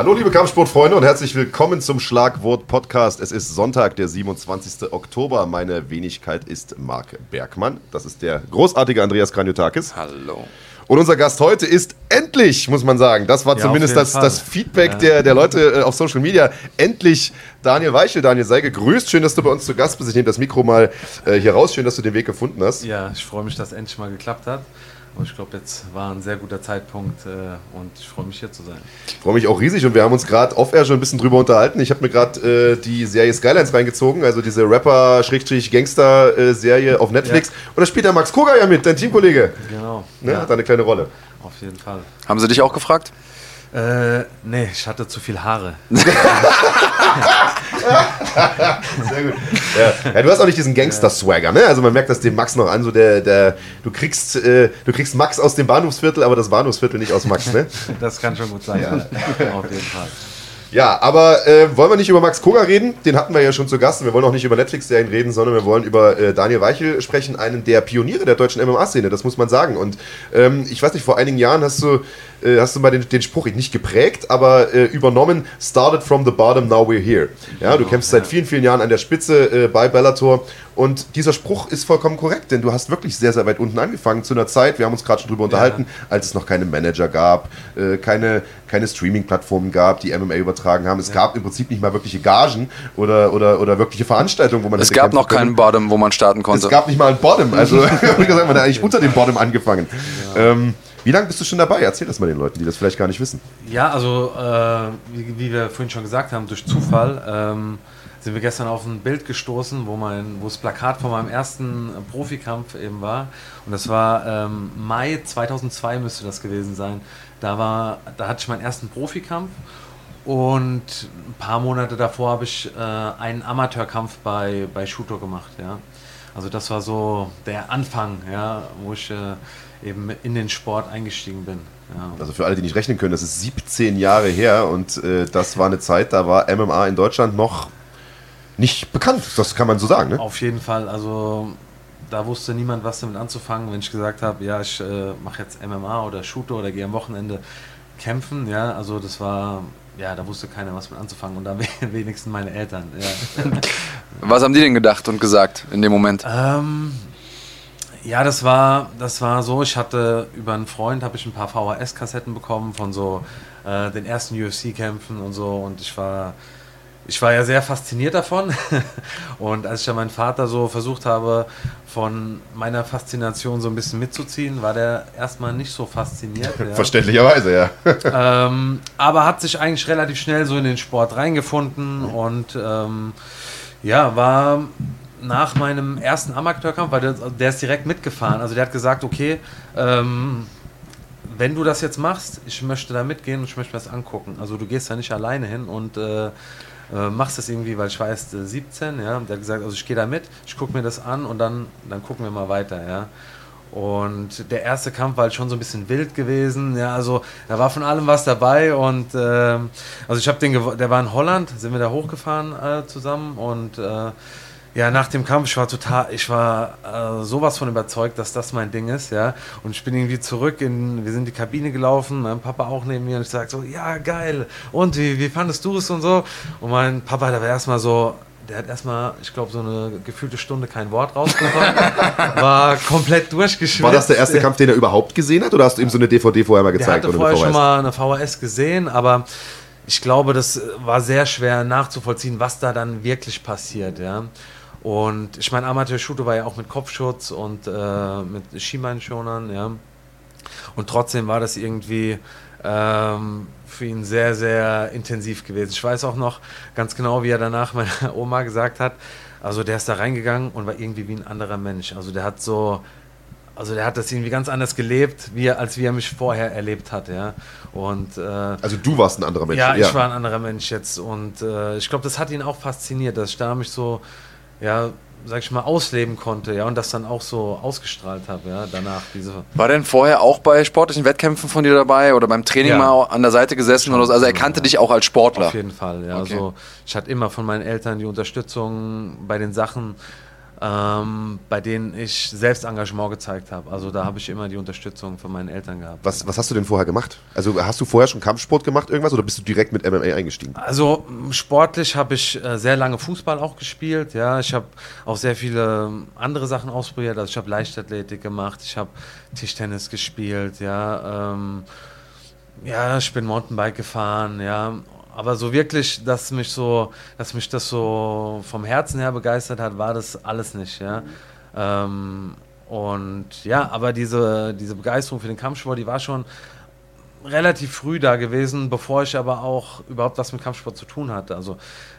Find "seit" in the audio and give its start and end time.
78.10-78.26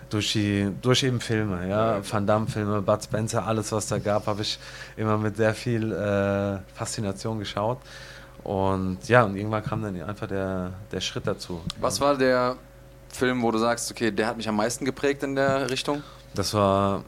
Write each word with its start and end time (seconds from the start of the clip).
durch 0.10 0.32
die, 0.34 0.70
durch 0.82 1.04
eben 1.04 1.20
Filme, 1.20 1.68
ja, 1.68 2.00
Van 2.10 2.26
Damme-Filme, 2.26 2.82
Bud 2.82 3.04
Spencer, 3.04 3.46
alles 3.46 3.72
was 3.72 3.88
da 3.88 4.00
gab, 4.00 4.28
habe 4.28 4.42
ich 4.42 4.60
immer 4.98 5.18
mit 5.18 5.38
sehr 5.38 5.54
viel 5.54 5.92
äh, 5.92 6.60
Faszination 6.74 7.40
geschaut. 7.40 7.80
Und 8.44 9.08
ja, 9.08 9.24
und 9.24 9.36
irgendwann 9.36 9.64
kam 9.64 9.84
dann 9.84 10.02
einfach 10.02 10.28
der, 10.28 10.72
der 10.92 11.02
Schritt 11.02 11.28
dazu. 11.28 11.62
Was 11.80 12.02
war 12.02 12.18
der 12.18 12.56
Film, 13.18 13.42
wo 13.42 13.52
du 13.52 13.58
sagst, 13.58 13.92
okay, 13.92 14.12
der 14.12 14.28
hat 14.28 14.38
mich 14.38 14.48
am 14.48 14.56
meisten 14.56 14.86
geprägt 14.86 15.24
in 15.24 15.36
der 15.36 15.70
Richtung? 15.70 16.04
Das 16.34 16.54
war, 16.54 17.04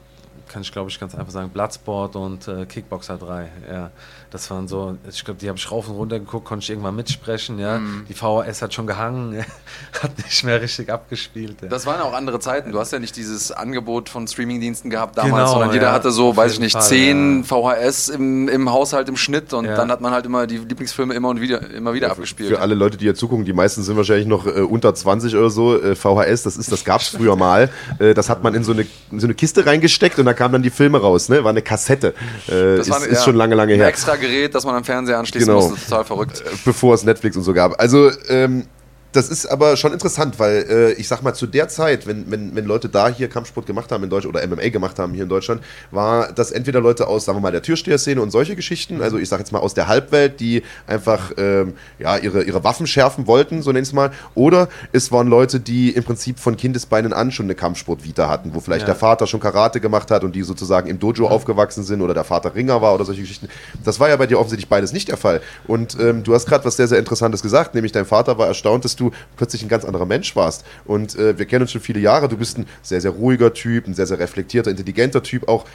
kann 0.48 0.62
ich 0.62 0.72
glaube 0.72 0.90
ich 0.90 1.00
ganz 1.00 1.16
einfach 1.16 1.32
sagen, 1.32 1.50
Bloodsport 1.50 2.16
und 2.16 2.48
äh, 2.48 2.66
Kickboxer 2.66 3.18
3. 3.18 3.50
Ja. 3.70 3.92
Das 4.34 4.50
waren 4.50 4.68
so, 4.68 4.98
ich 5.08 5.24
glaube, 5.24 5.40
die 5.40 5.48
habe 5.48 5.60
ich 5.60 5.72
rauf 5.72 5.88
und 5.88 5.94
runter 5.96 6.18
geguckt, 6.18 6.46
konnte 6.46 6.64
ich 6.64 6.70
irgendwann 6.72 6.96
mitsprechen. 6.96 7.60
Ja. 7.60 7.78
Mhm. 7.78 8.06
Die 8.10 8.16
VHS 8.16 8.64
hat 8.64 8.74
schon 8.74 8.88
gehangen, 8.88 9.34
ja. 9.34 9.44
hat 10.02 10.18
nicht 10.18 10.44
mehr 10.44 10.60
richtig 10.60 10.92
abgespielt. 10.92 11.58
Ja. 11.62 11.68
Das 11.68 11.86
waren 11.86 12.02
auch 12.02 12.14
andere 12.14 12.40
Zeiten. 12.40 12.72
Du 12.72 12.80
hast 12.80 12.92
ja 12.92 12.98
nicht 12.98 13.16
dieses 13.16 13.52
Angebot 13.52 14.10
von 14.10 14.28
Streamingdiensten 14.28 14.90
gehabt 14.90 15.20
damals, 15.20 15.34
Genau, 15.36 15.48
sondern 15.52 15.72
jeder 15.72 15.88
ja. 15.88 15.92
hatte 15.94 16.10
so, 16.12 16.36
weiß 16.36 16.54
ich 16.54 16.60
nicht, 16.60 16.72
Fall, 16.74 16.82
zehn 16.82 17.44
VHS 17.44 18.10
im, 18.10 18.50
im 18.50 18.72
Haushalt 18.72 19.08
im 19.08 19.18
Schnitt 19.18 19.54
und 19.54 19.66
Ja. 19.66 19.76
dann 19.76 19.92
hat 19.92 20.02
man 20.02 20.12
halt 20.12 20.26
immer 20.26 20.48
die 20.48 20.58
Lieblingsfilme 20.58 21.14
immer 21.14 21.30
und 21.30 21.40
wieder, 21.40 21.70
immer 21.70 21.94
wieder 21.94 22.10
abgespielt. 22.10 22.50
Für 22.50 22.60
alle 22.60 22.74
Leute, 22.74 22.98
die 22.98 23.06
hier 23.06 23.14
zugucken, 23.14 23.46
die 23.46 23.54
meisten 23.54 23.84
sind 23.84 23.96
wahrscheinlich 23.98 24.26
noch 24.26 24.48
äh, 24.48 24.62
unter 24.62 24.96
20 24.96 25.36
oder 25.36 25.52
so. 25.52 25.80
Äh, 25.80 25.96
VHS, 25.96 26.42
das 26.42 26.58
ist, 26.58 26.72
das 26.72 26.84
gab 26.84 27.02
es 27.02 27.10
früher 27.10 27.36
mal. 27.36 27.70
Äh, 28.00 28.16
das 28.16 28.32
hat 28.32 28.42
man 28.42 28.56
in 28.56 28.64
so, 28.64 28.72
eine, 28.72 28.88
in 29.12 29.20
so 29.20 29.28
eine 29.28 29.36
Kiste 29.36 29.64
reingesteckt 29.68 30.18
und 30.18 30.26
da 30.26 30.34
kamen 30.34 30.54
dann 30.54 30.64
die 30.64 30.72
Filme 30.72 31.00
raus. 31.00 31.30
Ne? 31.30 31.44
War 31.44 31.52
eine 31.52 31.62
Kassette. 31.62 32.16
Äh, 32.48 32.78
Das 32.78 32.88
ist, 32.88 32.90
war, 32.90 33.06
ist 33.06 33.20
ja, 33.20 33.24
schon 33.24 33.36
lange, 33.36 33.54
lange 33.54 33.76
her. 33.76 33.86
extra 33.86 34.16
Gerät, 34.24 34.56
das 34.56 34.66
man 34.66 34.76
am 34.76 34.84
Fernseher 34.84 35.20
anschließen 35.20 35.48
Genau. 35.48 35.68
musste. 35.70 35.84
Total 35.90 36.06
verrückt. 36.06 36.42
Äh, 36.42 36.50
bevor 36.66 36.96
es 36.96 37.04
Netflix 37.04 37.36
und 37.38 37.44
so 37.44 37.54
gab. 37.54 37.80
Also, 37.80 38.10
ähm, 38.30 38.66
das 39.14 39.30
ist 39.30 39.46
aber 39.46 39.78
schon 39.78 39.94
interessant, 39.94 40.40
weil 40.40 40.66
äh, 40.70 40.92
ich 40.94 41.08
sag 41.08 41.22
mal, 41.22 41.34
zu 41.34 41.48
der 41.48 41.68
Zeit, 41.70 42.06
wenn, 42.08 42.30
wenn, 42.30 42.56
wenn 42.56 42.66
Leute 42.66 42.90
da 42.90 43.08
hier 43.08 43.30
Kampfsport 43.30 43.66
gemacht 43.66 43.92
haben 43.92 44.04
in 44.04 44.10
Deutschland 44.10 44.36
oder 44.36 44.46
MMA 44.48 44.70
gemacht 44.70 45.00
haben 45.00 45.14
hier 45.14 45.24
in 45.24 45.30
Deutschland, 45.30 45.62
war 45.92 46.32
das 46.34 46.52
entweder 46.52 46.82
Leute 46.82 47.08
aus, 47.08 47.26
sagen 47.26 47.38
wir 47.38 47.42
mal, 47.42 47.52
der 47.52 47.62
Türsteher-Szene 47.62 48.22
und 48.22 48.32
solche 48.32 48.56
Geschichten, 48.56 49.02
also 49.02 49.18
ich 49.18 49.30
sag 49.30 49.40
jetzt 49.40 49.52
mal 49.52 49.60
aus 49.60 49.74
der 49.74 49.88
Halbwelt, 49.88 50.40
die 50.40 50.64
einfach 50.88 51.32
ähm, 51.38 51.74
ja, 52.00 52.18
ihre, 52.18 52.44
ihre 52.44 52.64
Waffen 52.64 52.88
schärfen 52.88 53.28
wollten, 53.28 53.62
so 53.62 53.72
nenn 53.72 53.84
ich 53.84 53.90
es 53.90 53.94
mal, 53.94 54.12
oder 54.36 54.68
es 54.92 55.12
waren 55.12 55.28
Leute, 55.28 55.60
die 55.60 55.92
im 55.92 56.04
Prinzip 56.04 56.40
von 56.40 56.58
Kindesbeinen 56.58 57.14
an 57.14 57.32
schon 57.32 57.46
eine 57.46 57.56
Kampfsport-Vita 57.56 58.28
hatten, 58.30 58.54
wo 58.54 58.60
vielleicht 58.60 58.82
Ja. 58.84 58.88
der 58.88 58.96
Vater 58.96 59.28
schon 59.28 59.40
Karate 59.40 59.80
gemacht 59.80 60.10
hat 60.12 60.24
und 60.24 60.36
die 60.36 60.42
sozusagen 60.44 60.90
im 60.90 61.00
Dojo 61.00 61.28
aufgewachsen 61.28 61.84
sind 61.84 62.02
oder 62.02 62.14
der 62.14 62.24
Vater 62.24 62.56
Ringer 62.56 62.82
war 62.82 62.96
oder 62.96 63.06
solche 63.06 63.22
Geschichten. 63.22 63.48
Das 63.84 64.00
war 64.00 64.10
ja 64.10 64.16
bei 64.16 64.28
dir 64.28 64.40
offensichtlich 64.40 64.70
beides 64.70 64.92
nicht 64.94 65.08
der 65.08 65.18
Fall. 65.18 65.42
Und 65.68 65.98
ähm, 66.00 66.24
du 66.24 66.34
hast 66.34 66.46
gerade 66.48 66.66
was 66.66 66.78
sehr, 66.78 66.88
sehr 66.88 67.00
Interessantes 67.00 67.42
gesagt, 67.42 67.76
nämlich 67.76 67.92
dein 67.92 68.06
Vater 68.06 68.38
war 68.38 68.48
erstaunt, 68.48 68.86
dass 68.86 68.96
du 68.96 69.03
plötzlich 69.36 69.64
ein 69.64 69.70
ganz 69.70 69.86
anderer 69.86 70.06
Mensch 70.06 70.36
warst. 70.36 70.66
Und 70.86 71.16
äh, 71.16 71.38
wir 71.38 71.46
kennen 71.46 71.64
uns 71.64 71.72
schon 71.72 71.82
viele 71.82 72.00
Jahre, 72.00 72.28
du 72.30 72.38
bist 72.38 72.58
ein 72.58 72.68
sehr, 72.82 73.02
sehr 73.02 73.12
ruhiger 73.12 73.54
Typ, 73.54 73.88
ein 73.88 73.94
sehr, 73.94 74.06
sehr 74.06 74.20
reflektierter, 74.20 74.72
intelligenter 74.72 75.24
Typ 75.24 75.48
auch. 75.48 75.66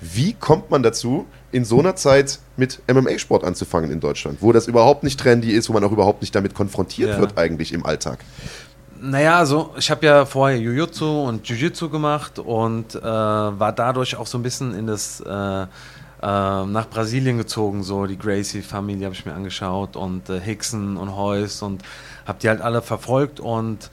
Wie 0.00 0.34
kommt 0.34 0.70
man 0.70 0.82
dazu, 0.82 1.26
in 1.52 1.64
so 1.64 1.78
einer 1.78 1.96
Zeit 1.96 2.38
mit 2.58 2.80
MMA-Sport 2.86 3.44
anzufangen 3.44 3.90
in 3.90 4.00
Deutschland, 4.00 4.38
wo 4.42 4.52
das 4.52 4.66
überhaupt 4.68 5.04
nicht 5.04 5.18
trendy 5.18 5.52
ist, 5.52 5.70
wo 5.70 5.72
man 5.72 5.82
auch 5.84 5.92
überhaupt 5.92 6.20
nicht 6.20 6.34
damit 6.34 6.54
konfrontiert 6.54 7.10
Ja. 7.12 7.20
wird 7.20 7.38
eigentlich 7.38 7.72
im 7.72 7.86
Alltag? 7.86 8.18
Naja, 9.00 9.38
also 9.38 9.74
ich 9.78 9.90
habe 9.90 10.04
ja 10.06 10.24
vorher 10.26 10.58
Jujutsu 10.58 11.24
und 11.24 11.46
Jiu-Jitsu 11.48 11.88
gemacht 11.90 12.38
und 12.38 12.94
äh, 12.94 13.02
war 13.02 13.72
dadurch 13.72 14.16
auch 14.16 14.26
so 14.26 14.38
ein 14.38 14.42
bisschen 14.42 14.74
in 14.74 14.86
das 14.86 15.20
äh, 15.20 15.30
äh, 15.62 15.66
nach 16.22 16.88
Brasilien 16.88 17.36
gezogen, 17.38 17.82
so 17.82 18.06
die 18.06 18.18
Gracie-Familie 18.18 19.04
habe 19.04 19.14
ich 19.14 19.26
mir 19.26 19.34
angeschaut 19.34 19.96
und 19.96 20.28
äh, 20.30 20.40
Hickson 20.40 20.96
und 20.96 21.14
Heus 21.14 21.60
und 21.62 21.82
habe 22.26 22.38
die 22.40 22.48
halt 22.48 22.60
alle 22.60 22.82
verfolgt 22.82 23.40
und 23.40 23.90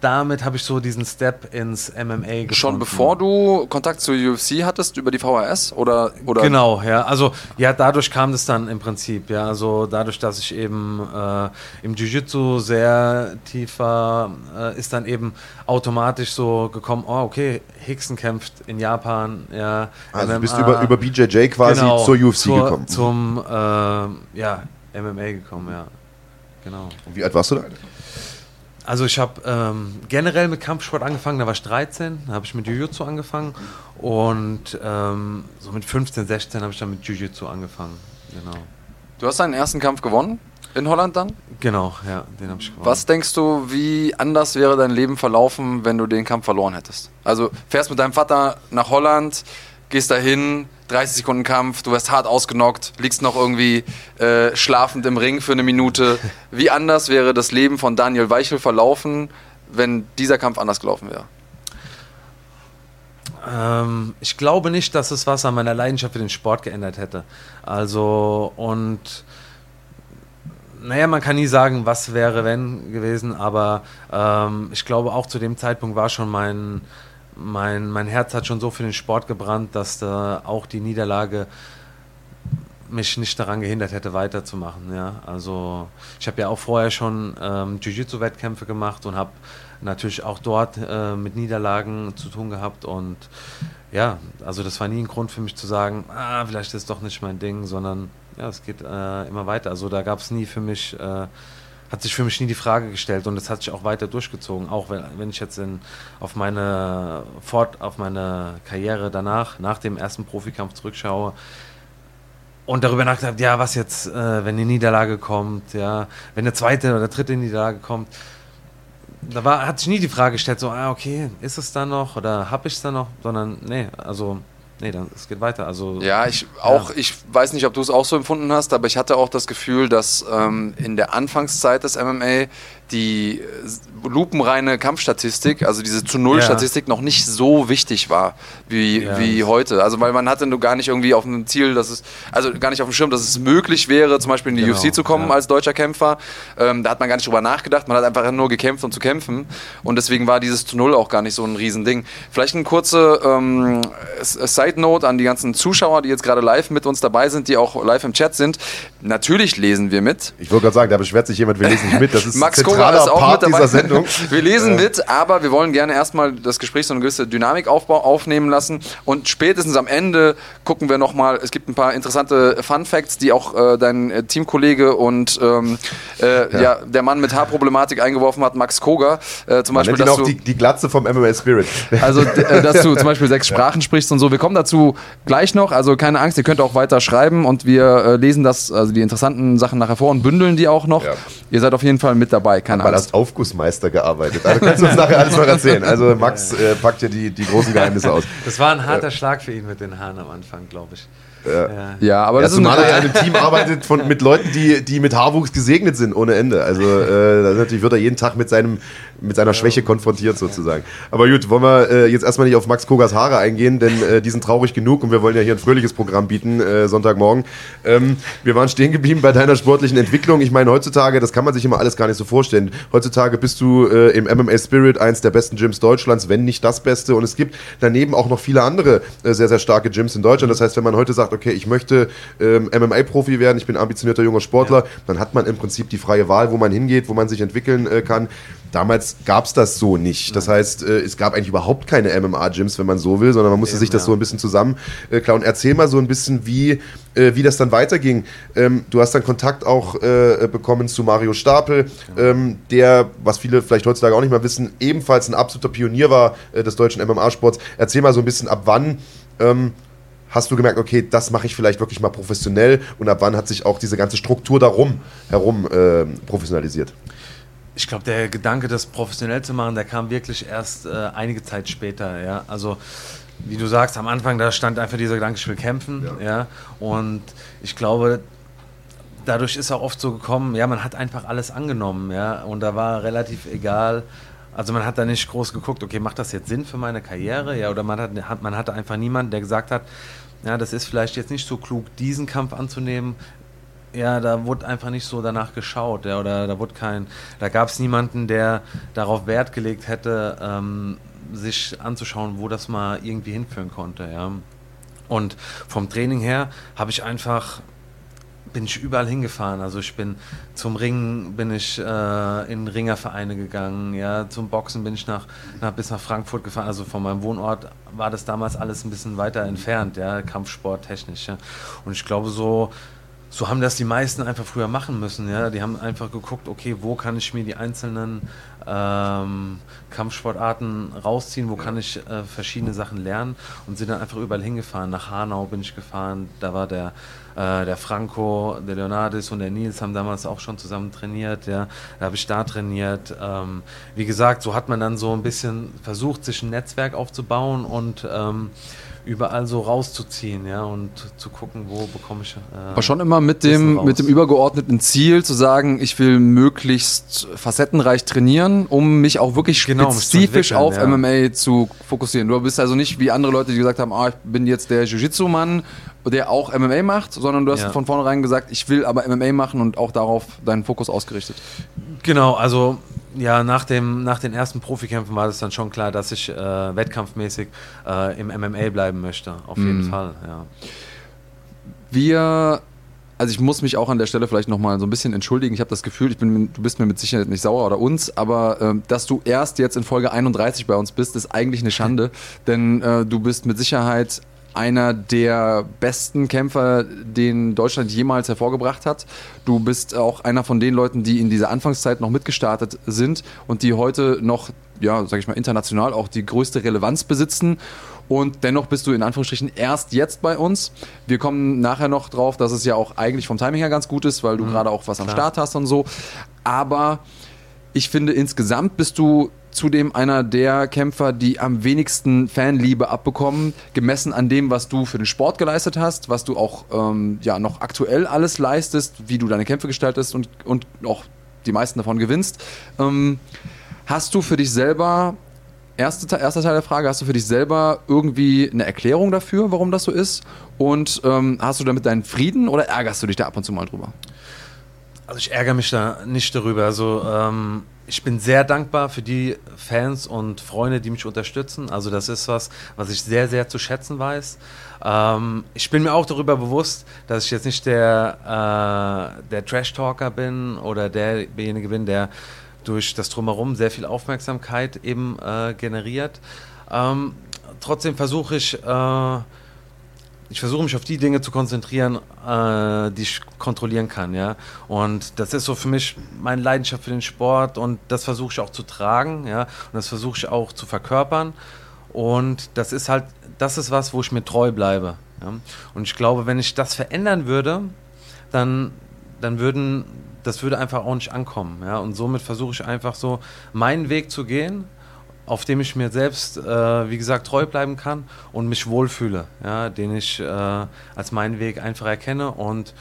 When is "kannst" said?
194.60-194.82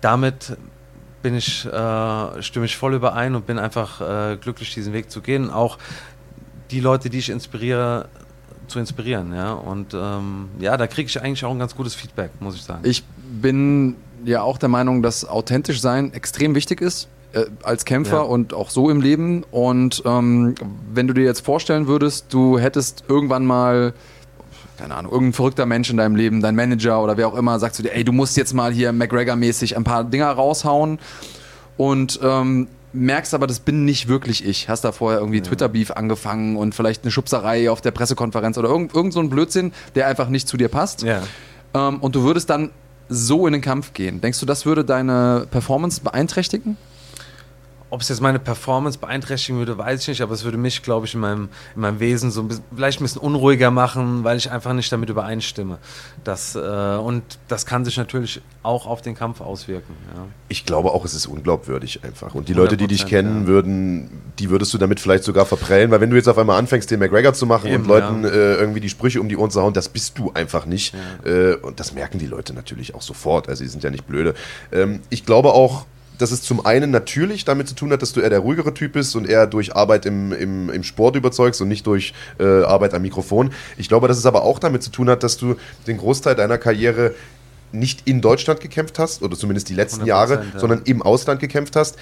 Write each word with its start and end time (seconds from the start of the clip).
damit 0.00 0.56
bin 1.22 1.34
ich, 1.34 1.64
äh, 1.64 2.42
stimme 2.42 2.66
ich 2.66 2.76
voll 2.76 2.94
überein 2.94 3.34
und 3.34 3.46
bin 3.46 3.58
einfach 3.58 4.00
äh, 4.02 4.36
glücklich, 4.36 4.74
diesen 4.74 4.92
Weg 4.92 5.10
zu 5.10 5.22
gehen. 5.22 5.50
Auch 5.50 5.78
die 6.70 6.80
Leute, 6.80 7.08
die 7.08 7.18
ich 7.18 7.30
inspiriere, 7.30 8.08
zu 8.68 8.78
inspirieren, 8.78 9.34
ja. 9.34 9.54
Und 9.54 9.94
ähm, 9.94 10.50
ja, 10.58 10.76
da 10.76 10.86
kriege 10.86 11.06
ich 11.06 11.22
eigentlich 11.22 11.42
auch 11.46 11.50
ein 11.50 11.58
ganz 11.58 11.74
gutes 11.74 11.94
Feedback, 11.94 12.30
muss 12.40 12.54
ich 12.56 12.62
sagen. 12.62 12.82
Ich 12.84 13.04
bin 13.04 13.96
ja 14.26 14.42
auch 14.42 14.58
der 14.58 14.68
Meinung, 14.68 15.02
dass 15.02 15.24
authentisch 15.24 15.80
sein 15.80 16.12
extrem 16.12 16.54
wichtig 16.54 16.82
ist 16.82 17.08
äh, 17.34 17.46
als 17.62 17.84
Kämpfer 17.84 18.16
ja. 18.16 18.22
und 18.22 18.54
auch 18.54 18.70
so 18.70 18.90
im 18.90 19.00
Leben. 19.00 19.44
Und 19.50 20.02
ähm, 20.06 20.54
wenn 20.92 21.06
du 21.06 21.14
dir 21.14 21.24
jetzt 21.24 21.44
vorstellen 21.44 21.86
würdest, 21.86 22.32
du 22.32 22.58
hättest 22.58 23.04
irgendwann 23.08 23.44
mal 23.44 23.94
keine 24.76 24.96
Ahnung, 24.96 25.12
irgendein 25.12 25.34
verrückter 25.34 25.66
Mensch 25.66 25.88
in 25.90 25.96
deinem 25.96 26.16
Leben, 26.16 26.40
dein 26.40 26.56
Manager 26.56 27.00
oder 27.02 27.16
wer 27.16 27.28
auch 27.28 27.36
immer, 27.36 27.60
sagst 27.60 27.78
du 27.78 27.84
dir, 27.84 27.94
ey, 27.94 28.02
du 28.02 28.10
musst 28.10 28.36
jetzt 28.36 28.54
mal 28.54 28.72
hier 28.72 28.92
McGregor-mäßig 28.92 29.76
ein 29.76 29.84
paar 29.84 30.02
Dinger 30.02 30.30
raushauen 30.30 30.98
und 31.76 32.18
ähm, 32.22 32.66
merkst 32.92 33.34
aber, 33.34 33.46
das 33.46 33.60
bin 33.60 33.84
nicht 33.84 34.08
wirklich 34.08 34.44
ich. 34.44 34.68
Hast 34.68 34.84
da 34.84 34.92
vorher 34.92 35.18
irgendwie 35.18 35.38
ja. 35.38 35.44
Twitter-Beef 35.44 35.90
angefangen 35.92 36.56
und 36.56 36.74
vielleicht 36.74 37.04
eine 37.04 37.10
Schubserei 37.10 37.70
auf 37.70 37.80
der 37.80 37.90
Pressekonferenz 37.90 38.56
oder 38.58 38.68
irgend, 38.68 38.94
irgend 38.94 39.12
so 39.12 39.20
ein 39.20 39.30
Blödsinn, 39.30 39.72
der 39.94 40.06
einfach 40.06 40.28
nicht 40.28 40.48
zu 40.48 40.56
dir 40.56 40.68
passt. 40.68 41.02
Ja. 41.02 41.22
Ähm, 41.74 41.98
und 42.00 42.14
du 42.14 42.22
würdest 42.22 42.50
dann 42.50 42.70
so 43.08 43.46
in 43.46 43.52
den 43.52 43.62
Kampf 43.62 43.92
gehen. 43.92 44.20
Denkst 44.20 44.40
du, 44.40 44.46
das 44.46 44.64
würde 44.64 44.84
deine 44.84 45.46
Performance 45.50 46.00
beeinträchtigen? 46.00 46.76
Ob 47.94 48.00
es 48.00 48.08
jetzt 48.08 48.20
meine 48.20 48.40
Performance 48.40 48.98
beeinträchtigen 48.98 49.58
würde, 49.58 49.78
weiß 49.78 50.02
ich 50.02 50.08
nicht, 50.08 50.20
aber 50.20 50.34
es 50.34 50.42
würde 50.42 50.58
mich, 50.58 50.82
glaube 50.82 51.06
ich, 51.06 51.14
in 51.14 51.20
meinem, 51.20 51.48
in 51.76 51.80
meinem 51.80 52.00
Wesen 52.00 52.32
so 52.32 52.40
ein 52.40 52.48
bisschen, 52.48 52.64
vielleicht 52.74 53.00
ein 53.00 53.04
bisschen 53.04 53.20
unruhiger 53.20 53.70
machen, 53.70 54.24
weil 54.24 54.36
ich 54.36 54.50
einfach 54.50 54.72
nicht 54.72 54.90
damit 54.90 55.10
übereinstimme. 55.10 55.78
Das, 56.24 56.56
äh, 56.56 56.58
und 56.58 57.22
das 57.46 57.66
kann 57.66 57.84
sich 57.84 57.96
natürlich 57.96 58.42
auch 58.64 58.88
auf 58.88 59.00
den 59.00 59.14
Kampf 59.14 59.40
auswirken. 59.40 59.94
Ja. 60.12 60.22
Ich 60.48 60.66
glaube 60.66 60.90
auch, 60.90 61.04
es 61.04 61.14
ist 61.14 61.26
unglaubwürdig 61.26 62.02
einfach. 62.02 62.34
Und 62.34 62.48
die 62.48 62.52
Leute, 62.52 62.76
die 62.76 62.88
dich 62.88 63.06
kennen, 63.06 63.42
ja. 63.42 63.46
würden, 63.46 64.10
die 64.40 64.50
würdest 64.50 64.74
du 64.74 64.78
damit 64.78 64.98
vielleicht 64.98 65.22
sogar 65.22 65.46
verprellen, 65.46 65.92
weil 65.92 66.00
wenn 66.00 66.10
du 66.10 66.16
jetzt 66.16 66.28
auf 66.28 66.36
einmal 66.36 66.58
anfängst, 66.58 66.90
den 66.90 66.98
McGregor 66.98 67.32
zu 67.32 67.46
machen 67.46 67.68
Eben, 67.68 67.84
und 67.84 67.88
Leuten 67.88 68.24
ja. 68.24 68.30
äh, 68.30 68.54
irgendwie 68.54 68.80
die 68.80 68.90
Sprüche 68.90 69.20
um 69.20 69.28
die 69.28 69.36
Ohren 69.36 69.52
zu 69.52 69.62
hauen, 69.62 69.72
das 69.72 69.88
bist 69.88 70.18
du 70.18 70.32
einfach 70.34 70.66
nicht. 70.66 70.96
Äh, 71.24 71.54
und 71.54 71.78
das 71.78 71.94
merken 71.94 72.18
die 72.18 72.26
Leute 72.26 72.54
natürlich 72.54 72.92
auch 72.96 73.02
sofort. 73.02 73.48
Also, 73.48 73.62
sie 73.62 73.70
sind 73.70 73.84
ja 73.84 73.90
nicht 73.90 74.08
blöde. 74.08 74.34
Ähm, 74.72 75.00
ich 75.10 75.24
glaube 75.24 75.52
auch, 75.52 75.86
dass 76.18 76.30
es 76.30 76.42
zum 76.42 76.64
einen 76.64 76.90
natürlich 76.90 77.44
damit 77.44 77.68
zu 77.68 77.74
tun 77.74 77.92
hat, 77.92 78.02
dass 78.02 78.12
du 78.12 78.20
eher 78.20 78.30
der 78.30 78.40
ruhigere 78.40 78.74
Typ 78.74 78.92
bist 78.92 79.16
und 79.16 79.28
eher 79.28 79.46
durch 79.46 79.74
Arbeit 79.74 80.06
im, 80.06 80.32
im, 80.32 80.70
im 80.70 80.82
Sport 80.82 81.16
überzeugst 81.16 81.60
und 81.60 81.68
nicht 81.68 81.86
durch 81.86 82.14
äh, 82.38 82.62
Arbeit 82.62 82.94
am 82.94 83.02
Mikrofon. 83.02 83.52
Ich 83.76 83.88
glaube, 83.88 84.08
dass 84.08 84.18
es 84.18 84.26
aber 84.26 84.42
auch 84.42 84.58
damit 84.58 84.82
zu 84.82 84.90
tun 84.90 85.08
hat, 85.08 85.22
dass 85.22 85.36
du 85.36 85.56
den 85.86 85.98
Großteil 85.98 86.34
deiner 86.34 86.58
Karriere 86.58 87.14
nicht 87.72 88.06
in 88.06 88.20
Deutschland 88.20 88.60
gekämpft 88.60 88.98
hast, 88.98 89.22
oder 89.22 89.36
zumindest 89.36 89.68
die 89.68 89.74
letzten 89.74 90.06
Jahre, 90.06 90.44
ja. 90.52 90.60
sondern 90.60 90.82
im 90.84 91.02
Ausland 91.02 91.40
gekämpft 91.40 91.74
hast 91.74 91.96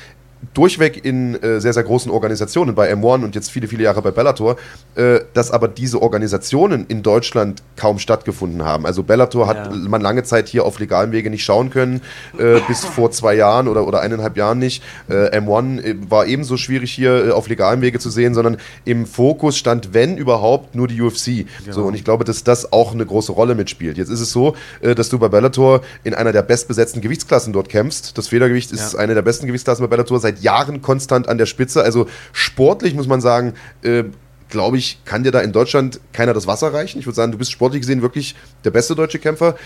durchweg 0.54 1.04
in 1.04 1.34
äh, 1.42 1.60
sehr, 1.60 1.72
sehr 1.72 1.82
großen 1.82 2.10
Organisationen, 2.10 2.74
bei 2.74 2.92
M1 2.92 3.24
und 3.24 3.34
jetzt 3.34 3.50
viele, 3.50 3.68
viele 3.68 3.84
Jahre 3.84 4.02
bei 4.02 4.10
Bellator, 4.10 4.56
äh, 4.94 5.20
dass 5.34 5.50
aber 5.50 5.68
diese 5.68 6.02
Organisationen 6.02 6.86
in 6.88 7.02
Deutschland 7.02 7.62
kaum 7.76 7.98
stattgefunden 7.98 8.64
haben. 8.64 8.84
Also 8.84 9.02
Bellator 9.02 9.46
hat 9.46 9.72
ja. 9.72 9.76
man 9.88 10.00
lange 10.00 10.24
Zeit 10.24 10.48
hier 10.48 10.64
auf 10.64 10.78
legalem 10.78 11.12
Wege 11.12 11.30
nicht 11.30 11.44
schauen 11.44 11.70
können, 11.70 12.02
äh, 12.38 12.60
bis 12.68 12.84
vor 12.84 13.10
zwei 13.10 13.34
Jahren 13.34 13.68
oder, 13.68 13.86
oder 13.86 14.00
eineinhalb 14.00 14.36
Jahren 14.36 14.58
nicht. 14.58 14.82
Äh, 15.08 15.38
M1 15.38 15.82
äh, 15.82 15.96
war 16.10 16.26
ebenso 16.26 16.56
schwierig 16.56 16.92
hier 16.92 17.28
äh, 17.28 17.30
auf 17.30 17.48
legalem 17.48 17.80
Wege 17.80 17.98
zu 17.98 18.10
sehen, 18.10 18.34
sondern 18.34 18.56
im 18.84 19.06
Fokus 19.06 19.56
stand, 19.56 19.94
wenn 19.94 20.16
überhaupt, 20.16 20.74
nur 20.74 20.88
die 20.88 21.00
UFC. 21.00 21.24
Genau. 21.24 21.46
So, 21.70 21.84
und 21.84 21.94
ich 21.94 22.04
glaube, 22.04 22.24
dass 22.24 22.44
das 22.44 22.72
auch 22.72 22.92
eine 22.92 23.06
große 23.06 23.32
Rolle 23.32 23.54
mitspielt. 23.54 23.96
Jetzt 23.96 24.10
ist 24.10 24.20
es 24.20 24.32
so, 24.32 24.56
dass 24.80 25.08
du 25.08 25.18
bei 25.18 25.28
Bellator 25.28 25.82
in 26.04 26.14
einer 26.14 26.32
der 26.32 26.42
bestbesetzten 26.42 27.00
Gewichtsklassen 27.00 27.52
dort 27.52 27.68
kämpfst. 27.68 28.16
Das 28.18 28.28
Federgewicht 28.28 28.72
ist 28.72 28.94
ja. 28.94 28.98
eine 28.98 29.14
der 29.14 29.22
besten 29.22 29.46
Gewichtsklassen 29.46 29.84
bei 29.84 29.88
Bellator 29.88 30.18
seit 30.20 30.31
seit 30.32 30.42
Jahren 30.42 30.82
konstant 30.82 31.28
an 31.28 31.38
der 31.38 31.46
Spitze. 31.46 31.82
Also 31.82 32.08
sportlich 32.32 32.94
muss 32.94 33.06
man 33.06 33.20
sagen, 33.20 33.54
äh, 33.82 34.04
glaube 34.48 34.76
ich, 34.76 34.98
kann 35.04 35.24
dir 35.24 35.32
da 35.32 35.40
in 35.40 35.52
Deutschland 35.52 35.98
keiner 36.12 36.34
das 36.34 36.46
Wasser 36.46 36.72
reichen. 36.74 36.98
Ich 36.98 37.06
würde 37.06 37.16
sagen, 37.16 37.32
du 37.32 37.38
bist 37.38 37.50
sportlich 37.50 37.80
gesehen 37.80 38.02
wirklich 38.02 38.34
der 38.64 38.70
beste 38.70 38.94
deutsche 38.94 39.18
Kämpfer. 39.18 39.56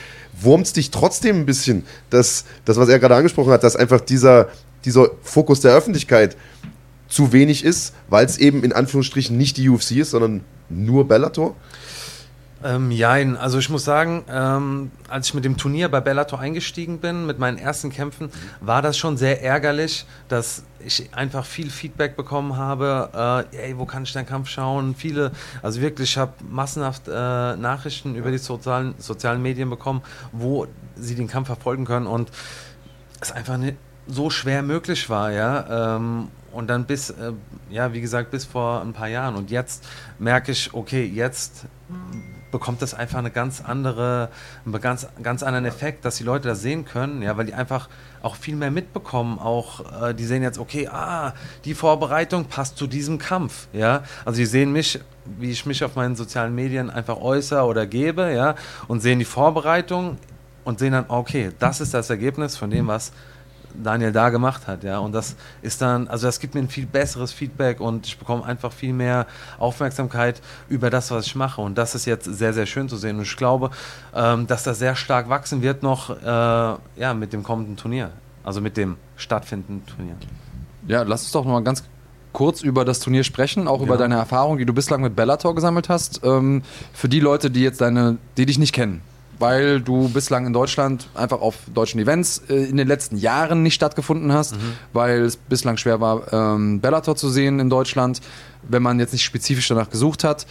Wurmt 0.40 0.66
es 0.66 0.72
dich 0.72 0.90
trotzdem 0.90 1.40
ein 1.40 1.46
bisschen, 1.46 1.84
dass 2.10 2.44
das, 2.64 2.76
was 2.76 2.88
er 2.88 2.98
gerade 2.98 3.16
angesprochen 3.16 3.52
hat, 3.52 3.64
dass 3.64 3.74
einfach 3.74 4.00
dieser, 4.00 4.48
dieser 4.84 5.10
Fokus 5.22 5.60
der 5.60 5.74
Öffentlichkeit 5.74 6.36
zu 7.08 7.32
wenig 7.32 7.64
ist, 7.64 7.94
weil 8.08 8.26
es 8.26 8.38
eben 8.38 8.62
in 8.64 8.72
Anführungsstrichen 8.72 9.36
nicht 9.36 9.56
die 9.56 9.68
UFC 9.68 9.92
ist, 9.92 10.10
sondern 10.10 10.42
nur 10.68 11.06
Bellator? 11.06 11.56
Ähm, 12.64 12.90
jein, 12.90 13.36
also 13.36 13.58
ich 13.58 13.68
muss 13.68 13.84
sagen, 13.84 14.24
ähm, 14.30 14.90
als 15.08 15.28
ich 15.28 15.34
mit 15.34 15.44
dem 15.44 15.58
Turnier 15.58 15.90
bei 15.90 16.00
Bellator 16.00 16.40
eingestiegen 16.40 16.98
bin, 16.98 17.26
mit 17.26 17.38
meinen 17.38 17.58
ersten 17.58 17.90
Kämpfen, 17.90 18.30
war 18.60 18.80
das 18.80 18.96
schon 18.96 19.18
sehr 19.18 19.42
ärgerlich, 19.42 20.06
dass 20.28 20.62
ich 20.78 21.14
einfach 21.14 21.44
viel 21.44 21.68
Feedback 21.70 22.16
bekommen 22.16 22.56
habe, 22.56 23.46
äh, 23.52 23.68
ey, 23.68 23.78
wo 23.78 23.84
kann 23.84 24.04
ich 24.04 24.12
deinen 24.12 24.26
Kampf 24.26 24.48
schauen? 24.48 24.94
Viele, 24.94 25.32
also 25.62 25.82
wirklich, 25.82 26.12
ich 26.12 26.18
habe 26.18 26.32
massenhaft 26.48 27.08
äh, 27.08 27.10
Nachrichten 27.10 28.14
über 28.14 28.30
die 28.30 28.38
sozialen, 28.38 28.94
sozialen 28.98 29.42
Medien 29.42 29.68
bekommen, 29.68 30.02
wo 30.32 30.66
sie 30.96 31.14
den 31.14 31.28
Kampf 31.28 31.48
verfolgen 31.48 31.84
können 31.84 32.06
und 32.06 32.30
es 33.20 33.32
einfach 33.32 33.58
nicht 33.58 33.76
so 34.06 34.30
schwer 34.30 34.62
möglich 34.62 35.10
war, 35.10 35.30
ja. 35.30 35.96
Ähm, 35.96 36.28
und 36.52 36.68
dann 36.68 36.86
bis, 36.86 37.10
äh, 37.10 37.32
ja, 37.68 37.92
wie 37.92 38.00
gesagt, 38.00 38.30
bis 38.30 38.46
vor 38.46 38.80
ein 38.80 38.94
paar 38.94 39.08
Jahren. 39.08 39.34
Und 39.34 39.50
jetzt 39.50 39.84
merke 40.18 40.52
ich, 40.52 40.72
okay, 40.72 41.04
jetzt 41.04 41.66
bekommt 42.56 42.80
das 42.80 42.94
einfach 42.94 43.18
eine 43.18 43.30
ganz 43.30 43.60
andere, 43.60 44.30
einen 44.64 44.80
ganz, 44.80 45.06
ganz 45.22 45.42
anderen 45.42 45.66
Effekt, 45.66 46.06
dass 46.06 46.16
die 46.16 46.24
Leute 46.24 46.48
das 46.48 46.62
sehen 46.62 46.86
können, 46.86 47.20
ja, 47.20 47.36
weil 47.36 47.44
die 47.44 47.52
einfach 47.52 47.90
auch 48.22 48.34
viel 48.34 48.56
mehr 48.56 48.70
mitbekommen. 48.70 49.38
Auch 49.38 49.80
äh, 50.02 50.14
die 50.14 50.24
sehen 50.24 50.42
jetzt, 50.42 50.58
okay, 50.58 50.88
ah, 50.88 51.34
die 51.66 51.74
Vorbereitung 51.74 52.46
passt 52.46 52.78
zu 52.78 52.86
diesem 52.86 53.18
Kampf, 53.18 53.68
ja. 53.74 54.04
Also 54.24 54.38
die 54.38 54.46
sehen 54.46 54.72
mich, 54.72 55.00
wie 55.38 55.50
ich 55.50 55.66
mich 55.66 55.84
auf 55.84 55.96
meinen 55.96 56.16
sozialen 56.16 56.54
Medien 56.54 56.88
einfach 56.88 57.18
äußere 57.18 57.66
oder 57.66 57.86
gebe, 57.86 58.32
ja, 58.32 58.54
und 58.88 59.00
sehen 59.00 59.18
die 59.18 59.26
Vorbereitung 59.26 60.16
und 60.64 60.78
sehen 60.78 60.92
dann, 60.92 61.04
okay, 61.08 61.50
das 61.58 61.82
ist 61.82 61.92
das 61.92 62.08
Ergebnis 62.08 62.56
von 62.56 62.70
dem, 62.70 62.86
was 62.86 63.12
Daniel 63.82 64.12
da 64.12 64.30
gemacht 64.30 64.66
hat, 64.66 64.84
ja. 64.84 64.98
Und 64.98 65.12
das 65.12 65.36
ist 65.62 65.82
dann, 65.82 66.08
also 66.08 66.26
das 66.26 66.40
gibt 66.40 66.54
mir 66.54 66.60
ein 66.60 66.68
viel 66.68 66.86
besseres 66.86 67.32
Feedback 67.32 67.80
und 67.80 68.06
ich 68.06 68.18
bekomme 68.18 68.44
einfach 68.44 68.72
viel 68.72 68.92
mehr 68.92 69.26
Aufmerksamkeit 69.58 70.40
über 70.68 70.90
das, 70.90 71.10
was 71.10 71.26
ich 71.26 71.34
mache. 71.34 71.60
Und 71.60 71.76
das 71.76 71.94
ist 71.94 72.04
jetzt 72.04 72.24
sehr, 72.24 72.52
sehr 72.52 72.66
schön 72.66 72.88
zu 72.88 72.96
sehen. 72.96 73.16
Und 73.16 73.22
ich 73.22 73.36
glaube, 73.36 73.70
ähm, 74.14 74.46
dass 74.46 74.62
das 74.62 74.78
sehr 74.78 74.96
stark 74.96 75.28
wachsen 75.28 75.62
wird 75.62 75.82
noch, 75.82 76.10
äh, 76.10 76.24
ja, 76.24 77.14
mit 77.14 77.32
dem 77.32 77.42
kommenden 77.42 77.76
Turnier. 77.76 78.10
Also 78.44 78.60
mit 78.60 78.76
dem 78.76 78.96
stattfindenden 79.16 79.84
Turnier. 79.86 80.14
Ja, 80.86 81.02
lass 81.02 81.22
uns 81.22 81.32
doch 81.32 81.44
noch 81.44 81.52
mal 81.52 81.64
ganz 81.64 81.82
kurz 82.32 82.60
über 82.60 82.84
das 82.84 83.00
Turnier 83.00 83.24
sprechen, 83.24 83.66
auch 83.66 83.80
ja. 83.80 83.86
über 83.86 83.96
deine 83.96 84.16
Erfahrung, 84.16 84.58
die 84.58 84.66
du 84.66 84.72
bislang 84.72 85.00
mit 85.00 85.16
Bellator 85.16 85.54
gesammelt 85.54 85.88
hast. 85.88 86.20
Ähm, 86.22 86.62
für 86.92 87.08
die 87.08 87.18
Leute, 87.20 87.50
die 87.50 87.62
jetzt 87.62 87.80
deine, 87.80 88.18
die 88.36 88.46
dich 88.46 88.58
nicht 88.58 88.74
kennen, 88.74 89.00
weil 89.38 89.80
du 89.80 90.08
bislang 90.08 90.46
in 90.46 90.52
Deutschland 90.52 91.08
einfach 91.14 91.40
auf 91.40 91.56
deutschen 91.72 92.00
Events 92.00 92.42
äh, 92.48 92.54
in 92.54 92.76
den 92.76 92.88
letzten 92.88 93.16
Jahren 93.16 93.62
nicht 93.62 93.74
stattgefunden 93.74 94.32
hast, 94.32 94.54
mhm. 94.54 94.72
weil 94.92 95.22
es 95.22 95.36
bislang 95.36 95.76
schwer 95.76 96.00
war, 96.00 96.32
ähm, 96.32 96.80
Bellator 96.80 97.16
zu 97.16 97.28
sehen 97.28 97.60
in 97.60 97.70
Deutschland, 97.70 98.20
wenn 98.62 98.82
man 98.82 98.98
jetzt 98.98 99.12
nicht 99.12 99.24
spezifisch 99.24 99.68
danach 99.68 99.90
gesucht 99.90 100.24
hat. 100.24 100.46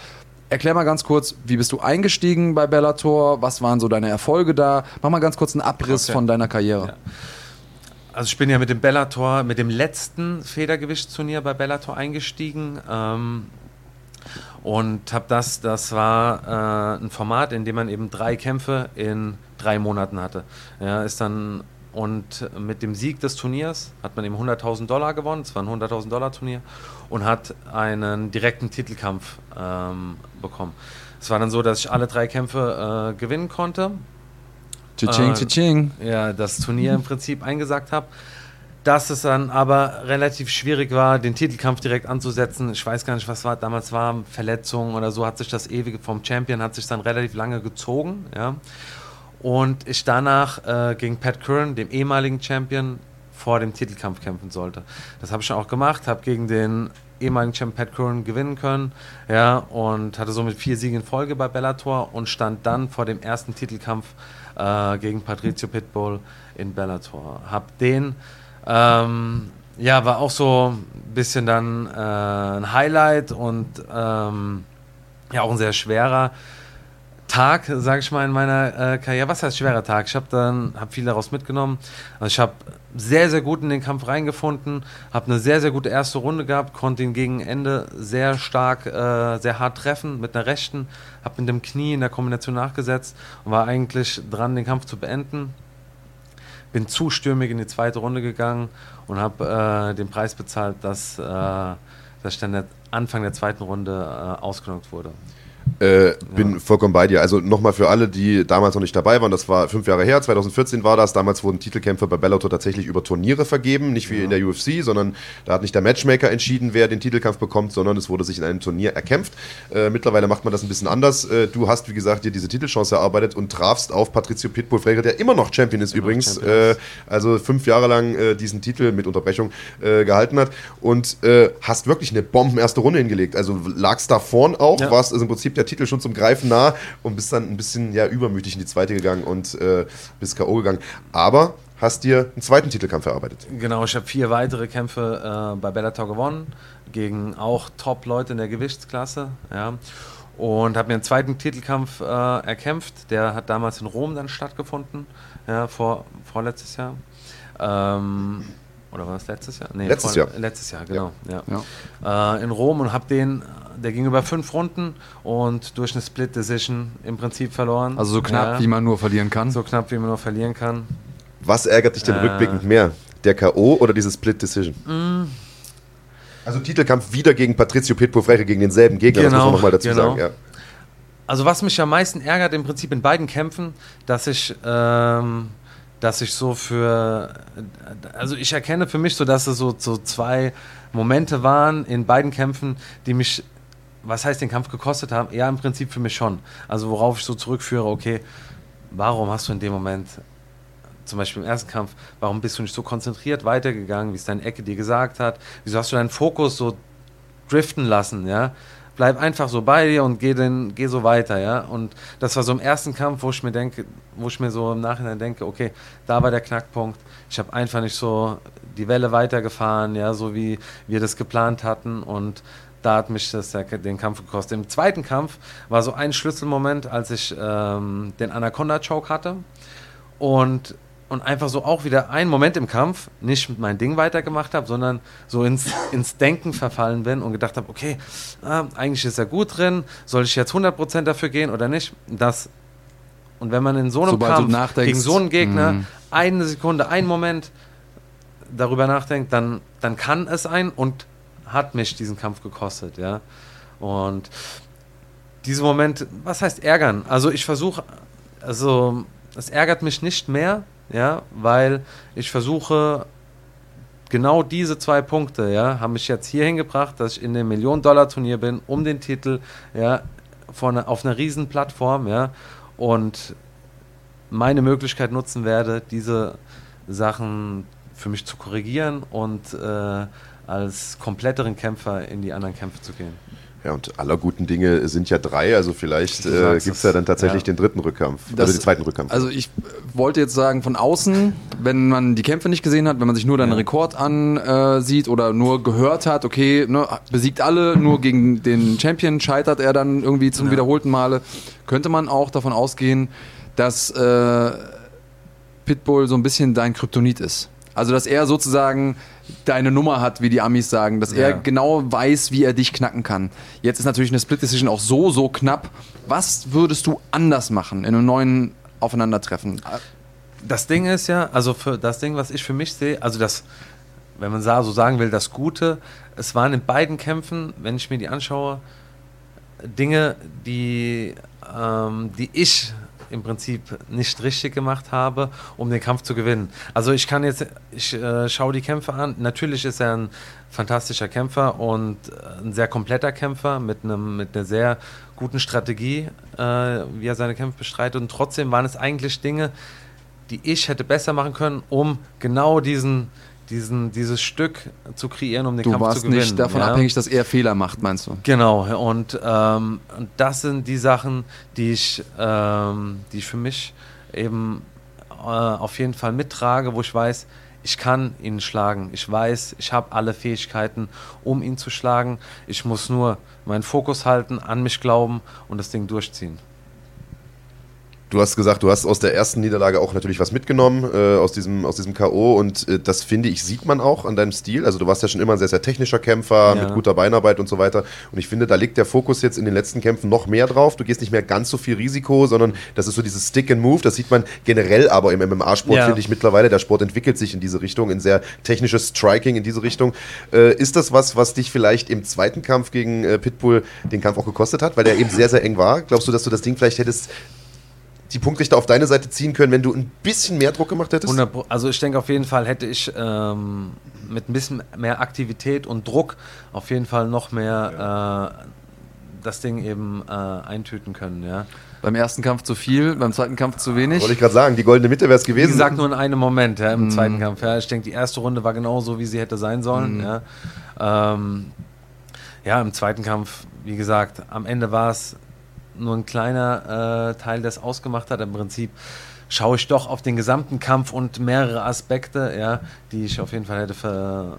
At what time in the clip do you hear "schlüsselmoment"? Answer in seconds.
226.13-226.87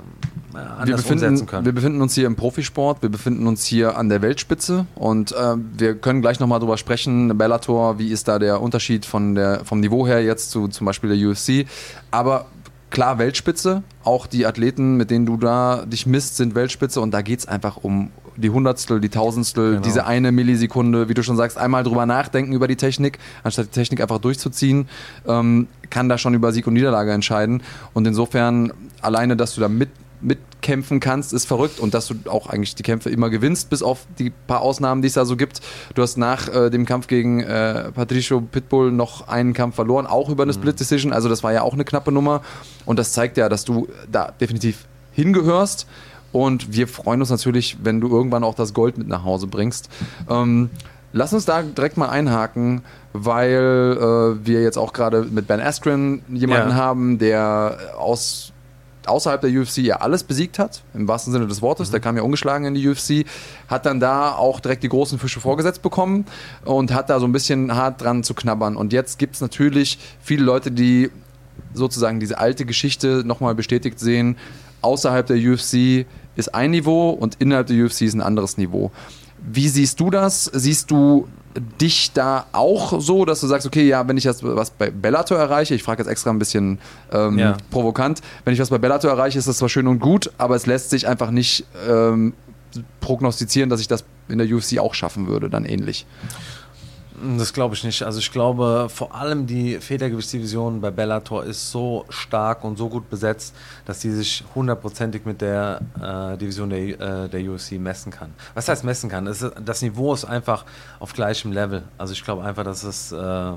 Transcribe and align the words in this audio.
wir 0.53 0.61
anders 0.61 1.01
umsetzen 1.01 1.19
befinden, 1.21 1.47
können. 1.47 1.67
wir 1.67 1.73
befinden 1.73 2.01
uns 2.01 2.15
hier 2.15 2.27
im 2.27 2.37
Profisport, 2.37 3.03
wir 3.03 3.09
befinden 3.09 3.47
uns 3.47 3.65
hier 3.65 3.97
an 3.97 4.09
der 4.09 4.23
Weltspitze 4.23 4.87
und 4.95 5.33
äh, 5.33 5.55
wir 5.77 5.97
können 5.97 6.23
gleich 6.23 6.41
nochmal 6.41 6.61
drüber 6.61 6.79
sprechen, 6.79 7.37
Bellator, 7.37 7.99
wie 7.99 8.11
ist 8.11 8.29
da 8.29 8.39
der 8.39 8.61
Unterschied 8.63 9.07
von 9.07 9.35
der, 9.35 9.65
vom 9.65 9.81
Niveau 9.81 10.07
her 10.07 10.23
jetzt 10.23 10.51
zu 10.51 10.69
zum 10.69 10.87
Beispiel 10.87 11.17
der 11.17 11.29
UFC. 11.29 11.67
Aber 12.11 12.47
klar, 12.91 13.19
Weltspitze, 13.19 13.83
auch 14.05 14.27
die 14.27 14.47
Athleten, 14.47 14.97
mit 14.97 15.11
denen 15.11 15.27
du 15.27 15.37
da 15.37 15.85
dich 15.85 16.07
misst, 16.07 16.37
sind 16.37 16.55
Weltspitze 16.55 17.01
und 17.01 17.11
da 17.11 17.23
geht 17.23 17.41
es 17.41 17.49
einfach 17.49 17.77
um 17.77 18.11
die 18.37 18.51
Hundertstel, 18.51 19.01
die 19.01 19.09
Tausendstel, 19.09 19.71
Genau. 19.73 19.83
diese 19.83 20.07
eine 20.07 20.33
Millisekunde, 20.33 21.09
wie 21.09 21.15
du 21.15 21.23
schon 21.23 21.37
sagst, 21.37 21.59
einmal 21.59 21.85
drüber 21.85 22.07
nachdenken 22.07 22.53
über 22.53 22.69
die 22.69 22.77
Technik, 22.77 23.19
anstatt 23.43 23.67
die 23.67 23.71
Technik 23.71 24.01
einfach 24.01 24.19
durchzuziehen, 24.19 24.89
ähm, 25.27 25.69
kann 25.91 26.09
da 26.09 26.19
schon 26.19 26.35
über 26.35 26.53
Sieg 26.53 26.67
und 26.67 26.75
Niederlage 26.75 27.13
entscheiden. 27.13 27.63
Und 27.95 28.07
insofern, 28.07 28.73
alleine, 29.01 29.37
dass 29.37 29.55
du 29.55 29.61
da 29.61 29.69
mit, 29.69 29.91
mitkämpfen 30.21 30.99
kannst, 30.99 31.33
ist 31.33 31.47
verrückt 31.47 31.79
und 31.79 31.93
dass 31.95 32.09
du 32.09 32.15
auch 32.29 32.49
eigentlich 32.49 32.75
die 32.75 32.83
Kämpfe 32.83 33.11
immer 33.11 33.29
gewinnst, 33.31 33.69
bis 33.71 33.83
auf 33.83 34.07
die 34.19 34.31
paar 34.31 34.63
Ausnahmen, 34.63 35.03
die 35.03 35.09
es 35.09 35.15
da 35.15 35.25
so 35.25 35.37
gibt. 35.37 35.61
Du 35.95 36.03
hast 36.03 36.17
nach 36.17 36.49
äh, 36.49 36.71
dem 36.71 36.87
Kampf 36.87 37.07
gegen 37.07 37.41
äh, 37.41 37.93
Patricio 37.93 38.41
Pitbull 38.41 38.91
noch 38.93 39.29
einen 39.29 39.53
Kampf 39.53 39.75
verloren, 39.77 40.07
auch 40.07 40.29
über 40.31 40.45
eine 40.45 40.53
Split 40.55 40.81
Decision, 40.81 41.13
also 41.13 41.29
das 41.29 41.43
war 41.43 41.53
ja 41.53 41.63
auch 41.63 41.75
eine 41.75 41.85
knappe 41.85 42.11
Nummer 42.13 42.43
und 42.87 42.99
das 42.99 43.13
zeigt 43.13 43.37
ja, 43.37 43.49
dass 43.49 43.65
du 43.65 43.89
da 44.11 44.33
definitiv 44.41 44.87
hingehörst. 45.13 45.87
Und 46.37 46.73
wir 46.75 46.87
freuen 46.87 47.21
uns 47.21 47.31
natürlich, 47.31 47.79
wenn 47.83 48.01
du 48.01 48.09
irgendwann 48.09 48.45
auch 48.45 48.55
das 48.55 48.75
Gold 48.75 48.99
mit 48.99 49.09
nach 49.09 49.25
Hause 49.25 49.47
bringst. 49.47 49.89
Ähm, 50.29 50.69
lass 51.15 51.33
uns 51.33 51.47
da 51.47 51.63
direkt 51.63 51.97
mal 51.97 52.11
einhaken, 52.11 52.83
weil 53.15 53.97
äh, 54.43 54.47
wir 54.47 54.63
jetzt 54.63 54.77
auch 54.77 54.93
gerade 54.93 55.23
mit 55.23 55.47
Ben 55.47 55.61
Askren 55.61 56.21
jemanden 56.29 56.71
Ja. 56.71 56.75
haben, 56.77 57.19
der 57.19 57.79
aus 57.99 58.53
außerhalb 59.07 59.41
der 59.41 59.51
UFC 59.51 59.79
ja 59.79 59.97
alles 60.01 60.25
besiegt 60.25 60.59
hat, 60.59 60.83
im 60.93 61.07
wahrsten 61.09 61.33
Sinne 61.33 61.47
des 61.47 61.63
Wortes. 61.63 61.91
Der 61.93 62.01
kam 62.01 62.17
ja 62.17 62.23
ungeschlagen 62.23 62.67
in 62.67 62.75
die 62.75 62.87
UFC, 62.89 63.25
hat 63.69 63.87
dann 63.87 64.01
da 64.01 64.33
auch 64.33 64.59
direkt 64.61 64.83
die 64.83 64.89
großen 64.89 65.19
Fische 65.21 65.41
vorgesetzt 65.41 65.81
bekommen 65.81 66.27
und 66.65 66.93
hat 66.93 67.09
da 67.09 67.19
so 67.21 67.25
ein 67.27 67.31
bisschen 67.33 67.75
hart 67.75 68.03
dran 68.03 68.25
zu 68.25 68.35
knabbern. 68.35 68.77
Und 68.77 68.93
jetzt 68.93 69.19
gibt 69.21 69.37
es 69.37 69.41
natürlich 69.41 69.99
viele 70.21 70.43
Leute, 70.45 70.73
die 70.73 71.11
sozusagen 71.73 72.19
diese 72.21 72.39
alte 72.39 72.67
Geschichte 72.67 73.23
nochmal 73.25 73.55
bestätigt 73.55 74.01
sehen. 74.01 74.37
Außerhalb 74.83 75.25
der 75.27 75.37
UFC 75.37 76.05
ist 76.37 76.55
ein 76.55 76.71
Niveau 76.71 77.11
und 77.11 77.37
innerhalb 77.41 77.67
der 77.67 77.85
UFC 77.85 78.03
ist 78.03 78.15
ein 78.15 78.21
anderes 78.21 78.57
Niveau. 78.59 78.91
Wie 79.39 79.69
siehst 79.69 80.01
du 80.01 80.11
das? 80.11 80.45
Siehst 80.45 80.91
du 80.91 81.29
dich 81.81 82.13
da 82.13 82.47
auch 82.53 83.01
so, 83.01 83.25
dass 83.25 83.41
du 83.41 83.47
sagst, 83.47 83.67
okay, 83.67 83.87
ja, 83.87 84.07
wenn 84.07 84.19
ich 84.19 84.25
jetzt 84.25 84.43
was 84.45 84.71
bei 84.71 84.91
Bellator 84.91 85.39
erreiche, 85.39 85.75
ich 85.75 85.83
frage 85.83 86.03
jetzt 86.03 86.11
extra 86.11 86.31
ein 86.31 86.39
bisschen 86.39 86.79
ähm, 87.13 87.39
Ja. 87.39 87.57
provokant, 87.71 88.21
wenn 88.45 88.53
ich 88.53 88.61
was 88.61 88.69
bei 88.69 88.77
Bellator 88.79 89.11
erreiche, 89.11 89.39
ist 89.39 89.49
das 89.49 89.57
zwar 89.59 89.69
schön 89.71 89.87
und 89.87 89.99
gut, 90.01 90.31
aber 90.37 90.55
es 90.57 90.67
lässt 90.67 90.91
sich 90.91 91.09
einfach 91.09 91.31
nicht 91.31 91.65
ähm, 91.89 92.35
prognostizieren, 93.01 93.71
dass 93.71 93.81
ich 93.81 93.89
das 93.89 94.05
in 94.29 94.39
der 94.39 94.47
UFC 94.55 94.79
auch 94.79 94.93
schaffen 94.95 95.29
würde, 95.29 95.49
dann 95.49 95.65
ähnlich. 95.65 96.05
Das 97.39 97.53
glaube 97.55 97.75
ich 97.75 97.83
nicht. 97.83 98.03
Also 98.03 98.19
ich 98.19 98.31
glaube, 98.31 98.89
vor 98.91 99.15
allem 99.15 99.47
die 99.47 99.79
Federgewichtsdivision 99.81 100.81
bei 100.83 100.91
Bellator 100.91 101.45
ist 101.45 101.71
so 101.71 102.05
stark 102.11 102.63
und 102.63 102.77
so 102.77 102.91
gut 102.91 103.09
besetzt, 103.09 103.55
dass 103.87 104.03
sie 104.03 104.11
sich 104.11 104.45
hundertprozentig 104.55 105.25
mit 105.25 105.41
der 105.41 105.81
äh, 105.99 106.37
Division 106.37 106.69
der, 106.69 107.25
äh, 107.25 107.29
der 107.29 107.51
UFC 107.51 107.73
messen 107.73 108.13
kann. 108.13 108.35
Was 108.55 108.69
heißt 108.69 108.85
messen 108.85 109.09
kann? 109.09 109.27
Ist, 109.27 109.51
das 109.65 109.81
Niveau 109.81 110.13
ist 110.13 110.27
einfach 110.27 110.67
auf 111.01 111.15
gleichem 111.15 111.53
Level. 111.53 111.85
Also 111.97 112.13
ich 112.13 112.23
glaube 112.23 112.45
einfach, 112.45 112.65
dass 112.65 112.83
es 112.83 113.13
äh, 113.13 113.53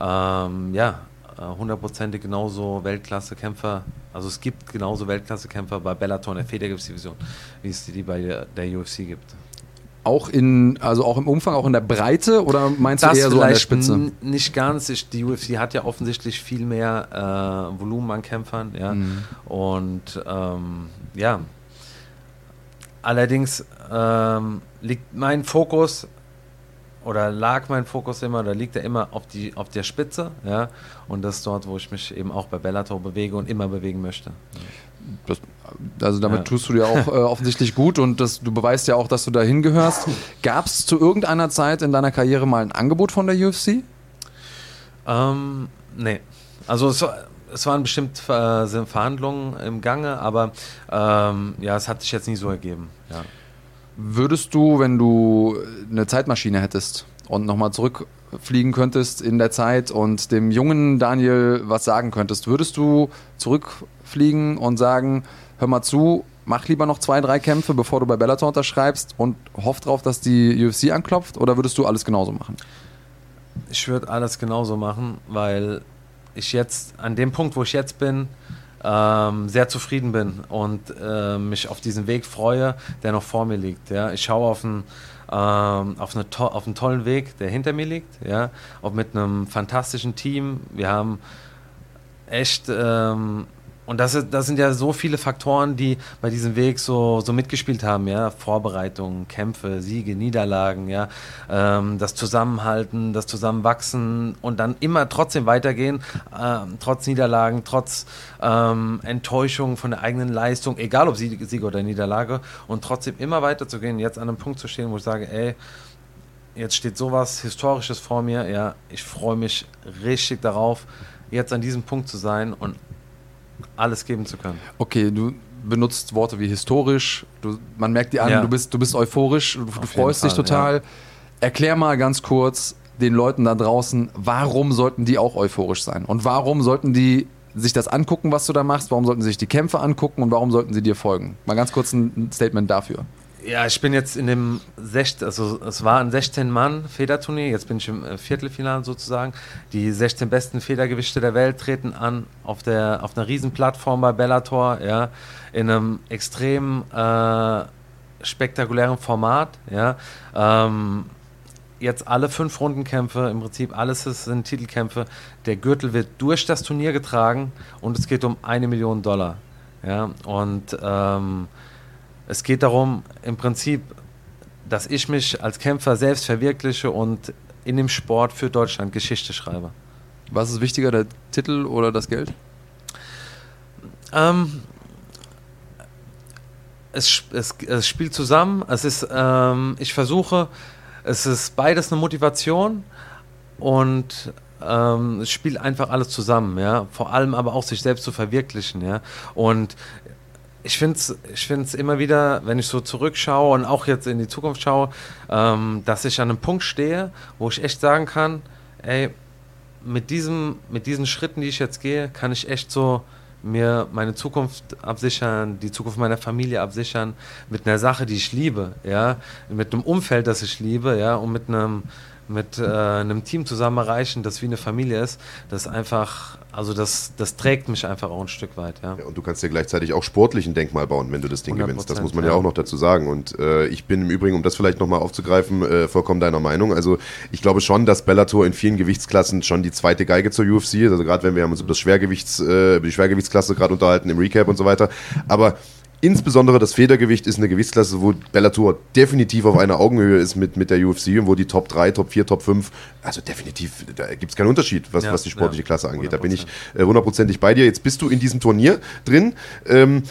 ähm, 0.00 0.74
ja 0.74 1.00
hundertprozentig 1.38 2.22
genauso 2.22 2.82
Weltklasse-Kämpfer, 2.82 3.84
also 4.12 4.28
es 4.28 4.40
gibt 4.40 4.72
genauso 4.72 5.06
Weltklasse-Kämpfer 5.06 5.78
bei 5.78 5.94
Bellator 5.94 6.32
in 6.32 6.38
der 6.38 6.46
Federgewichtsdivision, 6.46 7.14
wie 7.62 7.68
es 7.68 7.84
die 7.84 8.02
bei 8.02 8.46
der 8.56 8.78
UFC 8.78 8.98
gibt. 8.98 9.34
Auch 10.04 10.28
in, 10.28 10.78
also 10.80 11.04
auch 11.04 11.18
im 11.18 11.28
Umfang, 11.28 11.54
auch 11.54 11.66
in 11.66 11.72
der 11.72 11.80
Breite 11.80 12.44
oder 12.44 12.70
meinst 12.70 13.04
du 13.04 13.08
Das 13.08 13.18
eher 13.18 13.30
so 13.30 13.42
an 13.42 13.48
der 13.48 13.56
Spitze? 13.56 14.12
nicht 14.22 14.54
ganz. 14.54 14.88
Ich, 14.88 15.08
die 15.08 15.24
UFC 15.24 15.58
hat 15.58 15.74
ja 15.74 15.84
offensichtlich 15.84 16.40
viel 16.40 16.64
mehr 16.64 17.72
äh, 17.76 17.80
Volumen 17.80 18.10
an 18.10 18.22
Kämpfern. 18.22 18.74
Ja? 18.78 18.94
Mhm. 18.94 19.24
Und 19.46 20.22
ähm, 20.26 20.88
ja, 21.14 21.40
allerdings, 23.02 23.64
ähm, 23.92 24.62
liegt 24.80 25.14
mein 25.14 25.44
Fokus 25.44 26.06
oder 27.04 27.30
lag 27.30 27.68
mein 27.68 27.84
Fokus 27.86 28.22
immer 28.22 28.40
oder 28.40 28.54
liegt 28.54 28.76
er 28.76 28.82
immer 28.82 29.08
auf, 29.12 29.26
die, 29.26 29.56
auf 29.56 29.68
der 29.68 29.82
Spitze. 29.82 30.30
Ja? 30.44 30.68
Und 31.08 31.22
das 31.22 31.36
ist 31.36 31.46
dort, 31.46 31.66
wo 31.66 31.76
ich 31.76 31.90
mich 31.90 32.16
eben 32.16 32.30
auch 32.30 32.46
bei 32.46 32.58
Bellator 32.58 33.00
bewege 33.00 33.36
und 33.36 33.48
immer 33.48 33.68
bewegen 33.68 34.00
möchte. 34.00 34.30
Das, 35.26 35.40
also 36.00 36.18
damit 36.18 36.38
Ja. 36.38 36.44
tust 36.44 36.68
du 36.68 36.72
dir 36.74 36.86
auch 36.86 37.06
äh, 37.08 37.10
offensichtlich 37.10 37.74
gut 37.74 37.98
und 37.98 38.20
das, 38.20 38.40
du 38.40 38.52
beweist 38.52 38.88
ja 38.88 38.96
auch, 38.96 39.08
dass 39.08 39.24
du 39.24 39.30
da 39.30 39.42
hingehörst. 39.42 40.08
Gab 40.42 40.66
es 40.66 40.86
zu 40.86 40.98
irgendeiner 40.98 41.50
Zeit 41.50 41.82
in 41.82 41.92
deiner 41.92 42.10
Karriere 42.10 42.46
mal 42.46 42.62
ein 42.62 42.72
Angebot 42.72 43.12
von 43.12 43.26
der 43.26 43.36
UFC? 43.36 43.82
Ähm, 45.06 45.68
nee. 45.96 46.20
Also 46.66 46.88
es, 46.88 47.04
es 47.52 47.66
waren 47.66 47.82
bestimmt 47.82 48.20
äh, 48.28 48.66
sind 48.66 48.88
Verhandlungen 48.88 49.58
im 49.60 49.80
Gange, 49.80 50.18
aber 50.20 50.52
ähm, 50.90 51.54
ja, 51.60 51.76
es 51.76 51.88
hat 51.88 52.02
sich 52.02 52.12
jetzt 52.12 52.28
nicht 52.28 52.38
so 52.38 52.50
ergeben. 52.50 52.88
Ja. 53.10 53.22
Würdest 53.96 54.54
du, 54.54 54.78
wenn 54.78 54.98
du 54.98 55.56
eine 55.90 56.06
Zeitmaschine 56.06 56.60
hättest 56.60 57.06
und 57.26 57.46
nochmal 57.46 57.72
zurückfliegen 57.72 58.72
könntest 58.72 59.20
in 59.22 59.38
der 59.38 59.50
Zeit 59.50 59.90
und 59.90 60.30
dem 60.30 60.50
jungen 60.50 60.98
Daniel 60.98 61.62
was 61.64 61.84
sagen 61.84 62.10
könntest, 62.10 62.46
würdest 62.46 62.76
du 62.76 63.10
zurückfliegen 63.38 64.56
und 64.58 64.76
sagen, 64.76 65.24
hör 65.58 65.68
mal 65.68 65.82
zu, 65.82 66.24
mach 66.44 66.66
lieber 66.66 66.86
noch 66.86 66.98
zwei, 66.98 67.20
drei 67.20 67.38
Kämpfe, 67.38 67.74
bevor 67.74 68.00
du 68.00 68.06
bei 68.06 68.16
Bellator 68.16 68.48
unterschreibst 68.48 69.14
und 69.18 69.36
hoff 69.56 69.80
drauf, 69.80 70.02
dass 70.02 70.20
die 70.20 70.66
UFC 70.66 70.90
anklopft? 70.90 71.38
Oder 71.38 71.56
würdest 71.56 71.76
du 71.78 71.86
alles 71.86 72.04
genauso 72.04 72.32
machen? 72.32 72.56
Ich 73.70 73.86
würde 73.88 74.08
alles 74.08 74.38
genauso 74.38 74.76
machen, 74.76 75.18
weil 75.28 75.82
ich 76.34 76.52
jetzt 76.52 76.94
an 76.98 77.16
dem 77.16 77.32
Punkt, 77.32 77.56
wo 77.56 77.62
ich 77.62 77.72
jetzt 77.72 77.98
bin, 77.98 78.28
ähm, 78.84 79.48
sehr 79.48 79.68
zufrieden 79.68 80.12
bin 80.12 80.40
und 80.48 80.94
äh, 81.00 81.38
mich 81.38 81.68
auf 81.68 81.80
diesen 81.80 82.06
Weg 82.06 82.24
freue, 82.24 82.76
der 83.02 83.12
noch 83.12 83.22
vor 83.22 83.44
mir 83.44 83.56
liegt. 83.56 83.90
Ja? 83.90 84.12
Ich 84.12 84.22
schaue 84.22 84.48
auf 84.48 84.64
einen, 84.64 84.84
ähm, 85.30 85.96
auf, 85.98 86.14
eine 86.14 86.30
to 86.30 86.46
auf 86.46 86.66
einen 86.66 86.76
tollen 86.76 87.04
Weg, 87.04 87.36
der 87.38 87.50
hinter 87.50 87.72
mir 87.72 87.86
liegt, 87.86 88.24
ja? 88.24 88.50
auch 88.80 88.92
mit 88.92 89.16
einem 89.16 89.46
fantastischen 89.46 90.14
Team. 90.14 90.60
Wir 90.70 90.88
haben 90.88 91.18
echt, 92.26 92.68
ähm, 92.68 93.46
und 93.88 93.96
das, 93.96 94.18
das 94.30 94.44
sind 94.44 94.58
ja 94.58 94.74
so 94.74 94.92
viele 94.92 95.16
Faktoren, 95.16 95.74
die 95.74 95.96
bei 96.20 96.28
diesem 96.28 96.56
Weg 96.56 96.78
so, 96.78 97.22
so 97.22 97.32
mitgespielt 97.32 97.82
haben, 97.82 98.06
ja, 98.06 98.30
Vorbereitungen, 98.30 99.26
Kämpfe, 99.28 99.80
Siege, 99.80 100.14
Niederlagen, 100.14 100.88
ja, 100.88 101.08
ähm, 101.48 101.96
das 101.96 102.14
Zusammenhalten, 102.14 103.14
das 103.14 103.24
Zusammenwachsen 103.24 104.36
und 104.42 104.60
dann 104.60 104.76
immer 104.80 105.08
trotzdem 105.08 105.46
weitergehen, 105.46 106.02
ähm, 106.38 106.76
trotz 106.80 107.06
Niederlagen, 107.06 107.62
trotz 107.64 108.04
ähm, 108.42 109.00
Enttäuschung 109.04 109.78
von 109.78 109.92
der 109.92 110.02
eigenen 110.02 110.28
Leistung, 110.28 110.76
egal 110.76 111.08
ob 111.08 111.16
Sieg, 111.16 111.42
Sieg 111.48 111.64
oder 111.64 111.82
Niederlage, 111.82 112.42
und 112.66 112.84
trotzdem 112.84 113.14
immer 113.18 113.40
weiterzugehen, 113.40 113.98
jetzt 113.98 114.18
an 114.18 114.28
einem 114.28 114.36
Punkt 114.36 114.58
zu 114.58 114.68
stehen, 114.68 114.90
wo 114.90 114.98
ich 114.98 115.02
sage, 115.02 115.32
ey, 115.32 115.54
jetzt 116.54 116.76
steht 116.76 116.98
sowas 116.98 117.40
Historisches 117.40 117.98
vor 118.00 118.20
mir, 118.20 118.50
ja, 118.50 118.74
ich 118.90 119.02
freue 119.02 119.36
mich 119.36 119.64
richtig 120.04 120.42
darauf, 120.42 120.84
jetzt 121.30 121.54
an 121.54 121.62
diesem 121.62 121.84
Punkt 121.84 122.06
zu 122.06 122.18
sein 122.18 122.52
und 122.52 122.76
alles 123.76 124.04
geben 124.04 124.26
zu 124.26 124.36
können. 124.36 124.58
Okay, 124.78 125.10
du 125.10 125.32
benutzt 125.64 126.14
Worte 126.14 126.38
wie 126.38 126.48
historisch, 126.48 127.26
du, 127.42 127.58
man 127.76 127.92
merkt 127.92 128.12
dir 128.12 128.22
an, 128.24 128.30
Ja. 128.30 128.40
du, 128.42 128.48
bist, 128.48 128.72
du 128.72 128.78
bist 128.78 128.94
euphorisch, 128.94 129.54
du, 129.54 129.64
du 129.64 129.86
freust 129.86 130.24
dich 130.24 130.32
Fall, 130.32 130.44
total. 130.44 130.82
Erklär 131.40 131.76
mal 131.76 131.96
ganz 131.96 132.22
kurz 132.22 132.76
den 133.00 133.14
Leuten 133.14 133.44
da 133.44 133.54
draußen, 133.54 134.10
warum 134.14 134.72
sollten 134.72 135.04
die 135.04 135.18
auch 135.18 135.36
euphorisch 135.36 135.82
sein? 135.84 136.04
Und 136.04 136.24
warum 136.24 136.62
sollten 136.62 136.92
die 136.92 137.26
sich 137.54 137.72
das 137.72 137.88
angucken, 137.88 138.30
was 138.32 138.46
du 138.46 138.52
da 138.52 138.62
machst? 138.62 138.90
Warum 138.90 139.04
sollten 139.04 139.22
sie 139.22 139.28
sich 139.28 139.36
die 139.36 139.46
Kämpfe 139.46 139.80
angucken 139.80 140.22
und 140.22 140.30
warum 140.30 140.50
sollten 140.50 140.72
sie 140.72 140.82
dir 140.82 140.94
folgen? 140.94 141.36
Mal 141.46 141.54
ganz 141.54 141.72
kurz 141.72 141.92
ein 141.92 142.30
Statement 142.32 142.70
dafür. 142.70 143.04
Ja, 143.48 143.64
ich 143.64 143.80
bin 143.80 143.94
jetzt 143.94 144.14
in 144.18 144.26
dem 144.26 144.60
16, 144.76 145.24
also 145.24 145.58
es 145.64 145.82
war 145.82 146.00
ein 146.00 146.10
16-Mann-Federturnier, 146.10 147.48
jetzt 147.48 147.66
bin 147.66 147.78
ich 147.78 147.88
im 147.88 148.04
äh, 148.04 148.18
Viertelfinale 148.18 148.84
sozusagen. 148.84 149.32
Die 149.72 149.90
16 149.90 150.28
besten 150.28 150.60
Federgewichte 150.60 151.22
der 151.22 151.32
Welt 151.32 151.56
treten 151.56 151.94
an 151.94 152.26
auf, 152.44 152.62
der, 152.62 153.00
auf 153.02 153.16
einer 153.16 153.26
riesen 153.26 153.52
Plattform 153.52 154.02
bei 154.02 154.12
Bellator, 154.12 154.82
ja, 154.82 155.08
in 155.54 155.70
einem 155.70 156.00
extrem 156.10 156.84
äh, 156.92 157.64
spektakulären 158.20 158.98
Format, 158.98 159.58
ja. 159.70 159.96
Ähm, 160.34 161.06
jetzt 161.80 162.06
alle 162.06 162.28
fünf 162.28 162.60
Rundenkämpfe, 162.60 163.30
im 163.30 163.40
Prinzip 163.40 163.74
alles 163.74 164.02
sind 164.02 164.46
Titelkämpfe. 164.46 165.06
Der 165.46 165.56
Gürtel 165.56 165.94
wird 165.94 166.08
durch 166.18 166.44
das 166.44 166.64
Turnier 166.64 166.92
getragen 166.92 167.52
und 167.80 167.98
es 167.98 168.08
geht 168.08 168.24
um 168.24 168.36
eine 168.42 168.68
Million 168.68 169.00
Dollar. 169.00 169.36
Ja, 169.82 170.10
und 170.26 170.76
ähm, 170.82 171.48
es 172.28 172.42
geht 172.42 172.62
darum, 172.62 173.02
im 173.22 173.36
Prinzip, 173.36 173.80
dass 174.68 174.86
ich 174.86 175.08
mich 175.08 175.42
als 175.42 175.58
Kämpfer 175.58 175.96
selbst 175.96 176.26
verwirkliche 176.26 176.90
und 176.90 177.32
in 177.64 177.78
dem 177.78 177.88
Sport 177.88 178.34
für 178.34 178.50
Deutschland 178.50 178.92
Geschichte 178.92 179.32
schreibe. 179.32 179.70
Was 180.30 180.50
ist 180.50 180.60
wichtiger, 180.60 180.90
der 180.90 181.06
Titel 181.32 181.64
oder 181.64 181.90
das 181.90 182.06
Geld? 182.06 182.32
Ähm, 184.12 184.62
es, 186.92 187.22
es, 187.32 187.54
es 187.66 187.88
spielt 187.88 188.12
zusammen. 188.12 188.62
Es 188.68 188.84
ist, 188.84 189.08
ähm, 189.10 189.76
ich 189.78 189.94
versuche, 189.94 190.48
es 191.04 191.24
ist 191.24 191.56
beides 191.56 191.90
eine 191.90 191.98
Motivation 191.98 192.84
und 193.58 194.34
ähm, 194.62 195.22
es 195.22 195.30
spielt 195.30 195.56
einfach 195.56 195.88
alles 195.88 196.10
zusammen, 196.10 196.58
ja. 196.58 196.86
Vor 196.90 197.10
allem 197.14 197.34
aber 197.34 197.54
auch 197.54 197.62
sich 197.62 197.80
selbst 197.80 198.04
zu 198.04 198.12
verwirklichen, 198.12 198.82
ja. 198.82 199.00
Und 199.34 199.76
ich 200.62 200.78
finde 200.78 200.96
es 200.96 201.16
ich 201.32 201.46
find's 201.46 201.74
immer 201.74 201.98
wieder, 201.98 202.42
wenn 202.44 202.58
ich 202.58 202.66
so 202.66 202.80
zurückschaue 202.80 203.54
und 203.54 203.64
auch 203.64 203.86
jetzt 203.86 204.06
in 204.06 204.18
die 204.18 204.28
Zukunft 204.28 204.62
schaue, 204.62 204.90
ähm, 205.28 205.82
dass 205.84 206.04
ich 206.04 206.20
an 206.20 206.30
einem 206.30 206.38
Punkt 206.38 206.62
stehe, 206.62 207.10
wo 207.38 207.48
ich 207.48 207.62
echt 207.62 207.80
sagen 207.80 208.06
kann, 208.06 208.42
ey, 208.82 209.10
mit, 209.84 210.10
diesem, 210.10 210.56
mit 210.70 210.86
diesen 210.86 211.06
Schritten, 211.06 211.40
die 211.40 211.48
ich 211.48 211.58
jetzt 211.58 211.80
gehe, 211.80 212.08
kann 212.08 212.32
ich 212.32 212.48
echt 212.48 212.70
so 212.70 213.02
mir 213.42 213.86
meine 213.92 214.14
Zukunft 214.14 214.82
absichern, 214.82 215.60
die 215.60 215.70
Zukunft 215.70 215.98
meiner 215.98 216.16
Familie 216.16 216.60
absichern, 216.60 217.14
mit 217.48 217.66
einer 217.66 217.78
Sache, 217.78 218.04
die 218.04 218.16
ich 218.16 218.32
liebe, 218.32 218.74
ja, 218.82 219.16
mit 219.48 219.72
einem 219.72 219.82
Umfeld, 219.82 220.26
das 220.26 220.42
ich 220.42 220.58
liebe, 220.58 220.98
ja, 220.98 221.14
und 221.14 221.32
mit 221.32 221.48
einem 221.48 221.84
mit 222.28 222.58
äh, 222.58 222.64
einem 222.64 223.24
Team 223.24 223.46
zusammen 223.46 223.78
erreichen, 223.78 224.22
das 224.22 224.42
wie 224.42 224.46
eine 224.46 224.56
Familie 224.56 225.02
ist, 225.02 225.20
das 225.48 225.66
einfach, 225.66 226.38
also 226.52 226.74
das, 226.74 227.12
das 227.16 227.36
trägt 227.36 227.68
mich 227.68 227.86
einfach 227.86 228.10
auch 228.10 228.20
ein 228.20 228.28
Stück 228.28 228.56
weit, 228.56 228.76
ja. 228.82 228.96
Ja, 228.98 229.04
und 229.04 229.16
du 229.16 229.22
kannst 229.22 229.42
dir 229.42 229.48
gleichzeitig 229.48 229.92
auch 229.92 230.02
sportlich 230.02 230.46
ein 230.46 230.54
Denkmal 230.54 230.86
bauen, 230.86 231.10
wenn 231.10 231.22
du 231.22 231.28
das 231.28 231.42
Ding 231.42 231.56
100%, 231.56 231.58
gewinnst. 231.58 231.90
Das 231.90 232.02
muss 232.02 232.14
man 232.14 232.24
ja. 232.24 232.30
ja. 232.30 232.36
auch 232.36 232.42
noch 232.42 232.52
dazu 232.52 232.76
sagen. 232.76 233.08
Und 233.08 233.38
äh, 233.38 233.66
ich 233.66 233.84
bin 233.84 234.02
im 234.02 234.10
Übrigen, 234.10 234.36
um 234.36 234.42
das 234.42 234.56
vielleicht 234.56 234.80
nochmal 234.80 235.00
aufzugreifen, 235.00 235.62
äh, 235.62 235.88
vollkommen 235.88 236.20
deiner 236.20 236.40
Meinung. 236.40 236.72
Also 236.72 236.98
ich 237.32 237.42
glaube 237.42 237.60
schon, 237.60 237.86
dass 237.86 238.02
Bellator 238.02 238.46
in 238.46 238.52
vielen 238.52 238.76
Gewichtsklassen 238.76 239.42
schon 239.42 239.62
die 239.62 239.70
zweite 239.70 240.06
Geige 240.06 240.30
zur 240.30 240.46
UFC 240.46 240.74
ist. 240.74 240.92
Also 240.92 241.04
gerade 241.04 241.22
wenn 241.22 241.36
wir 241.36 241.42
haben 241.42 241.52
uns 241.52 241.60
über 241.60 241.68
das 241.68 241.78
Schwergewichts, 241.78 242.40
äh, 242.40 242.76
über 242.76 242.86
die 242.86 242.92
Schwergewichtsklasse 242.92 243.54
gerade 243.54 243.74
unterhalten 243.74 244.10
im 244.10 244.18
Recap 244.18 244.48
und 244.48 244.56
so 244.56 244.64
weiter. 244.64 244.88
Aber 245.28 245.56
Insbesondere 246.00 246.60
das 246.60 246.74
Federgewicht 246.74 247.26
ist 247.26 247.38
eine 247.38 247.48
Gewichtsklasse, 247.48 248.00
wo 248.00 248.14
Bellator 248.30 248.78
definitiv 248.94 249.44
auf 249.46 249.58
einer 249.58 249.80
Augenhöhe 249.80 250.18
ist 250.18 250.36
mit, 250.36 250.56
mit 250.56 250.70
der 250.70 250.86
UFC 250.86 251.08
und 251.18 251.26
wo 251.26 251.34
die 251.34 251.46
Top 251.46 251.68
3, 251.68 251.90
Top 251.90 252.12
4, 252.12 252.24
Top 252.24 252.42
5, 252.42 252.70
also 253.02 253.20
definitiv, 253.20 253.84
da 253.96 254.14
gibt 254.14 254.30
es 254.30 254.36
keinen 254.36 254.46
Unterschied, 254.46 254.92
was, 254.92 255.04
Ja, 255.04 255.12
was 255.12 255.24
die 255.24 255.30
sportliche 255.30 255.62
ja, 255.62 255.66
Klasse 255.66 255.88
angeht. 255.88 256.12
Da 256.12 256.18
bin 256.18 256.30
ich 256.30 256.46
100%. 256.76 256.80
äh, 256.80 256.82
hundertprozentig 256.84 257.40
bei 257.40 257.52
dir. 257.52 257.64
Jetzt 257.64 257.82
bist 257.82 258.00
du 258.00 258.08
in 258.08 258.20
diesem 258.20 258.38
Turnier 258.38 258.80
drin. 259.04 259.34
Ähm, 259.66 260.04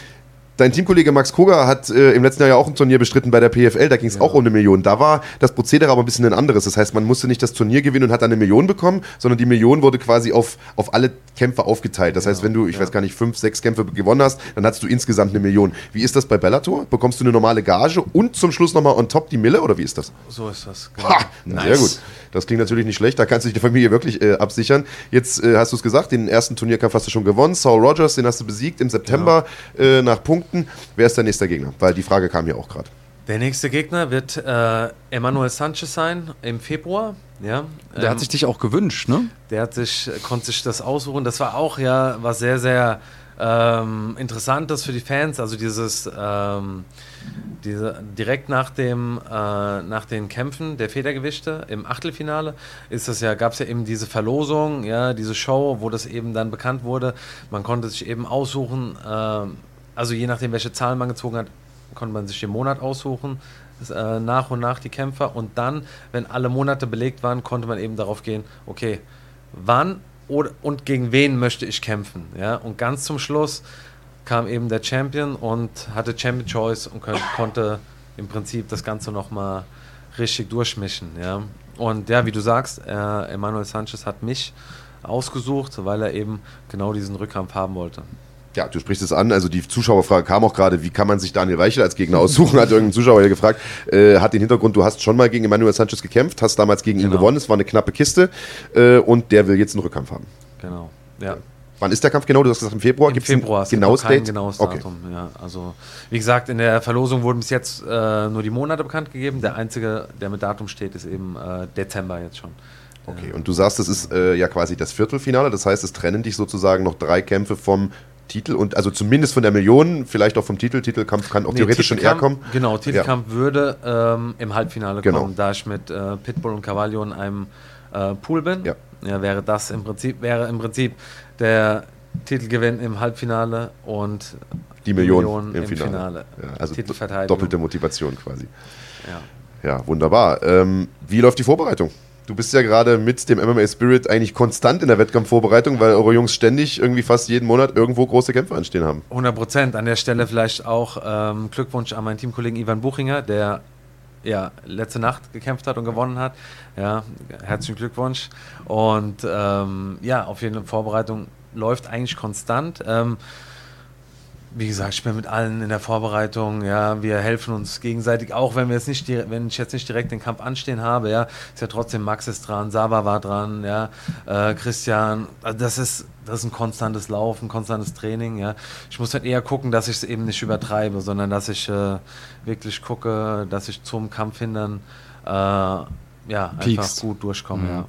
Dein 0.58 0.72
Teamkollege 0.72 1.12
Max 1.12 1.34
Koga 1.34 1.68
hat 1.68 1.92
äh, 1.92 2.14
im 2.14 2.24
letzten 2.24 2.42
Jahr 2.42 2.50
ja 2.50 2.56
auch 2.56 2.66
ein 2.66 2.74
Turnier 2.74 2.98
bestritten 2.98 3.30
bei 3.30 3.40
der 3.40 3.50
PFL, 3.50 3.90
da 3.90 3.98
ging 3.98 4.08
es 4.08 4.20
auch 4.20 4.34
um 4.34 4.40
eine 4.40 4.50
Million. 4.50 4.82
Da 4.82 5.00
war 5.00 5.22
das 5.38 5.54
Prozedere 5.54 5.92
aber 5.92 6.02
ein 6.02 6.06
bisschen 6.06 6.26
ein 6.26 6.34
anderes. 6.34 6.64
Das 6.64 6.78
heißt, 6.78 6.96
man 6.96 7.04
musste 7.04 7.28
nicht 7.28 7.44
das 7.44 7.54
Turnier 7.54 7.84
gewinnen 7.84 8.06
und 8.06 8.12
hat 8.12 8.24
dann 8.24 8.32
eine 8.32 8.38
Million 8.38 8.66
bekommen, 8.66 9.04
sondern 9.20 9.38
die 9.38 9.46
Million 9.46 9.84
wurde 9.84 10.00
quasi 10.00 10.32
auf, 10.32 10.58
auf 10.76 10.96
alle 10.96 11.12
Kämpfe 11.36 11.64
aufgeteilt. 11.66 12.16
Das 12.16 12.26
heißt, 12.26 12.42
wenn 12.42 12.56
du, 12.56 12.68
ich 12.68 12.80
weiß 12.80 12.92
gar 12.92 13.02
nicht, 13.02 13.14
fünf, 13.14 13.38
sechs 13.38 13.62
Kämpfe 13.62 13.86
gewonnen 13.86 14.24
hast, 14.24 14.42
dann 14.56 14.66
hattest 14.66 14.82
du 14.82 14.88
insgesamt 14.88 15.30
eine 15.30 15.40
Million. 15.40 15.74
Wie 15.94 16.02
ist 16.02 16.16
das 16.16 16.26
bei 16.26 16.40
Bellator? 16.40 16.86
Bekommst 16.90 17.20
du 17.20 17.24
eine 17.24 17.32
normale 17.32 17.62
Gage 17.62 18.04
und 18.14 18.36
zum 18.36 18.52
Schluss 18.52 18.74
nochmal 18.74 18.96
on 18.96 19.08
top 19.10 19.30
die 19.30 19.38
Mille 19.38 19.62
oder 19.62 19.78
wie 19.78 19.84
ist 19.84 20.00
das? 20.00 20.12
So 20.28 20.50
ist 20.50 20.66
das. 20.66 20.90
Ha, 21.04 21.20
Sehr 21.46 21.78
gut. 21.78 22.00
Das 22.32 22.46
klingt 22.48 22.60
natürlich 22.60 22.86
nicht 22.86 22.96
schlecht. 22.98 23.18
Da 23.20 23.26
kannst 23.26 23.46
du 23.46 23.50
dich 23.50 23.54
die 23.54 23.60
Familie 23.60 23.92
wirklich 23.92 24.22
äh, 24.22 24.34
absichern. 24.34 24.86
Jetzt 25.12 25.44
äh, 25.44 25.58
hast 25.58 25.72
du 25.72 25.76
es 25.78 25.84
gesagt, 25.84 26.12
den 26.12 26.28
ersten 26.28 26.56
Turnierkampf 26.56 26.94
hast 26.94 27.08
du 27.08 27.12
schon 27.12 27.24
gewonnen. 27.24 27.56
Saul 27.56 27.86
Rogers, 27.86 28.16
den 28.16 28.26
hast 28.26 28.40
du 28.40 28.46
besiegt 28.46 28.82
im 28.82 28.90
September 28.90 29.46
äh, 29.78 30.02
nach 30.02 30.24
Punkten. 30.24 30.68
Wer 30.96 31.08
ist 31.08 31.18
dein 31.18 31.26
nächster 31.26 31.48
Gegner? 31.48 31.74
Weil 31.80 31.94
die 31.94 32.04
Frage 32.04 32.30
kam 32.30 32.46
hier 32.46 32.58
auch 32.58 32.68
gerade. 32.70 32.90
Der 33.28 33.40
nächste 33.40 33.70
Gegner 33.70 34.10
wird 34.10 34.38
äh, 34.38 34.90
Emmanuel 35.12 35.50
Sanchez 35.50 35.94
sein 35.94 36.32
im 36.42 36.60
Februar. 36.62 37.16
Ja, 37.42 37.66
Der 37.96 38.04
Ähm, 38.06 38.10
hat 38.10 38.20
sich 38.20 38.30
dich 38.30 38.46
auch 38.46 38.58
gewünscht, 38.58 39.10
ne? 39.10 39.26
Der 39.50 39.64
hat 39.64 39.74
sich, 39.74 40.10
konnte 40.24 40.48
sich 40.48 40.64
das 40.64 40.82
aussuchen. 40.82 41.24
Das 41.24 41.40
war 41.40 41.56
auch 41.56 41.78
ja 41.78 42.18
was 42.22 42.40
sehr, 42.40 42.58
sehr 42.58 43.02
ähm, 43.40 44.16
Interessantes 44.18 44.84
für 44.84 44.92
die 44.92 45.00
Fans. 45.00 45.40
Also 45.40 45.58
dieses 45.58 46.10
ähm, 46.18 46.86
diese, 47.64 48.04
direkt 48.18 48.50
nach 48.50 48.70
dem 48.70 49.20
äh, 49.26 49.82
nach 49.82 50.06
den 50.06 50.28
Kämpfen 50.28 50.78
der 50.78 50.90
Federgewichte 50.90 51.66
im 51.68 51.86
Achtelfinale 51.86 52.54
ist 52.90 53.08
das 53.08 53.22
ja 53.22 53.34
gab 53.36 53.54
es 53.54 53.60
ja 53.60 53.66
eben 53.66 53.86
diese 53.86 54.08
Verlosung, 54.08 54.84
ja 54.84 55.14
diese 55.14 55.36
Show, 55.36 55.78
wo 55.80 55.90
das 55.90 56.06
eben 56.06 56.34
dann 56.34 56.52
bekannt 56.52 56.84
wurde. 56.84 57.14
Man 57.52 57.64
konnte 57.64 57.90
sich 57.90 58.08
eben 58.08 58.26
aussuchen, 58.26 58.98
ähm, 59.08 59.58
also 59.96 60.14
je 60.14 60.28
nachdem 60.28 60.52
welche 60.52 60.72
Zahlen 60.72 60.98
man 60.98 61.10
gezogen 61.10 61.38
hat, 61.38 61.48
konnte 61.96 62.14
man 62.14 62.28
sich 62.28 62.40
den 62.40 62.50
Monat 62.50 62.82
aussuchen. 62.82 63.40
äh, 63.94 64.20
nach 64.20 64.50
und 64.50 64.60
nach 64.60 64.80
die 64.80 64.90
Kämpfer 64.90 65.36
und 65.36 65.58
dann, 65.58 65.84
wenn 66.12 66.26
alle 66.26 66.50
Monate 66.50 66.88
belegt 66.88 67.22
waren, 67.22 67.44
konnte 67.44 67.68
man 67.68 67.78
eben 67.78 67.96
darauf 67.96 68.24
gehen, 68.24 68.44
okay, 68.66 69.00
wann 69.54 70.02
oder, 70.28 70.52
und 70.62 70.86
gegen 70.86 71.12
wen 71.12 71.38
möchte 71.38 71.66
ich 71.66 71.82
kämpfen. 71.82 72.26
Ja? 72.38 72.56
Und 72.56 72.78
ganz 72.78 73.04
zum 73.04 73.20
Schluss 73.20 73.64
kam 74.26 74.48
eben 74.48 74.70
der 74.70 74.84
Champion 74.84 75.36
und 75.36 75.70
hatte 75.96 76.18
Champion 76.18 76.46
Choice 76.46 76.88
und 76.88 77.02
konnte 77.36 77.80
im 78.18 78.28
Prinzip 78.28 78.68
das 78.68 78.84
Ganze 78.84 79.12
nochmal 79.12 79.64
richtig 80.18 80.50
durchmischen. 80.50 81.12
Ja? 81.22 81.44
Und 81.78 82.10
ja, 82.10 82.26
wie 82.26 82.32
du 82.32 82.40
sagst, 82.40 82.86
äh, 82.86 83.24
Emmanuel 83.28 83.66
Sanchez 83.66 84.06
hat 84.06 84.24
mich 84.24 84.54
ausgesucht, 85.04 85.74
weil 85.86 86.02
er 86.02 86.14
eben 86.14 86.42
genau 86.70 86.92
diesen 86.92 87.16
Rückkampf 87.16 87.54
haben 87.54 87.76
wollte. 87.76 88.02
Ja, 88.58 88.68
du 88.68 88.80
sprichst 88.80 89.04
es 89.04 89.14
an. 89.14 89.32
Also 89.32 89.50
die 89.50 89.66
Zuschauerfrage 89.66 90.26
kam 90.26 90.44
auch 90.44 90.56
gerade, 90.56 90.82
wie 90.82 90.90
kann 90.90 91.06
man 91.06 91.20
sich 91.20 91.32
Daniel 91.32 91.60
Weichel 91.60 91.84
als 91.84 91.96
Gegner 91.96 92.18
aussuchen? 92.18 92.60
Hat 92.60 92.72
irgendein 92.72 92.92
Zuschauer 92.92 93.22
ja 93.22 93.28
gefragt. 93.28 93.62
Äh, 93.86 94.18
hat 94.18 94.34
den 94.34 94.40
Hintergrund, 94.40 94.76
du 94.76 94.84
hast 94.84 95.00
schon 95.00 95.16
mal 95.16 95.30
gegen 95.30 95.46
Emmanuel 95.46 95.72
Sanchez 95.74 96.02
gekämpft, 96.02 96.42
hast 96.42 96.58
damals 96.58 96.82
gegen 96.82 96.98
genau. 96.98 97.12
ihn 97.12 97.18
gewonnen. 97.18 97.38
Es 97.38 97.48
war 97.50 97.54
eine 97.54 97.66
knappe 97.66 97.92
Kiste 97.92 98.32
äh, 98.74 98.98
und 98.98 99.32
der 99.32 99.48
will 99.48 99.60
jetzt 99.60 99.76
einen 99.76 99.84
Rückkampf 99.84 100.10
haben. 100.10 100.26
Genau, 100.60 100.90
ja. 101.20 101.38
Wann 101.78 101.92
ist 101.92 102.04
der 102.04 102.10
Kampf 102.10 102.26
genau? 102.26 102.42
Du 102.42 102.50
hast 102.50 102.58
gesagt 102.58 102.74
im 102.74 102.80
Februar. 102.80 103.16
Im 103.16 103.22
Februar. 103.22 103.64
Ein 103.64 103.70
genaues 103.70 104.02
Date? 104.02 104.26
genaues 104.26 104.58
Datum. 104.58 104.98
Okay. 105.04 105.14
Ja, 105.14 105.30
also 105.40 105.76
wie 106.10 106.18
gesagt, 106.18 106.50
in 106.50 106.58
der 106.58 106.82
Verlosung 106.82 107.22
wurden 107.22 107.38
bis 107.38 107.52
jetzt 107.52 107.84
äh, 107.88 108.28
nur 108.30 108.42
die 108.42 108.50
Monate 108.50 108.84
bekannt 108.84 109.14
gegeben. 109.14 109.42
Der 109.42 109.56
einzige, 109.56 110.08
der 110.20 110.32
mit 110.32 110.42
Datum 110.42 110.68
steht, 110.68 110.96
ist 110.96 111.06
eben 111.06 111.36
äh, 111.36 111.68
Dezember 111.78 112.20
jetzt 112.20 112.40
schon. 112.40 112.50
Okay, 113.06 113.32
und 113.34 113.48
du 113.48 113.54
sagst, 113.54 113.78
das 113.78 113.88
ist 113.88 114.12
äh, 114.12 114.34
ja 114.34 114.48
quasi 114.48 114.76
das 114.76 114.92
Viertelfinale. 114.92 115.52
Das 115.52 115.68
heißt, 115.68 115.84
es 115.84 115.94
trennen 115.94 116.24
dich 116.24 116.36
sozusagen 116.36 116.84
noch 116.84 116.96
drei 116.96 117.22
Kämpfe 117.22 117.56
vom 117.56 117.92
Titel 118.28 118.54
und 118.54 118.76
also 118.76 118.92
zumindest 118.92 119.34
von 119.34 119.44
der 119.44 119.52
Million, 119.52 120.06
vielleicht 120.06 120.38
auch 120.38 120.44
vom 120.44 120.58
Titel. 120.58 120.82
Titelkampf 120.82 121.30
kann 121.30 121.46
auch 121.46 121.54
nee, 121.54 121.60
theoretisch 121.60 121.88
schon 121.88 121.98
eher 121.98 122.16
kommen. 122.16 122.44
Genau, 122.52 122.78
Titelkampf 122.78 123.28
ja. 123.30 123.34
würde 123.34 123.78
ähm, 123.84 124.36
im 124.38 124.54
Halbfinale 124.54 125.02
genau. 125.02 125.22
kommen, 125.22 125.36
da 125.36 125.52
ich 125.52 125.66
mit 125.66 125.90
äh, 125.90 126.18
Pitbull 126.18 126.54
und 126.54 126.62
Cavallio 126.62 127.04
in 127.04 127.14
einem 127.14 127.48
äh, 127.94 128.16
Pool 128.16 128.42
bin. 128.42 128.64
Ja. 128.66 128.76
ja. 129.04 129.22
wäre 129.22 129.42
das 129.42 129.72
im 129.72 129.84
Prinzip, 129.84 130.22
wäre 130.22 130.48
im 130.48 130.60
Prinzip 130.60 130.94
der 131.40 131.84
Titelgewinn 132.26 132.80
im 132.80 133.00
Halbfinale 133.00 133.72
und 133.86 134.36
die 134.86 134.94
Million, 134.94 135.24
Million 135.24 135.56
im, 135.56 135.64
im, 135.64 135.68
Finale. 135.68 135.90
Finale. 135.90 136.26
Ja, 136.42 136.60
also 136.60 137.28
doppelte 137.28 137.58
Motivation 137.58 138.16
quasi. 138.16 138.48
Ja, 139.64 139.70
ja 139.70 139.88
wunderbar. 139.88 140.42
Ähm, 140.44 140.88
wie 141.08 141.22
läuft 141.22 141.40
die 141.40 141.44
Vorbereitung? 141.44 141.92
Du 142.28 142.36
bist 142.36 142.54
ja 142.54 142.62
gerade 142.62 142.98
mit 142.98 143.30
dem 143.30 143.40
MMA 143.40 143.66
Spirit 143.68 144.10
eigentlich 144.10 144.34
konstant 144.34 144.82
in 144.82 144.90
der 144.90 144.98
Wettkampfvorbereitung, 144.98 145.80
weil 145.80 145.92
eure 145.94 146.14
Jungs 146.14 146.34
ständig 146.34 146.78
irgendwie 146.78 147.02
fast 147.02 147.30
jeden 147.30 147.48
Monat 147.48 147.78
irgendwo 147.78 148.06
große 148.06 148.34
Kämpfe 148.34 148.54
anstehen 148.54 148.84
haben. 148.84 149.02
100 149.10 149.34
Prozent. 149.34 149.76
An 149.78 149.86
der 149.86 149.96
Stelle 149.96 150.28
vielleicht 150.28 150.66
auch 150.66 151.02
ähm, 151.06 151.50
Glückwunsch 151.52 151.94
an 151.94 152.04
meinen 152.04 152.18
Teamkollegen 152.18 152.60
Ivan 152.60 152.82
Buchinger, 152.82 153.22
der 153.22 153.62
ja 154.24 154.52
letzte 154.66 155.00
Nacht 155.00 155.32
gekämpft 155.32 155.68
hat 155.68 155.78
und 155.78 155.86
gewonnen 155.86 156.20
hat. 156.20 156.34
Ja, 156.76 157.04
herzlichen 157.46 157.78
Glückwunsch. 157.78 158.28
Und 158.66 159.26
ähm, 159.26 159.98
ja, 160.02 160.26
auf 160.26 160.42
jeden 160.42 160.56
Fall 160.56 160.66
Vorbereitung 160.66 161.28
läuft 161.56 161.88
eigentlich 161.88 162.18
konstant. 162.18 162.84
Ähm, 162.86 163.16
wie 164.52 164.68
gesagt, 164.68 164.94
ich 164.94 165.04
bin 165.04 165.16
mit 165.16 165.28
allen 165.28 165.62
in 165.62 165.70
der 165.70 165.80
Vorbereitung, 165.80 166.64
ja, 166.64 167.02
wir 167.04 167.20
helfen 167.20 167.54
uns 167.54 167.82
gegenseitig, 167.82 168.34
auch 168.34 168.56
wenn 168.56 168.70
wir 168.70 168.76
jetzt 168.76 168.88
nicht, 168.88 169.08
wenn 169.08 169.48
ich 169.48 169.58
jetzt 169.58 169.74
nicht 169.74 169.88
direkt 169.88 170.12
den 170.12 170.20
Kampf 170.20 170.42
anstehen 170.42 170.82
habe, 170.82 171.10
ja, 171.10 171.28
ist 171.54 171.62
ja 171.62 171.68
trotzdem 171.68 172.02
Max 172.02 172.28
ist 172.28 172.48
dran, 172.48 172.72
Saba 172.72 173.06
war 173.06 173.20
dran, 173.20 173.64
ja, 173.64 173.90
äh, 174.26 174.54
Christian, 174.56 175.28
also 175.44 175.58
das 175.58 175.78
ist, 175.78 176.06
das 176.26 176.40
ist 176.40 176.46
ein 176.46 176.52
konstantes 176.52 177.10
Laufen, 177.10 177.46
ein 177.46 177.50
konstantes 177.50 177.94
Training, 177.94 178.38
ja. 178.38 178.56
Ich 178.90 179.00
muss 179.00 179.14
halt 179.14 179.26
eher 179.26 179.42
gucken, 179.42 179.72
dass 179.72 179.88
ich 179.88 179.98
es 179.98 180.04
eben 180.04 180.26
nicht 180.26 180.42
übertreibe, 180.42 181.02
sondern 181.02 181.30
dass 181.30 181.50
ich 181.50 181.70
äh, 181.70 181.98
wirklich 182.46 182.82
gucke, 182.82 183.48
dass 183.50 183.70
ich 183.70 183.84
zum 183.84 184.10
Kampf 184.10 184.40
hindern, 184.40 184.80
äh, 185.26 185.30
ja, 185.30 185.88
einfach 186.30 186.64
Peaks. 186.64 187.02
gut 187.02 187.22
durchkomme, 187.22 187.64
mhm. 187.64 187.70
ja. 187.70 187.86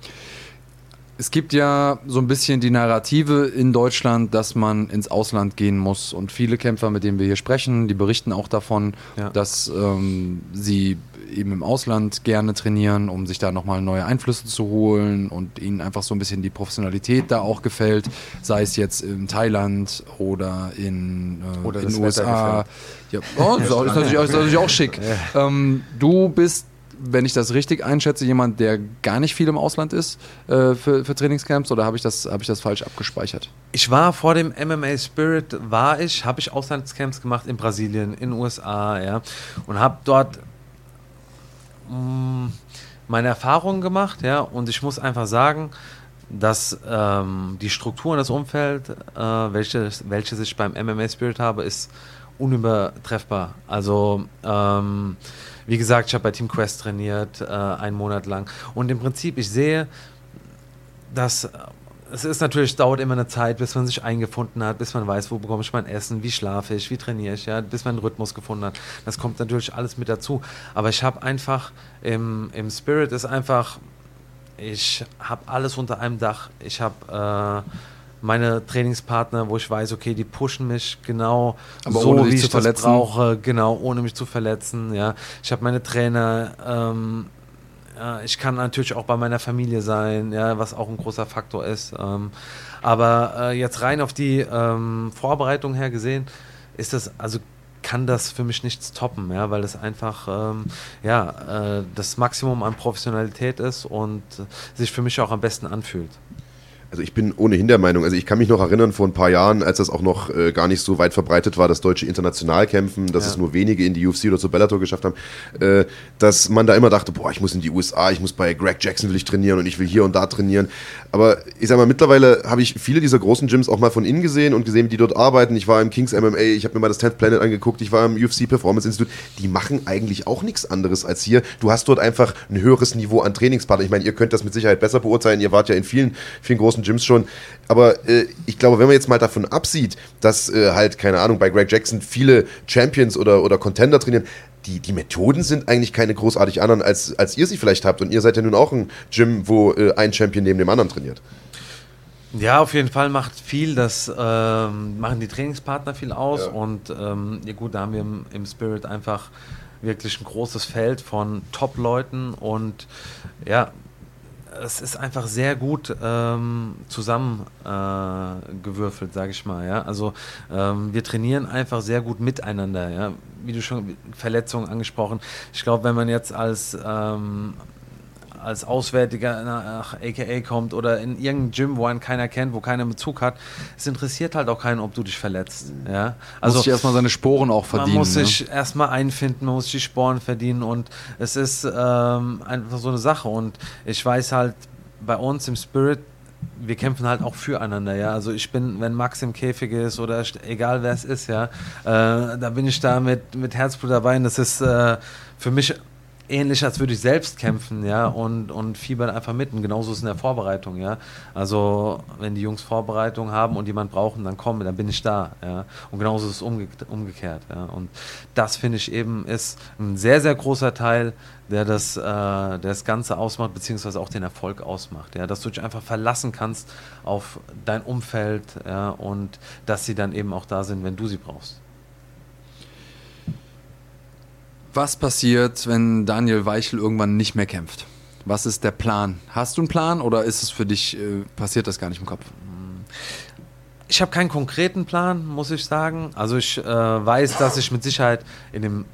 Es 1.18 1.32
gibt 1.32 1.52
ja 1.52 1.98
so 2.06 2.20
ein 2.20 2.28
bisschen 2.28 2.60
die 2.60 2.70
Narrative 2.70 3.46
in 3.46 3.72
Deutschland, 3.72 4.32
dass 4.34 4.54
man 4.54 4.88
ins 4.88 5.08
Ausland 5.08 5.56
gehen 5.56 5.76
muss. 5.76 6.12
Und 6.12 6.30
viele 6.30 6.56
Kämpfer, 6.56 6.90
mit 6.90 7.02
denen 7.02 7.18
wir 7.18 7.26
hier 7.26 7.36
sprechen, 7.36 7.88
die 7.88 7.94
berichten 7.94 8.32
auch 8.32 8.46
davon, 8.46 8.94
ja. 9.16 9.28
dass 9.30 9.66
ähm, 9.68 10.42
sie 10.52 10.96
eben 11.34 11.52
im 11.52 11.62
Ausland 11.62 12.24
gerne 12.24 12.54
trainieren, 12.54 13.08
um 13.08 13.26
sich 13.26 13.38
da 13.38 13.52
nochmal 13.52 13.82
neue 13.82 14.04
Einflüsse 14.04 14.46
zu 14.46 14.64
holen 14.64 15.28
und 15.28 15.58
ihnen 15.58 15.80
einfach 15.80 16.02
so 16.02 16.14
ein 16.14 16.18
bisschen 16.18 16.42
die 16.42 16.50
Professionalität 16.50 17.24
da 17.28 17.40
auch 17.40 17.62
gefällt, 17.62 18.06
sei 18.40 18.62
es 18.62 18.76
jetzt 18.76 19.02
in 19.02 19.26
Thailand 19.28 20.04
oder 20.18 20.72
in 20.76 21.42
äh, 21.64 21.80
den 21.80 21.94
USA. 21.96 22.64
Ja, 23.10 23.20
oh, 23.36 23.56
das, 23.58 23.68
ist 23.68 23.76
natürlich, 23.76 24.12
ist 24.12 24.32
natürlich 24.32 24.56
auch 24.56 24.68
schick. 24.68 25.00
Ähm, 25.34 25.82
du 25.98 26.28
bist 26.28 26.66
wenn 26.99 27.24
ich 27.24 27.32
das 27.32 27.55
richtig 27.55 27.84
einschätze, 27.84 28.24
jemand, 28.24 28.61
der 28.61 28.78
gar 29.03 29.20
nicht 29.20 29.34
viel 29.34 29.49
im 29.49 29.57
Ausland 29.57 29.92
ist 29.92 30.20
äh, 30.49 30.74
für, 30.74 31.05
für 31.05 31.14
Trainingscamps 31.14 31.70
oder 31.70 31.84
habe 31.84 31.96
ich, 31.96 32.03
das, 32.03 32.26
hab 32.26 32.40
ich 32.40 32.46
das 32.46 32.61
falsch 32.61 32.82
abgespeichert? 32.82 33.51
Ich 33.72 33.90
war 33.90 34.12
vor 34.12 34.34
dem 34.34 34.49
MMA 34.49 34.99
Spirit, 34.99 35.57
war 35.70 36.01
ich, 36.01 36.24
habe 36.24 36.40
ich 36.40 36.53
Auslandscamps 36.53 37.20
gemacht 37.20 37.46
in 37.46 37.57
Brasilien, 37.57 38.14
in 38.14 38.30
den 38.30 38.32
USA, 38.32 39.01
ja, 39.01 39.22
und 39.66 39.78
habe 39.78 39.99
dort 40.05 40.38
mh, 41.88 41.96
mm, 41.96 42.53
meine 43.07 43.28
Erfahrungen 43.28 43.80
gemacht, 43.80 44.22
ja, 44.22 44.40
und 44.40 44.68
ich 44.68 44.82
muss 44.82 44.99
einfach 44.99 45.26
sagen, 45.26 45.70
dass 46.30 46.78
ähm, 46.86 47.57
die 47.61 47.70
Struktur 47.70 48.12
und 48.12 48.18
das 48.18 48.30
Umfeld, 48.30 48.90
äh, 48.90 49.20
welche, 49.20 49.90
welches 50.05 50.38
ich 50.40 50.57
beim 50.57 50.72
MMA 50.72 51.09
Spirit 51.09 51.38
habe, 51.38 51.62
ist 51.64 51.90
unübertreffbar. 52.39 53.55
Also 53.66 54.24
ähm, 54.43 55.16
wie 55.66 55.78
gesagt, 55.78 56.09
ich 56.09 56.14
habe 56.14 56.22
bei 56.22 56.30
Team 56.30 56.49
Quest 56.49 56.80
trainiert, 56.80 57.41
äh, 57.41 57.47
einen 57.47 57.97
Monat 57.97 58.26
lang. 58.26 58.51
Und 58.74 58.91
im 58.91 58.99
Prinzip, 58.99 59.39
ich 59.39 59.51
sehe, 59.51 59.86
dass 61.14 61.45
äh, 61.45 61.51
es 62.11 62.24
ist 62.24 62.41
natürlich, 62.41 62.74
dauert 62.74 63.01
immer 63.01 63.12
eine 63.12 63.26
Zeit, 63.26 63.59
bis 63.59 63.74
man 63.74 63.86
sich 63.86 64.03
eingefunden 64.03 64.62
hat, 64.64 64.78
bis 64.78 64.95
man 64.95 65.07
weiß, 65.07 65.30
wo 65.30 65.39
bekomme 65.39 65.61
ich 65.61 65.72
mein 65.72 65.84
Essen, 65.84 66.22
wie 66.22 66.30
schlafe 66.30 66.74
ich, 66.74 66.91
wie 66.91 66.97
trainiere 66.97 67.34
ich, 67.34 67.47
ja, 67.47 67.61
bis 67.61 67.84
man 67.84 67.97
einen 67.97 67.99
Rhythmus 67.99 68.34
gefunden 68.34 68.64
hat. 68.64 68.80
Das 69.05 69.18
kommt 69.18 69.39
natürlich 69.39 69.74
alles 69.74 69.99
mit 69.99 70.09
dazu. 70.09 70.41
Aber 70.74 70.89
ich 70.89 71.03
habe 71.03 71.22
einfach, 71.22 71.70
im, 72.01 72.51
im 72.55 72.70
Spirit 72.70 73.12
ist 73.12 73.26
einfach, 73.26 73.78
ich 74.57 75.05
habe 75.20 75.43
alles 75.47 75.76
unter 75.76 76.01
einem 76.01 76.18
Dach. 76.18 76.51
Ich 76.61 76.80
habe 76.80 77.64
äh, 77.66 77.70
meine 78.20 78.64
Trainingspartner, 78.66 79.48
wo 79.48 79.56
ich 79.56 79.68
weiß, 79.68 79.92
okay, 79.92 80.14
die 80.14 80.24
pushen 80.24 80.68
mich 80.68 80.98
genau 81.02 81.56
Aber 81.84 82.00
so, 82.00 82.26
wie 82.26 82.34
ich 82.34 82.48
das 82.48 82.82
brauche, 82.82 83.38
genau, 83.38 83.76
ohne 83.76 84.02
mich 84.02 84.14
zu 84.14 84.26
verletzen. 84.26 84.94
Ja, 84.94 85.14
ich 85.42 85.52
habe 85.52 85.64
meine 85.64 85.82
Trainer. 85.82 86.52
Ähm, 86.64 87.26
ja, 87.96 88.20
ich 88.20 88.38
kann 88.38 88.54
natürlich 88.54 88.94
auch 88.94 89.04
bei 89.04 89.16
meiner 89.16 89.38
Familie 89.38 89.82
sein, 89.82 90.32
ja, 90.32 90.58
was 90.58 90.72
auch 90.72 90.88
ein 90.88 90.96
großer 90.96 91.26
Faktor 91.26 91.66
ist. 91.66 91.92
Ähm, 91.98 92.30
aber 92.80 93.34
äh, 93.38 93.58
jetzt 93.58 93.82
rein 93.82 94.00
auf 94.00 94.12
die 94.12 94.40
ähm, 94.40 95.10
Vorbereitung 95.12 95.74
her 95.74 95.90
gesehen, 95.90 96.26
ist 96.76 96.92
das 96.92 97.10
also 97.18 97.40
kann 97.82 98.06
das 98.06 98.30
für 98.30 98.44
mich 98.44 98.64
nichts 98.64 98.92
toppen, 98.92 99.32
ja, 99.32 99.50
weil 99.50 99.64
es 99.64 99.76
einfach 99.76 100.28
ähm, 100.28 100.66
ja, 101.02 101.78
äh, 101.78 101.84
das 101.94 102.16
Maximum 102.16 102.62
an 102.62 102.74
Professionalität 102.74 103.60
ist 103.60 103.84
und 103.84 104.22
äh, 104.38 104.44
sich 104.74 104.92
für 104.92 105.02
mich 105.02 105.20
auch 105.20 105.30
am 105.30 105.40
besten 105.40 105.66
anfühlt. 105.66 106.10
Also 106.91 107.03
ich 107.03 107.12
bin 107.12 107.34
ohnehin 107.36 107.68
der 107.68 107.76
Meinung, 107.76 108.05
also 108.05 108.16
ich 108.16 108.24
kann 108.24 108.39
mich 108.39 108.49
noch 108.49 108.61
erinnern 108.61 108.93
vor 108.93 109.07
ein 109.07 109.12
paar 109.12 109.28
Jahren, 109.28 109.62
als 109.62 109.76
das 109.76 109.91
auch 109.91 110.01
noch 110.01 110.30
äh, 110.30 110.53
gar 110.53 110.68
nicht 110.68 110.80
so 110.80 110.99
weit 110.99 111.12
verbreitet 111.12 111.59
war, 111.59 111.68
das 111.68 111.82
deutsche 111.82 112.07
Internationalkämpfen, 112.07 113.09
dass 113.09 113.24
ja. 113.24 113.30
es 113.32 113.36
nur 113.36 113.53
wenige 113.53 113.84
in 113.84 113.93
die 113.93 114.07
UFC 114.07 114.24
oder 114.26 114.39
zu 114.39 114.49
Bellator 114.49 114.80
geschafft 114.80 115.05
haben, 115.05 115.14
äh, 115.61 115.84
dass 116.18 116.49
man 116.49 116.66
da 116.66 116.74
immer 116.74 116.89
dachte, 116.89 117.12
boah, 117.12 117.30
ich 117.30 117.43
muss 117.43 117.55
in 117.55 117.61
die 117.61 117.70
USA, 117.70 118.11
ich 118.11 118.20
muss 118.20 118.32
bei 118.32 118.55
Greg 118.55 118.78
Jackson 118.80 119.11
will 119.11 119.16
ich 119.16 119.26
trainieren 119.26 119.59
und 119.59 119.66
ich 119.66 119.78
will 119.78 119.86
hier 119.86 120.03
und 120.03 120.14
da 120.14 120.26
trainieren. 120.26 120.68
Aber 121.12 121.39
ich 121.61 121.68
sag 121.68 121.76
mal, 121.76 121.86
mittlerweile 121.86 122.43
habe 122.47 122.62
ich 122.62 122.74
viele 122.78 123.01
dieser 123.01 123.18
großen 123.18 123.49
Gyms 123.49 123.68
auch 123.68 123.78
mal 123.78 123.91
von 123.91 124.05
innen 124.05 124.22
gesehen 124.22 124.55
und 124.55 124.64
gesehen, 124.64 124.86
wie 124.86 124.91
die 124.91 124.97
dort 124.97 125.16
arbeiten. 125.16 125.57
Ich 125.57 125.68
war 125.68 125.82
im 125.82 125.91
Kings 125.91 126.12
MMA, 126.12 126.39
ich 126.39 126.64
habe 126.64 126.74
mir 126.74 126.80
mal 126.80 126.89
das 126.89 127.01
10th 127.01 127.11
Planet 127.11 127.41
angeguckt, 127.41 127.82
ich 127.82 127.93
war 127.93 128.07
im 128.07 128.14
UFC 128.14 128.49
Performance 128.49 128.89
Institute. 128.89 129.11
Die 129.39 129.49
machen 129.49 129.82
eigentlich 129.86 130.26
auch 130.26 130.43
nichts 130.43 130.70
anderes 130.70 131.05
als 131.05 131.22
hier. 131.22 131.43
Du 131.61 131.70
hast 131.70 131.89
dort 131.89 131.99
einfach 131.99 132.34
ein 132.51 132.61
höheres 132.61 132.95
Niveau 132.95 133.20
an 133.20 133.34
Trainingspartnern. 133.34 133.84
Ich 133.84 133.91
meine, 133.91 134.05
ihr 134.05 134.14
könnt 134.14 134.32
das 134.32 134.45
mit 134.45 134.55
Sicherheit 134.55 134.80
besser 134.80 135.01
beurteilen. 135.01 135.41
Ihr 135.41 135.53
wart 135.53 135.68
ja 135.68 135.74
in 135.74 135.84
vielen, 135.84 136.14
vielen 136.43 136.59
großen 136.59 136.78
Gyms 136.83 137.05
schon. 137.05 137.26
Aber 137.68 138.07
äh, 138.09 138.26
ich 138.47 138.59
glaube, 138.59 138.79
wenn 138.79 138.87
man 138.87 138.95
jetzt 138.95 139.09
mal 139.09 139.18
davon 139.18 139.45
absieht, 139.45 139.97
dass 140.20 140.49
äh, 140.49 140.72
halt, 140.72 140.99
keine 140.99 141.20
Ahnung, 141.20 141.39
bei 141.39 141.51
Greg 141.51 141.70
Jackson 141.70 142.01
viele 142.01 142.47
Champions 142.66 143.16
oder, 143.16 143.43
oder 143.43 143.59
Contender 143.59 144.01
trainieren, 144.01 144.24
die, 144.66 144.81
die 144.81 144.93
Methoden 144.93 145.43
sind 145.43 145.68
eigentlich 145.68 145.93
keine 145.93 146.14
großartig 146.14 146.61
anderen, 146.62 146.83
als, 146.83 147.18
als 147.18 147.39
ihr 147.39 147.47
sie 147.47 147.57
vielleicht 147.57 147.85
habt. 147.85 148.01
Und 148.01 148.12
ihr 148.12 148.20
seid 148.20 148.37
ja 148.37 148.43
nun 148.43 148.55
auch 148.55 148.72
ein 148.72 148.91
Gym, 149.11 149.49
wo 149.49 149.72
äh, 149.72 149.95
ein 149.97 150.12
Champion 150.12 150.45
neben 150.45 150.59
dem 150.59 150.68
anderen 150.68 150.89
trainiert. 150.89 151.22
Ja, 152.35 152.61
auf 152.61 152.74
jeden 152.74 152.91
Fall 152.91 153.09
macht 153.09 153.33
viel, 153.41 153.74
das 153.74 154.12
ähm, 154.16 155.01
machen 155.01 155.20
die 155.20 155.29
Trainingspartner 155.29 155.95
viel 155.95 156.12
aus. 156.12 156.47
Ja. 156.47 156.53
Und 156.53 156.91
ähm, 156.91 157.41
ja 157.47 157.55
gut, 157.55 157.74
da 157.74 157.81
haben 157.81 157.93
wir 157.95 158.01
im, 158.01 158.26
im 158.33 158.45
Spirit 158.45 158.85
einfach 158.85 159.31
wirklich 159.81 160.20
ein 160.20 160.24
großes 160.24 160.64
Feld 160.64 161.01
von 161.01 161.43
Top-Leuten 161.53 162.35
und 162.35 162.87
ja, 163.47 163.70
es 164.62 164.80
ist 164.80 164.96
einfach 164.96 165.26
sehr 165.26 165.56
gut 165.56 165.94
ähm, 166.02 166.76
zusammengewürfelt, 166.88 169.11
äh, 169.11 169.14
sage 169.14 169.30
ich 169.30 169.46
mal. 169.46 169.66
Ja? 169.66 169.82
Also 169.82 170.12
ähm, 170.50 170.92
wir 170.92 171.04
trainieren 171.04 171.46
einfach 171.46 171.80
sehr 171.80 172.00
gut 172.00 172.18
miteinander. 172.20 172.90
Ja? 172.90 173.12
Wie 173.44 173.52
du 173.52 173.62
schon 173.62 173.96
Verletzungen 174.12 174.68
angesprochen. 174.68 175.20
Ich 175.52 175.62
glaube, 175.62 175.84
wenn 175.84 175.94
man 175.94 176.09
jetzt 176.09 176.32
als 176.32 176.76
ähm, 176.84 177.54
als 178.43 178.64
Auswärtiger 178.64 179.43
nach 179.43 179.95
AKA 179.95 180.41
kommt 180.41 180.74
oder 180.74 181.01
in 181.01 181.20
irgendein 181.20 181.51
Gym, 181.51 181.76
wo 181.76 181.86
einen 181.86 182.01
keiner 182.01 182.28
kennt, 182.28 182.55
wo 182.55 182.61
keiner 182.61 182.86
Bezug 182.86 183.20
hat, 183.20 183.36
es 183.76 183.86
interessiert 183.86 184.34
halt 184.34 184.49
auch 184.49 184.61
keinen, 184.61 184.80
ob 184.80 184.95
du 184.95 185.03
dich 185.03 185.18
verletzt. 185.18 185.72
Ja? 185.91 186.16
Also 186.41 186.57
muss 186.57 186.64
sich 186.64 186.72
erstmal 186.72 186.93
seine 186.93 187.11
Sporen 187.11 187.51
auch 187.51 187.64
verdienen. 187.64 187.95
Man 187.95 187.99
muss 187.99 188.14
ne? 188.16 188.24
sich 188.24 188.49
erstmal 188.49 188.91
einfinden, 188.91 189.47
man 189.47 189.55
muss 189.57 189.70
die 189.70 189.80
Sporen 189.80 190.20
verdienen 190.20 190.62
und 190.62 190.89
es 191.18 191.36
ist 191.36 191.64
ähm, 191.64 192.43
einfach 192.45 192.78
so 192.78 192.89
eine 192.89 192.99
Sache 192.99 193.28
und 193.28 193.59
ich 193.84 194.05
weiß 194.05 194.32
halt 194.32 194.55
bei 195.01 195.16
uns 195.16 195.47
im 195.49 195.57
Spirit, 195.57 196.01
wir 196.61 196.76
kämpfen 196.76 197.07
halt 197.07 197.22
auch 197.22 197.34
füreinander, 197.34 197.95
ja. 197.95 198.12
Also 198.12 198.32
ich 198.32 198.51
bin, 198.51 198.80
wenn 198.80 198.95
Max 198.95 199.22
im 199.22 199.32
Käfig 199.32 199.72
ist 199.72 199.99
oder 199.99 200.22
egal 200.47 200.82
wer 200.82 200.93
es 200.93 201.05
ist, 201.05 201.28
ja, 201.28 201.45
äh, 201.45 201.49
da 201.84 202.51
bin 202.55 202.66
ich 202.66 202.80
da 202.80 203.01
mit, 203.01 203.34
mit 203.34 203.55
Herzblut 203.55 203.91
dabei 203.91 204.16
und 204.16 204.24
das 204.24 204.39
ist 204.39 204.61
äh, 204.61 204.97
für 205.39 205.51
mich 205.51 205.74
ähnlich, 206.29 206.64
als 206.64 206.79
würde 206.79 206.93
ich 206.93 207.01
selbst 207.01 207.39
kämpfen, 207.39 207.85
ja, 207.85 208.07
und, 208.07 208.51
und 208.51 208.79
fiebern 208.79 209.11
einfach 209.11 209.33
mit. 209.33 209.53
Und 209.53 209.62
genauso 209.62 209.91
ist 209.91 209.99
es 209.99 210.03
in 210.03 210.07
der 210.07 210.16
Vorbereitung, 210.16 210.76
ja. 210.76 210.99
Also, 211.35 212.01
wenn 212.18 212.35
die 212.35 212.41
Jungs 212.41 212.62
Vorbereitung 212.62 213.31
haben 213.31 213.57
und 213.57 213.66
jemand 213.66 213.91
brauchen, 213.91 214.24
dann 214.24 214.37
kommen, 214.37 214.64
dann 214.64 214.76
bin 214.76 214.89
ich 214.89 215.03
da, 215.03 215.33
ja. 215.43 215.64
Und 215.91 215.99
genauso 215.99 216.26
ist 216.26 216.37
es 216.37 216.43
umge 216.43 216.68
umgekehrt, 216.89 217.43
ja. 217.49 217.64
Und 217.64 217.89
das 218.35 218.57
finde 218.57 218.76
ich 218.76 218.93
eben 218.93 219.26
ist 219.26 219.59
ein 219.79 219.97
sehr, 219.97 220.20
sehr 220.20 220.35
großer 220.35 220.74
Teil, 220.74 221.12
der 221.51 221.64
das, 221.64 221.97
äh, 221.97 222.03
der 222.03 222.59
das 222.59 222.85
Ganze 222.85 223.16
ausmacht, 223.16 223.55
beziehungsweise 223.55 223.99
auch 224.01 224.09
den 224.09 224.22
Erfolg 224.22 224.62
ausmacht, 224.62 225.16
ja. 225.16 225.26
Dass 225.26 225.41
du 225.41 225.51
dich 225.51 225.62
einfach 225.62 225.83
verlassen 225.83 226.33
kannst 226.33 226.70
auf 227.05 227.41
dein 227.64 227.83
Umfeld, 227.83 228.45
ja, 228.66 228.91
und 228.91 229.39
dass 229.66 229.87
sie 229.87 229.95
dann 229.95 230.12
eben 230.12 230.33
auch 230.33 230.47
da 230.47 230.64
sind, 230.64 230.85
wenn 230.85 230.97
du 230.97 231.07
sie 231.07 231.16
brauchst. 231.16 231.61
Was 234.79 234.95
passiert, 234.95 235.66
wenn 235.66 236.07
Daniel 236.07 236.47
Weichel 236.47 236.79
irgendwann 236.79 237.16
nicht 237.16 237.35
mehr 237.35 237.47
kämpft? 237.47 237.85
Was 238.24 238.47
ist 238.47 238.62
der 238.62 238.70
Plan? 238.70 239.18
Hast 239.29 239.57
du 239.57 239.62
einen 239.62 239.66
Plan 239.66 240.01
oder 240.01 240.22
ist 240.22 240.45
es 240.45 240.51
für 240.51 240.64
dich, 240.64 240.97
äh, 240.97 241.24
passiert 241.35 241.66
das 241.66 241.81
gar 241.81 241.89
nicht 241.89 241.99
im 241.99 242.07
Kopf? 242.07 242.24
Ich 243.89 244.01
habe 244.01 244.12
keinen 244.12 244.29
konkreten 244.29 244.85
Plan, 244.85 245.26
muss 245.26 245.51
ich 245.51 245.64
sagen. 245.64 246.12
Also 246.14 246.37
ich 246.37 246.59
äh, 246.59 246.64
weiß, 246.64 247.39
dass 247.39 247.57
ich 247.57 247.72
mit 247.72 247.83
Sicherheit 247.83 248.24
in 248.53 248.62
dem 248.62 248.85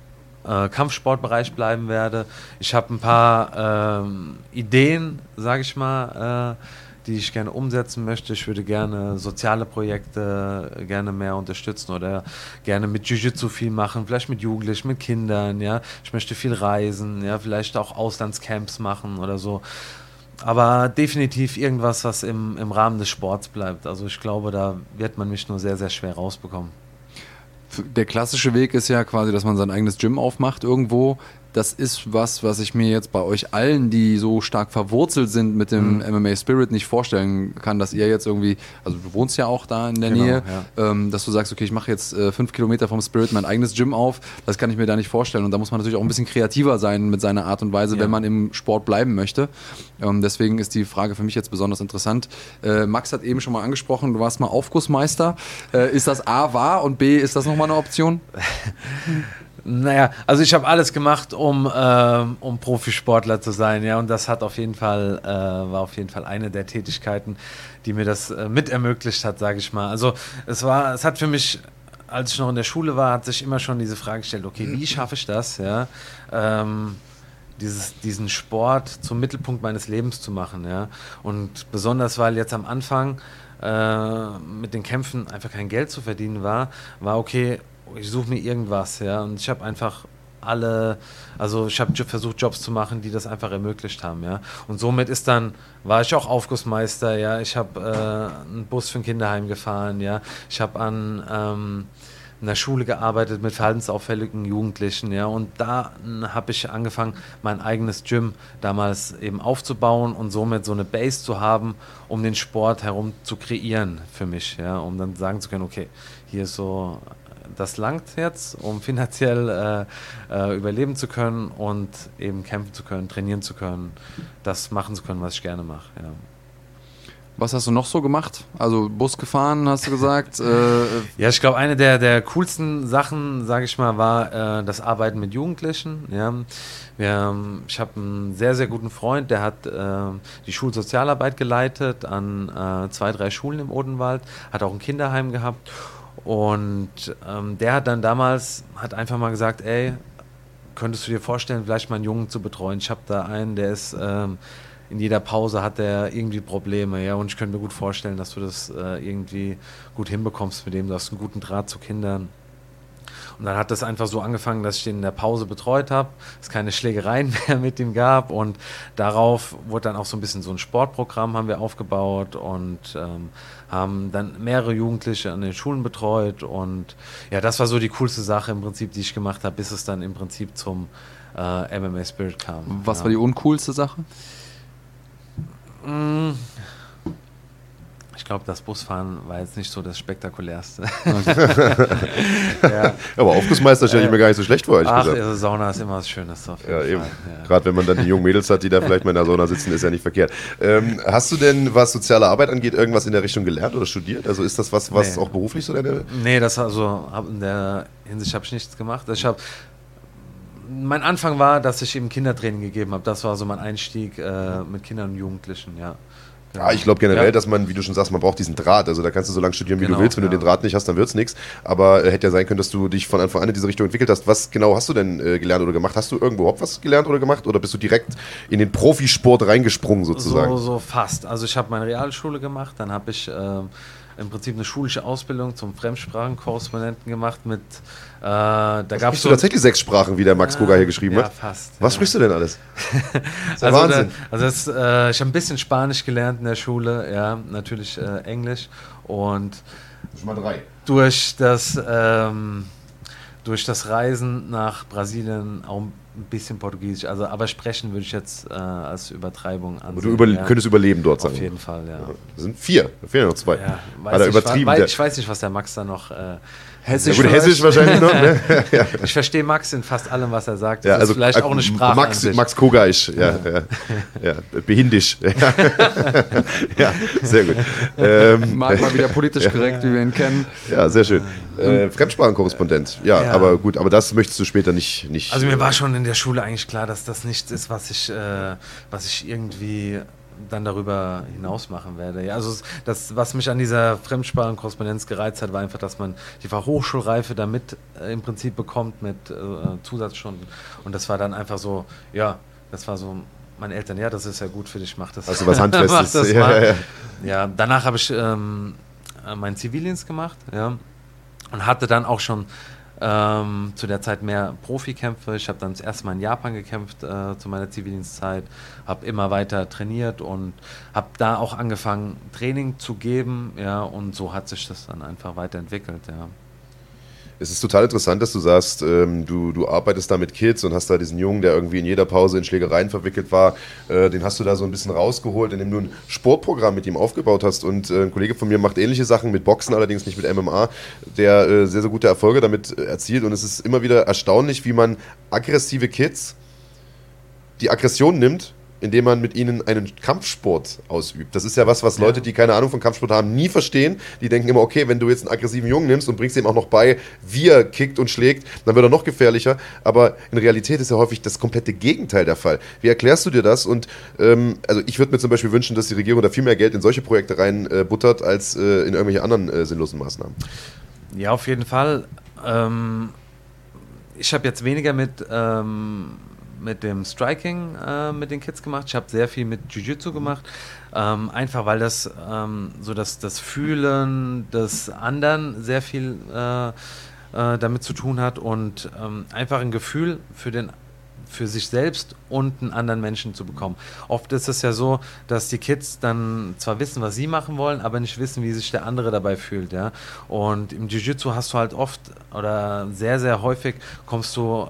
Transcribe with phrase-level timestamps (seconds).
[0.45, 2.25] äh, Kampfsportbereich bleiben werde.
[2.61, 6.65] Ich habe ein paar ähm, Ideen, sage ich mal, äh,
[7.07, 8.33] die ich gerne umsetzen möchte.
[8.33, 12.25] Ich würde gerne soziale Projekte gerne mehr unterstützen oder
[12.65, 15.81] gerne mit Jiu-Jitsu viel machen, vielleicht mit Jugendlichen, mit Kindern, ja.
[16.03, 19.61] Ich möchte viel reisen, ja, vielleicht auch Auslandscamps machen oder so.
[20.43, 23.87] Aber definitiv irgendwas, was im, im Rahmen des Sports bleibt.
[23.87, 26.71] Also ich glaube, da wird man mich nur sehr, sehr schwer rausbekommen.
[27.97, 31.19] Der klassische Weg ist ja quasi, dass man sein eigenes Gym aufmacht irgendwo
[31.55, 35.57] das ist was, was ich mir jetzt bei euch allen, die so stark verwurzelt sind
[35.57, 36.19] mit dem mhm.
[36.19, 39.89] MMA Spirit, nicht vorstellen kann, dass ihr jetzt irgendwie, also du wohnst ja auch da
[39.89, 40.43] in der genau, Nähe,
[40.77, 40.91] ja.
[40.91, 43.75] ähm, dass du sagst, okay, ich mache jetzt äh, fünf Kilometer vom Spirit mein eigenes
[43.75, 44.21] Gym auf.
[44.47, 45.45] Das kann ich mir da nicht vorstellen.
[45.45, 47.95] Und da muss man natürlich auch ein bisschen kreativer sein mit seiner Art und Weise,
[47.97, 48.03] ja.
[48.03, 49.49] wenn man im Sport bleiben möchte.
[50.03, 52.29] Ähm, deswegen ist die Frage für mich jetzt besonders interessant.
[52.65, 55.37] Äh, Max hat eben schon mal angesprochen, du warst mal Aufgussmeister.
[55.73, 58.21] Äh, ist das A wahr und B, ist das nochmal eine Option?
[59.65, 64.29] Naja, also ich habe alles gemacht, um, äh, um Profisportler zu sein, ja, und das
[64.29, 67.37] hat auf jeden Fall, äh, war auf jeden Fall eine der Tätigkeiten,
[67.87, 69.89] die mir das äh, mit ermöglicht hat, sage ich mal.
[69.89, 70.13] Also
[70.45, 71.61] es war, es hat für mich,
[72.07, 74.69] als ich noch in der Schule war, hat sich immer schon diese Frage gestellt, okay,
[74.71, 75.89] wie schaffe ich das, ja,
[76.31, 76.97] ähm,
[77.59, 80.89] dieses, diesen Sport zum Mittelpunkt meines Lebens zu machen, ja,
[81.23, 83.19] und besonders, weil jetzt am Anfang
[83.63, 87.61] äh, mit den Kämpfen einfach kein Geld zu verdienen war, war okay,
[87.97, 89.23] ich suche mir irgendwas, ja.
[89.23, 90.07] Und ich habe einfach
[90.41, 90.99] alle,
[91.39, 94.41] also ich habe versucht, Jobs zu machen, die das einfach ermöglicht haben, ja.
[94.69, 95.55] Und somit ist dann,
[95.85, 97.41] war ich auch Aufgussmeister, ja.
[97.41, 100.21] Ich habe äh, einen Bus für ein Kinderheim gefahren, ja.
[100.49, 101.87] Ich habe an ähm,
[102.45, 105.93] in der Schule gearbeitet mit verhaltensauffälligen Jugendlichen, ja, und da
[106.29, 111.41] habe ich angefangen, mein eigenes Gym damals eben aufzubauen und somit so eine Base zu
[111.41, 111.75] haben,
[112.07, 115.89] um den Sport herum zu kreieren für mich, ja, um dann sagen zu können, okay,
[116.27, 117.01] hier ist so
[117.57, 119.87] das langt jetzt, um finanziell
[120.31, 123.93] äh, äh, überleben zu können und eben kämpfen zu können, trainieren zu können,
[124.43, 125.89] das machen zu können, was ich gerne mache.
[126.03, 126.11] Ja.
[127.37, 128.45] Was hast du noch so gemacht?
[128.61, 130.39] Also Bus gefahren, hast du gesagt?
[130.39, 130.45] äh,
[131.19, 135.19] ja, ich glaube, eine der, der coolsten Sachen, sage ich mal, war äh, das Arbeiten
[135.19, 136.05] mit Jugendlichen.
[136.13, 136.33] Ja.
[136.97, 137.35] Wir,
[137.67, 142.91] ich habe einen sehr, sehr guten Freund, der hat äh, die Schulsozialarbeit geleitet an äh,
[142.91, 145.73] zwei, drei Schulen im Odenwald, hat auch ein Kinderheim gehabt
[146.25, 149.95] und ähm, der hat dann damals, hat einfach mal gesagt, ey,
[150.75, 152.79] könntest du dir vorstellen, vielleicht mal einen Jungen zu betreuen?
[152.79, 154.39] Ich habe da einen, der ist ähm,
[154.91, 158.35] in jeder Pause hat der irgendwie Probleme, ja, und ich könnte mir gut vorstellen, dass
[158.35, 159.57] du das äh, irgendwie
[159.97, 162.29] gut hinbekommst mit dem, du hast einen guten Draht zu Kindern.
[163.39, 166.11] Und dann hat das einfach so angefangen, dass ich den in der Pause betreut habe,
[166.41, 168.57] es keine Schlägereien mehr mit ihm gab und
[168.97, 173.31] darauf wurde dann auch so ein bisschen so ein Sportprogramm haben wir aufgebaut und ähm,
[173.75, 176.97] haben dann mehrere Jugendliche an den Schulen betreut und
[177.31, 179.85] ja, das war so die coolste Sache im Prinzip, die ich gemacht habe, bis es
[179.85, 180.89] dann im Prinzip zum
[181.37, 182.83] äh, MMA Spirit kam.
[182.85, 183.05] Was ja.
[183.05, 184.05] war die uncoolste Sache?
[185.85, 186.33] Mmh
[188.17, 190.83] ich glaube, das Busfahren war jetzt nicht so das spektakulärste.
[192.63, 192.95] ja.
[193.17, 195.21] Aber Aufgussmeister stelle ich mir gar nicht so schlecht vor, ehrlich Ach, gesagt.
[195.21, 196.47] Also Sauna ist immer was Schönes.
[196.47, 197.03] ja, eben.
[197.03, 197.47] Ja.
[197.47, 199.47] Gerade wenn man dann die jungen Mädels hat, die da vielleicht mal in der Sauna
[199.47, 200.33] sitzen, ist ja nicht verkehrt.
[200.61, 204.27] Ähm, hast du denn, was soziale Arbeit angeht, irgendwas in der Richtung gelernt oder studiert?
[204.29, 205.23] Also ist das was, was nee.
[205.23, 206.05] auch beruflich so deine...
[206.23, 209.09] Nee, das also in der Hinsicht habe ich nichts gemacht.
[209.09, 209.39] Ich habe
[210.69, 213.03] mein Anfang war, dass ich ihm Kindertraining gegeben habe.
[213.05, 215.97] Das war so mein Einstieg äh, mit Kindern und Jugendlichen, ja.
[216.55, 217.31] Ja, ich glaube generell, Ja.
[217.33, 218.89] dass man, wie du schon sagst, man braucht diesen Draht.
[218.89, 220.17] Also da kannst du so lange studieren, wie Genau, du willst.
[220.17, 220.39] Wenn du ja.
[220.39, 221.35] den Draht nicht hast, dann wird's nichts.
[221.65, 223.87] Aber äh, hätte ja sein können, dass du dich von Anfang an in diese Richtung
[223.87, 224.27] entwickelt hast.
[224.27, 225.97] Was genau hast du denn äh, gelernt oder gemacht?
[225.97, 227.47] Hast du irgendwo überhaupt was gelernt oder gemacht?
[227.47, 228.13] Oder bist du direkt
[228.51, 230.51] in den Profisport reingesprungen sozusagen?
[230.53, 231.27] So, so fast.
[231.27, 233.69] Also ich habe meine Realschule gemacht, dann habe ich ähm,
[234.17, 239.61] im Prinzip eine schulische Ausbildung zum Fremdsprachenkorrespondenten gemacht mit, äh, da gab es du tatsächlich
[239.61, 241.35] sechs Sprachen, wie der Max Koga hier geschrieben ja, hat?
[241.35, 241.73] fast.
[241.79, 241.97] Was ja.
[241.97, 242.59] sprichst du denn alles?
[243.13, 243.23] Das
[243.55, 244.09] ist ja Also, Wahnsinn.
[244.09, 247.99] Da, also das, äh, ich habe ein bisschen Spanisch gelernt in der Schule, ja, natürlich
[247.99, 248.69] äh, Englisch
[249.05, 249.63] und
[250.17, 250.63] Schon mal drei.
[250.87, 252.65] durch das, ähm,
[253.45, 255.93] durch das Reisen nach Brasilien auch ein
[256.31, 257.05] bisschen Portugiesisch.
[257.05, 260.03] Also, aber sprechen würde ich jetzt äh, als Übertreibung ansehen.
[260.03, 260.45] Du über, ja.
[260.45, 261.43] könntest überleben dort, Auf sagen wir.
[261.43, 261.99] jeden Fall, ja.
[262.37, 262.91] Das sind vier.
[263.03, 263.57] Da fehlen noch zwei.
[263.57, 264.67] ja weiß ich, übertrieben.
[264.67, 266.11] Weil, ich weiß nicht, was der Max da noch.
[266.87, 267.17] Äh, ja, Hessisch.
[267.17, 267.31] gut?
[267.31, 268.13] Hessisch wahrscheinlich noch.
[268.13, 268.41] Ne?
[268.73, 270.85] ja, ich verstehe Max in fast allem, was er sagt.
[270.85, 271.97] Das ja, also ist vielleicht auch eine äh, Sprache.
[271.97, 272.25] Max.
[272.35, 273.63] Max Kogaisch, ja, ja.
[274.23, 274.35] ja,
[274.67, 275.17] behindisch.
[276.77, 276.93] Ja.
[277.23, 277.57] sehr gut.
[277.99, 280.47] Ähm, Marc mal wieder politisch korrekt, wie wir ihn kennen.
[280.71, 281.23] ja, sehr schön.
[281.59, 282.99] Äh, Fremdsprachenkorrespondent.
[283.05, 283.33] Ja, Ja.
[283.33, 285.11] aber gut, aber das möchtest du später nicht.
[285.11, 287.91] nicht Also mir war schon in der Schule eigentlich klar, dass das nichts ist, was
[287.91, 288.57] ich, äh,
[288.91, 290.01] was ich irgendwie
[290.51, 292.25] dann darüber hinaus machen werde.
[292.25, 296.49] Ja, also das, was mich an dieser Fremdsprachenkorrespondenz gereizt hat, war einfach, dass man die
[296.49, 299.35] Fachhochschulreife damit äh, im Prinzip bekommt mit äh,
[299.83, 300.47] Zusatzstunden.
[300.85, 302.39] Und das war dann einfach so, ja,
[302.71, 303.17] das war so,
[303.59, 305.29] meine Eltern, ja, das ist ja gut für dich, mach das.
[305.29, 306.13] Also was Handfestes.
[306.13, 306.75] das ja, ja, ja.
[307.25, 308.75] Ja, danach habe ich ähm,
[309.27, 310.77] äh, meinen Zivildienst gemacht, ja,
[311.53, 312.47] und hatte dann auch schon
[313.05, 315.37] ähm, zu der Zeit mehr Profikämpfe.
[315.37, 318.45] Ich habe dann das erste Mal in Japan gekämpft äh, zu meiner Zivildienstzeit,
[318.87, 320.55] habe immer weiter trainiert und
[320.95, 325.37] habe da auch angefangen, Training zu geben, ja, und so hat sich das dann einfach
[325.37, 326.29] weiterentwickelt, ja.
[327.45, 330.73] Es ist total interessant, dass du sagst, ähm, du, du arbeitest da mit Kids und
[330.73, 333.55] hast da diesen Jungen, der irgendwie in jeder Pause in Schlägereien verwickelt war,
[333.91, 336.97] äh, den hast du da so ein bisschen rausgeholt, indem du ein Sportprogramm mit ihm
[336.97, 337.63] aufgebaut hast.
[337.63, 340.71] Und äh, ein Kollege von mir macht ähnliche Sachen mit Boxen, allerdings nicht mit MMA,
[341.19, 343.25] der äh, sehr, sehr gute Erfolge damit äh, erzielt.
[343.25, 344.97] Und es ist immer wieder erstaunlich, wie man
[345.31, 346.37] aggressive Kids
[347.61, 348.55] die Aggression nimmt,
[348.85, 351.35] indem man mit ihnen einen Kampfsport ausübt.
[351.35, 353.99] Das ist ja was, was Leute, die keine Ahnung von Kampfsport haben, nie verstehen.
[354.21, 356.55] Die denken immer, okay, wenn du jetzt einen aggressiven Jungen nimmst und bringst ihm auch
[356.55, 359.57] noch bei, wie er kickt und schlägt, dann wird er noch gefährlicher.
[359.85, 362.59] Aber in Realität ist ja häufig das komplette Gegenteil der Fall.
[362.83, 363.65] Wie erklärst du dir das?
[363.65, 366.57] Und ähm, also ich würde mir zum Beispiel wünschen, dass die Regierung da viel mehr
[366.57, 367.87] Geld in solche Projekte rein äh,
[368.23, 370.35] als äh, in irgendwelche anderen äh, sinnlosen Maßnahmen.
[371.17, 372.07] Ja, auf jeden Fall.
[372.45, 373.09] Ähm,
[374.17, 376.17] ich habe jetzt weniger mit, ähm,
[376.65, 378.85] mit dem Striking äh, mit den Kids gemacht.
[378.89, 380.45] Ich habe sehr viel mit Jiu-Jitsu gemacht.
[380.95, 387.59] Ähm, einfach weil das ähm, so das, das Fühlen des anderen sehr viel äh, äh,
[387.59, 390.71] damit zu tun hat und ähm, einfach ein Gefühl für den
[391.27, 393.75] für sich selbst und einen anderen Menschen zu bekommen.
[394.09, 397.81] Oft ist es ja so, dass die Kids dann zwar wissen, was sie machen wollen,
[397.81, 399.91] aber nicht wissen, wie sich der andere dabei fühlt, ja.
[400.29, 402.01] Und im Jiu-Jitsu hast du halt oft
[402.33, 403.75] oder sehr, sehr häufig
[404.07, 404.69] kommst du,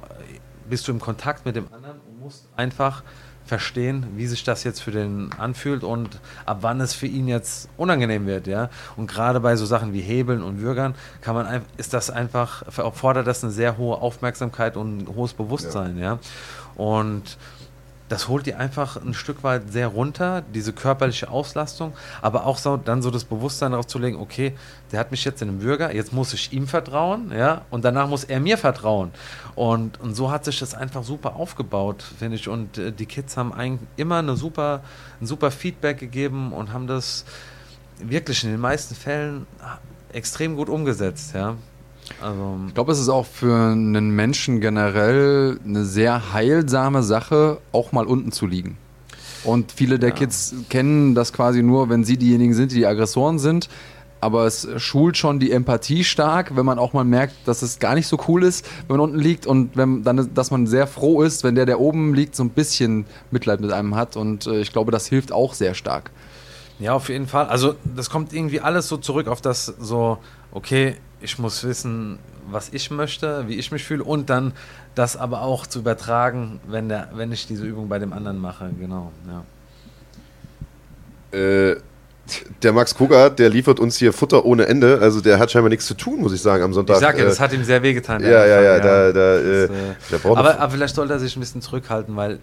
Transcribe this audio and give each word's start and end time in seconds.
bist 0.70 0.88
du 0.88 0.92
im 0.92 1.00
Kontakt 1.00 1.44
mit 1.44 1.56
dem 1.56 1.66
anderen 1.66 1.83
musst 2.24 2.48
einfach 2.56 3.02
verstehen, 3.44 4.06
wie 4.16 4.26
sich 4.26 4.44
das 4.44 4.64
jetzt 4.64 4.80
für 4.80 4.90
den 4.90 5.30
anfühlt 5.36 5.84
und 5.84 6.20
ab 6.46 6.58
wann 6.62 6.80
es 6.80 6.94
für 6.94 7.06
ihn 7.06 7.28
jetzt 7.28 7.68
unangenehm 7.76 8.26
wird, 8.26 8.46
ja. 8.46 8.70
Und 8.96 9.10
gerade 9.10 9.40
bei 9.40 9.56
so 9.56 9.66
Sachen 9.66 9.92
wie 9.92 10.00
Hebeln 10.00 10.42
und 10.42 10.62
Würgern 10.62 10.94
kann 11.20 11.34
man 11.34 11.46
einfach, 11.46 11.68
ist 11.76 11.92
das 11.92 12.08
einfach, 12.08 12.62
erfordert 12.78 13.26
das 13.26 13.44
eine 13.44 13.52
sehr 13.52 13.76
hohe 13.76 13.98
Aufmerksamkeit 13.98 14.78
und 14.78 15.02
ein 15.02 15.14
hohes 15.14 15.34
Bewusstsein, 15.34 15.98
ja. 15.98 16.18
Und 16.76 17.36
das 18.08 18.28
holt 18.28 18.46
die 18.46 18.54
einfach 18.54 18.96
ein 18.96 19.14
Stück 19.14 19.42
weit 19.42 19.72
sehr 19.72 19.88
runter, 19.88 20.42
diese 20.54 20.72
körperliche 20.72 21.30
Auslastung, 21.30 21.94
aber 22.20 22.44
auch 22.44 22.58
so, 22.58 22.76
dann 22.76 23.00
so 23.00 23.10
das 23.10 23.24
Bewusstsein 23.24 23.70
darauf 23.72 23.86
zu 23.86 23.98
legen, 23.98 24.18
okay, 24.18 24.54
der 24.92 25.00
hat 25.00 25.10
mich 25.10 25.24
jetzt 25.24 25.40
in 25.40 25.48
einem 25.48 25.60
Bürger, 25.60 25.94
jetzt 25.94 26.12
muss 26.12 26.34
ich 26.34 26.52
ihm 26.52 26.66
vertrauen, 26.66 27.32
ja, 27.34 27.62
und 27.70 27.84
danach 27.84 28.08
muss 28.08 28.24
er 28.24 28.40
mir 28.40 28.58
vertrauen. 28.58 29.10
Und, 29.54 30.00
und 30.00 30.14
so 30.14 30.30
hat 30.30 30.44
sich 30.44 30.58
das 30.58 30.74
einfach 30.74 31.02
super 31.02 31.36
aufgebaut, 31.36 32.04
finde 32.18 32.36
ich. 32.36 32.48
Und 32.48 32.76
äh, 32.76 32.92
die 32.92 33.06
Kids 33.06 33.36
haben 33.36 33.52
eigentlich 33.52 33.88
immer 33.96 34.18
eine 34.18 34.36
super, 34.36 34.82
ein 35.20 35.26
super 35.26 35.50
Feedback 35.50 35.98
gegeben 35.98 36.52
und 36.52 36.72
haben 36.72 36.86
das 36.86 37.24
wirklich 37.98 38.44
in 38.44 38.50
den 38.50 38.60
meisten 38.60 38.94
Fällen 38.94 39.46
extrem 40.12 40.56
gut 40.56 40.68
umgesetzt, 40.68 41.34
ja. 41.34 41.56
Also, 42.20 42.58
Ich 42.68 42.74
glaube, 42.74 42.92
es 42.92 42.98
ist 42.98 43.08
auch 43.08 43.26
für 43.26 43.54
einen 43.72 44.10
Menschen 44.10 44.60
generell 44.60 45.58
eine 45.64 45.84
sehr 45.84 46.32
heilsame 46.32 47.02
Sache, 47.02 47.58
auch 47.72 47.92
mal 47.92 48.06
unten 48.06 48.32
zu 48.32 48.46
liegen. 48.46 48.76
Und 49.44 49.72
viele 49.72 49.98
der 49.98 50.10
Ja. 50.10 50.14
Kids 50.14 50.54
kennen 50.70 51.14
das 51.14 51.32
quasi 51.32 51.62
nur, 51.62 51.88
wenn 51.90 52.04
sie 52.04 52.16
diejenigen 52.16 52.54
sind, 52.54 52.72
die 52.72 52.76
die 52.76 52.86
Aggressoren 52.86 53.38
sind. 53.38 53.68
Aber 54.20 54.46
es 54.46 54.66
schult 54.78 55.18
schon 55.18 55.38
die 55.38 55.52
Empathie 55.52 56.02
stark, 56.02 56.56
wenn 56.56 56.64
man 56.64 56.78
auch 56.78 56.94
mal 56.94 57.04
merkt, 57.04 57.34
dass 57.46 57.60
es 57.60 57.78
gar 57.78 57.94
nicht 57.94 58.06
so 58.06 58.18
cool 58.26 58.42
ist, 58.42 58.64
wenn 58.88 58.96
man 58.96 59.00
unten 59.10 59.18
liegt 59.18 59.46
und 59.46 59.76
wenn 59.76 60.02
dann, 60.02 60.32
dass 60.32 60.50
man 60.50 60.66
sehr 60.66 60.86
froh 60.86 61.20
ist, 61.20 61.44
wenn 61.44 61.54
der, 61.54 61.66
der 61.66 61.78
oben 61.78 62.14
liegt, 62.14 62.34
so 62.34 62.42
ein 62.42 62.48
bisschen 62.48 63.04
Mitleid 63.30 63.60
mit 63.60 63.70
einem 63.70 63.96
hat. 63.96 64.16
Und 64.16 64.46
äh, 64.46 64.60
ich 64.60 64.72
glaube, 64.72 64.92
das 64.92 65.06
hilft 65.06 65.30
auch 65.30 65.52
sehr 65.52 65.74
stark. 65.74 66.10
Ja, 66.78 66.94
auf 66.94 67.10
jeden 67.10 67.26
Fall. 67.26 67.46
Also 67.48 67.74
das 67.84 68.08
kommt 68.08 68.32
irgendwie 68.32 68.60
alles 68.60 68.88
so 68.88 68.96
zurück 68.96 69.28
auf 69.28 69.42
das 69.42 69.66
so, 69.66 70.16
okay, 70.52 70.96
ich 71.24 71.38
muss 71.38 71.64
wissen, 71.64 72.18
was 72.50 72.68
ich 72.72 72.90
möchte, 72.90 73.48
wie 73.48 73.54
ich 73.54 73.72
mich 73.72 73.84
fühle 73.84 74.04
und 74.04 74.30
dann 74.30 74.52
das 74.94 75.16
aber 75.16 75.40
auch 75.40 75.66
zu 75.66 75.80
übertragen, 75.80 76.60
wenn, 76.68 76.88
der, 76.88 77.08
wenn 77.14 77.32
ich 77.32 77.46
diese 77.46 77.64
Übung 77.64 77.88
bei 77.88 77.98
dem 77.98 78.12
anderen 78.12 78.38
mache. 78.38 78.70
Genau, 78.78 79.10
ja. 81.32 81.38
Äh, 81.38 81.76
der 82.62 82.72
Max 82.72 82.94
Koga, 82.94 83.28
der 83.28 83.50
liefert 83.50 83.80
uns 83.80 83.98
hier 83.98 84.12
Futter 84.12 84.44
ohne 84.46 84.66
Ende. 84.66 84.98
Also 85.00 85.20
der 85.20 85.38
hat 85.38 85.50
scheinbar 85.50 85.68
nichts 85.68 85.86
zu 85.86 85.94
tun, 85.94 86.20
muss 86.20 86.32
ich 86.32 86.40
sagen, 86.40 86.62
am 86.62 86.72
Sonntag. 86.72 86.96
Ich 86.96 87.00
sag 87.00 87.18
ja, 87.18 87.24
Äh, 87.24 87.26
das 87.26 87.40
hat 87.40 87.52
ihm 87.52 87.64
sehr 87.64 87.82
wehgetan. 87.82 88.22
ja, 88.22 88.46
ja, 88.46 88.62
ja, 88.62 88.78
da, 88.78 89.12
da, 89.12 89.36
äh, 89.38 89.68
Das, 89.68 89.70
äh, 89.70 89.94
der 90.10 90.18
braucht 90.18 90.38
aber, 90.38 90.58
aber 90.58 90.70
vielleicht 90.72 90.94
sollte 90.94 91.12
er 91.14 91.18
sich 91.18 91.36
ein 91.36 91.40
bisschen 91.40 91.60
zurückhalten, 91.60 92.16
weil 92.16 92.38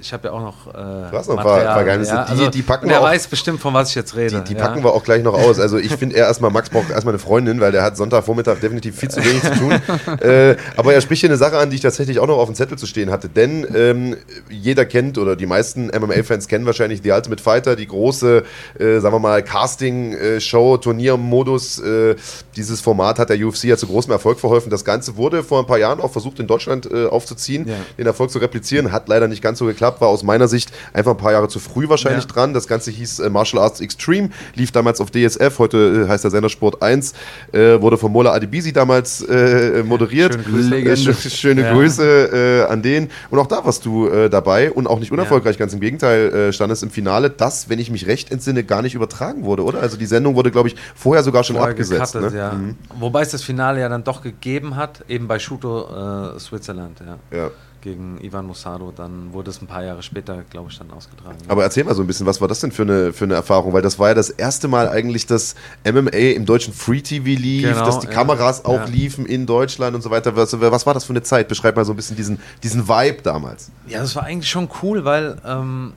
ich 0.00 0.12
habe 0.12 0.28
ja 0.28 0.34
auch 0.34 0.40
noch. 0.40 0.66
Äh, 0.68 1.10
du 1.10 1.12
hast 1.12 1.28
noch 1.28 1.38
ein 1.38 1.44
paar, 1.44 1.60
paar 1.60 1.84
Geheimnisse. 1.84 2.12
Ja? 2.12 2.22
Also, 2.22 2.44
die, 2.44 2.50
die 2.50 2.62
packen 2.62 2.88
der 2.88 3.00
auch, 3.00 3.04
weiß 3.04 3.26
bestimmt, 3.26 3.60
von 3.60 3.74
was 3.74 3.90
ich 3.90 3.96
jetzt 3.96 4.14
rede. 4.14 4.40
Die, 4.42 4.54
die 4.54 4.58
ja? 4.58 4.66
packen 4.66 4.84
wir 4.84 4.92
auch 4.92 5.02
gleich 5.02 5.22
noch 5.22 5.34
aus. 5.34 5.58
Also 5.58 5.76
ich 5.76 5.92
finde, 5.96 6.16
er 6.16 6.26
erstmal, 6.26 6.50
Max 6.50 6.70
braucht 6.70 6.90
erstmal 6.90 7.14
eine 7.14 7.18
Freundin, 7.18 7.60
weil 7.60 7.72
der 7.72 7.82
hat 7.82 7.96
Sonntagvormittag 7.96 8.60
definitiv 8.60 8.96
viel 8.96 9.10
zu 9.10 9.24
wenig 9.24 9.42
zu 9.42 9.50
tun. 9.54 9.72
äh, 10.20 10.56
aber 10.76 10.94
er 10.94 11.00
spricht 11.00 11.20
hier 11.20 11.30
eine 11.30 11.36
Sache 11.36 11.58
an, 11.58 11.70
die 11.70 11.76
ich 11.76 11.82
tatsächlich 11.82 12.20
auch 12.20 12.28
noch 12.28 12.38
auf 12.38 12.46
dem 12.46 12.54
Zettel 12.54 12.78
zu 12.78 12.86
stehen 12.86 13.10
hatte. 13.10 13.28
Denn 13.28 13.66
ähm, 13.74 14.16
jeder 14.48 14.84
kennt 14.84 15.18
oder 15.18 15.34
die 15.34 15.46
meisten 15.46 15.86
MMA-Fans 15.86 16.46
kennen 16.46 16.64
wahrscheinlich 16.64 17.00
The 17.02 17.10
Ultimate 17.10 17.42
Fighter, 17.42 17.74
die 17.74 17.88
große, 17.88 18.44
äh, 18.78 19.00
sagen 19.00 19.14
wir 19.14 19.18
mal, 19.18 19.42
Casting-Show, 19.42 20.76
Turniermodus. 20.76 21.80
Äh, 21.80 22.16
dieses 22.54 22.80
Format 22.80 23.18
hat 23.18 23.30
der 23.30 23.44
UFC 23.44 23.64
ja 23.64 23.76
zu 23.76 23.88
großem 23.88 24.12
Erfolg 24.12 24.38
verholfen. 24.38 24.70
Das 24.70 24.84
Ganze 24.84 25.16
wurde 25.16 25.42
vor 25.42 25.58
ein 25.60 25.66
paar 25.66 25.78
Jahren 25.78 26.00
auch 26.00 26.12
versucht, 26.12 26.38
in 26.38 26.46
Deutschland 26.46 26.88
äh, 26.90 27.06
aufzuziehen, 27.06 27.66
Ja. 27.66 27.74
den 27.98 28.06
Erfolg 28.06 28.30
zu 28.30 28.38
replizieren. 28.38 28.92
Hat 28.92 29.08
leider 29.08 29.26
nicht 29.26 29.42
ganz 29.42 29.58
so 29.58 29.66
geklappt, 29.66 29.87
war 30.00 30.08
aus 30.08 30.22
meiner 30.22 30.48
Sicht 30.48 30.70
einfach 30.92 31.12
ein 31.12 31.16
paar 31.16 31.32
Jahre 31.32 31.48
zu 31.48 31.58
früh 31.58 31.88
wahrscheinlich 31.88 32.24
Ja. 32.24 32.30
dran. 32.30 32.54
Das 32.54 32.66
Ganze 32.68 32.90
hieß 32.90 33.20
äh, 33.20 33.30
Martial 33.30 33.62
Arts 33.62 33.80
Extreme, 33.80 34.30
lief 34.54 34.70
damals 34.72 35.00
auf 35.00 35.10
DSF, 35.10 35.58
heute 35.58 36.04
äh, 36.06 36.08
heißt 36.08 36.24
der 36.24 36.30
Sender 36.30 36.48
Sport 36.48 36.82
1, 36.82 37.14
äh, 37.52 37.80
wurde 37.80 37.98
von 37.98 38.12
Mola 38.12 38.32
Adebisi 38.32 38.72
damals 38.72 39.22
äh, 39.22 39.82
moderiert. 39.84 40.34
Schöne 40.34 40.44
Grüße. 40.44 40.76
Äh, 40.76 40.92
schö- 40.94 41.30
schöne 41.36 41.62
Ja. 41.62 41.72
Grüße 41.72 42.64
äh, 42.68 42.72
an 42.72 42.82
den. 42.82 43.08
Und 43.30 43.38
auch 43.38 43.46
da 43.46 43.64
warst 43.64 43.84
du 43.86 44.08
äh, 44.08 44.28
dabei 44.30 44.70
und 44.70 44.86
auch 44.86 44.98
nicht 45.00 45.12
unerfolgreich, 45.12 45.58
ganz 45.58 45.72
im 45.72 45.80
Gegenteil, 45.80 46.32
äh, 46.32 46.52
standest 46.52 46.82
im 46.82 46.90
Finale, 46.90 47.30
das, 47.30 47.68
wenn 47.68 47.78
ich 47.78 47.90
mich 47.90 48.06
recht 48.06 48.30
entsinne, 48.30 48.64
gar 48.64 48.82
nicht 48.82 48.94
übertragen 48.94 49.44
wurde, 49.44 49.64
oder? 49.64 49.80
Also 49.80 49.96
die 49.96 50.06
Sendung 50.06 50.34
wurde, 50.34 50.50
glaube 50.50 50.68
ich, 50.68 50.76
vorher 50.94 51.22
sogar 51.22 51.44
schon 51.44 51.56
Vorher 51.56 51.70
abgesetzt. 51.72 52.12
gecuttet, 52.12 52.32
ne? 52.34 52.38
ja. 52.38 52.52
Mhm. 52.52 52.76
Wobei 52.98 53.22
es 53.22 53.30
das 53.30 53.42
Finale 53.42 53.80
ja 53.80 53.88
dann 53.88 54.04
doch 54.04 54.22
gegeben 54.22 54.76
hat, 54.76 55.04
eben 55.08 55.28
bei 55.28 55.38
Shuto 55.38 56.34
äh, 56.36 56.38
Switzerland, 56.38 57.00
ja. 57.32 57.50
Gegen 57.80 58.18
Ivan 58.20 58.46
Musado. 58.46 58.92
Dann 58.94 59.32
wurde 59.32 59.50
es 59.50 59.62
ein 59.62 59.66
paar 59.66 59.84
Jahre 59.84 60.02
später, 60.02 60.42
glaube 60.50 60.70
ich, 60.70 60.78
dann 60.78 60.90
ausgetragen. 60.90 61.36
Aber 61.48 61.62
erzähl 61.62 61.84
mal 61.84 61.94
so 61.94 62.02
ein 62.02 62.06
bisschen, 62.06 62.26
was 62.26 62.40
war 62.40 62.48
das 62.48 62.60
denn 62.60 62.72
für 62.72 62.82
eine, 62.82 63.12
für 63.12 63.24
eine 63.24 63.34
Erfahrung? 63.34 63.72
Weil 63.72 63.82
das 63.82 63.98
war 63.98 64.08
ja 64.08 64.14
das 64.14 64.30
erste 64.30 64.66
Mal 64.68 64.88
eigentlich, 64.88 65.26
dass 65.26 65.54
MMA 65.84 66.10
im 66.10 66.44
deutschen 66.44 66.74
Free 66.74 67.00
TV 67.02 67.24
lief, 67.40 67.62
Genau, 67.62 67.84
dass 67.84 68.00
die 68.00 68.06
ja. 68.06 68.12
Kameras 68.12 68.64
auch 68.64 68.80
Ja. 68.80 68.84
liefen 68.86 69.26
in 69.26 69.46
Deutschland 69.46 69.94
und 69.94 70.02
so 70.02 70.10
weiter. 70.10 70.34
Was, 70.34 70.58
was 70.60 70.86
war 70.86 70.94
das 70.94 71.04
für 71.04 71.12
eine 71.12 71.22
Zeit? 71.22 71.46
Beschreib 71.48 71.76
mal 71.76 71.84
so 71.84 71.92
ein 71.92 71.96
bisschen 71.96 72.16
diesen, 72.16 72.40
diesen 72.62 72.88
Vibe 72.88 73.22
damals. 73.22 73.70
Ja, 73.86 74.00
das 74.00 74.16
war 74.16 74.24
eigentlich 74.24 74.50
schon 74.50 74.68
cool, 74.82 75.04
weil 75.04 75.36
ähm, 75.46 75.92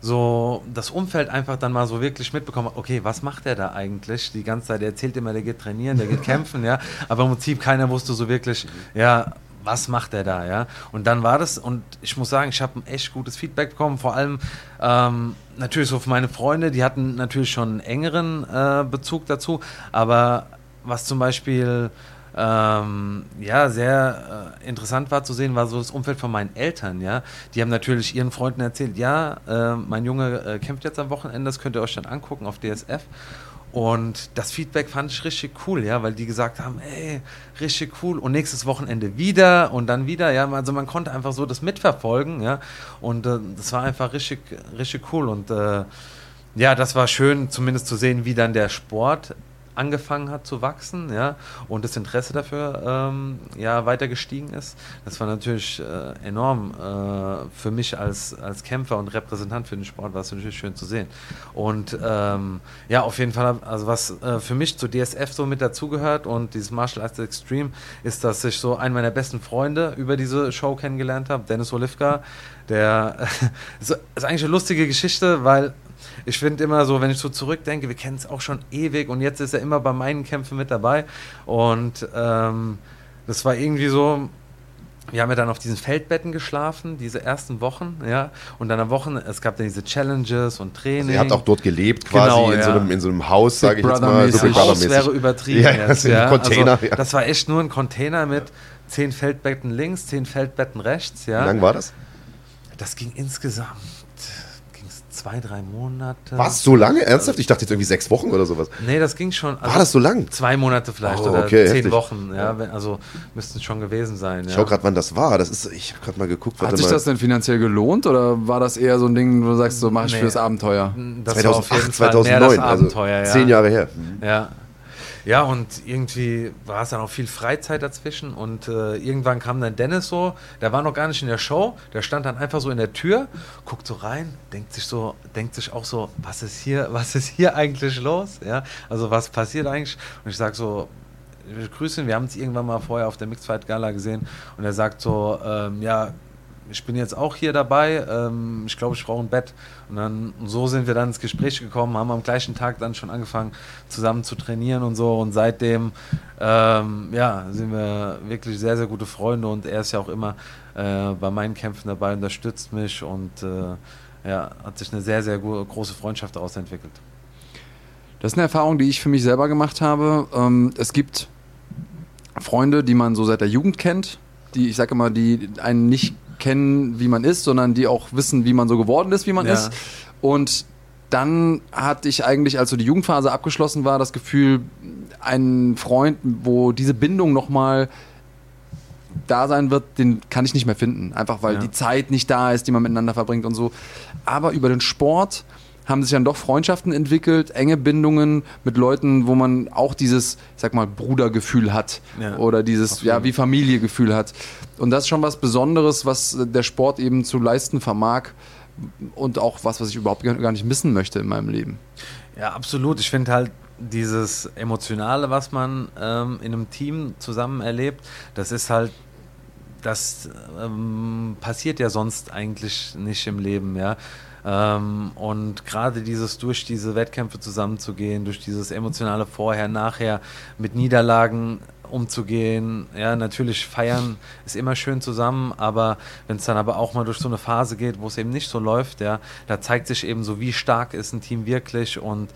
so 0.00 0.62
das 0.72 0.90
Umfeld 0.90 1.28
einfach 1.28 1.56
dann 1.56 1.72
mal 1.72 1.86
so 1.86 2.00
wirklich 2.00 2.32
mitbekommen, 2.32 2.68
hat, 2.68 2.76
okay, 2.76 3.00
was 3.02 3.22
macht 3.22 3.44
der 3.46 3.56
da 3.56 3.72
eigentlich? 3.72 4.30
Die 4.32 4.44
ganze 4.44 4.68
Zeit, 4.68 4.80
der 4.80 4.90
erzählt 4.90 5.16
immer, 5.16 5.32
der 5.32 5.42
geht 5.42 5.58
trainieren, 5.58 5.98
der 5.98 6.06
geht 6.06 6.22
kämpfen, 6.24 6.64
ja. 6.64 6.78
Aber 7.08 7.24
im 7.24 7.30
Prinzip 7.30 7.60
keiner 7.60 7.88
wusste 7.88 8.12
so 8.14 8.28
wirklich, 8.28 8.66
ja, 8.94 9.32
was 9.66 9.88
macht 9.88 10.12
der 10.12 10.24
da, 10.24 10.46
ja? 10.46 10.66
Und 10.92 11.06
dann 11.06 11.22
war 11.22 11.38
das, 11.38 11.58
und 11.58 11.82
ich 12.00 12.16
muss 12.16 12.30
sagen, 12.30 12.48
ich 12.48 12.62
habe 12.62 12.78
ein 12.78 12.86
echt 12.86 13.12
gutes 13.12 13.36
Feedback 13.36 13.70
bekommen, 13.70 13.98
vor 13.98 14.14
allem 14.14 14.38
ähm, 14.80 15.34
natürlich 15.56 15.88
so 15.88 15.98
für 15.98 16.08
meine 16.08 16.28
Freunde, 16.28 16.70
die 16.70 16.82
hatten 16.82 17.16
natürlich 17.16 17.50
schon 17.50 17.68
einen 17.68 17.80
engeren 17.80 18.44
äh, 18.44 18.84
Bezug 18.84 19.26
dazu, 19.26 19.60
aber 19.92 20.46
was 20.84 21.04
zum 21.04 21.18
Beispiel 21.18 21.90
ähm, 22.36 23.24
ja, 23.40 23.68
sehr 23.70 24.54
äh, 24.62 24.68
interessant 24.68 25.10
war 25.10 25.24
zu 25.24 25.32
sehen, 25.32 25.54
war 25.54 25.66
so 25.66 25.78
das 25.78 25.90
Umfeld 25.90 26.18
von 26.18 26.30
meinen 26.30 26.54
Eltern, 26.54 27.00
ja. 27.00 27.22
Die 27.54 27.62
haben 27.62 27.70
natürlich 27.70 28.14
ihren 28.14 28.30
Freunden 28.30 28.60
erzählt, 28.60 28.96
ja, 28.98 29.38
äh, 29.48 29.74
mein 29.74 30.04
Junge 30.04 30.40
äh, 30.40 30.58
kämpft 30.58 30.84
jetzt 30.84 30.98
am 30.98 31.10
Wochenende, 31.10 31.48
das 31.48 31.58
könnt 31.58 31.76
ihr 31.76 31.82
euch 31.82 31.94
dann 31.94 32.06
angucken 32.06 32.46
auf 32.46 32.58
DSF. 32.58 33.02
Und 33.76 34.30
das 34.36 34.52
Feedback 34.52 34.88
fand 34.88 35.12
ich 35.12 35.22
richtig 35.22 35.50
cool, 35.66 35.84
ja, 35.84 36.02
weil 36.02 36.14
die 36.14 36.24
gesagt 36.24 36.60
haben, 36.60 36.80
ey, 36.80 37.20
richtig 37.60 38.02
cool. 38.02 38.18
Und 38.18 38.32
nächstes 38.32 38.64
Wochenende 38.64 39.18
wieder 39.18 39.70
und 39.70 39.86
dann 39.86 40.06
wieder, 40.06 40.30
ja, 40.30 40.50
also 40.50 40.72
man 40.72 40.86
konnte 40.86 41.12
einfach 41.12 41.34
so 41.34 41.44
das 41.44 41.60
mitverfolgen, 41.60 42.40
ja, 42.40 42.58
und 43.02 43.26
äh, 43.26 43.38
das 43.54 43.74
war 43.74 43.82
einfach 43.82 44.14
richtig, 44.14 44.38
richtig 44.78 45.12
cool. 45.12 45.28
Und 45.28 45.50
äh, 45.50 45.84
ja, 46.54 46.74
das 46.74 46.94
war 46.94 47.06
schön, 47.06 47.50
zumindest 47.50 47.86
zu 47.86 47.96
sehen, 47.96 48.24
wie 48.24 48.32
dann 48.32 48.54
der 48.54 48.70
Sport 48.70 49.34
angefangen 49.76 50.30
hat 50.30 50.46
zu 50.46 50.62
wachsen, 50.62 51.12
ja, 51.12 51.36
und 51.68 51.84
das 51.84 51.96
Interesse 51.96 52.32
dafür 52.32 52.82
ähm, 53.12 53.38
ja 53.56 53.86
weiter 53.86 54.08
gestiegen 54.08 54.52
ist. 54.54 54.76
Das 55.04 55.20
war 55.20 55.26
natürlich 55.26 55.80
äh, 55.80 56.26
enorm 56.26 56.72
äh, 56.72 57.48
für 57.54 57.70
mich 57.70 57.98
als, 57.98 58.34
als 58.34 58.62
Kämpfer 58.62 58.98
und 58.98 59.08
Repräsentant 59.08 59.68
für 59.68 59.76
den 59.76 59.84
Sport, 59.84 60.14
war 60.14 60.22
es 60.22 60.32
natürlich 60.32 60.58
schön 60.58 60.74
zu 60.74 60.86
sehen. 60.86 61.06
Und 61.54 61.96
ähm, 62.02 62.60
ja, 62.88 63.02
auf 63.02 63.18
jeden 63.18 63.32
Fall, 63.32 63.58
also 63.62 63.86
was 63.86 64.20
äh, 64.22 64.40
für 64.40 64.54
mich 64.54 64.78
zu 64.78 64.88
DSF 64.88 65.32
so 65.32 65.46
mit 65.46 65.60
dazugehört 65.60 66.26
und 66.26 66.54
dieses 66.54 66.70
Martial 66.70 67.04
Arts 67.04 67.18
Extreme 67.18 67.70
ist, 68.02 68.24
dass 68.24 68.44
ich 68.44 68.58
so 68.58 68.76
einen 68.76 68.94
meiner 68.94 69.10
besten 69.10 69.40
Freunde 69.40 69.94
über 69.96 70.16
diese 70.16 70.52
Show 70.52 70.74
kennengelernt 70.74 71.30
habe, 71.30 71.44
Dennis 71.48 71.72
Olivka, 71.72 72.22
der 72.68 73.28
ist 73.80 73.96
ist 74.14 74.24
eigentlich 74.24 74.42
eine 74.42 74.52
lustige 74.52 74.86
Geschichte, 74.86 75.44
weil 75.44 75.74
ich 76.26 76.38
finde 76.38 76.64
immer 76.64 76.84
so, 76.84 77.00
wenn 77.00 77.10
ich 77.10 77.18
so 77.18 77.28
zurückdenke, 77.28 77.88
wir 77.88 77.94
kennen 77.94 78.16
es 78.16 78.28
auch 78.28 78.40
schon 78.40 78.58
ewig 78.72 79.08
und 79.08 79.20
jetzt 79.20 79.40
ist 79.40 79.54
er 79.54 79.60
immer 79.60 79.80
bei 79.80 79.92
meinen 79.92 80.24
Kämpfen 80.24 80.58
mit 80.58 80.70
dabei. 80.70 81.04
Und 81.46 82.06
ähm, 82.14 82.78
das 83.28 83.44
war 83.44 83.54
irgendwie 83.54 83.86
so, 83.86 84.28
wir 85.12 85.22
haben 85.22 85.30
ja 85.30 85.36
dann 85.36 85.48
auf 85.48 85.60
diesen 85.60 85.76
Feldbetten 85.76 86.32
geschlafen, 86.32 86.98
diese 86.98 87.22
ersten 87.22 87.60
Wochen, 87.60 88.02
ja. 88.04 88.30
Und 88.58 88.68
dann 88.68 88.80
am 88.80 88.90
Wochen, 88.90 89.16
es 89.16 89.40
gab 89.40 89.56
dann 89.56 89.66
diese 89.66 89.84
Challenges 89.84 90.58
und 90.58 90.74
Training. 90.74 91.02
Also 91.02 91.12
ihr 91.12 91.20
habt 91.20 91.32
auch 91.32 91.42
dort 91.42 91.62
gelebt, 91.62 92.06
quasi 92.06 92.28
Genau, 92.28 92.50
in, 92.50 92.62
so 92.62 92.70
ja. 92.70 92.76
einem, 92.76 92.90
in 92.90 93.00
so 93.00 93.08
einem 93.08 93.28
Haus, 93.28 93.60
sage 93.60 93.80
ich 93.80 93.86
jetzt 93.86 94.00
mal. 94.00 94.32
So 94.32 94.52
Haus 94.52 94.88
wäre 94.88 95.10
übertrieben 95.12 95.62
Ja, 95.62 95.70
jetzt, 95.70 95.88
das 95.88 96.02
ja. 96.02 96.28
Container, 96.28 96.72
also, 96.72 96.86
ja. 96.86 96.96
Das 96.96 97.12
war 97.12 97.24
echt 97.24 97.48
nur 97.48 97.60
ein 97.60 97.68
Container 97.68 98.26
mit 98.26 98.44
zehn 98.88 99.12
Feldbetten 99.12 99.70
links, 99.70 100.06
zehn 100.08 100.26
Feldbetten 100.26 100.80
rechts, 100.80 101.26
ja. 101.26 101.42
Wie 101.42 101.46
lang 101.46 101.60
war 101.60 101.72
das? 101.72 101.92
Das 102.78 102.96
ging 102.96 103.12
insgesamt 103.14 103.70
zwei, 105.16 105.40
drei 105.40 105.62
Monate. 105.62 106.36
Was? 106.38 106.62
So 106.62 106.76
lange? 106.76 107.04
Ernsthaft? 107.04 107.38
Ich 107.38 107.46
dachte 107.46 107.62
jetzt 107.62 107.70
irgendwie 107.70 107.84
sechs 107.86 108.10
Wochen 108.10 108.30
oder 108.30 108.46
sowas. 108.46 108.68
Nee, 108.86 108.98
das 108.98 109.16
ging 109.16 109.32
schon. 109.32 109.56
also 109.58 109.72
War 109.72 109.78
das 109.78 109.92
so 109.92 109.98
lang? 109.98 110.30
Zwei 110.30 110.56
Monate 110.56 110.92
vielleicht 110.92 111.22
Oh, 111.22 111.30
oder 111.30 111.44
okay, 111.44 111.66
zehn 111.66 111.76
heftig. 111.76 111.92
Wochen, 111.92 112.32
ja, 112.34 112.58
wenn, 112.58 112.70
also 112.70 112.98
müssten 113.34 113.58
es 113.58 113.64
schon 113.64 113.80
gewesen 113.80 114.16
sein. 114.16 114.42
Ich 114.44 114.50
ja. 114.50 114.56
schau 114.56 114.64
gerade, 114.64 114.84
wann 114.84 114.94
das 114.94 115.16
war. 115.16 115.38
Das 115.38 115.48
ist, 115.50 115.66
ich 115.72 115.94
habe 115.94 116.04
gerade 116.04 116.18
mal 116.18 116.28
geguckt. 116.28 116.60
Hat 116.60 116.76
sich 116.76 116.86
mal. 116.86 116.92
das 116.92 117.04
denn 117.04 117.16
finanziell 117.16 117.58
gelohnt 117.58 118.06
oder 118.06 118.46
war 118.46 118.60
das 118.60 118.76
eher 118.76 118.98
so 118.98 119.06
ein 119.06 119.14
Ding, 119.14 119.42
wo 119.44 119.48
du 119.48 119.56
sagst, 119.56 119.80
so 119.80 119.90
mache 119.90 120.06
ich 120.06 120.12
Nee. 120.14 120.20
fürs 120.20 120.36
Abenteuer? 120.36 120.94
Das 121.24 121.42
war 121.44 121.56
auf 121.56 121.66
2008, 121.66 121.82
jeden 121.82 121.92
Fall 121.92 122.06
mehr 122.06 122.12
2009, 122.12 122.56
das 122.56 122.58
Abenteuer, 122.58 123.16
also 123.18 123.28
ja. 123.28 123.32
zehn 123.40 123.48
Jahre 123.48 123.68
her. 123.70 123.88
Ja. 124.22 124.48
Ja, 125.26 125.42
und 125.42 125.84
irgendwie 125.84 126.52
war 126.66 126.82
es 126.82 126.90
dann 126.90 127.00
auch 127.00 127.10
viel 127.10 127.26
Freizeit 127.26 127.82
dazwischen 127.82 128.32
und 128.32 128.68
äh, 128.68 128.94
irgendwann 128.94 129.40
kam 129.40 129.60
dann 129.60 129.74
Dennis 129.74 130.06
so, 130.06 130.34
der 130.60 130.70
war 130.70 130.82
noch 130.82 130.94
gar 130.94 131.08
nicht 131.08 131.20
in 131.20 131.26
der 131.26 131.36
Show, 131.36 131.76
der 131.92 132.02
stand 132.02 132.26
dann 132.26 132.38
einfach 132.38 132.60
so 132.60 132.70
in 132.70 132.76
der 132.76 132.92
Tür, 132.92 133.26
guckt 133.64 133.88
so 133.88 133.94
rein, 133.94 134.32
denkt 134.52 134.72
sich 134.72 134.84
so, 134.84 135.16
denkt 135.34 135.56
sich 135.56 135.72
auch 135.72 135.84
so, 135.84 136.10
was 136.18 136.44
ist 136.44 136.60
hier, 136.60 136.86
was 136.92 137.16
ist 137.16 137.26
hier 137.26 137.56
eigentlich 137.56 138.00
los? 138.00 138.38
Ja, 138.46 138.62
also 138.88 139.10
was 139.10 139.28
passiert 139.28 139.66
eigentlich? 139.66 139.98
Und 140.24 140.30
ich 140.30 140.36
sag 140.36 140.54
so, 140.54 140.88
ich 141.60 141.72
grüße 141.72 142.02
ihn, 142.02 142.06
wir 142.06 142.14
haben 142.14 142.26
uns 142.26 142.36
irgendwann 142.36 142.66
mal 142.66 142.78
vorher 142.78 143.08
auf 143.08 143.16
der 143.16 143.26
Mixed 143.26 143.46
Fight 143.46 143.66
Gala 143.66 143.90
gesehen 143.90 144.28
und 144.56 144.62
er 144.62 144.72
sagt 144.72 145.00
so, 145.00 145.40
ähm, 145.44 145.82
ja, 145.82 146.12
ich 146.70 146.84
bin 146.84 146.96
jetzt 146.96 147.16
auch 147.16 147.36
hier 147.36 147.52
dabei, 147.52 148.04
ähm, 148.08 148.64
ich 148.66 148.76
glaube, 148.76 148.94
ich 148.94 149.04
brauche 149.04 149.22
ein 149.22 149.28
Bett. 149.28 149.54
Und 149.88 149.96
dann 149.96 150.34
und 150.38 150.48
so 150.48 150.66
sind 150.66 150.86
wir 150.86 150.94
dann 150.94 151.08
ins 151.08 151.20
Gespräch 151.20 151.60
gekommen, 151.60 151.96
haben 151.96 152.10
am 152.10 152.22
gleichen 152.22 152.54
Tag 152.54 152.78
dann 152.78 152.94
schon 152.94 153.10
angefangen, 153.10 153.52
zusammen 153.88 154.24
zu 154.24 154.34
trainieren 154.34 154.82
und 154.82 154.96
so. 154.96 155.18
Und 155.18 155.32
seitdem 155.32 155.92
ähm, 156.40 157.08
ja, 157.12 157.46
sind 157.50 157.72
wir 157.72 158.18
wirklich 158.26 158.58
sehr, 158.58 158.76
sehr 158.76 158.86
gute 158.86 159.06
Freunde 159.06 159.48
und 159.48 159.66
er 159.66 159.80
ist 159.80 159.92
ja 159.92 160.00
auch 160.00 160.08
immer 160.08 160.34
äh, 160.74 161.12
bei 161.12 161.30
meinen 161.30 161.54
Kämpfen 161.54 161.88
dabei, 161.88 162.14
unterstützt 162.14 162.72
mich 162.72 163.02
und 163.02 163.42
äh, 163.42 164.28
ja, 164.28 164.50
hat 164.64 164.78
sich 164.78 164.92
eine 164.92 165.02
sehr, 165.02 165.22
sehr 165.22 165.38
große 165.38 165.94
Freundschaft 165.94 166.36
daraus 166.36 166.56
entwickelt. 166.56 166.92
Das 168.20 168.32
ist 168.32 168.38
eine 168.38 168.44
Erfahrung, 168.44 168.78
die 168.78 168.88
ich 168.88 169.00
für 169.00 169.08
mich 169.08 169.22
selber 169.22 169.46
gemacht 169.48 169.80
habe. 169.80 170.26
Ähm, 170.34 170.72
es 170.76 170.92
gibt 170.92 171.28
Freunde, 172.40 172.82
die 172.82 172.94
man 172.94 173.14
so 173.14 173.24
seit 173.24 173.40
der 173.40 173.48
Jugend 173.48 173.78
kennt, 173.78 174.18
die, 174.54 174.68
ich 174.68 174.76
sage 174.76 174.92
immer, 174.92 175.10
die 175.10 175.48
einen 175.60 175.88
nicht 175.88 176.14
kennen, 176.38 176.98
wie 177.00 177.08
man 177.08 177.24
ist, 177.24 177.44
sondern 177.44 177.74
die 177.74 177.86
auch 177.86 178.08
wissen, 178.12 178.44
wie 178.44 178.52
man 178.52 178.68
so 178.68 178.76
geworden 178.78 179.12
ist, 179.12 179.26
wie 179.26 179.32
man 179.32 179.46
Ja. 179.46 179.54
ist. 179.54 179.70
Und 180.20 180.64
dann 181.10 181.60
hatte 181.72 182.08
ich 182.08 182.24
eigentlich, 182.24 182.58
als 182.58 182.70
so 182.70 182.76
die 182.76 182.84
Jugendphase 182.84 183.30
abgeschlossen 183.30 183.84
war, 183.84 183.98
das 183.98 184.12
Gefühl, 184.12 184.60
einen 185.20 185.76
Freund, 185.76 186.18
wo 186.22 186.72
diese 186.72 186.94
Bindung 186.94 187.32
nochmal 187.32 187.88
da 189.26 189.48
sein 189.48 189.70
wird, 189.70 189.84
den 189.98 190.20
kann 190.30 190.44
ich 190.44 190.52
nicht 190.52 190.66
mehr 190.66 190.74
finden. 190.76 191.12
Einfach 191.14 191.42
weil 191.42 191.54
Ja. 191.54 191.60
die 191.60 191.70
Zeit 191.70 192.10
nicht 192.10 192.28
da 192.30 192.52
ist, 192.52 192.66
die 192.66 192.72
man 192.72 192.82
miteinander 192.82 193.14
verbringt 193.14 193.46
und 193.46 193.54
so. 193.54 193.72
Aber 194.24 194.52
über 194.52 194.68
den 194.68 194.80
Sport 194.80 195.44
haben 195.86 196.02
sich 196.02 196.12
dann 196.12 196.24
doch 196.24 196.36
Freundschaften 196.36 196.92
entwickelt, 196.92 197.52
enge 197.52 197.76
Bindungen 197.76 198.42
mit 198.64 198.76
Leuten, 198.76 199.26
wo 199.26 199.34
man 199.34 199.68
auch 199.68 199.94
dieses, 199.94 200.34
ich 200.34 200.62
sag 200.62 200.74
mal, 200.74 200.86
Brudergefühl 200.86 201.72
hat 201.72 202.00
Ja, 202.20 202.36
oder 202.36 202.62
dieses, 202.62 203.02
ja, 203.02 203.22
wie 203.24 203.32
Familiegefühl 203.32 204.14
hat. 204.14 204.32
Und 204.78 204.90
das 204.90 205.04
ist 205.04 205.08
schon 205.08 205.22
was 205.22 205.40
Besonderes, 205.40 206.04
was 206.04 206.34
äh, 206.34 206.46
der 206.46 206.62
Sport 206.62 206.98
eben 206.98 207.24
zu 207.24 207.38
leisten 207.38 207.80
vermag 207.80 208.30
und 209.14 209.38
auch 209.38 209.60
was, 209.62 209.80
was 209.80 209.88
ich 209.88 209.96
überhaupt 209.96 210.22
gar 210.22 210.34
gar 210.34 210.52
nicht 210.52 210.64
missen 210.64 210.92
möchte 210.92 211.20
in 211.20 211.26
meinem 211.26 211.48
Leben. 211.48 211.78
Ja, 212.36 212.52
absolut. 212.52 213.00
Ich 213.00 213.08
finde 213.08 213.32
halt 213.32 213.50
dieses 213.78 214.46
Emotionale, 214.54 215.30
was 215.30 215.52
man 215.52 215.88
ähm, 215.98 216.38
in 216.42 216.52
einem 216.52 216.68
Team 216.70 217.14
zusammen 217.18 217.60
erlebt, 217.60 218.04
das 218.34 218.52
ist 218.52 218.68
halt 218.70 218.90
das 219.82 220.28
ähm, 220.60 221.36
passiert 221.40 221.78
ja 221.78 221.90
sonst 221.90 222.32
eigentlich 222.32 222.94
nicht 222.96 223.26
im 223.26 223.38
Leben, 223.38 223.76
ja. 223.76 223.96
Ähm, 224.46 225.10
und 225.16 225.66
gerade 225.66 226.02
dieses 226.02 226.38
durch 226.38 226.64
diese 226.64 226.94
Wettkämpfe 226.94 227.40
zusammenzugehen, 227.40 228.24
durch 228.24 228.38
dieses 228.38 228.70
emotionale 228.70 229.26
Vorher, 229.26 229.66
Nachher 229.66 230.20
mit 230.56 230.76
Niederlagen 230.76 231.58
umzugehen. 231.90 232.86
Ja, 232.96 233.16
natürlich 233.16 233.66
feiern 233.66 234.16
ist 234.44 234.56
immer 234.56 234.76
schön 234.76 235.00
zusammen, 235.00 235.52
aber 235.56 235.98
wenn 236.26 236.36
es 236.36 236.44
dann 236.44 236.56
aber 236.56 236.78
auch 236.78 236.94
mal 236.94 237.04
durch 237.04 237.18
so 237.18 237.28
eine 237.28 237.38
Phase 237.38 237.76
geht, 237.76 238.00
wo 238.00 238.06
es 238.06 238.18
eben 238.18 238.30
nicht 238.30 238.48
so 238.48 238.58
läuft, 238.58 239.00
ja, 239.00 239.20
da 239.46 239.60
zeigt 239.60 239.86
sich 239.86 240.06
eben 240.06 240.24
so, 240.24 240.40
wie 240.40 240.52
stark 240.52 240.94
ist 240.94 241.12
ein 241.12 241.20
Team 241.20 241.46
wirklich 241.46 241.98
und 241.98 242.30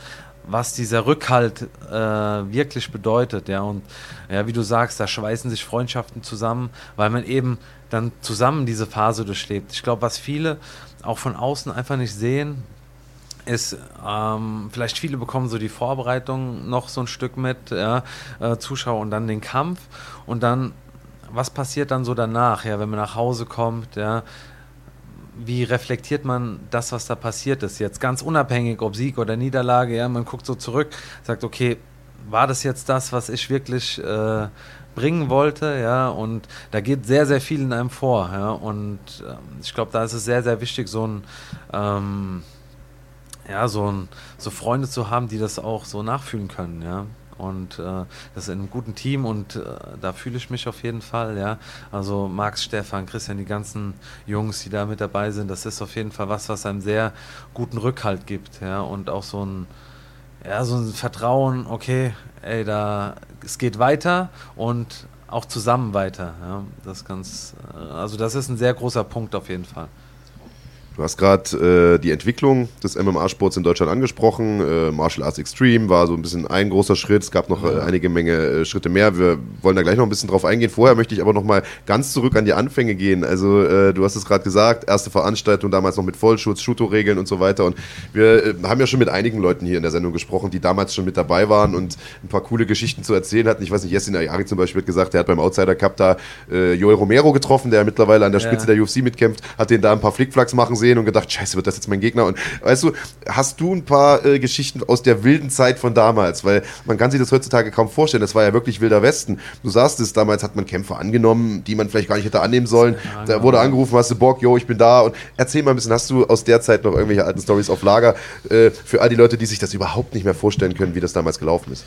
was 0.47 0.73
dieser 0.75 1.07
Rückhalt 1.07 1.69
äh, 1.89 1.93
wirklich 1.93 2.91
bedeutet, 2.91 3.49
ja. 3.49 3.61
Und 3.61 3.83
ja, 4.31 4.47
wie 4.47 4.53
du 4.53 4.63
sagst, 4.63 5.01
da 5.01 5.07
schweißen 5.07 5.51
sich 5.51 5.65
Freundschaften 5.65 6.23
zusammen, 6.23 6.71
weil 6.97 7.11
man 7.11 7.25
eben 7.25 7.59
dann 7.91 8.13
zusammen 8.21 8.67
diese 8.67 8.87
Phase 8.87 9.25
durchlebt. 9.25 9.73
Ich 9.73 9.83
glaube, 9.83 10.03
was 10.03 10.19
viele 10.19 10.59
auch 11.03 11.19
von 11.19 11.37
außen 11.37 11.73
einfach 11.73 11.97
nicht 11.97 12.15
sehen, 12.15 12.63
ist, 13.47 13.77
ähm, 14.07 14.69
vielleicht 14.73 14.99
viele 14.99 15.17
bekommen 15.17 15.49
so 15.49 15.59
die 15.59 15.69
Vorbereitung 15.69 16.69
noch 16.69 16.89
so 16.89 17.01
ein 17.01 17.07
Stück 17.07 17.37
mit, 17.37 17.71
ja, 17.71 18.05
äh, 18.39 18.57
Zuschauer 18.59 19.01
und 19.01 19.11
dann 19.11 19.27
den 19.27 19.41
Kampf 19.41 19.81
und 20.27 20.43
dann, 20.43 20.73
was 21.31 21.51
passiert 21.51 21.91
dann 21.91 22.05
so 22.05 22.15
danach, 22.15 22.65
ja, 22.65 22.79
wenn 22.79 22.91
man 22.91 22.99
nach 22.99 23.15
Hause 23.15 23.47
kommt, 23.47 23.97
ja, 23.97 24.23
wie 25.45 25.65
reflektiert 25.65 26.25
man 26.25 26.61
das, 26.71 26.93
was 26.93 27.07
da 27.07 27.15
passiert 27.15 27.63
ist? 27.63 27.79
Jetzt? 27.79 28.01
Ganz 28.01 28.23
unabhängig, 28.23 28.83
ob 28.83 28.97
Sieg 28.97 29.19
oder 29.19 29.37
Niederlage, 29.37 29.97
ja, 29.97 30.09
man 30.09 30.25
guckt 30.25 30.47
so 30.47 30.55
zurück, 30.55 30.89
sagt, 31.23 31.45
okay, 31.45 31.79
war 32.29 32.47
das 32.47 32.63
jetzt 32.63 32.89
das, 32.89 33.13
was 33.13 33.29
ich 33.29 33.51
wirklich 33.51 33.99
äh, 34.03 34.49
bringen 34.95 35.29
wollte, 35.29 35.79
ja, 35.81 36.09
und 36.09 36.47
da 36.71 36.81
geht 36.81 37.07
sehr, 37.07 37.27
sehr 37.27 37.41
viel 37.41 37.61
in 37.63 37.73
einem 37.73 37.91
vor, 37.91 38.31
ja, 38.33 38.51
und 38.51 38.99
ähm, 39.27 39.39
ich 39.63 39.75
glaube, 39.75 39.91
da 39.93 40.05
ist 40.05 40.13
es 40.13 40.25
sehr, 40.25 40.43
sehr 40.43 40.61
wichtig, 40.61 40.89
so 40.89 41.07
ein, 41.07 41.25
ähm, 41.73 42.43
ja, 43.49 43.69
so, 43.69 43.91
ein, 43.91 44.09
so 44.37 44.51
Freunde 44.51 44.89
zu 44.89 45.11
haben, 45.11 45.29
die 45.29 45.39
das 45.39 45.59
auch 45.59 45.85
so 45.85 46.03
nachfühlen 46.03 46.49
können, 46.49 46.83
ja, 46.83 47.07
und 47.41 47.79
äh, 47.79 48.05
das 48.35 48.45
ist 48.45 48.49
in 48.49 48.61
einem 48.61 48.71
guten 48.71 48.95
Team 48.95 49.25
und 49.25 49.57
äh, 49.57 49.63
da 50.01 50.13
fühle 50.13 50.37
ich 50.37 50.51
mich 50.51 50.69
auf 50.69 50.83
jeden 50.83 51.03
Fall, 51.03 51.37
ja. 51.37 51.59
Also 51.91 52.29
Max, 52.29 52.65
Stefan, 52.65 53.07
Christian, 53.07 53.39
die 53.39 53.45
ganzen 53.45 53.95
Jungs, 54.27 54.63
die 54.63 54.71
da 54.71 54.87
mit 54.87 55.01
dabei 55.01 55.31
sind, 55.31 55.49
das 55.49 55.67
ist 55.67 55.81
auf 55.83 55.97
jeden 55.97 56.13
Fall 56.13 56.29
was, 56.29 56.49
was 56.49 56.67
einem 56.67 56.81
sehr 56.81 57.13
guten 57.55 57.79
Rückhalt 57.79 58.27
gibt, 58.27 58.61
ja. 58.61 58.81
Und 58.81 59.11
auch 59.11 59.23
so 59.23 59.45
ein, 59.45 59.67
ja, 60.45 60.65
so 60.65 60.77
ein 60.77 60.93
Vertrauen, 60.93 61.67
okay, 61.67 62.13
ey, 62.43 62.65
da, 62.65 63.15
es 63.45 63.59
geht 63.59 63.79
weiter 63.79 64.31
und 64.57 65.07
auch 65.27 65.45
zusammen 65.45 65.95
weiter, 65.95 66.35
ja. 66.43 66.65
Das 66.85 67.05
ganz, 67.05 67.55
äh, 67.75 67.93
also 67.93 68.17
das 68.17 68.35
ist 68.35 68.49
ein 68.49 68.57
sehr 68.57 68.75
großer 68.75 69.05
Punkt 69.05 69.35
auf 69.35 69.49
jeden 69.49 69.65
Fall. 69.65 69.89
Du 70.97 71.05
hast 71.05 71.17
gerade 71.17 71.95
äh, 71.95 71.99
die 71.99 72.11
Entwicklung 72.11 72.69
des 72.83 72.97
MMA-Sports 72.97 73.57
in 73.57 73.63
Deutschland 73.63 73.93
angesprochen. 73.93 74.61
Äh, 74.61 74.91
Martial 74.91 75.25
Arts 75.25 75.39
Extreme 75.39 75.89
war 75.89 76.09
so 76.09 76.15
ein 76.15 76.23
bisschen 76.23 76.49
ein 76.49 76.69
großer 76.69 76.97
Schritt. 76.97 77.23
Es 77.23 77.31
gab 77.31 77.49
noch 77.49 77.65
äh, 77.65 77.81
einige 77.81 78.09
Menge 78.09 78.33
äh, 78.33 78.65
Schritte 78.65 78.89
mehr. 78.89 79.17
Wir 79.17 79.39
wollen 79.63 79.77
da 79.77 79.83
gleich 79.83 79.97
noch 79.97 80.03
ein 80.03 80.09
bisschen 80.09 80.29
drauf 80.29 80.45
eingehen. 80.45 80.69
Vorher 80.69 80.97
möchte 80.97 81.15
ich 81.15 81.21
aber 81.21 81.33
noch 81.33 81.45
mal 81.45 81.63
ganz 81.87 82.13
zurück 82.13 82.37
an 82.37 82.45
die 82.45 82.55
Anfänge 82.55 82.97
gehen. 82.97 83.23
Also 83.23 83.63
äh, 83.63 83.95
du 83.95 84.05
hast 84.05 84.17
es 84.17 84.25
gerade 84.25 84.43
gesagt, 84.43 84.89
erste 84.89 85.11
Veranstaltung 85.11 85.71
damals 85.71 85.97
noch 85.97 86.03
mit 86.03 86.17
Vollschutz, 86.17 86.61
Schuto-Regeln 86.61 87.19
und 87.19 87.29
so 87.29 87.39
weiter. 87.39 87.67
Und 87.67 87.77
wir 88.13 88.45
äh, 88.45 88.55
haben 88.65 88.81
ja 88.81 88.89
schon 88.89 88.99
mit 88.99 89.09
einigen 89.09 89.39
Leuten 89.39 89.67
hier 89.67 89.77
in 89.77 89.83
der 89.83 89.93
Sendung 89.93 90.13
gesprochen, 90.13 90.51
die 90.51 90.61
damals 90.61 90.93
schon 90.93 91.05
mit 91.05 91.17
dabei 91.17 91.49
waren 91.49 91.77
und 91.77 91.97
ein 92.25 92.29
paar 92.29 92.43
coole 92.43 92.67
Geschichten 92.67 93.05
zu 93.05 93.15
erzählen 93.15 93.47
hatten. 93.47 93.63
Ich 93.63 93.71
weiß 93.71 93.85
nicht, 93.85 93.93
Jessin 93.93 94.17
Ayari 94.17 94.45
zum 94.45 94.59
Beispiel 94.59 94.83
hat 94.83 94.87
gesagt, 94.87 95.15
der 95.15 95.21
hat 95.21 95.29
beim 95.29 95.39
Outsider 95.39 95.77
Cup 95.77 95.97
da 95.97 96.17
Joel 96.51 96.97
Romero 96.97 97.33
getroffen, 97.33 97.71
der 97.71 97.85
mittlerweile 97.85 98.27
an 98.27 98.33
der 98.33 98.41
Spitze 98.41 98.67
ja. 98.67 98.75
der 98.75 98.83
UFC 98.83 98.97
mitkämpft, 98.97 99.43
hat 99.57 99.71
den 99.71 99.81
da 99.81 99.93
ein 99.93 100.01
paar 100.01 100.13
Flickflacks 100.13 100.53
machen 100.53 100.77
sehen 100.81 100.99
und 100.99 101.05
gedacht, 101.05 101.31
scheiße, 101.31 101.55
wird 101.57 101.67
das 101.67 101.77
jetzt 101.77 101.89
mein 101.89 102.01
Gegner? 102.01 102.25
Und 102.25 102.37
weißt 102.63 102.83
du, 102.83 102.93
hast 103.29 103.61
du 103.61 103.73
ein 103.73 103.85
paar 103.85 104.25
äh, 104.25 104.39
Geschichten 104.41 104.83
aus 104.83 105.03
der 105.03 105.23
wilden 105.23 105.51
Zeit 105.51 105.79
von 105.79 105.95
damals? 105.95 106.45
Weil 106.45 106.63
man 106.87 106.99
kann 106.99 107.11
sich 107.13 107.21
das 107.21 107.31
heutzutage 107.31 107.71
kaum 107.71 107.89
vorstellen. 107.89 108.21
Das 108.21 108.35
war 108.35 108.43
ja 108.43 108.53
wirklich 108.53 108.81
wilder 108.81 109.03
Westen. 109.03 109.39
Du 109.63 109.71
sagst 109.71 110.01
es, 110.01 110.13
damals 110.13 110.43
hat 110.43 110.57
man 110.57 110.67
Kämpfer 110.67 110.99
angenommen, 110.99 111.63
die 111.65 111.75
man 111.75 111.89
vielleicht 111.89 112.09
gar 112.09 112.17
nicht 112.17 112.25
hätte 112.25 112.41
annehmen 112.41 112.67
sollen. 112.67 112.97
Da 113.27 113.43
wurde 113.43 113.61
angerufen, 113.61 113.97
hast 113.97 114.11
du 114.11 114.17
Bock, 114.17 114.43
yo, 114.43 114.57
ich 114.57 114.67
bin 114.67 114.79
da. 114.79 115.01
Und 115.01 115.15
erzähl 115.37 115.63
mal 115.63 115.71
ein 115.71 115.77
bisschen, 115.77 115.93
hast 115.93 116.11
du 116.11 116.25
aus 116.27 116.43
der 116.45 116.61
Zeit 116.61 116.85
noch 116.85 116.93
irgendwelche 116.93 117.25
alten 117.25 117.41
Stories 117.41 117.71
auf 117.71 117.83
Lager 117.83 118.15
äh, 118.49 118.71
für 118.71 119.01
all 119.01 119.09
die 119.09 119.17
Leute, 119.17 119.37
die 119.37 119.47
sich 119.47 119.59
das 119.59 119.75
überhaupt 119.75 120.15
nicht 120.15 120.25
mehr 120.25 120.35
vorstellen 120.35 120.75
können, 120.75 120.95
wie 120.95 121.01
das 121.01 121.13
damals 121.13 121.39
gelaufen 121.39 121.73
ist? 121.73 121.85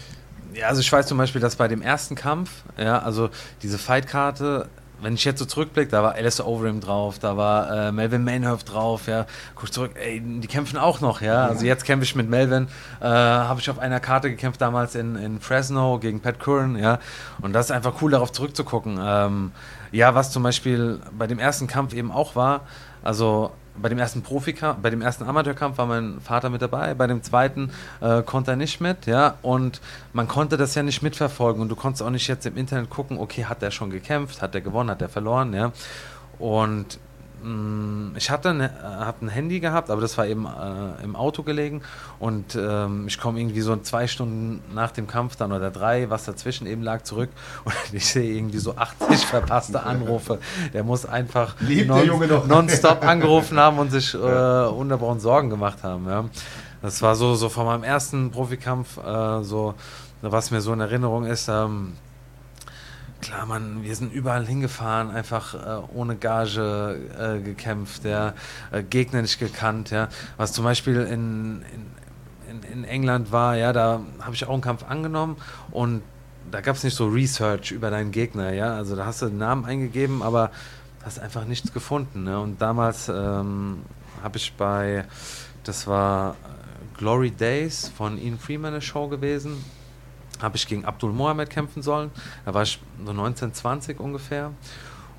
Ja, 0.53 0.67
also 0.67 0.81
ich 0.81 0.91
weiß 0.91 1.07
zum 1.07 1.17
Beispiel, 1.17 1.41
dass 1.41 1.55
bei 1.55 1.67
dem 1.67 1.81
ersten 1.81 2.15
Kampf, 2.15 2.49
ja, 2.77 2.99
also 2.99 3.29
diese 3.63 3.77
Fightkarte, 3.77 4.67
wenn 5.03 5.15
ich 5.15 5.25
jetzt 5.25 5.39
so 5.39 5.45
zurückblicke, 5.45 5.91
da 5.91 6.01
war 6.03 6.13
Alistair 6.13 6.47
Overeem 6.47 6.79
drauf, 6.79 7.19
da 7.19 7.37
war 7.37 7.87
äh, 7.87 7.91
Melvin 7.91 8.23
Mainhoff 8.23 8.63
drauf, 8.63 9.07
ja, 9.07 9.25
guck 9.55 9.71
zurück, 9.73 9.91
ey, 9.95 10.21
die 10.21 10.47
kämpfen 10.47 10.77
auch 10.77 11.01
noch, 11.01 11.21
ja, 11.21 11.45
also 11.45 11.65
jetzt 11.65 11.85
kämpfe 11.85 12.05
ich 12.05 12.15
mit 12.15 12.29
Melvin, 12.29 12.67
äh, 13.01 13.05
habe 13.05 13.59
ich 13.59 13.69
auf 13.69 13.79
einer 13.79 13.99
Karte 13.99 14.29
gekämpft 14.29 14.61
damals 14.61 14.95
in, 14.95 15.15
in 15.15 15.39
Fresno 15.39 15.99
gegen 15.99 16.21
Pat 16.21 16.39
Curran, 16.39 16.77
ja, 16.77 16.99
und 17.41 17.53
das 17.53 17.67
ist 17.67 17.71
einfach 17.71 18.01
cool, 18.01 18.11
darauf 18.11 18.31
zurückzugucken. 18.31 18.99
Ähm, 19.01 19.51
ja, 19.91 20.15
was 20.15 20.31
zum 20.31 20.41
Beispiel 20.41 20.99
bei 21.17 21.27
dem 21.27 21.37
ersten 21.37 21.67
Kampf 21.67 21.93
eben 21.93 22.11
auch 22.11 22.35
war, 22.35 22.61
also 23.03 23.51
bei 23.75 23.89
dem 23.89 23.97
ersten 23.99 24.21
Profikampf, 24.21 24.79
bei 24.81 24.89
dem 24.89 25.01
ersten 25.01 25.23
Amateurkampf 25.23 25.77
war 25.77 25.85
mein 25.85 26.21
Vater 26.21 26.49
mit 26.49 26.61
dabei, 26.61 26.93
bei 26.93 27.07
dem 27.07 27.23
zweiten 27.23 27.71
äh, 28.01 28.21
konnte 28.21 28.51
er 28.51 28.57
nicht 28.57 28.81
mit, 28.81 29.05
ja, 29.05 29.37
und 29.41 29.81
man 30.13 30.27
konnte 30.27 30.57
das 30.57 30.75
ja 30.75 30.83
nicht 30.83 31.01
mitverfolgen 31.01 31.61
und 31.61 31.69
du 31.69 31.75
konntest 31.75 32.03
auch 32.03 32.09
nicht 32.09 32.27
jetzt 32.27 32.45
im 32.45 32.57
Internet 32.57 32.89
gucken, 32.89 33.17
okay, 33.17 33.45
hat 33.45 33.63
er 33.63 33.71
schon 33.71 33.89
gekämpft, 33.89 34.41
hat 34.41 34.55
er 34.55 34.61
gewonnen, 34.61 34.89
hat 34.89 35.01
er 35.01 35.09
verloren, 35.09 35.53
ja, 35.53 35.71
und 36.39 36.99
ich 38.15 38.29
hatte 38.29 38.49
ein, 38.51 38.61
äh, 38.61 38.69
hab 38.81 39.21
ein 39.21 39.27
Handy 39.27 39.59
gehabt, 39.59 39.89
aber 39.89 39.99
das 39.99 40.17
war 40.17 40.25
eben 40.27 40.45
äh, 40.45 41.03
im 41.03 41.15
Auto 41.15 41.43
gelegen 41.43 41.81
und 42.19 42.55
ähm, 42.55 43.05
ich 43.07 43.19
komme 43.19 43.39
irgendwie 43.39 43.61
so 43.61 43.75
zwei 43.77 44.07
Stunden 44.07 44.61
nach 44.73 44.91
dem 44.91 45.07
Kampf 45.07 45.35
dann 45.35 45.51
oder 45.51 45.69
drei, 45.69 46.09
was 46.09 46.23
dazwischen 46.23 46.67
eben 46.67 46.83
lag, 46.83 47.03
zurück 47.03 47.29
und 47.65 47.73
ich 47.91 48.05
sehe 48.05 48.33
irgendwie 48.33 48.59
so 48.59 48.77
80 48.77 49.25
verpasste 49.25 49.83
Anrufe. 49.83 50.39
Der 50.73 50.83
muss 50.83 51.05
einfach 51.05 51.55
non, 51.59 52.47
nonstop 52.47 53.03
angerufen 53.05 53.59
haben 53.59 53.77
und 53.77 53.91
sich 53.91 54.13
äh, 54.13 54.17
unterbrochen 54.17 55.19
Sorgen 55.19 55.49
gemacht 55.49 55.83
haben. 55.83 56.07
Ja. 56.07 56.25
Das 56.81 57.01
war 57.01 57.15
so, 57.15 57.35
so 57.35 57.49
von 57.49 57.65
meinem 57.65 57.83
ersten 57.83 58.31
Profikampf, 58.31 58.97
äh, 58.97 59.43
so, 59.43 59.73
was 60.21 60.51
mir 60.51 60.61
so 60.61 60.73
in 60.73 60.79
Erinnerung 60.79 61.25
ist. 61.25 61.49
Ähm, 61.49 61.93
klar, 63.23 63.45
man, 63.45 63.83
wir 63.83 63.95
sind 63.95 64.13
überall 64.13 64.45
hingefahren, 64.45 65.09
einfach 65.09 65.53
äh, 65.53 65.81
ohne 65.93 66.17
Gage 66.17 66.99
äh, 67.17 67.39
gekämpft, 67.39 68.03
ja, 68.03 68.33
äh, 68.71 68.83
Gegner 68.83 69.21
nicht 69.21 69.39
gekannt, 69.39 69.91
ja. 69.91 70.09
Was 70.37 70.51
zum 70.51 70.65
Beispiel 70.65 70.97
in, 70.97 71.63
in, 72.49 72.63
in 72.71 72.83
England 72.83 73.31
war, 73.31 73.55
ja, 73.55 73.71
da 73.71 74.01
habe 74.19 74.35
ich 74.35 74.45
auch 74.45 74.53
einen 74.53 74.61
Kampf 74.61 74.83
angenommen 74.83 75.37
und 75.71 76.03
da 76.51 76.59
gab 76.59 76.75
es 76.75 76.83
nicht 76.83 76.95
so 76.95 77.07
Research 77.07 77.71
über 77.71 77.89
deinen 77.89 78.11
Gegner, 78.11 78.51
ja. 78.53 78.75
Also 78.75 78.95
da 78.95 79.05
hast 79.05 79.21
du 79.21 79.27
den 79.27 79.37
Namen 79.37 79.63
eingegeben, 79.63 80.21
aber 80.21 80.51
hast 81.03 81.19
einfach 81.19 81.45
nichts 81.45 81.73
gefunden. 81.73 82.23
Ne? 82.23 82.39
Und 82.39 82.61
damals 82.61 83.09
ähm, 83.09 83.83
habe 84.21 84.37
ich 84.37 84.53
bei, 84.53 85.05
das 85.63 85.87
war 85.87 86.31
äh, 86.31 86.97
Glory 86.97 87.31
Days 87.31 87.89
von 87.95 88.17
Ian 88.17 88.37
Freeman 88.37 88.73
eine 88.73 88.81
Show 88.81 89.07
gewesen 89.07 89.63
habe 90.43 90.57
ich 90.57 90.67
gegen 90.67 90.85
Abdul 90.85 91.11
Mohammed 91.11 91.49
kämpfen 91.49 91.81
sollen. 91.81 92.11
Da 92.45 92.53
war 92.53 92.63
ich 92.63 92.79
so 93.03 93.13
19, 93.13 93.53
20 93.53 93.99
ungefähr. 93.99 94.51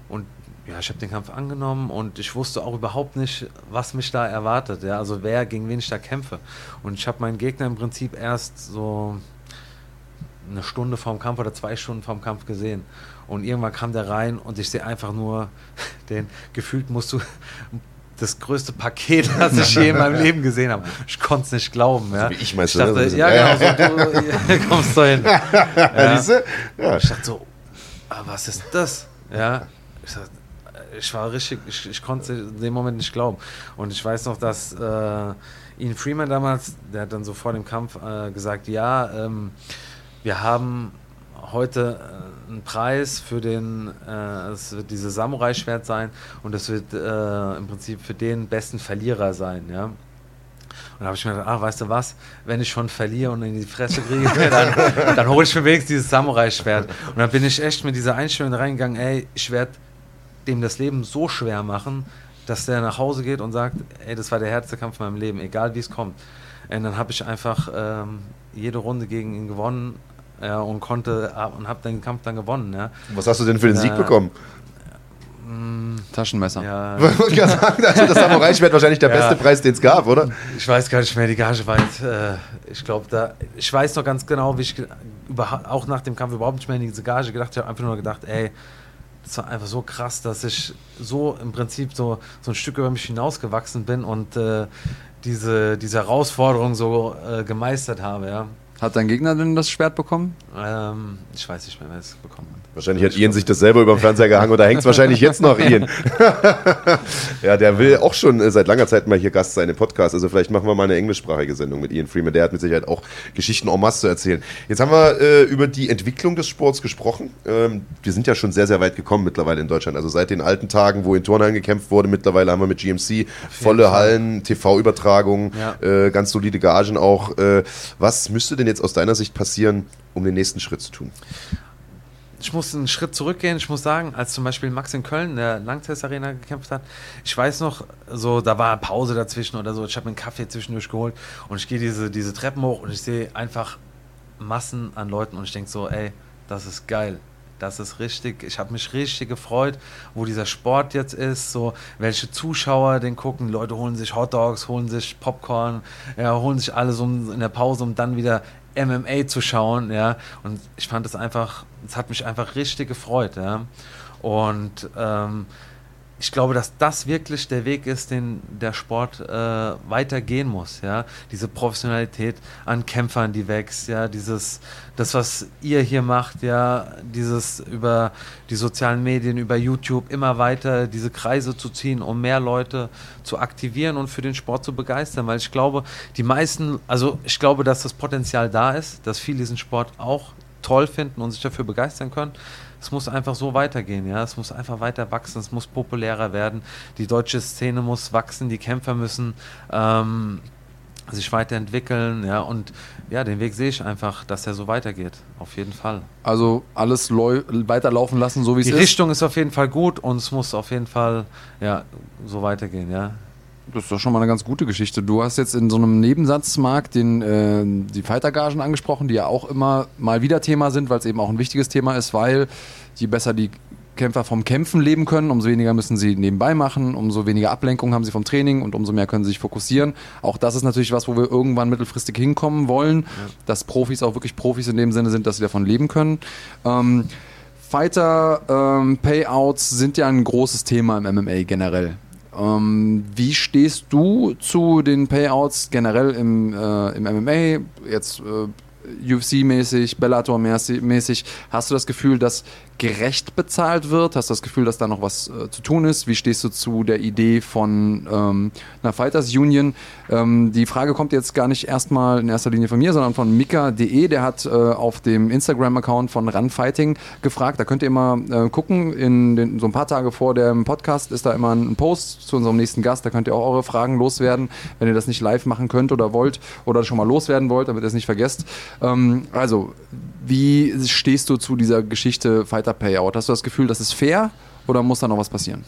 Und 0.08 0.26
ja, 0.66 0.78
ich 0.78 0.88
habe 0.88 0.98
den 0.98 1.10
Kampf 1.10 1.30
angenommen 1.30 1.90
und 1.90 2.18
ich 2.18 2.34
wusste 2.34 2.62
auch 2.62 2.74
überhaupt 2.74 3.16
nicht, 3.16 3.46
was 3.70 3.94
mich 3.94 4.10
da 4.10 4.26
erwartet. 4.26 4.82
Ja, 4.82 4.98
also 4.98 5.22
wer 5.22 5.44
gegen 5.46 5.68
wen 5.68 5.78
ich 5.78 5.88
da 5.88 5.98
kämpfe. 5.98 6.38
Und 6.82 6.94
ich 6.94 7.08
habe 7.08 7.18
meinen 7.20 7.38
Gegner 7.38 7.66
im 7.66 7.74
Prinzip 7.74 8.16
erst 8.16 8.58
so 8.58 9.18
eine 10.50 10.62
Stunde 10.62 10.96
vorm 10.96 11.18
Kampf 11.18 11.38
oder 11.38 11.52
zwei 11.52 11.74
Stunden 11.76 12.02
vorm 12.02 12.20
Kampf 12.20 12.44
gesehen. 12.46 12.84
Und 13.26 13.44
irgendwann 13.44 13.72
kam 13.72 13.92
der 13.92 14.08
rein 14.08 14.38
und 14.38 14.58
ich 14.58 14.68
sehe 14.68 14.84
einfach 14.84 15.12
nur 15.12 15.48
den, 16.10 16.28
gefühlt 16.52 16.90
musst 16.90 17.12
du 17.12 17.20
das 18.18 18.38
größte 18.38 18.72
Paket, 18.72 19.28
das 19.38 19.56
ich 19.56 19.74
je 19.74 19.90
in 19.90 19.98
meinem 19.98 20.22
Leben 20.22 20.42
gesehen 20.42 20.70
habe. 20.70 20.86
Ich 21.06 21.18
konnte 21.18 21.46
es 21.46 21.52
nicht 21.52 21.72
glauben. 21.72 22.12
Ja. 22.12 22.24
So 22.24 22.30
wie 22.30 22.34
ich 22.34 22.54
meinst 22.54 22.74
ich 22.74 22.80
dachte, 22.80 23.10
du? 23.10 23.16
Ja, 23.16 23.56
genau, 23.56 23.98
so, 23.98 24.20
du 24.20 24.58
kommst 24.68 24.96
da 24.96 25.04
hin. 25.06 25.24
Ja. 25.76 26.20
ja. 26.78 26.96
Ich 26.96 27.08
dachte 27.08 27.24
so, 27.24 27.46
ah, 28.08 28.22
was 28.24 28.48
ist 28.48 28.62
das? 28.72 29.06
Ja. 29.32 29.66
Ich, 30.04 30.14
dachte, 30.14 30.30
ich 30.98 31.14
war 31.14 31.32
richtig, 31.32 31.58
ich, 31.66 31.88
ich 31.90 32.02
konnte 32.02 32.32
in 32.32 32.60
dem 32.60 32.74
Moment 32.74 32.96
nicht 32.96 33.12
glauben. 33.12 33.38
Und 33.76 33.92
ich 33.92 34.04
weiß 34.04 34.26
noch, 34.26 34.36
dass 34.36 34.72
äh, 34.72 35.34
Ian 35.78 35.94
Freeman 35.96 36.28
damals, 36.28 36.74
der 36.92 37.02
hat 37.02 37.12
dann 37.12 37.24
so 37.24 37.34
vor 37.34 37.52
dem 37.52 37.64
Kampf 37.64 37.96
äh, 37.96 38.30
gesagt, 38.30 38.68
ja, 38.68 39.10
ähm, 39.24 39.50
wir 40.22 40.42
haben 40.42 40.92
heute 41.52 41.98
äh, 42.48 42.50
einen 42.50 42.62
Preis 42.62 43.20
für 43.20 43.40
den, 43.40 43.92
äh, 44.06 44.50
es 44.50 44.72
wird 44.72 44.90
dieses 44.90 45.14
Samurai-Schwert 45.14 45.86
sein 45.86 46.10
und 46.42 46.54
es 46.54 46.68
wird 46.68 46.92
äh, 46.92 47.56
im 47.56 47.66
Prinzip 47.66 48.00
für 48.00 48.14
den 48.14 48.48
besten 48.48 48.78
Verlierer 48.78 49.34
sein, 49.34 49.64
ja. 49.70 49.84
Und 49.84 51.00
da 51.00 51.06
habe 51.06 51.16
ich 51.16 51.24
mir 51.24 51.32
gedacht, 51.32 51.48
ach, 51.48 51.60
weißt 51.60 51.80
du 51.82 51.88
was, 51.88 52.14
wenn 52.44 52.60
ich 52.60 52.68
schon 52.68 52.88
verliere 52.88 53.32
und 53.32 53.42
in 53.42 53.54
die 53.54 53.66
Fresse 53.66 54.00
kriege, 54.00 54.28
dann, 54.50 55.16
dann 55.16 55.28
hole 55.28 55.44
ich 55.44 55.54
mir 55.54 55.64
wenigstens 55.64 55.88
dieses 55.88 56.10
Samurai-Schwert. 56.10 56.88
Und 57.08 57.18
dann 57.18 57.30
bin 57.30 57.44
ich 57.44 57.62
echt 57.62 57.84
mit 57.84 57.94
dieser 57.94 58.14
Einstellung 58.16 58.54
reingegangen, 58.54 59.00
ey, 59.00 59.26
ich 59.34 59.50
werde 59.50 59.72
dem 60.46 60.60
das 60.60 60.78
Leben 60.78 61.04
so 61.04 61.28
schwer 61.28 61.62
machen, 61.62 62.04
dass 62.46 62.66
der 62.66 62.80
nach 62.80 62.98
Hause 62.98 63.22
geht 63.22 63.40
und 63.40 63.52
sagt, 63.52 63.76
ey, 64.06 64.14
das 64.14 64.30
war 64.30 64.38
der 64.38 64.50
härteste 64.50 64.76
Kampf 64.76 65.00
in 65.00 65.06
meinem 65.06 65.16
Leben, 65.16 65.40
egal 65.40 65.74
wie 65.74 65.78
es 65.78 65.90
kommt. 65.90 66.14
Und 66.68 66.82
dann 66.82 66.96
habe 66.96 67.12
ich 67.12 67.24
einfach 67.24 67.68
ähm, 67.74 68.20
jede 68.52 68.78
Runde 68.78 69.06
gegen 69.06 69.34
ihn 69.34 69.48
gewonnen 69.48 69.98
ja, 70.44 70.60
und 70.60 70.80
konnte 70.80 71.32
und 71.56 71.68
habe 71.68 71.80
den 71.82 72.00
Kampf 72.00 72.22
dann 72.22 72.36
gewonnen. 72.36 72.72
Ja. 72.72 72.90
Was 73.14 73.26
hast 73.26 73.40
du 73.40 73.44
denn 73.44 73.58
für 73.58 73.68
den 73.68 73.76
Sieg 73.76 73.92
äh, 73.92 73.96
bekommen? 73.96 74.30
Taschenmesser. 76.14 76.62
Ja. 76.62 76.96
Ich 77.28 77.36
sagen, 77.36 77.84
also 77.84 78.06
das 78.06 78.14
Samurai-Schwert 78.14 78.72
wahrscheinlich 78.72 78.98
der 78.98 79.10
ja. 79.10 79.16
beste 79.16 79.36
Preis, 79.36 79.60
den 79.60 79.74
es 79.74 79.80
gab, 79.80 80.06
oder? 80.06 80.28
Ich 80.56 80.66
weiß 80.66 80.88
gar 80.88 81.00
nicht 81.00 81.14
mehr, 81.16 81.26
die 81.26 81.36
Gage 81.36 81.66
war 81.66 81.78
jetzt, 81.78 82.02
äh, 82.02 82.34
ich 82.70 82.84
glaube, 82.84 83.06
da, 83.10 83.34
ich 83.56 83.70
weiß 83.70 83.94
noch 83.96 84.04
ganz 84.04 84.24
genau, 84.24 84.56
wie 84.56 84.62
ich 84.62 84.74
auch 85.64 85.86
nach 85.86 86.00
dem 86.00 86.16
Kampf 86.16 86.32
überhaupt 86.32 86.58
nicht 86.58 86.68
mehr 86.68 86.76
in 86.76 86.82
diese 86.82 87.02
Gage 87.02 87.32
gedacht 87.32 87.48
habe. 87.48 87.52
Ich 87.52 87.58
habe 87.58 87.68
einfach 87.68 87.84
nur 87.84 87.96
gedacht, 87.96 88.24
ey, 88.24 88.50
das 89.24 89.38
war 89.38 89.48
einfach 89.48 89.66
so 89.66 89.82
krass, 89.82 90.22
dass 90.22 90.44
ich 90.44 90.74
so 91.00 91.36
im 91.40 91.52
Prinzip 91.52 91.94
so, 91.94 92.18
so 92.40 92.50
ein 92.50 92.54
Stück 92.54 92.78
über 92.78 92.90
mich 92.90 93.04
hinausgewachsen 93.04 93.84
bin 93.84 94.04
und 94.04 94.36
äh, 94.36 94.66
diese, 95.24 95.78
diese 95.78 95.98
Herausforderung 95.98 96.74
so 96.74 97.16
äh, 97.26 97.42
gemeistert 97.44 98.00
habe, 98.02 98.28
ja. 98.28 98.46
Hat 98.80 98.96
dein 98.96 99.08
Gegner 99.08 99.34
denn 99.34 99.54
das 99.54 99.70
Schwert 99.70 99.94
bekommen? 99.94 100.36
Ähm, 100.56 101.18
ich 101.34 101.48
weiß 101.48 101.66
nicht 101.66 101.80
mehr, 101.80 101.90
wer 101.90 101.98
es 101.98 102.14
bekommen 102.16 102.48
hat. 102.52 102.63
Wahrscheinlich 102.74 103.04
hat 103.04 103.16
Ian 103.16 103.32
sich 103.32 103.44
das 103.44 103.58
selber 103.60 103.82
über 103.82 103.94
den 103.94 104.00
Fernseher 104.00 104.28
gehangen 104.28 104.52
oder 104.52 104.66
hängt 104.66 104.80
es 104.80 104.84
wahrscheinlich 104.84 105.20
jetzt 105.20 105.40
noch, 105.40 105.58
Ian. 105.58 105.88
ja, 107.42 107.56
der 107.56 107.78
will 107.78 107.98
auch 107.98 108.14
schon 108.14 108.40
äh, 108.40 108.50
seit 108.50 108.66
langer 108.66 108.86
Zeit 108.86 109.06
mal 109.06 109.18
hier 109.18 109.30
Gast 109.30 109.54
sein 109.54 109.68
im 109.68 109.76
Podcast. 109.76 110.14
Also 110.14 110.28
vielleicht 110.28 110.50
machen 110.50 110.66
wir 110.66 110.74
mal 110.74 110.84
eine 110.84 110.96
englischsprachige 110.96 111.54
Sendung 111.54 111.80
mit 111.80 111.92
Ian 111.92 112.06
Freeman. 112.06 112.32
Der 112.32 112.44
hat 112.44 112.52
mit 112.52 112.60
Sicherheit 112.60 112.88
auch 112.88 113.02
Geschichten 113.34 113.68
en 113.68 113.80
masse 113.80 114.00
zu 114.00 114.08
erzählen. 114.08 114.42
Jetzt 114.68 114.80
haben 114.80 114.90
wir 114.90 115.20
äh, 115.20 115.42
über 115.44 115.68
die 115.68 115.88
Entwicklung 115.88 116.34
des 116.34 116.48
Sports 116.48 116.82
gesprochen. 116.82 117.30
Ähm, 117.46 117.82
wir 118.02 118.12
sind 118.12 118.26
ja 118.26 118.34
schon 118.34 118.50
sehr, 118.50 118.66
sehr 118.66 118.80
weit 118.80 118.96
gekommen 118.96 119.24
mittlerweile 119.24 119.60
in 119.60 119.68
Deutschland. 119.68 119.96
Also 119.96 120.08
seit 120.08 120.30
den 120.30 120.40
alten 120.40 120.68
Tagen, 120.68 121.04
wo 121.04 121.14
in 121.14 121.22
Turnhallen 121.22 121.54
gekämpft 121.54 121.90
wurde, 121.90 122.08
mittlerweile 122.08 122.50
haben 122.50 122.60
wir 122.60 122.66
mit 122.66 122.78
GMC 122.78 123.26
volle 123.50 123.92
Hallen, 123.92 124.42
TV-Übertragungen, 124.42 125.52
ja. 125.58 126.06
äh, 126.06 126.10
ganz 126.10 126.32
solide 126.32 126.58
Gagen 126.58 126.96
auch. 126.96 127.38
Äh, 127.38 127.62
was 127.98 128.30
müsste 128.30 128.56
denn 128.56 128.66
jetzt 128.66 128.82
aus 128.82 128.92
deiner 128.92 129.14
Sicht 129.14 129.32
passieren, 129.32 129.86
um 130.12 130.24
den 130.24 130.34
nächsten 130.34 130.60
Schritt 130.60 130.80
zu 130.80 130.90
tun? 130.90 131.12
Ich 132.44 132.52
muss 132.52 132.74
einen 132.74 132.88
Schritt 132.88 133.14
zurückgehen. 133.14 133.56
Ich 133.56 133.70
muss 133.70 133.82
sagen, 133.82 134.14
als 134.14 134.34
zum 134.34 134.44
Beispiel 134.44 134.68
Max 134.68 134.92
in 134.92 135.02
Köln 135.02 135.30
in 135.30 135.36
der 135.36 135.60
Langtest 135.60 136.04
Arena 136.04 136.32
gekämpft 136.32 136.70
hat, 136.70 136.82
ich 137.24 137.34
weiß 137.34 137.60
noch, 137.60 137.86
so 138.06 138.42
da 138.42 138.58
war 138.58 138.76
Pause 138.76 139.14
dazwischen 139.14 139.56
oder 139.56 139.72
so. 139.72 139.86
Ich 139.86 139.96
habe 139.96 140.08
einen 140.08 140.16
Kaffee 140.16 140.46
zwischendurch 140.46 140.90
geholt 140.90 141.14
und 141.48 141.56
ich 141.56 141.66
gehe 141.66 141.78
diese, 141.78 142.10
diese 142.10 142.34
Treppen 142.34 142.62
hoch 142.62 142.82
und 142.82 142.90
ich 142.90 143.00
sehe 143.00 143.34
einfach 143.34 143.78
Massen 144.38 144.92
an 144.94 145.08
Leuten 145.08 145.38
und 145.38 145.44
ich 145.44 145.52
denke 145.52 145.70
so, 145.70 145.88
ey, 145.88 146.12
das 146.46 146.66
ist 146.66 146.86
geil. 146.86 147.18
Das 147.58 147.80
ist 147.80 147.98
richtig. 147.98 148.42
Ich 148.42 148.58
habe 148.58 148.72
mich 148.72 148.92
richtig 148.92 149.28
gefreut, 149.30 149.78
wo 150.12 150.26
dieser 150.26 150.44
Sport 150.44 150.92
jetzt 150.92 151.14
ist, 151.14 151.50
so 151.50 151.72
welche 151.98 152.30
Zuschauer 152.30 153.00
den 153.00 153.16
gucken. 153.16 153.48
Leute 153.48 153.74
holen 153.76 153.96
sich 153.96 154.14
Hotdogs, 154.14 154.68
holen 154.68 154.88
sich 154.88 155.18
Popcorn, 155.18 155.80
ja, 156.18 156.36
holen 156.36 156.58
sich 156.58 156.74
alles 156.74 157.00
um 157.00 157.32
in 157.32 157.40
der 157.40 157.48
Pause, 157.48 157.84
um 157.84 157.94
dann 157.94 158.16
wieder 158.16 158.42
MMA 158.76 159.26
zu 159.26 159.40
schauen, 159.40 159.90
ja. 159.92 160.16
Und 160.42 160.60
ich 160.76 160.88
fand 160.88 161.06
es 161.06 161.14
einfach, 161.14 161.64
es 161.86 161.96
hat 161.96 162.08
mich 162.08 162.26
einfach 162.26 162.54
richtig 162.56 162.88
gefreut, 162.88 163.36
ja. 163.36 163.62
Und 164.22 164.88
ähm, 164.96 165.46
ich 166.24 166.32
glaube, 166.32 166.54
dass 166.54 166.72
das 166.78 167.06
wirklich 167.06 167.48
der 167.48 167.66
Weg 167.66 167.86
ist, 167.86 168.10
den 168.10 168.40
der 168.48 168.72
Sport 168.72 169.20
äh, 169.20 169.28
weitergehen 169.28 170.48
muss. 170.48 170.80
Ja, 170.80 171.04
diese 171.30 171.48
Professionalität 171.48 172.36
an 172.64 172.86
Kämpfern, 172.86 173.34
die 173.34 173.46
wächst. 173.46 173.88
Ja, 173.88 174.08
dieses, 174.08 174.60
das 174.96 175.12
was 175.12 175.48
ihr 175.60 175.82
hier 175.82 176.00
macht. 176.00 176.42
Ja, 176.42 176.94
dieses 177.02 177.60
über 177.60 178.10
die 178.48 178.56
sozialen 178.56 179.02
Medien, 179.02 179.36
über 179.36 179.56
YouTube 179.56 180.10
immer 180.10 180.38
weiter 180.38 180.86
diese 180.86 181.10
Kreise 181.10 181.54
zu 181.54 181.68
ziehen, 181.68 182.00
um 182.00 182.22
mehr 182.22 182.40
Leute 182.40 182.88
zu 183.22 183.38
aktivieren 183.38 183.98
und 183.98 184.08
für 184.08 184.22
den 184.22 184.34
Sport 184.34 184.64
zu 184.64 184.74
begeistern. 184.74 185.26
Weil 185.26 185.36
ich 185.36 185.50
glaube, 185.50 185.84
die 186.16 186.22
meisten, 186.22 186.80
also 186.86 187.18
ich 187.24 187.38
glaube, 187.38 187.64
dass 187.64 187.82
das 187.82 187.92
Potenzial 187.92 188.48
da 188.48 188.72
ist, 188.72 189.06
dass 189.06 189.18
viele 189.18 189.38
diesen 189.38 189.58
Sport 189.58 189.92
auch 189.98 190.32
toll 190.62 190.86
finden 190.86 191.20
und 191.20 191.32
sich 191.32 191.42
dafür 191.42 191.66
begeistern 191.66 192.10
können 192.10 192.32
es 192.84 192.92
muss 192.92 193.08
einfach 193.08 193.34
so 193.34 193.54
weitergehen, 193.54 194.06
ja. 194.06 194.22
Es 194.22 194.36
muss 194.36 194.52
einfach 194.52 194.78
weiter 194.78 195.10
wachsen, 195.10 195.38
es 195.38 195.50
muss 195.50 195.66
populärer 195.66 196.34
werden. 196.34 196.60
Die 196.98 197.06
deutsche 197.06 197.40
Szene 197.40 197.80
muss 197.80 198.12
wachsen, 198.12 198.50
die 198.50 198.58
Kämpfer 198.58 198.94
müssen 198.94 199.32
ähm, 199.72 200.40
sich 201.10 201.32
weiterentwickeln, 201.32 202.24
ja. 202.24 202.40
Und 202.40 202.74
ja, 203.08 203.24
den 203.24 203.40
Weg 203.40 203.54
sehe 203.54 203.70
ich 203.70 203.82
einfach, 203.82 204.24
dass 204.24 204.46
er 204.46 204.52
so 204.52 204.66
weitergeht. 204.66 205.14
Auf 205.38 205.56
jeden 205.56 205.72
Fall. 205.72 206.02
Also 206.22 206.62
alles 206.74 207.10
weiterlaufen 207.10 208.18
lassen, 208.18 208.44
so 208.44 208.54
wie 208.54 208.60
es 208.60 208.66
ist. 208.66 208.74
Die 208.74 208.78
Richtung 208.78 209.10
ist 209.10 209.22
auf 209.22 209.36
jeden 209.36 209.50
Fall 209.50 209.68
gut 209.68 209.98
und 209.98 210.18
es 210.18 210.30
muss 210.30 210.52
auf 210.52 210.70
jeden 210.70 210.86
Fall 210.86 211.24
ja, 211.62 211.84
so 212.26 212.42
weitergehen, 212.42 212.90
ja. 212.90 213.12
Das 213.72 213.84
ist 213.84 213.92
doch 213.92 213.98
schon 213.98 214.12
mal 214.12 214.18
eine 214.18 214.26
ganz 214.26 214.44
gute 214.44 214.66
Geschichte. 214.66 215.02
Du 215.02 215.22
hast 215.22 215.38
jetzt 215.38 215.54
in 215.54 215.70
so 215.70 215.76
einem 215.76 216.00
Nebensatz, 216.00 216.58
Marc, 216.58 216.90
den, 216.90 217.22
äh, 217.22 217.64
die 217.64 218.02
Fightergagen 218.02 218.60
angesprochen, 218.60 219.08
die 219.08 219.14
ja 219.14 219.26
auch 219.26 219.48
immer 219.48 219.86
mal 219.98 220.22
wieder 220.22 220.40
Thema 220.40 220.70
sind, 220.70 220.90
weil 220.90 220.98
es 220.98 221.06
eben 221.06 221.18
auch 221.18 221.30
ein 221.30 221.38
wichtiges 221.38 221.68
Thema 221.68 221.96
ist, 221.96 222.12
weil 222.12 222.46
je 222.96 223.06
besser 223.06 223.32
die 223.32 223.50
Kämpfer 223.96 224.24
vom 224.24 224.44
Kämpfen 224.44 224.80
leben 224.80 225.04
können, 225.04 225.30
umso 225.30 225.48
weniger 225.48 225.72
müssen 225.72 225.96
sie 225.96 226.16
nebenbei 226.16 226.54
machen, 226.54 226.94
umso 226.94 227.26
weniger 227.26 227.50
Ablenkung 227.50 227.94
haben 227.94 228.04
sie 228.04 228.10
vom 228.10 228.24
Training 228.24 228.62
und 228.62 228.74
umso 228.74 228.92
mehr 228.92 229.06
können 229.06 229.24
sie 229.24 229.30
sich 229.30 229.38
fokussieren. 229.38 229.94
Auch 230.20 230.36
das 230.36 230.56
ist 230.56 230.62
natürlich 230.62 230.92
was, 230.92 231.08
wo 231.08 231.16
wir 231.16 231.30
irgendwann 231.30 231.70
mittelfristig 231.70 232.16
hinkommen 232.16 232.68
wollen, 232.68 233.02
ja. 233.02 233.32
dass 233.46 233.64
Profis 233.64 234.02
auch 234.02 234.14
wirklich 234.14 234.36
Profis 234.36 234.68
in 234.68 234.76
dem 234.76 234.92
Sinne 234.92 235.10
sind, 235.10 235.26
dass 235.26 235.36
sie 235.36 235.42
davon 235.42 235.64
leben 235.64 235.88
können. 235.88 236.18
Ähm, 236.64 237.04
Fighter-Payouts 237.70 239.72
ähm, 239.72 239.78
sind 239.78 239.96
ja 239.96 240.06
ein 240.06 240.22
großes 240.22 240.64
Thema 240.64 240.98
im 240.98 241.14
MMA 241.14 241.42
generell. 241.42 241.96
Ähm, 242.38 243.04
wie 243.14 243.34
stehst 243.34 243.86
du 243.90 244.34
zu 244.34 244.82
den 244.82 245.08
Payouts 245.08 245.70
generell 245.70 246.10
im, 246.10 246.52
äh, 246.52 246.96
im 246.96 247.04
MMA? 247.04 247.64
Jetzt 247.90 248.20
äh, 248.20 249.12
UFC-mäßig, 249.14 249.98
Bellator-mäßig. 249.98 251.24
Hast 251.50 251.70
du 251.70 251.74
das 251.74 251.86
Gefühl, 251.86 252.18
dass 252.18 252.44
gerecht 252.78 253.36
bezahlt 253.36 253.90
wird? 253.90 254.16
Hast 254.16 254.30
du 254.30 254.32
das 254.32 254.42
Gefühl, 254.42 254.64
dass 254.64 254.78
da 254.78 254.88
noch 254.88 255.00
was 255.00 255.28
äh, 255.28 255.48
zu 255.50 255.62
tun 255.62 255.84
ist? 255.84 256.06
Wie 256.06 256.14
stehst 256.14 256.42
du 256.42 256.48
zu 256.48 256.82
der 256.82 257.00
Idee 257.00 257.40
von 257.40 258.08
ähm, 258.10 258.50
einer 258.82 258.92
Fighters 258.92 259.34
Union? 259.34 259.74
Ähm, 260.10 260.52
die 260.52 260.66
Frage 260.66 260.92
kommt 260.92 261.12
jetzt 261.12 261.34
gar 261.34 261.46
nicht 261.46 261.68
erstmal 261.68 262.20
in 262.20 262.28
erster 262.28 262.50
Linie 262.50 262.68
von 262.68 262.78
mir, 262.78 262.92
sondern 262.92 263.14
von 263.14 263.36
Mika.de. 263.36 264.08
Der 264.08 264.22
hat 264.22 264.44
äh, 264.46 264.50
auf 264.50 265.00
dem 265.00 265.30
Instagram-Account 265.30 266.10
von 266.10 266.28
Runfighting 266.28 266.98
gefragt. 267.22 267.60
Da 267.60 267.64
könnt 267.64 267.82
ihr 267.82 267.86
immer 267.86 268.18
äh, 268.28 268.48
gucken. 268.50 268.92
In 268.92 269.36
den, 269.36 269.60
so 269.60 269.66
ein 269.66 269.72
paar 269.72 269.86
Tage 269.86 270.10
vor 270.10 270.34
dem 270.34 270.64
Podcast 270.64 271.12
ist 271.12 271.26
da 271.26 271.32
immer 271.32 271.54
ein 271.54 271.76
Post 271.76 272.26
zu 272.26 272.36
unserem 272.36 272.56
nächsten 272.56 272.82
Gast. 272.82 273.06
Da 273.06 273.10
könnt 273.10 273.28
ihr 273.28 273.34
auch 273.34 273.52
eure 273.52 273.62
Fragen 273.62 273.98
loswerden, 273.98 274.48
wenn 274.78 274.88
ihr 274.88 274.94
das 274.94 275.06
nicht 275.06 275.20
live 275.20 275.46
machen 275.46 275.68
könnt 275.68 275.92
oder 275.92 276.12
wollt 276.12 276.40
oder 276.64 276.82
schon 276.82 276.96
mal 276.96 277.06
loswerden 277.06 277.50
wollt, 277.50 277.68
damit 277.68 277.84
ihr 277.84 277.86
es 277.86 277.94
nicht 277.94 278.06
vergesst. 278.06 278.44
Ähm, 278.82 279.26
also, 279.32 279.72
wie 280.26 280.74
stehst 280.86 281.30
du 281.30 281.36
zu 281.36 281.54
dieser 281.54 281.82
Geschichte 281.82 282.46
Fighter 282.46 282.63
Payout? 282.72 283.12
Hast 283.14 283.28
du 283.28 283.32
das 283.32 283.42
Gefühl, 283.42 283.66
das 283.66 283.80
ist 283.80 283.92
fair 283.92 284.30
oder 284.66 284.82
muss 284.82 285.00
da 285.00 285.08
noch 285.08 285.18
was 285.18 285.28
passieren? 285.28 285.64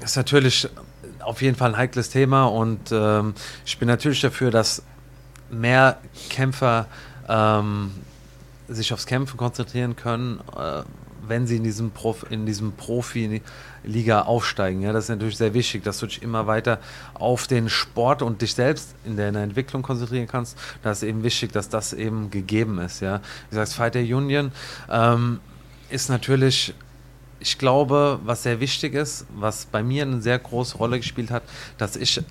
Das 0.00 0.10
ist 0.10 0.16
natürlich 0.16 0.68
auf 1.20 1.40
jeden 1.40 1.56
Fall 1.56 1.70
ein 1.70 1.76
heikles 1.76 2.10
Thema 2.10 2.44
und 2.44 2.92
ähm, 2.92 3.34
ich 3.64 3.78
bin 3.78 3.88
natürlich 3.88 4.20
dafür, 4.20 4.50
dass 4.50 4.82
mehr 5.50 5.98
Kämpfer 6.28 6.86
ähm, 7.28 7.92
sich 8.68 8.92
aufs 8.92 9.06
Kämpfen 9.06 9.36
konzentrieren 9.36 9.96
können, 9.96 10.40
äh, 10.56 10.82
wenn 11.26 11.46
sie 11.46 11.56
in 11.56 11.64
diesem, 11.64 11.90
Prof 11.90 12.26
in 12.30 12.44
diesem 12.44 12.72
Profi-Liga 13.84 14.22
aufsteigen. 14.22 14.82
Ja, 14.82 14.92
das 14.92 15.04
ist 15.04 15.10
natürlich 15.10 15.36
sehr 15.36 15.54
wichtig, 15.54 15.84
dass 15.84 15.98
du 15.98 16.06
dich 16.06 16.22
immer 16.22 16.46
weiter 16.46 16.78
auf 17.14 17.46
den 17.46 17.68
Sport 17.68 18.22
und 18.22 18.42
dich 18.42 18.54
selbst 18.54 18.94
in 19.04 19.16
deiner 19.16 19.40
Entwicklung 19.40 19.82
konzentrieren 19.82 20.26
kannst. 20.26 20.58
Da 20.82 20.90
ist 20.90 21.02
eben 21.02 21.22
wichtig, 21.22 21.52
dass 21.52 21.68
das 21.68 21.92
eben 21.92 22.30
gegeben 22.30 22.78
ist. 22.78 23.00
Ja. 23.00 23.20
Wie 23.50 23.56
gesagt, 23.56 23.72
Fighter 23.72 24.00
Union 24.00 24.52
ähm, 24.90 25.40
ist 25.90 26.08
natürlich 26.08 26.74
ich 27.40 27.58
glaube, 27.58 28.20
was 28.24 28.42
sehr 28.44 28.58
wichtig 28.58 28.94
ist, 28.94 29.26
was 29.34 29.66
bei 29.66 29.82
mir 29.82 30.04
eine 30.04 30.22
sehr 30.22 30.38
große 30.38 30.78
Rolle 30.78 30.96
gespielt 30.96 31.30
hat, 31.30 31.42
dass 31.76 31.94
ich 31.94 32.22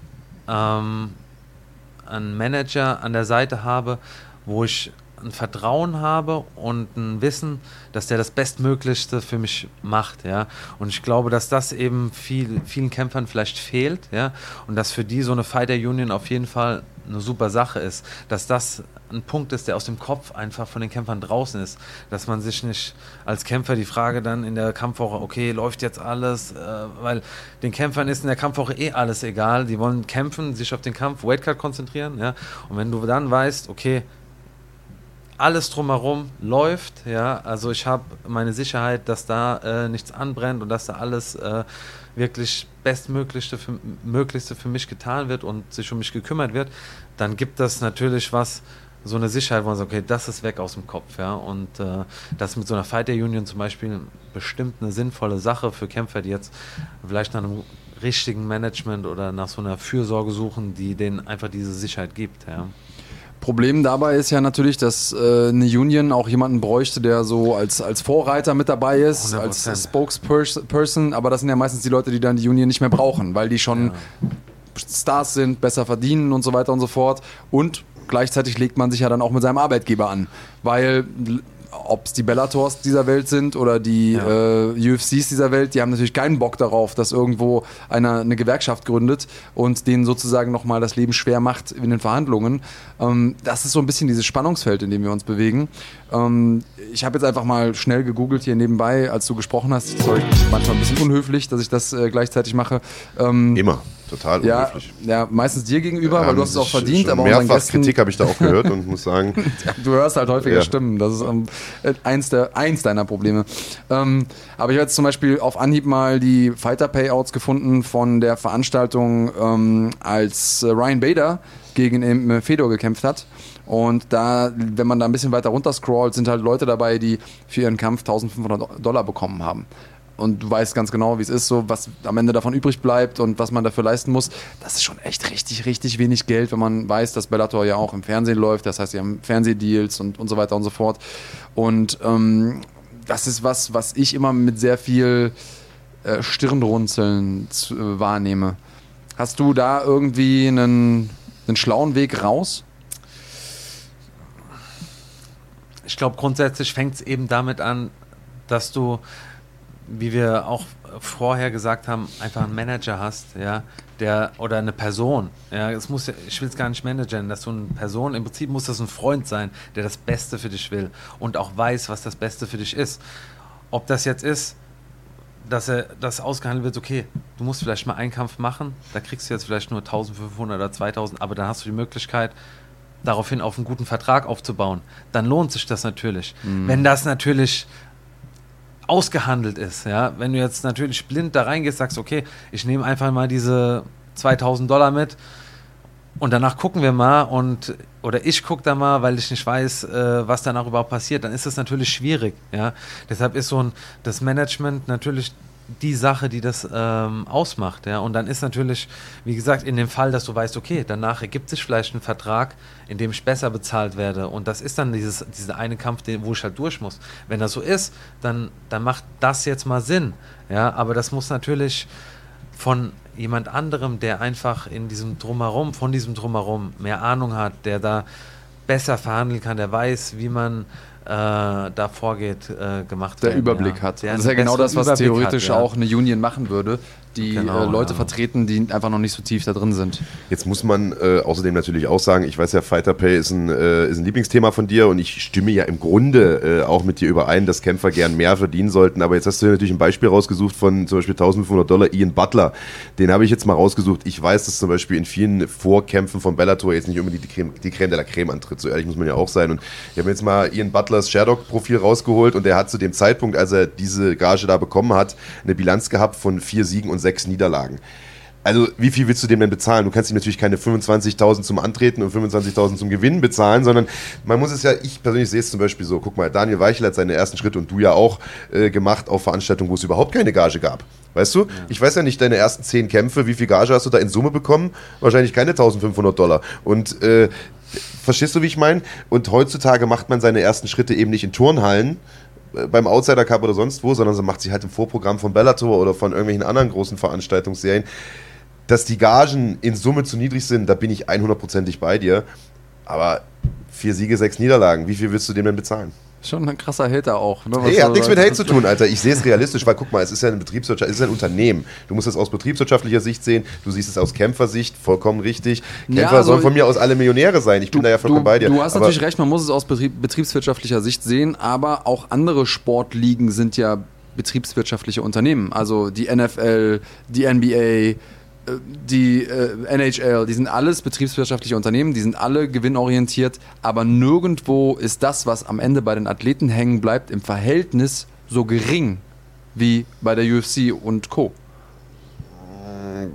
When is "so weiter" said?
76.41-76.71, 140.28-140.55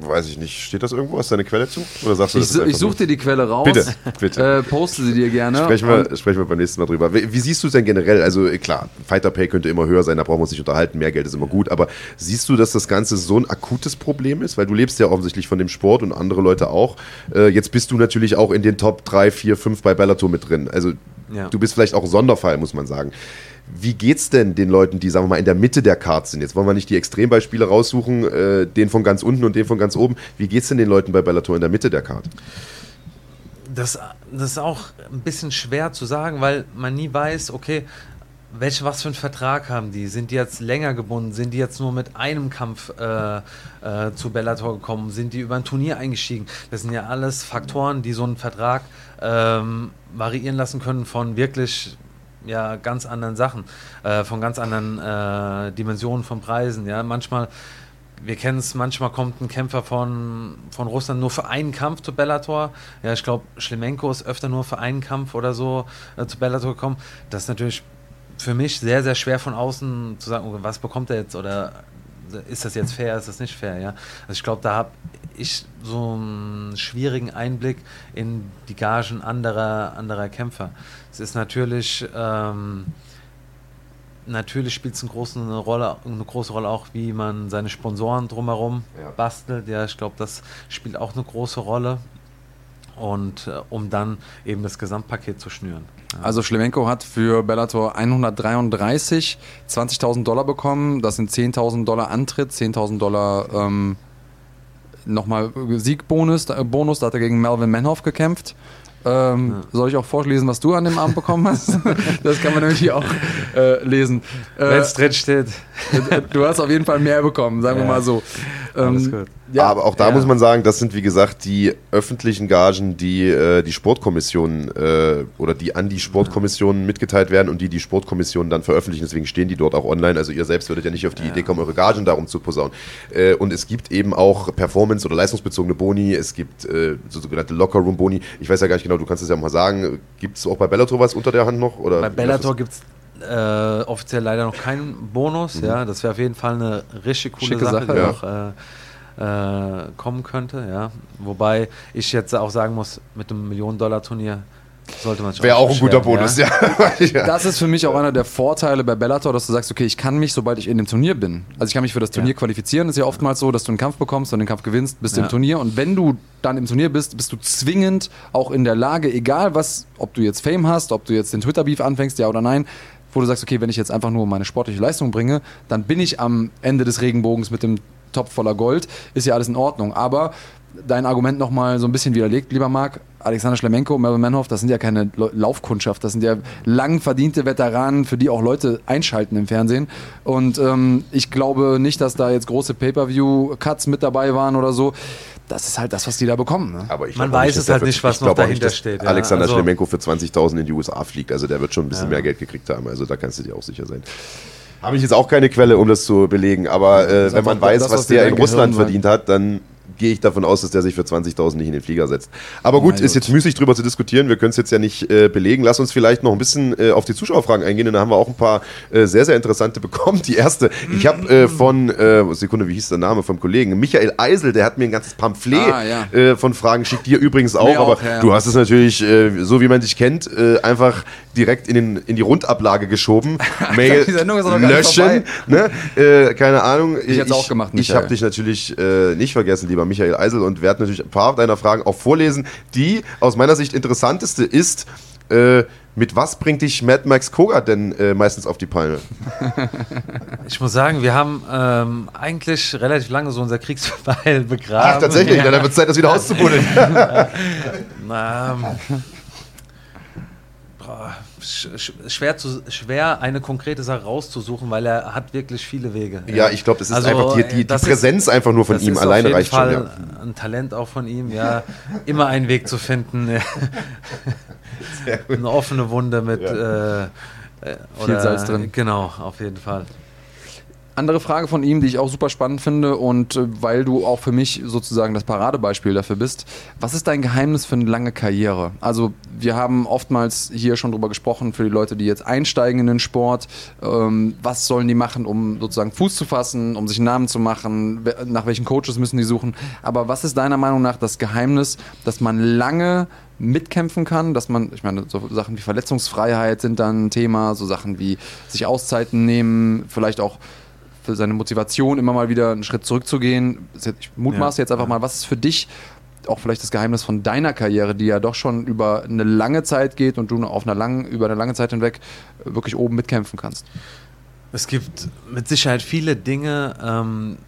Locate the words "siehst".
7.41-7.63, 12.17-12.49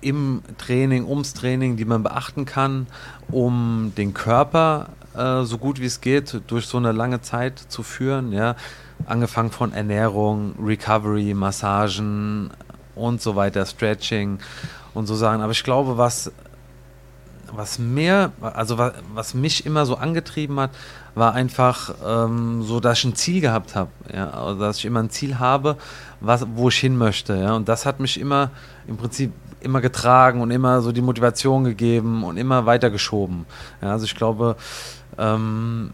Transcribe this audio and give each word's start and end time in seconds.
im 0.00 0.42
Training, 0.58 1.04
ums 1.04 1.34
Training, 1.34 1.76
die 1.76 1.84
man 1.84 2.02
beachten 2.02 2.46
kann, 2.46 2.88
um 3.30 3.92
den 3.96 4.12
Körper 4.12 4.88
äh, 5.16 5.44
so 5.44 5.58
gut 5.58 5.80
wie 5.80 5.86
es 5.86 6.00
geht 6.00 6.40
durch 6.48 6.66
so 6.66 6.78
eine 6.78 6.90
lange 6.90 7.20
Zeit 7.20 7.60
zu 7.60 7.84
führen. 7.84 8.32
Ja? 8.32 8.56
Angefangen 9.06 9.50
von 9.50 9.72
Ernährung, 9.72 10.54
Recovery, 10.62 11.34
Massagen 11.34 12.50
und 12.94 13.20
so 13.20 13.36
weiter, 13.36 13.66
Stretching 13.66 14.38
und 14.94 15.06
so 15.06 15.14
Sachen. 15.14 15.40
Aber 15.40 15.52
ich 15.52 15.64
glaube, 15.64 15.98
was 15.98 16.32
was 17.56 17.78
mir, 17.78 18.32
also 18.40 18.78
was, 18.78 18.94
was 19.12 19.34
mich 19.34 19.66
immer 19.66 19.86
so 19.86 19.96
angetrieben 19.96 20.58
hat, 20.60 20.70
war 21.14 21.34
einfach 21.34 21.94
ähm, 22.04 22.62
so, 22.62 22.80
dass 22.80 22.98
ich 22.98 23.04
ein 23.04 23.14
Ziel 23.14 23.40
gehabt 23.40 23.74
habe. 23.74 23.90
Ja? 24.12 24.30
Also, 24.30 24.60
dass 24.60 24.78
ich 24.78 24.84
immer 24.84 25.00
ein 25.00 25.10
Ziel 25.10 25.38
habe, 25.38 25.76
was, 26.20 26.46
wo 26.54 26.68
ich 26.68 26.76
hin 26.76 26.96
möchte. 26.96 27.36
Ja? 27.36 27.54
Und 27.54 27.68
das 27.68 27.86
hat 27.86 28.00
mich 28.00 28.18
immer 28.18 28.50
im 28.86 28.96
Prinzip 28.96 29.32
immer 29.60 29.80
getragen 29.80 30.40
und 30.40 30.50
immer 30.50 30.82
so 30.82 30.92
die 30.92 31.00
Motivation 31.00 31.64
gegeben 31.64 32.24
und 32.24 32.36
immer 32.36 32.66
weitergeschoben. 32.66 33.46
Ja? 33.80 33.92
Also 33.92 34.04
ich 34.04 34.14
glaube, 34.14 34.56
ähm, 35.16 35.92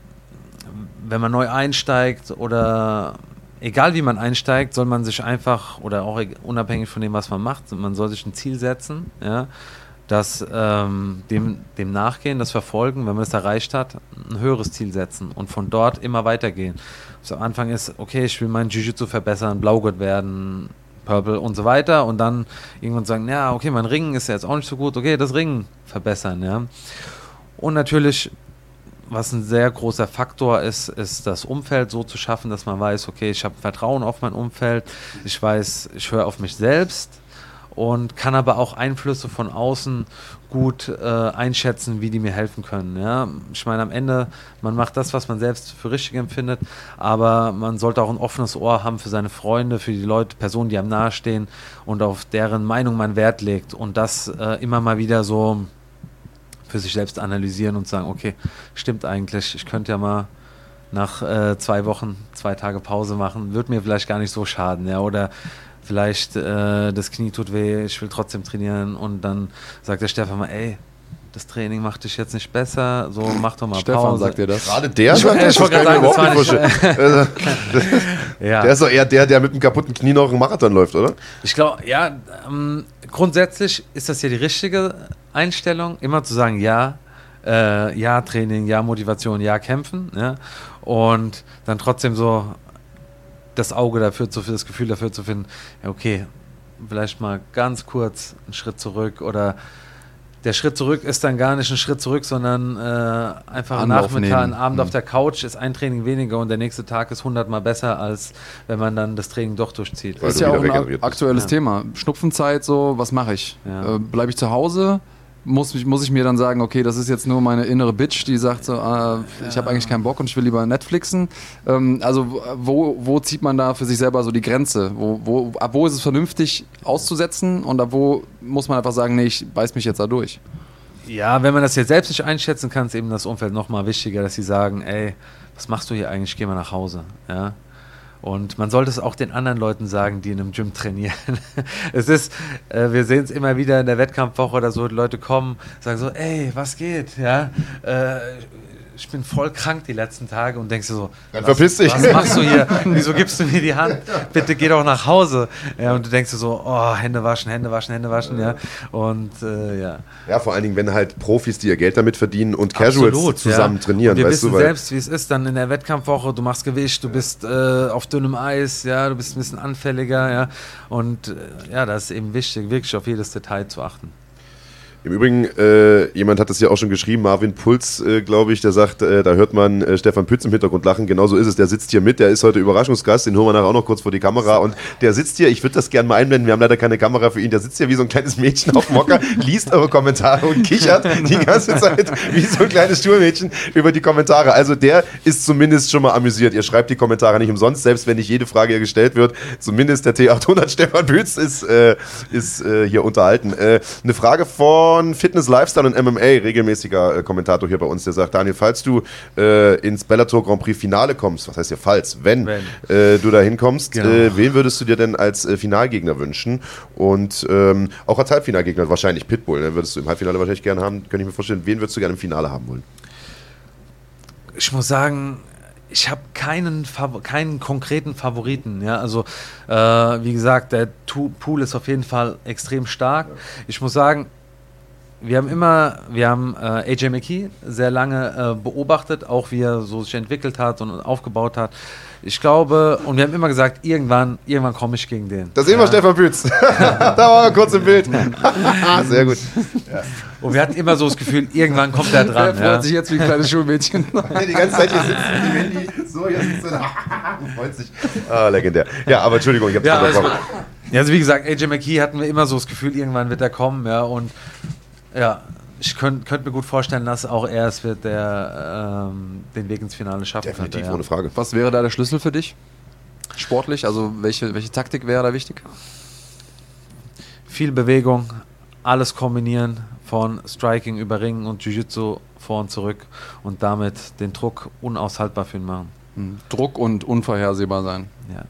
wenn 1.07 1.21
man 1.21 1.33
neu 1.33 1.49
einsteigt 1.49 2.31
oder 2.37 3.15
egal 3.61 3.95
wie 3.95 4.03
man 4.03 4.19
einsteigt, 4.19 4.75
soll 4.75 4.87
man 4.87 5.05
sich 5.05 5.23
einfach 5.23 5.81
oder 5.81 6.03
auch 6.03 6.21
e- 6.21 6.35
unabhängig 6.43 6.89
von 6.89 7.03
dem, 7.03 7.13
was 7.13 7.31
man 7.31 7.41
macht, 7.41 7.71
man 7.73 7.95
soll 7.95 8.09
sich 8.09 8.27
ein 8.27 8.35
Ziel 8.35 8.59
setzen, 8.59 9.11
ja, 9.23 9.47
das 10.09 10.45
ähm, 10.53 11.23
dem, 11.31 11.59
dem 11.79 11.93
nachgehen, 11.93 12.39
das 12.39 12.51
verfolgen, 12.51 13.07
wenn 13.07 13.15
man 13.15 13.23
es 13.23 13.33
erreicht 13.33 13.75
hat, 13.75 13.99
ein 14.31 14.41
höheres 14.41 14.73
Ziel 14.73 14.93
setzen 14.93 15.31
und 15.33 15.49
von 15.49 15.71
dort 15.71 16.03
immer 16.03 16.25
weitergehen. 16.25 16.75
So 17.23 17.37
am 17.37 17.43
Anfang 17.43 17.71
ist, 17.71 17.95
okay, 17.99 18.25
ich 18.25 18.41
will 18.41 18.49
mein 18.49 18.69
Jiu-Jitsu 18.69 19.07
verbessern, 19.07 19.61
Blaugurt 19.61 20.01
werden, 20.01 20.71
Purple 21.05 21.39
und 21.39 21.55
so 21.55 21.65
weiter 21.65 22.07
und 22.07 22.19
dann 22.19 22.47
irgendwann 22.81 23.05
sagen, 23.05 23.29
ja, 23.29 23.53
okay, 23.53 23.71
mein 23.71 23.85
Ringen 23.85 24.15
ist 24.15 24.29
ja 24.29 24.35
jetzt 24.35 24.45
auch 24.45 24.57
nicht 24.57 24.69
so 24.69 24.77
gut, 24.77 24.97
okay, 24.97 25.17
das 25.17 25.35
Ringen 25.35 25.67
verbessern, 25.85 26.43
ja. 26.43 26.63
Und 27.57 27.75
natürlich 27.75 28.31
was 29.11 29.33
ein 29.33 29.43
sehr 29.43 29.71
großer 29.71 30.07
Faktor 30.07 30.63
ist, 30.63 30.89
ist 30.89 31.27
das 31.27 31.45
Umfeld 31.45 31.91
so 31.91 32.05
zu 32.05 32.17
schaffen, 32.17 32.51
dass 32.51 32.65
man 32.65 32.79
weiß, 32.81 33.09
okay, 33.09 33.31
ich 33.31 33.45
habe 33.45 33.55
Vertrauen 33.61 34.03
auf 34.03 34.23
mein 34.23 34.33
Umfeld, 34.33 34.85
ich 35.25 35.41
weiß, 35.43 35.91
ich 35.95 36.13
höre 36.13 36.27
auf 36.27 36.39
mich 36.39 36.57
selbst 36.57 37.21
und 37.75 38.17
kann 38.17 38.35
aber 38.35 38.59
auch 38.59 38.75
Einflüsse 38.75 39.29
von 39.29 39.51
außen 39.51 40.07
gut 40.49 40.89
äh, 40.89 41.05
einschätzen, 41.05 42.01
wie 42.01 42.11
die 42.11 42.19
mir 42.19 42.33
helfen 42.33 42.65
können. 42.65 42.97
Ja? 42.97 43.29
Ich 43.53 43.67
meine, 43.67 43.83
am 43.83 43.91
Ende, 43.91 44.29
man 44.63 44.75
macht 44.75 44.97
das, 44.97 45.13
was 45.15 45.29
man 45.29 45.39
selbst 45.39 45.73
für 45.73 45.91
richtig 45.91 46.15
empfindet, 46.15 46.61
aber 46.97 47.53
man 47.53 47.79
sollte 47.79 48.03
auch 48.03 48.11
ein 48.11 48.17
offenes 48.17 48.57
Ohr 48.57 48.83
haben 48.85 48.99
für 48.99 49.09
seine 49.09 49.29
Freunde, 49.29 49.79
für 49.79 49.93
die 49.93 50.03
Leute, 50.03 50.37
Personen, 50.37 50.71
die 50.71 50.79
einem 50.79 50.89
nahestehen 50.89 51.49
und 51.87 52.03
auf 52.03 52.25
deren 52.25 52.65
Meinung 52.65 52.97
man 52.97 53.17
Wert 53.17 53.43
legt 53.43 53.75
und 53.75 53.97
das 53.97 54.29
äh, 54.29 54.61
immer 54.61 54.81
mal 54.81 54.99
wieder 54.99 55.25
so 55.25 55.67
für 56.71 56.79
sich 56.79 56.93
selbst 56.93 57.19
analysieren 57.19 57.77
und 57.77 57.87
sagen, 57.87 58.09
okay, 58.09 58.35
stimmt 58.75 59.05
eigentlich, 59.05 59.55
ich 59.55 59.67
könnte 59.67 59.93
ja 59.93 59.99
mal 59.99 60.29
nach 60.93 61.23
äh, 61.23 61.59
zwei 61.59 61.85
Wochen 61.85 62.17
zwei 62.33 62.55
Tage 62.55 62.81
Pause 62.81 63.15
machen, 63.15 63.55
wird 63.55 63.69
mir 63.69 63.83
vielleicht 63.83 64.09
gar 64.09 64.19
nicht 64.19 64.31
so 64.31 64.45
schaden, 64.45 64.87
ja, 64.89 65.01
oder 65.01 65.31
vielleicht 65.83 66.37
äh, 66.37 66.93
das 66.93 67.11
Knie 67.11 67.31
tut 67.31 67.53
weh, 67.53 67.85
ich 67.85 68.01
will 68.01 68.09
trotzdem 68.09 68.45
trainieren 68.45 68.97
und 68.97 69.23
dann 69.23 69.51
sagt 69.83 70.03
der 70.03 70.09
Stefan 70.09 70.39
mal, 70.39 70.47
ey, 70.47 70.79
das 71.33 71.47
Training 71.47 71.81
macht 71.81 72.03
dich 72.05 72.17
jetzt 72.17 72.35
nicht 72.35 72.53
besser, 72.53 73.09
so 73.13 73.23
mach 73.41 73.55
doch 73.57 73.67
mal 73.69 73.79
Stefan 73.79 74.03
Pause. 74.03 74.25
sagt 74.25 74.39
dir 74.39 74.47
das. 74.49 74.65
Gerade 74.65 74.89
der 74.89 75.15
Ich- 75.15 75.21
sagt 75.21 75.37
das, 75.37 75.43
ich 75.43 75.47
das 75.57 75.61
wollte 75.61 75.77
kann 75.77 75.83
ich 75.97 76.01
mir 76.03 76.09
überhaupt 76.09 76.23
nicht 76.23 76.33
vorstellen. 76.35 76.97
Also, 76.99 77.31
Ja. 78.41 78.63
Der 78.63 78.73
ist 78.73 78.81
doch 78.83 78.89
eher 78.89 79.05
der, 79.05 79.27
der 79.27 79.39
mit 79.41 79.51
einem 79.51 79.61
kaputten 79.61 79.93
Knie 79.95 80.13
noch 80.15 80.31
einen 80.31 80.39
Marathon 80.39 80.73
läuft, 80.73 80.95
oder? 80.95 81.13
Ich 81.43 81.53
glaube, 81.55 81.87
ja, 81.87 82.17
ähm, 82.49 82.87
grundsätzlich 83.11 83.85
ist 83.93 84.09
das 84.09 84.23
ja 84.23 84.29
die 84.31 84.37
richtige 84.37 84.95
Einstellung, 85.35 85.99
immer 86.01 86.23
zu 86.25 86.33
sagen, 86.35 86.59
ja, 86.59 86.99
äh, 87.47 87.97
ja, 87.99 88.21
Training, 88.23 88.67
ja, 88.67 88.83
Motivation, 88.83 89.41
ja, 89.43 89.59
kämpfen, 89.59 90.11
ja, 90.17 90.37
und 90.81 91.45
dann 91.67 91.77
trotzdem 91.79 92.15
so 92.17 92.47
das 93.55 93.73
Auge 93.75 94.01
dafür 94.01 94.31
zu 94.31 94.41
das 94.41 94.65
Gefühl 94.65 94.89
dafür 94.89 95.13
zu 95.13 95.23
finden, 95.23 95.45
ja, 95.83 95.91
okay, 95.91 96.27
vielleicht 96.89 97.21
mal 97.21 97.41
ganz 97.53 97.85
kurz 97.85 98.35
einen 98.47 98.55
Schritt 98.55 98.81
zurück 98.81 99.21
oder 99.21 99.57
der 100.45 100.53
Schritt 100.55 100.77
zurück 100.77 101.05
ist 101.05 101.23
dann 101.23 101.37
gar 101.37 101.55
nicht 101.57 101.71
ein 101.71 101.77
Schritt 101.77 102.01
zurück, 102.01 102.25
sondern 102.25 102.77
äh, 102.77 102.81
einfach 103.51 103.77
ein 103.79 103.91
Anlauf 103.91 104.13
Nachmittag, 104.13 104.41
nehmen. 104.41 104.55
ein 104.55 104.55
Abend 104.55 104.77
Mhm. 104.79 104.83
auf 104.85 104.91
der 104.91 105.03
Couch 105.03 105.45
ist 105.45 105.57
ein 105.57 105.75
Training 105.75 106.05
weniger 106.07 106.39
und 106.39 106.49
der 106.49 106.57
nächste 106.57 106.85
Tag 106.87 107.11
ist 107.11 107.25
hundertmal 107.25 107.61
besser, 107.61 107.99
als 107.99 108.33
wenn 108.67 108.79
man 108.79 108.97
dann 108.97 109.17
das 109.17 109.29
Training 109.29 109.57
doch 109.57 109.73
durchzieht. 109.73 110.17
Weil 110.23 110.29
Das 110.29 110.37
ist 110.37 110.41
ja 110.41 110.49
auch 110.51 110.63
ein 110.63 110.87
bist. 110.87 111.05
aktuelles 111.05 111.43
Ja. 111.45 111.49
Thema. 111.51 111.85
Schnupfenzeit, 111.95 112.65
so, 112.65 112.95
was 112.97 113.13
mache 113.13 113.35
ich? 113.35 113.59
Ja. 113.67 113.97
Äh, 113.97 113.99
Bleibe 113.99 114.31
ich 114.31 114.37
zu 114.37 114.51
Hause? 114.51 115.01
Muss, 115.45 115.73
mich- 115.73 115.87
muss 115.87 116.03
ich 116.03 116.11
mir 116.11 116.23
dann 116.23 116.37
sagen, 116.37 116.61
okay, 116.61 116.83
das 116.83 116.97
ist 116.97 117.09
jetzt 117.09 117.27
nur 117.27 117.41
meine 117.41 117.65
innere 117.65 117.93
Bitch, 117.95 118.25
die 118.27 118.37
sagt 118.37 118.65
so, 118.65 118.75
äh, 118.75 119.19
ich 119.49 119.57
habe 119.57 119.71
eigentlich 119.71 119.89
keinen 119.89 120.03
Bock 120.03 120.21
und 120.21 120.29
ich 120.29 120.37
will 120.37 120.45
lieber 120.45 120.67
Netflixen. 120.67 121.29
Ähm, 121.67 122.01
also 122.03 122.43
wo, 122.57 122.97
wo 123.01 123.21
zieht 123.21 123.41
man 123.41 123.57
da 123.57 123.73
für 123.73 123.87
sich 123.87 123.97
selber 123.97 124.23
so 124.23 124.31
die 124.33 124.43
Grenze? 124.43 124.93
Wo, 124.95 125.19
wo, 125.25 125.53
ab 125.59 125.73
wo 125.73 125.87
ist 125.87 125.95
es 125.95 126.03
vernünftig 126.03 126.67
auszusetzen 126.85 127.65
und 127.65 127.81
ab 127.81 127.89
wo 127.93 128.23
muss 128.43 128.69
man 128.69 128.77
einfach 128.79 128.93
sagen, 128.93 129.17
nee, 129.17 129.25
ich 129.25 129.47
beiß 129.55 129.75
mich 129.75 129.85
jetzt 129.87 129.99
da 130.01 130.07
durch? 130.07 130.41
Ja, 131.07 131.43
wenn 131.43 131.55
man 131.55 131.63
das 131.63 131.75
jetzt 131.75 131.89
selbst 131.89 132.09
nicht 132.11 132.23
einschätzen 132.23 132.69
kann, 132.69 132.87
ist 132.87 132.95
eben 132.95 133.09
das 133.09 133.25
Umfeld 133.25 133.53
nochmal 133.55 133.87
wichtiger, 133.87 134.23
dass 134.23 134.35
sie 134.35 134.43
sagen, 134.43 134.83
ey, 134.83 135.15
was 135.55 135.69
machst 135.69 135.89
du 135.91 135.95
hier 135.95 136.11
eigentlich? 136.11 136.37
Geh 136.37 136.45
mal 136.47 136.55
nach 136.55 136.71
Hause. 136.71 137.03
Ja. 137.29 137.55
Und 138.23 138.59
man 138.59 138.71
sollte 138.71 138.91
es 138.91 138.99
auch 138.99 139.15
den 139.15 139.33
anderen 139.33 139.59
Leuten 139.59 139.87
sagen, 139.87 140.21
die 140.21 140.31
in 140.31 140.41
einem 140.41 140.53
Gym 140.53 140.75
trainieren. 140.75 141.15
es 141.93 142.09
ist, 142.09 142.33
äh, 142.69 142.93
wir 142.93 143.05
sehen 143.05 143.25
es 143.25 143.31
immer 143.31 143.57
wieder 143.57 143.81
in 143.81 143.87
der 143.87 143.99
Wettkampfwoche 143.99 144.57
oder 144.57 144.73
so, 144.73 144.87
Leute 144.87 145.19
kommen, 145.19 145.57
sagen 145.81 145.99
so, 145.99 146.11
ey, 146.11 146.51
was 146.55 146.77
geht? 146.77 147.17
Ja, 147.17 147.51
äh, 147.83 148.19
ich 149.01 149.09
bin 149.09 149.25
voll 149.25 149.51
krank 149.51 149.85
die 149.87 149.95
letzten 149.95 150.29
Tage 150.29 150.59
und 150.59 150.71
denkst 150.71 150.89
dir 150.89 150.95
so, 150.95 151.11
Dann 151.33 151.43
was, 151.43 151.57
verpiss 151.57 151.79
dich. 151.79 151.93
was 151.93 152.13
machst 152.13 152.37
du 152.37 152.43
hier? 152.43 152.67
Wieso 152.85 153.15
gibst 153.15 153.41
du 153.41 153.45
mir 153.45 153.63
die 153.63 153.75
Hand? 153.75 153.97
Bitte 154.35 154.55
geh 154.55 154.69
doch 154.69 154.85
nach 154.85 155.07
Hause. 155.07 155.49
Ja, 155.79 155.95
und 155.95 156.05
du 156.05 156.11
denkst 156.11 156.31
dir 156.31 156.37
so, 156.37 156.61
oh, 156.63 156.95
Hände 156.95 157.25
waschen, 157.25 157.51
Hände 157.51 157.71
waschen, 157.71 157.95
Hände 157.95 158.11
waschen, 158.11 158.39
ja. 158.39 158.57
Und 158.93 159.31
äh, 159.43 159.81
ja. 159.81 159.99
Ja, 160.29 160.39
vor 160.39 160.53
allen 160.53 160.65
Dingen, 160.65 160.77
wenn 160.77 160.93
halt 160.93 161.19
Profis, 161.19 161.59
die 161.59 161.69
ihr 161.69 161.79
Geld 161.79 161.97
damit 161.97 162.19
verdienen 162.19 162.55
und 162.55 162.75
Casuals 162.75 163.15
Absolut, 163.15 163.39
zusammen 163.39 163.77
ja. 163.77 163.83
trainieren, 163.83 164.11
Und 164.13 164.19
wir 164.19 164.27
weißt 164.27 164.43
wissen 164.43 164.53
du, 164.53 164.59
selbst, 164.59 164.93
wie 164.93 164.99
es 164.99 165.09
ist 165.09 165.31
dann 165.31 165.47
in 165.47 165.55
der 165.55 165.71
Wettkampfwoche. 165.71 166.35
Du 166.35 166.43
machst 166.43 166.65
Gewicht, 166.65 167.03
du 167.03 167.09
bist 167.09 167.43
äh, 167.43 167.47
auf 167.89 168.07
dünnem 168.07 168.35
Eis, 168.35 168.83
ja, 168.83 169.09
du 169.09 169.15
bist 169.15 169.35
ein 169.35 169.41
bisschen 169.41 169.59
anfälliger, 169.59 170.31
ja. 170.31 170.49
Und 170.91 171.29
äh, 171.29 171.73
ja, 171.73 171.87
das 171.87 172.05
ist 172.05 172.11
eben 172.11 172.35
wichtig, 172.35 172.69
wirklich 172.69 172.95
auf 172.95 173.07
jedes 173.07 173.31
Detail 173.33 173.67
zu 173.67 173.83
achten. 173.83 174.13
Im 175.03 175.13
Übrigen, 175.13 175.47
äh, 175.57 176.11
jemand 176.11 176.41
hat 176.41 176.51
das 176.51 176.61
ja 176.61 176.69
auch 176.69 176.77
schon 176.77 176.91
geschrieben, 176.91 177.23
Marvin 177.23 177.55
Puls, 177.55 178.01
äh, 178.01 178.21
glaube 178.21 178.53
ich, 178.53 178.61
der 178.61 178.71
sagt, 178.71 179.01
äh, 179.01 179.23
da 179.23 179.33
hört 179.33 179.55
man 179.55 179.81
äh, 179.81 179.97
Stefan 179.97 180.27
Pütz 180.27 180.45
im 180.45 180.51
Hintergrund 180.51 180.85
lachen. 180.85 181.07
Genauso 181.07 181.37
ist 181.37 181.47
es, 181.47 181.57
der 181.57 181.69
sitzt 181.69 181.91
hier 181.91 182.03
mit, 182.03 182.21
der 182.21 182.29
ist 182.29 182.45
heute 182.45 182.59
Überraschungsgast, 182.59 183.25
den 183.25 183.35
holen 183.35 183.47
wir 183.47 183.53
nachher 183.55 183.65
auch 183.65 183.73
noch 183.73 183.87
kurz 183.87 184.03
vor 184.03 184.13
die 184.13 184.21
Kamera. 184.21 184.59
Und 184.59 184.75
der 185.01 185.15
sitzt 185.15 185.39
hier, 185.39 185.49
ich 185.49 185.63
würde 185.63 185.73
das 185.73 185.89
gerne 185.89 186.07
mal 186.07 186.17
einblenden, 186.17 186.47
wir 186.47 186.53
haben 186.53 186.61
leider 186.61 186.77
keine 186.77 186.99
Kamera 186.99 187.31
für 187.31 187.41
ihn, 187.41 187.51
der 187.51 187.61
sitzt 187.61 187.79
hier 187.79 187.89
wie 187.89 187.95
so 187.95 188.03
ein 188.03 188.11
kleines 188.11 188.37
Mädchen 188.37 188.77
auf 188.77 188.89
dem 188.89 188.95
Mocker, 188.97 189.21
liest 189.39 189.73
eure 189.73 189.89
Kommentare 189.89 190.45
und 190.45 190.65
kichert 190.65 191.07
die 191.27 191.39
ganze 191.39 191.77
Zeit 191.77 192.13
wie 192.35 192.43
so 192.43 192.65
ein 192.65 192.69
kleines 192.69 192.99
Stuhlmädchen 192.99 193.51
über 193.73 193.93
die 193.93 194.03
Kommentare. 194.03 194.53
Also 194.53 194.75
der 194.75 195.05
ist 195.25 195.47
zumindest 195.47 195.91
schon 195.91 196.03
mal 196.03 196.13
amüsiert. 196.13 196.53
Ihr 196.53 196.63
schreibt 196.63 196.91
die 196.91 196.97
Kommentare 196.97 197.39
nicht 197.39 197.49
umsonst, 197.49 197.83
selbst 197.85 198.07
wenn 198.07 198.19
nicht 198.19 198.29
jede 198.29 198.45
Frage 198.45 198.75
hier 198.75 198.81
gestellt 198.81 199.15
wird. 199.15 199.33
Zumindest 199.61 200.05
der 200.05 200.15
T800 200.15 200.69
Stefan 200.69 201.07
Pütz 201.07 201.39
ist, 201.39 201.63
äh, 201.63 201.97
ist 202.31 202.61
äh, 202.61 202.87
hier 202.87 203.03
unterhalten. 203.03 203.55
Eine 203.55 204.15
Frage 204.15 204.45
von 204.91 205.15
Fitness, 205.15 205.47
Lifestyle 205.47 205.87
und 205.87 205.97
MMA, 205.97 206.19
regelmäßiger 206.43 207.19
äh, 207.19 207.23
Kommentator 207.23 207.69
hier 207.69 207.79
bei 207.79 207.87
uns, 207.87 208.03
der 208.03 208.13
sagt, 208.13 208.35
Daniel, 208.35 208.55
falls 208.55 208.83
du 208.83 209.03
äh, 209.37 209.77
ins 209.87 210.03
Bellator 210.03 210.43
Grand 210.43 210.61
Prix 210.61 210.77
Finale 210.77 211.15
kommst, 211.15 211.47
was 211.47 211.57
heißt 211.57 211.69
hier 211.69 211.77
falls, 211.79 212.25
wenn, 212.25 212.45
Wenn. 212.45 212.63
Äh, 212.89 213.19
du 213.19 213.31
da 213.31 213.41
hinkommst, 213.41 213.93
Genau. 213.93 214.09
äh, 214.09 214.37
wen 214.37 214.53
würdest 214.53 214.81
du 214.81 214.85
dir 214.85 214.97
denn 214.97 215.15
als 215.15 215.45
äh, 215.45 215.57
Finalgegner 215.57 216.19
wünschen? 216.19 216.61
Und 216.97 217.47
ähm, 217.49 217.91
auch 218.07 218.19
als 218.19 218.33
Halbfinalgegner, 218.33 218.89
wahrscheinlich 218.89 219.29
Pitbull, 219.29 219.61
ne? 219.61 219.75
würdest 219.77 219.95
du 219.95 220.01
im 220.01 220.09
Halbfinale 220.09 220.41
wahrscheinlich 220.41 220.65
gerne 220.65 220.81
haben, 220.81 221.03
könnte 221.03 221.19
ich 221.19 221.27
mir 221.27 221.33
vorstellen, 221.33 221.63
wen 221.67 221.79
würdest 221.81 221.97
du 221.97 222.01
gerne 222.01 222.15
im 222.15 222.19
Finale 222.19 222.51
haben 222.51 222.67
wollen? 222.67 222.83
ich 224.57 224.73
muss 224.73 224.89
sagen, 224.89 225.39
ich 225.89 226.11
habe 226.11 226.21
keinen, 226.35 226.85
keinen 227.23 227.61
konkreten 227.61 228.17
Favoriten. 228.17 228.83
Ja? 228.83 228.97
Also, 228.99 229.25
äh, 229.69 229.75
wie 229.75 230.33
gesagt, 230.33 230.73
der 230.73 230.89
Pool 231.39 231.63
ist 231.63 231.77
auf 231.77 231.87
jeden 231.87 232.03
Fall 232.03 232.39
extrem 232.45 232.87
stark. 232.87 233.29
Ich 233.69 233.81
muss 233.81 233.93
sagen, 233.93 234.27
wir 235.23 235.37
haben 235.37 235.49
immer, 235.49 235.99
wir 236.11 236.29
haben 236.29 236.55
äh, 236.61 236.93
AJ 236.93 237.11
McKee 237.11 237.51
sehr 237.67 237.91
lange 237.91 238.55
äh, 238.59 238.63
beobachtet, 238.63 239.29
auch 239.29 239.51
wie 239.51 239.61
er 239.63 239.83
so 239.83 240.03
sich 240.03 240.15
entwickelt 240.15 240.59
hat 240.59 240.81
und 240.81 240.91
aufgebaut 241.01 241.57
hat. 241.57 241.71
Ich 242.23 242.39
glaube, 242.41 242.99
und 243.07 243.17
wir 243.17 243.25
haben 243.25 243.33
immer 243.35 243.49
gesagt, 243.49 243.85
irgendwann, 243.85 244.39
irgendwann 244.47 244.75
komme 244.75 244.97
ich 244.97 245.09
gegen 245.09 245.29
den. 245.29 245.51
Da 245.55 245.63
sehen 245.63 245.79
wir 245.79 245.85
Ja. 245.85 245.87
Stefan 245.89 246.15
Bütz. 246.15 246.43
da 246.79 247.17
war 247.17 247.45
er 247.45 247.51
kurz 247.51 247.73
im 247.73 247.85
Bild. 247.85 248.09
Sehr 249.09 249.25
gut. 249.25 249.39
Und 250.43 250.53
wir 250.55 250.61
hatten 250.61 250.75
immer 250.75 250.97
so 250.97 251.07
das 251.07 251.17
Gefühl, 251.17 251.49
irgendwann 251.53 251.93
kommt 251.93 252.13
er 252.13 252.25
dran. 252.25 252.55
freut 252.55 252.61
Ja. 252.65 252.83
sich 252.83 252.93
jetzt 252.93 253.11
wie 253.11 253.19
ein 253.21 253.27
kleines 253.27 253.49
Schulmädchen. 253.49 254.05
Die 254.47 254.53
ganze 254.53 254.77
Zeit 254.77 254.91
hier 254.93 255.03
sitzen, 255.03 255.17
die 255.47 255.59
Mandy, 255.59 255.89
so, 256.07 256.29
hier 256.29 256.41
sitzt 256.41 256.65
er, 256.73 256.91
freut 257.57 257.75
sich. 257.75 257.91
Ah, 258.29 258.49
legendär. 258.49 258.85
Ja, 259.07 259.21
aber 259.21 259.37
Entschuldigung, 259.37 259.71
ich 259.71 259.77
hab's 259.77 259.87
Ja, 259.87 260.11
Ja, 260.93 261.01
also 261.01 261.13
wie 261.13 261.19
gesagt, 261.19 261.47
AJ 261.47 261.67
McKee 261.69 262.01
hatten 262.01 262.21
wir 262.21 262.27
immer 262.27 262.47
so 262.47 262.57
das 262.57 262.67
Gefühl, 262.67 262.97
irgendwann 262.97 263.31
wird 263.31 263.41
er 263.41 263.51
kommen, 263.51 263.87
ja, 263.87 264.03
und 264.03 264.31
ja, 265.15 265.43
ich 265.81 265.97
könnte 265.97 266.25
könnt 266.27 266.45
mir 266.45 266.53
gut 266.53 266.65
vorstellen, 266.65 267.05
dass 267.05 267.25
auch 267.25 267.47
er 267.47 267.67
es 267.67 267.83
wird, 267.85 268.05
der 268.05 269.09
ähm, 269.11 269.45
den 269.55 269.69
Weg 269.69 269.81
ins 269.81 269.95
Finale 269.95 270.25
schaffen 270.27 270.49
Definitiv, 270.49 270.83
könnte. 270.83 270.89
Ja. 270.89 270.95
ohne 270.95 271.05
Frage. 271.05 271.31
Was 271.35 271.55
wäre 271.55 271.71
da 271.71 271.83
der 271.83 271.91
Schlüssel 271.91 272.21
für 272.21 272.33
dich? 272.33 272.55
Sportlich? 273.37 273.87
Also 273.87 274.13
welche, 274.21 274.53
welche 274.55 274.71
Taktik 274.71 275.07
wäre 275.07 275.23
da 275.23 275.33
wichtig? 275.33 275.63
Viel 277.47 277.73
Bewegung, 277.73 278.33
alles 278.83 279.15
kombinieren 279.15 279.81
von 280.05 280.41
Striking 280.47 280.99
über 280.99 281.21
Ringen 281.21 281.47
und 281.47 281.63
Jiu-Jitsu 281.63 282.19
vor 282.39 282.61
und 282.61 282.71
zurück 282.71 283.07
und 283.43 283.63
damit 283.63 284.21
den 284.21 284.33
Druck 284.33 284.71
unaushaltbar 284.81 285.45
für 285.45 285.57
ihn 285.57 285.65
machen. 285.65 285.89
Hm. 286.17 286.39
Druck 286.49 286.79
und 286.79 287.05
unvorhersehbar 287.05 287.83
sein. 287.83 288.09
Ja. 288.33 288.45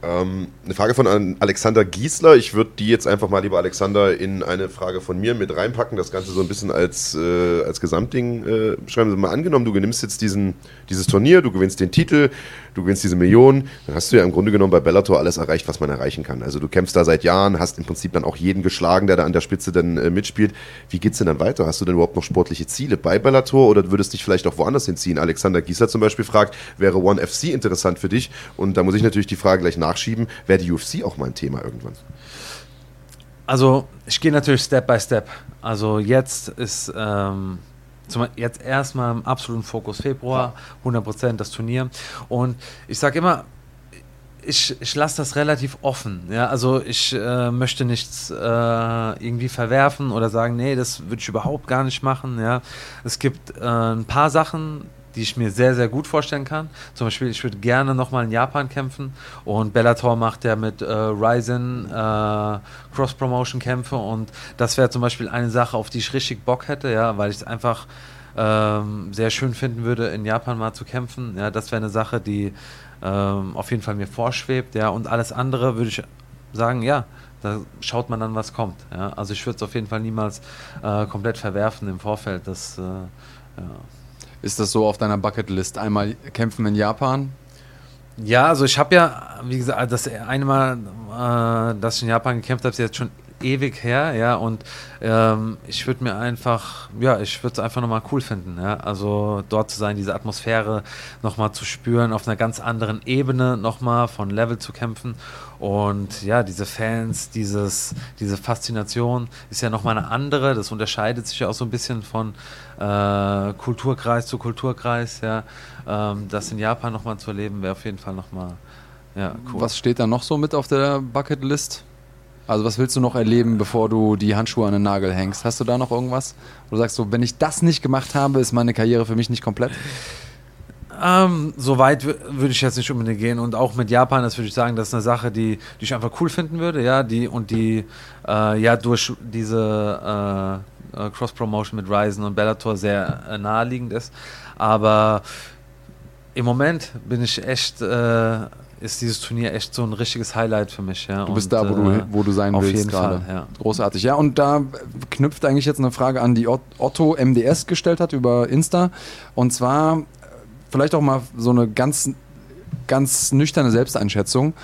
Ähm, 0.00 0.46
eine 0.64 0.74
Frage 0.74 0.94
von 0.94 1.08
an 1.08 1.36
Alexander 1.40 1.84
Giesler. 1.84 2.36
Ich 2.36 2.54
würde 2.54 2.70
die 2.78 2.86
jetzt 2.86 3.08
einfach 3.08 3.28
mal, 3.28 3.40
lieber 3.40 3.58
Alexander, 3.58 4.16
in 4.16 4.44
eine 4.44 4.68
Frage 4.68 5.00
von 5.00 5.20
mir 5.20 5.34
mit 5.34 5.54
reinpacken. 5.56 5.98
Das 5.98 6.12
Ganze 6.12 6.30
so 6.30 6.40
ein 6.40 6.46
bisschen 6.46 6.70
als, 6.70 7.16
äh, 7.16 7.62
als 7.64 7.80
Gesamtding 7.80 8.46
äh, 8.46 8.76
schreiben. 8.86 9.10
Sie 9.10 9.16
mal 9.16 9.30
angenommen, 9.30 9.64
du 9.64 9.72
gewinnst 9.72 10.02
jetzt 10.02 10.20
diesen, 10.20 10.54
dieses 10.88 11.08
Turnier, 11.08 11.42
du 11.42 11.50
gewinnst 11.50 11.80
den 11.80 11.90
Titel, 11.90 12.30
du 12.78 12.84
gewinnst 12.84 13.04
diese 13.04 13.16
Millionen. 13.16 13.68
Dann 13.86 13.94
hast 13.94 14.12
du 14.12 14.16
ja 14.16 14.24
im 14.24 14.32
Grunde 14.32 14.52
genommen 14.52 14.70
bei 14.70 14.80
Bellator 14.80 15.18
alles 15.18 15.36
erreicht, 15.36 15.68
was 15.68 15.80
man 15.80 15.90
erreichen 15.90 16.22
kann. 16.22 16.42
Also 16.42 16.58
du 16.58 16.68
kämpfst 16.68 16.96
da 16.96 17.04
seit 17.04 17.24
Jahren, 17.24 17.58
hast 17.58 17.78
im 17.78 17.84
Prinzip 17.84 18.12
dann 18.12 18.24
auch 18.24 18.36
jeden 18.36 18.62
geschlagen, 18.62 19.06
der 19.06 19.16
da 19.16 19.24
an 19.24 19.32
der 19.32 19.40
Spitze 19.40 19.72
dann 19.72 19.98
äh, 19.98 20.10
mitspielt. 20.10 20.54
Wie 20.88 20.98
geht's 20.98 21.18
denn 21.18 21.26
dann 21.26 21.40
weiter? 21.40 21.66
Hast 21.66 21.80
du 21.80 21.84
denn 21.84 21.94
überhaupt 21.94 22.16
noch 22.16 22.22
sportliche 22.22 22.66
Ziele 22.66 22.96
bei 22.96 23.18
Bellator 23.18 23.68
oder 23.68 23.90
würdest 23.90 24.12
dich 24.12 24.24
vielleicht 24.24 24.46
auch 24.46 24.56
woanders 24.58 24.86
hinziehen? 24.86 25.18
Alexander 25.18 25.60
Giesler 25.60 25.88
zum 25.88 26.00
Beispiel 26.00 26.24
fragt, 26.24 26.54
wäre 26.78 27.02
One 27.02 27.24
FC 27.24 27.44
interessant 27.44 27.98
für 27.98 28.08
dich? 28.08 28.30
Und 28.56 28.76
da 28.76 28.82
muss 28.82 28.94
ich 28.94 29.02
natürlich 29.02 29.26
die 29.26 29.36
Frage 29.36 29.62
gleich 29.62 29.76
nachschieben, 29.76 30.28
wäre 30.46 30.58
die 30.58 30.72
UFC 30.72 31.04
auch 31.04 31.16
mal 31.16 31.26
ein 31.26 31.34
Thema 31.34 31.62
irgendwann? 31.64 31.94
Also 33.46 33.88
ich 34.06 34.20
gehe 34.20 34.30
natürlich 34.30 34.62
Step 34.62 34.86
by 34.86 35.00
Step. 35.00 35.28
Also 35.62 35.98
jetzt 35.98 36.50
ist 36.50 36.92
ähm, 36.94 37.58
zum, 38.08 38.26
jetzt 38.36 38.62
erstmal 38.62 39.12
im 39.12 39.24
absoluten 39.24 39.62
Fokus 39.62 40.02
Februar, 40.02 40.54
100% 40.84 41.32
das 41.36 41.50
Turnier. 41.50 41.90
Und 42.28 42.56
ich 42.86 42.98
sage 42.98 43.18
immer, 43.18 43.44
ich, 44.42 44.80
ich 44.80 44.94
lasse 44.94 45.18
das 45.18 45.36
relativ 45.36 45.78
offen. 45.82 46.28
Ja? 46.30 46.46
Also 46.46 46.82
ich 46.82 47.12
äh, 47.12 47.50
möchte 47.50 47.84
nichts 47.84 48.30
äh, 48.30 48.34
irgendwie 48.34 49.48
verwerfen 49.48 50.10
oder 50.10 50.30
sagen, 50.30 50.56
nee, 50.56 50.74
das 50.74 51.02
würde 51.08 51.20
ich 51.20 51.28
überhaupt 51.28 51.66
gar 51.66 51.84
nicht 51.84 52.02
machen. 52.02 52.38
Ja? 52.40 52.62
Es 53.04 53.18
gibt 53.18 53.56
äh, 53.56 53.64
ein 53.64 54.04
paar 54.04 54.30
Sachen, 54.30 54.86
die 55.18 55.24
ich 55.24 55.36
mir 55.36 55.50
sehr, 55.50 55.74
sehr 55.74 55.88
gut 55.88 56.06
vorstellen 56.06 56.44
kann. 56.44 56.70
Zum 56.94 57.08
Beispiel, 57.08 57.26
ich 57.26 57.42
würde 57.42 57.58
gerne 57.58 57.92
nochmal 57.92 58.24
in 58.24 58.30
Japan 58.30 58.68
kämpfen 58.68 59.12
und 59.44 59.72
Bellator 59.72 60.14
macht 60.14 60.44
ja 60.44 60.54
mit 60.54 60.80
äh, 60.80 60.86
Ryzen 60.86 61.86
äh, 61.86 61.90
Cross-Promotion-Kämpfe 62.94 63.96
und 63.96 64.30
das 64.56 64.78
wäre 64.78 64.90
zum 64.90 65.02
Beispiel 65.02 65.28
eine 65.28 65.50
Sache, 65.50 65.76
auf 65.76 65.90
die 65.90 65.98
ich 65.98 66.14
richtig 66.14 66.44
Bock 66.44 66.68
hätte, 66.68 66.88
ja, 66.92 67.18
weil 67.18 67.30
ich 67.30 67.38
es 67.38 67.42
einfach 67.42 67.86
ähm, 68.36 69.12
sehr 69.12 69.30
schön 69.30 69.54
finden 69.54 69.82
würde, 69.82 70.06
in 70.08 70.24
Japan 70.24 70.56
mal 70.56 70.72
zu 70.72 70.84
kämpfen. 70.84 71.34
Ja, 71.36 71.50
das 71.50 71.72
wäre 71.72 71.82
eine 71.82 71.90
Sache, 71.90 72.20
die 72.20 72.54
ähm, 73.02 73.56
auf 73.56 73.72
jeden 73.72 73.82
Fall 73.82 73.96
mir 73.96 74.06
vorschwebt, 74.06 74.76
ja, 74.76 74.88
und 74.88 75.08
alles 75.08 75.32
andere 75.32 75.74
würde 75.74 75.88
ich 75.88 76.00
sagen, 76.52 76.82
ja, 76.82 77.06
da 77.42 77.60
schaut 77.80 78.08
man 78.08 78.20
dann, 78.20 78.36
was 78.36 78.52
kommt. 78.52 78.76
Ja. 78.92 79.10
Also 79.10 79.32
ich 79.32 79.44
würde 79.44 79.56
es 79.56 79.62
auf 79.64 79.74
jeden 79.74 79.88
Fall 79.88 80.00
niemals 80.00 80.40
äh, 80.82 81.06
komplett 81.06 81.38
verwerfen 81.38 81.88
im 81.88 81.98
Vorfeld. 81.98 82.46
Das, 82.46 82.78
äh, 82.78 82.82
ja. 82.82 83.08
Ist 84.42 84.60
das 84.60 84.72
so 84.72 84.86
auf 84.86 84.98
deiner 84.98 85.18
Bucketlist? 85.18 85.78
Einmal 85.78 86.14
kämpfen 86.32 86.66
in 86.66 86.74
Japan? 86.74 87.32
Ja, 88.16 88.46
also 88.46 88.64
ich 88.64 88.78
habe 88.78 88.94
ja, 88.94 89.40
wie 89.44 89.58
gesagt, 89.58 89.92
das 89.92 90.08
eine 90.08 90.44
Mal, 90.44 90.76
äh, 90.76 91.80
dass 91.80 91.96
ich 91.96 92.02
in 92.02 92.08
Japan 92.08 92.40
gekämpft 92.40 92.64
habe, 92.64 92.72
ist 92.72 92.78
jetzt 92.78 92.96
schon 92.96 93.10
ewig 93.42 93.82
her, 93.82 94.14
ja, 94.14 94.34
und 94.34 94.64
ähm, 95.00 95.58
ich 95.66 95.86
würde 95.86 96.04
mir 96.04 96.16
einfach, 96.16 96.88
ja, 97.00 97.20
ich 97.20 97.42
würde 97.42 97.54
es 97.54 97.58
einfach 97.58 97.80
nochmal 97.80 98.02
cool 98.10 98.20
finden, 98.20 98.58
ja, 98.60 98.76
also 98.78 99.42
dort 99.48 99.70
zu 99.70 99.78
sein, 99.78 99.96
diese 99.96 100.14
Atmosphäre 100.14 100.82
nochmal 101.22 101.52
zu 101.52 101.64
spüren, 101.64 102.12
auf 102.12 102.26
einer 102.26 102.36
ganz 102.36 102.60
anderen 102.60 103.00
Ebene 103.06 103.56
nochmal 103.56 104.08
von 104.08 104.30
Level 104.30 104.58
zu 104.58 104.72
kämpfen 104.72 105.14
und 105.58 106.22
ja, 106.22 106.42
diese 106.42 106.66
Fans, 106.66 107.30
dieses, 107.30 107.94
diese 108.20 108.36
Faszination 108.36 109.28
ist 109.50 109.60
ja 109.60 109.70
nochmal 109.70 109.98
eine 109.98 110.08
andere, 110.08 110.54
das 110.54 110.70
unterscheidet 110.70 111.26
sich 111.26 111.38
ja 111.40 111.48
auch 111.48 111.54
so 111.54 111.64
ein 111.64 111.70
bisschen 111.70 112.02
von 112.02 112.34
äh, 112.78 113.52
Kulturkreis 113.54 114.26
zu 114.26 114.38
Kulturkreis, 114.38 115.20
ja, 115.20 115.44
ähm, 115.86 116.28
das 116.28 116.52
in 116.52 116.58
Japan 116.58 116.92
nochmal 116.92 117.18
zu 117.18 117.30
erleben, 117.30 117.62
wäre 117.62 117.72
auf 117.72 117.84
jeden 117.84 117.98
Fall 117.98 118.14
nochmal, 118.14 118.54
ja, 119.14 119.34
cool. 119.52 119.60
Was 119.60 119.76
steht 119.76 119.98
da 119.98 120.06
noch 120.06 120.22
so 120.22 120.36
mit 120.38 120.54
auf 120.54 120.68
der 120.68 121.00
Bucketlist? 121.00 121.84
Also 122.48 122.64
was 122.64 122.78
willst 122.78 122.96
du 122.96 123.00
noch 123.00 123.14
erleben, 123.14 123.58
bevor 123.58 123.90
du 123.90 124.16
die 124.16 124.34
Handschuhe 124.34 124.66
an 124.66 124.72
den 124.72 124.82
Nagel 124.82 125.12
hängst? 125.14 125.44
Hast 125.44 125.60
du 125.60 125.64
da 125.64 125.76
noch 125.76 125.90
irgendwas? 125.90 126.34
Wo 126.70 126.76
du 126.76 126.82
sagst 126.82 126.96
so, 126.96 127.12
wenn 127.12 127.22
ich 127.22 127.36
das 127.36 127.60
nicht 127.60 127.82
gemacht 127.82 128.14
habe, 128.14 128.40
ist 128.40 128.52
meine 128.52 128.72
Karriere 128.72 129.04
für 129.04 129.14
mich 129.16 129.28
nicht 129.28 129.42
komplett? 129.42 129.70
Ähm, 131.00 131.52
so 131.58 131.76
weit 131.76 132.04
wü- 132.04 132.16
würde 132.30 132.50
ich 132.50 132.60
jetzt 132.62 132.78
nicht 132.78 132.90
unbedingt 132.90 133.20
gehen 133.20 133.38
und 133.38 133.54
auch 133.54 133.74
mit 133.74 133.90
Japan, 133.90 134.22
das 134.22 134.36
würde 134.38 134.48
ich 134.48 134.54
sagen, 134.54 134.74
das 134.76 134.88
ist 134.88 134.94
eine 134.94 135.02
Sache, 135.02 135.30
die, 135.30 135.58
die 135.78 135.84
ich 135.84 135.94
einfach 135.94 136.10
cool 136.20 136.28
finden 136.30 136.58
würde, 136.58 136.82
ja, 136.82 137.02
die 137.04 137.28
und 137.28 137.50
die 137.50 137.84
äh, 138.26 138.58
ja 138.58 138.76
durch 138.76 139.12
diese 139.20 140.62
äh, 140.96 141.06
äh, 141.06 141.10
Cross-Promotion 141.10 141.76
mit 141.76 141.88
Ryzen 141.88 142.24
und 142.24 142.34
Bellator 142.34 142.76
sehr 142.76 143.24
äh, 143.30 143.38
naheliegend 143.38 143.92
ist. 143.92 144.12
Aber 144.56 145.22
im 146.34 146.44
Moment 146.46 146.90
bin 147.08 147.22
ich 147.22 147.46
echt, 147.46 147.80
äh, 147.82 148.38
ist 148.80 149.00
dieses 149.00 149.20
Turnier 149.20 149.52
echt 149.54 149.74
so 149.74 149.82
ein 149.82 149.92
richtiges 149.92 150.34
Highlight 150.36 150.70
für 150.70 150.82
mich, 150.82 151.06
ja. 151.08 151.24
Du 151.24 151.34
bist 151.34 151.52
und, 151.52 151.62
da, 151.64 151.68
wo, 151.70 151.74
du, 151.74 151.90
äh, 151.90 152.04
wo 152.10 152.22
du 152.22 152.32
sein 152.32 152.54
auf 152.54 152.62
willst 152.62 152.76
jeden 152.76 152.90
gerade. 152.90 153.20
Fall, 153.20 153.34
ja. 153.34 153.46
Großartig. 153.60 154.02
Ja, 154.02 154.14
und 154.14 154.38
da 154.38 154.62
knüpft 155.10 155.44
eigentlich 155.44 155.64
jetzt 155.64 155.78
eine 155.78 155.90
Frage 155.90 156.22
an, 156.22 156.34
die 156.34 156.46
Ot- 156.48 156.60
Otto 156.78 157.16
MDS 157.18 157.66
gestellt 157.66 158.00
hat 158.00 158.12
über 158.12 158.48
Insta. 158.48 158.90
Und 159.34 159.52
zwar 159.52 159.98
äh, 159.98 160.02
vielleicht 160.70 160.94
auch 160.94 161.00
mal 161.00 161.22
so 161.36 161.50
eine 161.50 161.66
ganz, 161.68 162.10
ganz 162.86 163.32
nüchterne 163.32 163.70
Selbsteinschätzung. 163.70 164.54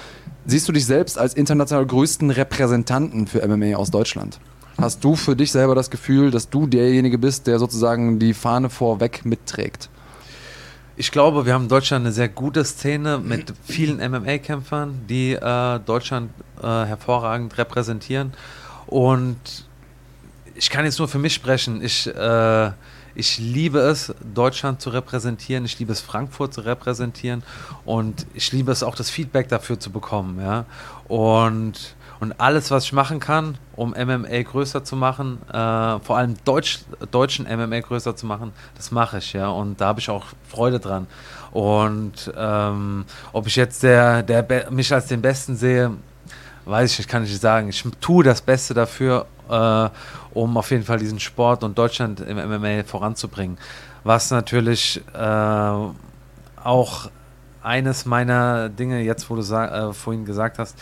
Siehst 0.47 0.69
du 0.69 0.73
dich 0.73 0.85
selbst 0.87 1.19
als 1.19 1.35
international 1.35 1.87
größten 1.87 2.31
Repräsentanten 2.31 3.27
für 3.27 3.47
MMA 3.47 3.77
aus 3.77 3.91
Deutschland? 3.91 4.39
Hast 4.79 5.03
du 5.05 5.15
für 5.17 5.37
dich 5.37 5.53
selber 5.53 5.75
das 5.75 5.89
Gefühl, 5.91 6.31
dass 6.31 6.51
du 6.51 6.67
derjenige 6.67 7.17
bist, 7.17 7.47
der 7.47 7.59
sozusagen 7.59 8.19
die 8.19 8.35
Fahne 8.35 8.71
vorweg 8.71 9.25
mitträgt? 9.25 9.89
Ich 10.97 11.11
glaube, 11.11 11.45
wir 11.45 11.55
haben 11.55 11.65
in 11.65 11.69
Deutschland 11.69 12.05
eine 12.05 12.13
sehr 12.13 12.29
gute 12.29 12.65
Szene 12.65 13.19
mit 13.19 13.53
vielen 13.65 13.97
MMA-Kämpfern, 13.97 15.07
die 15.09 15.33
äh, 15.33 15.81
Deutschland 15.81 16.31
äh, 16.63 16.67
hervorragend 16.67 17.59
repräsentieren. 17.59 18.33
Und 18.87 19.37
ich 20.55 20.71
kann 20.71 20.85
jetzt 20.85 21.01
nur 21.01 21.09
für 21.09 21.19
mich 21.19 21.35
sprechen. 21.35 21.83
Ich, 21.83 22.07
äh, 22.07 22.71
ich 23.17 23.39
liebe 23.39 23.81
es, 23.81 24.15
Deutschland 24.35 24.81
zu 24.81 24.91
repräsentieren. 24.91 25.65
Ich 25.65 25.81
liebe 25.81 25.91
es, 25.91 26.01
Frankfurt 26.01 26.55
zu 26.55 26.61
repräsentieren. 26.61 27.43
Und 27.85 28.25
ich 28.35 28.53
liebe 28.53 28.71
es 28.71 28.85
auch, 28.85 28.95
das 28.95 29.11
Feedback 29.11 29.49
dafür 29.49 29.81
zu 29.81 29.91
bekommen. 29.91 30.41
Ja? 30.41 30.65
Und, 31.09 31.97
und 32.25 32.41
alles, 32.41 32.71
was 32.71 32.85
ich 32.85 32.93
machen 32.95 33.21
kann, 33.21 33.59
um 33.77 33.91
MMA 33.91 34.43
größer 34.45 34.83
zu 34.83 34.97
machen, 34.97 35.43
äh, 35.49 35.99
vor 36.01 36.17
allem 36.17 36.37
Deutsch, 36.47 36.81
deutschen 37.11 37.45
MMA 37.45 37.81
größer 37.81 38.17
zu 38.17 38.25
machen, 38.25 38.55
das 38.77 38.91
mache 38.91 39.19
ich. 39.19 39.35
Ja? 39.35 39.49
Und 39.49 39.79
da 39.79 39.89
habe 39.89 40.01
ich 40.01 40.09
auch 40.09 40.25
Freude 40.49 40.81
dran. 40.81 41.07
Und 41.53 42.33
ähm, 42.35 43.05
ob 43.35 43.47
ich 43.47 43.57
jetzt 43.57 43.83
der, 43.83 44.23
der 44.23 44.71
mich 44.71 44.91
als 44.95 45.07
den 45.07 45.21
Besten 45.21 45.55
sehe, 45.55 45.91
weiß 46.65 46.93
ich 46.93 46.99
nicht, 47.01 47.11
kann 47.11 47.25
ich 47.25 47.29
nicht 47.29 47.43
sagen. 47.43 47.69
Ich 47.69 47.85
tue 48.01 48.25
das 48.25 48.41
Beste 48.41 48.73
dafür, 48.73 49.27
äh, 49.51 49.89
um 50.33 50.57
auf 50.57 50.71
jeden 50.71 50.85
Fall 50.85 50.99
diesen 50.99 51.21
Sport 51.21 51.63
und 51.63 51.77
Deutschland 51.77 52.21
im 52.21 52.39
MMA 52.39 52.85
voranzubringen. 52.85 53.59
Was 54.03 54.31
natürlich 54.31 55.03
äh, 55.13 55.75
auch 56.65 57.11
eines 57.63 58.07
meiner 58.07 58.71
Dinge, 58.71 59.03
jetzt 59.03 59.29
wo 59.29 59.37
du 59.37 59.43
äh, 59.43 59.93
vorhin 59.93 60.25
gesagt 60.25 60.59
hast, 60.59 60.75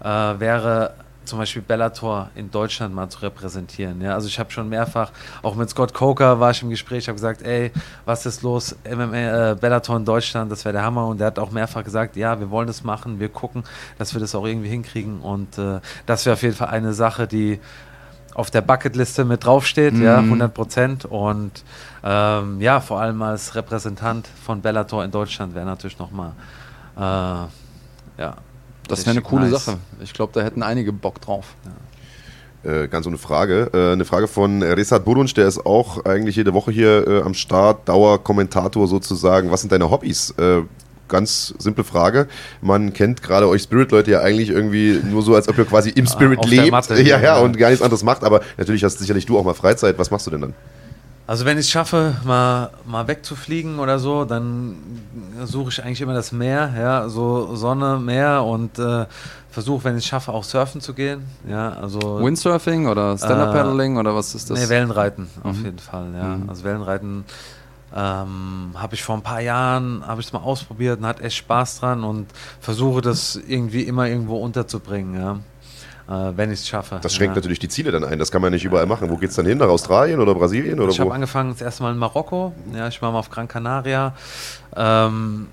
äh, 0.00 0.06
wäre 0.06 0.94
zum 1.28 1.38
Beispiel 1.38 1.62
Bellator 1.62 2.30
in 2.34 2.50
Deutschland 2.50 2.94
mal 2.94 3.08
zu 3.08 3.20
repräsentieren. 3.20 4.00
Ja, 4.00 4.14
also 4.14 4.26
ich 4.26 4.38
habe 4.38 4.50
schon 4.50 4.68
mehrfach, 4.68 5.12
auch 5.42 5.54
mit 5.54 5.68
Scott 5.70 5.94
Coker 5.94 6.40
war 6.40 6.50
ich 6.50 6.62
im 6.62 6.70
Gespräch, 6.70 7.06
habe 7.06 7.14
gesagt, 7.16 7.42
ey, 7.42 7.70
was 8.04 8.26
ist 8.26 8.42
los, 8.42 8.74
MMA, 8.84 9.50
äh, 9.52 9.54
Bellator 9.54 9.96
in 9.96 10.04
Deutschland, 10.04 10.50
das 10.50 10.64
wäre 10.64 10.72
der 10.72 10.82
Hammer. 10.82 11.06
Und 11.06 11.20
er 11.20 11.28
hat 11.28 11.38
auch 11.38 11.50
mehrfach 11.50 11.84
gesagt, 11.84 12.16
ja, 12.16 12.40
wir 12.40 12.50
wollen 12.50 12.66
das 12.66 12.82
machen, 12.82 13.20
wir 13.20 13.28
gucken, 13.28 13.62
dass 13.98 14.14
wir 14.14 14.20
das 14.20 14.34
auch 14.34 14.46
irgendwie 14.46 14.68
hinkriegen. 14.70 15.20
Und 15.20 15.58
äh, 15.58 15.80
das 16.06 16.24
wäre 16.24 16.34
auf 16.34 16.42
jeden 16.42 16.56
Fall 16.56 16.68
eine 16.68 16.94
Sache, 16.94 17.26
die 17.26 17.60
auf 18.34 18.50
der 18.50 18.62
Bucketliste 18.62 19.24
mit 19.24 19.44
draufsteht, 19.44 19.94
mhm. 19.94 20.04
ja, 20.04 20.18
100 20.18 20.54
Prozent. 20.54 21.04
Und 21.04 21.64
ähm, 22.02 22.60
ja, 22.60 22.80
vor 22.80 23.00
allem 23.00 23.20
als 23.22 23.54
Repräsentant 23.54 24.28
von 24.44 24.62
Bellator 24.62 25.04
in 25.04 25.10
Deutschland 25.10 25.54
wäre 25.54 25.66
natürlich 25.66 25.98
nochmal, 25.98 26.32
äh, 26.96 28.20
ja. 28.20 28.36
Das 28.88 29.00
wäre 29.00 29.12
eine 29.12 29.22
coole 29.22 29.48
nice. 29.48 29.64
Sache. 29.64 29.78
Ich 30.02 30.12
glaube, 30.12 30.32
da 30.34 30.40
hätten 30.40 30.62
einige 30.62 30.92
Bock 30.92 31.20
drauf. 31.20 31.54
Ja. 31.64 31.72
Äh, 32.64 32.88
ganz 32.88 33.06
ohne 33.06 33.18
Frage. 33.18 33.70
Äh, 33.72 33.92
eine 33.92 34.04
Frage 34.04 34.26
von 34.26 34.62
Resat 34.62 35.04
Burunc, 35.04 35.32
der 35.34 35.46
ist 35.46 35.64
auch 35.64 36.04
eigentlich 36.04 36.36
jede 36.36 36.54
Woche 36.54 36.72
hier 36.72 37.06
äh, 37.06 37.22
am 37.22 37.34
Start, 37.34 37.88
Dauerkommentator 37.88 38.88
sozusagen. 38.88 39.50
Was 39.50 39.60
sind 39.60 39.70
deine 39.70 39.90
Hobbys? 39.90 40.34
Äh, 40.38 40.62
ganz 41.06 41.54
simple 41.58 41.84
Frage. 41.84 42.26
Man 42.60 42.92
kennt 42.92 43.22
gerade 43.22 43.48
euch 43.48 43.62
Spirit-Leute 43.62 44.10
ja 44.10 44.20
eigentlich 44.20 44.50
irgendwie 44.50 45.00
nur 45.04 45.22
so, 45.22 45.34
als 45.34 45.48
ob 45.48 45.56
ihr 45.56 45.64
quasi 45.64 45.90
im 45.90 46.06
ah, 46.08 46.10
Spirit 46.10 46.44
lebt. 46.46 46.70
Matte, 46.70 47.00
ja, 47.02 47.20
ja, 47.20 47.38
und 47.38 47.56
gar 47.56 47.70
nichts 47.70 47.82
anderes 47.82 48.02
macht. 48.02 48.24
Aber 48.24 48.40
natürlich 48.56 48.84
hast 48.84 48.98
sicherlich 48.98 49.24
du 49.24 49.38
auch 49.38 49.44
mal 49.44 49.54
Freizeit. 49.54 49.98
Was 49.98 50.10
machst 50.10 50.26
du 50.26 50.30
denn 50.30 50.40
dann? 50.40 50.54
Also 51.28 51.44
wenn 51.44 51.58
ich 51.58 51.66
es 51.66 51.70
schaffe, 51.70 52.16
mal, 52.24 52.70
mal 52.86 53.06
wegzufliegen 53.06 53.80
oder 53.80 53.98
so, 53.98 54.24
dann 54.24 54.76
suche 55.44 55.68
ich 55.68 55.84
eigentlich 55.84 56.00
immer 56.00 56.14
das 56.14 56.32
Meer, 56.32 56.72
ja, 56.74 57.10
so 57.10 57.54
Sonne, 57.54 57.98
Meer 57.98 58.44
und 58.44 58.78
äh, 58.78 59.04
versuche, 59.50 59.84
wenn 59.84 59.98
ich 59.98 60.04
es 60.04 60.08
schaffe, 60.08 60.32
auch 60.32 60.42
surfen 60.42 60.80
zu 60.80 60.94
gehen. 60.94 61.26
Ja, 61.46 61.72
also 61.72 62.24
Windsurfing 62.24 62.86
oder 62.86 63.18
Stand-Up-Paddling 63.18 63.96
äh, 63.96 64.00
oder 64.00 64.14
was 64.14 64.34
ist 64.34 64.48
das? 64.48 64.58
Nee, 64.58 64.70
Wellenreiten 64.70 65.28
auf 65.42 65.58
mhm. 65.58 65.64
jeden 65.66 65.78
Fall, 65.78 66.06
ja. 66.14 66.36
Mhm. 66.36 66.48
Also 66.48 66.64
Wellenreiten 66.64 67.26
ähm, 67.94 68.70
habe 68.74 68.94
ich 68.94 69.02
vor 69.02 69.14
ein 69.14 69.22
paar 69.22 69.42
Jahren, 69.42 70.06
habe 70.06 70.22
ich 70.22 70.28
es 70.28 70.32
mal 70.32 70.40
ausprobiert 70.40 71.00
und 71.00 71.04
hat 71.04 71.20
echt 71.20 71.36
Spaß 71.36 71.80
dran 71.80 72.04
und 72.04 72.28
versuche 72.58 73.02
das 73.02 73.36
irgendwie 73.36 73.82
immer 73.82 74.08
irgendwo 74.08 74.38
unterzubringen, 74.38 75.20
ja. 75.20 75.40
Äh, 76.08 76.36
wenn 76.36 76.50
ich 76.50 76.60
es 76.60 76.68
schaffe. 76.68 76.98
Das 77.02 77.14
schränkt 77.14 77.36
ja. 77.36 77.40
natürlich 77.40 77.58
die 77.58 77.68
Ziele 77.68 77.90
dann 77.90 78.02
ein, 78.02 78.18
das 78.18 78.30
kann 78.30 78.40
man 78.40 78.52
nicht 78.52 78.64
überall 78.64 78.86
machen. 78.86 79.10
Wo 79.10 79.16
geht 79.16 79.30
es 79.30 79.36
dann 79.36 79.44
hin? 79.44 79.58
Nach 79.58 79.68
Australien 79.68 80.20
oder 80.20 80.34
Brasilien? 80.34 80.80
Oder 80.80 80.90
ich 80.90 81.00
habe 81.00 81.12
angefangen 81.12 81.50
das 81.50 81.60
erste 81.60 81.82
Mal 81.82 81.92
in 81.92 81.98
Marokko, 81.98 82.54
ja, 82.74 82.88
ich 82.88 83.02
war 83.02 83.12
mal 83.12 83.18
auf 83.18 83.28
Gran 83.28 83.46
Canaria. 83.46 84.14
Ähm, 84.74 85.48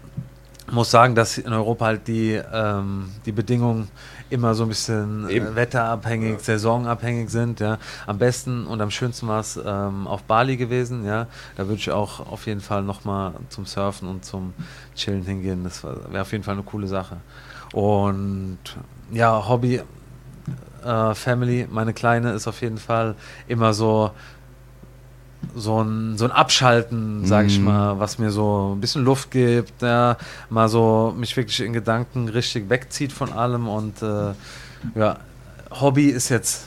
muss 0.71 0.89
sagen, 0.89 1.13
dass 1.13 1.37
in 1.37 1.51
Europa 1.53 1.85
halt 1.85 2.07
die, 2.07 2.41
ähm, 2.53 3.11
die 3.25 3.31
Bedingungen 3.31 3.89
immer 4.29 4.55
so 4.55 4.63
ein 4.63 4.69
bisschen 4.69 5.29
äh, 5.29 5.55
wetterabhängig, 5.55 6.31
ja. 6.31 6.39
saisonabhängig 6.39 7.29
sind. 7.29 7.59
Ja. 7.59 7.77
Am 8.07 8.17
besten 8.17 8.65
und 8.65 8.81
am 8.81 8.89
schönsten 8.91 9.27
war 9.27 9.41
es 9.41 9.59
ähm, 9.63 10.07
auf 10.07 10.23
Bali 10.23 10.57
gewesen. 10.57 11.05
Ja. 11.05 11.27
Da 11.55 11.67
würde 11.67 11.79
ich 11.79 11.91
auch 11.91 12.31
auf 12.31 12.47
jeden 12.47 12.61
Fall 12.61 12.81
nochmal 12.81 13.33
zum 13.49 13.65
Surfen 13.65 14.07
und 14.07 14.25
zum 14.25 14.53
Chillen 14.95 15.23
hingehen. 15.23 15.63
Das 15.63 15.83
wäre 15.83 16.21
auf 16.21 16.31
jeden 16.31 16.43
Fall 16.43 16.55
eine 16.55 16.63
coole 16.63 16.87
Sache. 16.87 17.17
Und 17.73 18.57
ja, 19.11 19.47
Hobby, 19.47 19.81
äh, 20.85 21.15
Family, 21.15 21.67
meine 21.69 21.93
Kleine 21.93 22.31
ist 22.31 22.47
auf 22.47 22.61
jeden 22.61 22.77
Fall 22.77 23.15
immer 23.47 23.73
so 23.73 24.11
so 25.55 25.81
ein, 25.81 26.17
so 26.17 26.25
ein 26.25 26.31
Abschalten, 26.31 27.25
sag 27.25 27.45
ich 27.45 27.59
mhm. 27.59 27.65
mal, 27.65 27.99
was 27.99 28.17
mir 28.17 28.31
so 28.31 28.73
ein 28.75 28.81
bisschen 28.81 29.03
Luft 29.03 29.29
gibt, 29.31 29.81
ja, 29.81 30.17
mal 30.49 30.69
so 30.69 31.13
mich 31.15 31.37
wirklich 31.37 31.61
in 31.61 31.73
Gedanken 31.73 32.29
richtig 32.29 32.69
wegzieht 32.69 33.11
von 33.11 33.31
allem 33.31 33.67
und 33.67 34.01
äh, 34.01 34.33
ja, 34.95 35.17
Hobby 35.69 36.07
ist 36.07 36.29
jetzt 36.29 36.65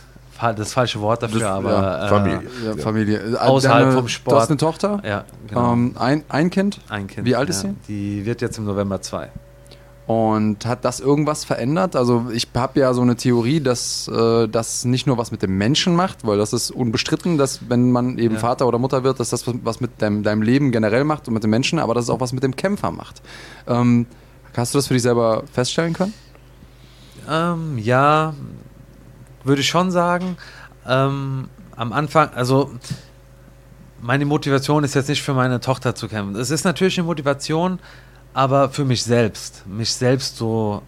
das 0.54 0.72
falsche 0.72 1.00
Wort 1.00 1.22
dafür, 1.22 1.40
das, 1.40 1.48
aber 1.48 1.72
ja, 1.72 2.06
äh, 2.06 2.08
Familie. 2.08 2.50
Ja, 2.64 2.76
Familie. 2.76 3.18
Äh, 3.18 3.36
Außerhalb 3.36 3.84
Deine, 3.86 3.92
vom 3.92 4.08
Sport. 4.08 4.36
Du 4.36 4.40
hast 4.40 4.48
eine 4.50 4.56
Tochter? 4.56 5.00
Ja, 5.04 5.24
genau. 5.48 5.72
Ähm, 5.72 5.94
ein, 5.98 6.24
ein 6.28 6.50
Kind? 6.50 6.80
Ein 6.88 7.08
Kind. 7.08 7.26
Wie 7.26 7.34
alt 7.34 7.48
ist 7.48 7.62
sie? 7.62 7.74
Die 7.88 8.24
wird 8.24 8.40
jetzt 8.40 8.56
im 8.58 8.64
November 8.64 9.02
zwei. 9.02 9.30
Und 10.08 10.64
hat 10.64 10.86
das 10.86 11.00
irgendwas 11.00 11.44
verändert? 11.44 11.94
Also 11.94 12.30
ich 12.32 12.48
habe 12.54 12.80
ja 12.80 12.94
so 12.94 13.02
eine 13.02 13.16
Theorie, 13.16 13.60
dass 13.60 14.08
äh, 14.08 14.48
das 14.48 14.86
nicht 14.86 15.06
nur 15.06 15.18
was 15.18 15.32
mit 15.32 15.42
dem 15.42 15.58
Menschen 15.58 15.94
macht, 15.94 16.26
weil 16.26 16.38
das 16.38 16.54
ist 16.54 16.70
unbestritten, 16.70 17.36
dass 17.36 17.68
wenn 17.68 17.92
man 17.92 18.16
eben 18.16 18.36
ja. 18.36 18.40
Vater 18.40 18.66
oder 18.66 18.78
Mutter 18.78 19.04
wird, 19.04 19.20
dass 19.20 19.28
das 19.28 19.44
was 19.46 19.80
mit 19.80 20.00
deinem, 20.00 20.22
deinem, 20.22 20.40
Leben 20.40 20.72
generell 20.72 21.04
macht 21.04 21.28
und 21.28 21.34
mit 21.34 21.44
dem 21.44 21.50
Menschen, 21.50 21.78
aber 21.78 21.92
dass 21.92 22.04
es 22.04 22.10
auch 22.10 22.20
was 22.20 22.32
mit 22.32 22.42
dem 22.42 22.56
Kämpfer 22.56 22.90
macht. 22.90 23.20
Ähm, 23.66 24.06
hast 24.56 24.72
du 24.72 24.78
das 24.78 24.86
für 24.86 24.94
dich 24.94 25.02
selber 25.02 25.42
feststellen 25.52 25.92
können? 25.92 26.14
Ähm, 27.28 27.76
ja, 27.76 28.32
würde 29.44 29.60
ich 29.60 29.68
schon 29.68 29.90
sagen. 29.90 30.38
Ähm, 30.86 31.50
am 31.76 31.92
Anfang, 31.92 32.30
also 32.30 32.70
meine 34.00 34.24
Motivation 34.24 34.84
ist 34.84 34.94
jetzt 34.94 35.10
nicht 35.10 35.22
für 35.22 35.34
meine 35.34 35.60
Tochter 35.60 35.94
zu 35.94 36.08
kämpfen. 36.08 36.34
Es 36.40 36.50
ist 36.50 36.64
natürlich 36.64 36.98
eine 36.98 37.06
Motivation, 37.06 37.78
aber 38.38 38.68
für 38.68 38.84
mich 38.84 39.02
selbst. 39.02 39.64
Mich 39.66 39.92
selbst 39.92 40.36
so. 40.36 40.82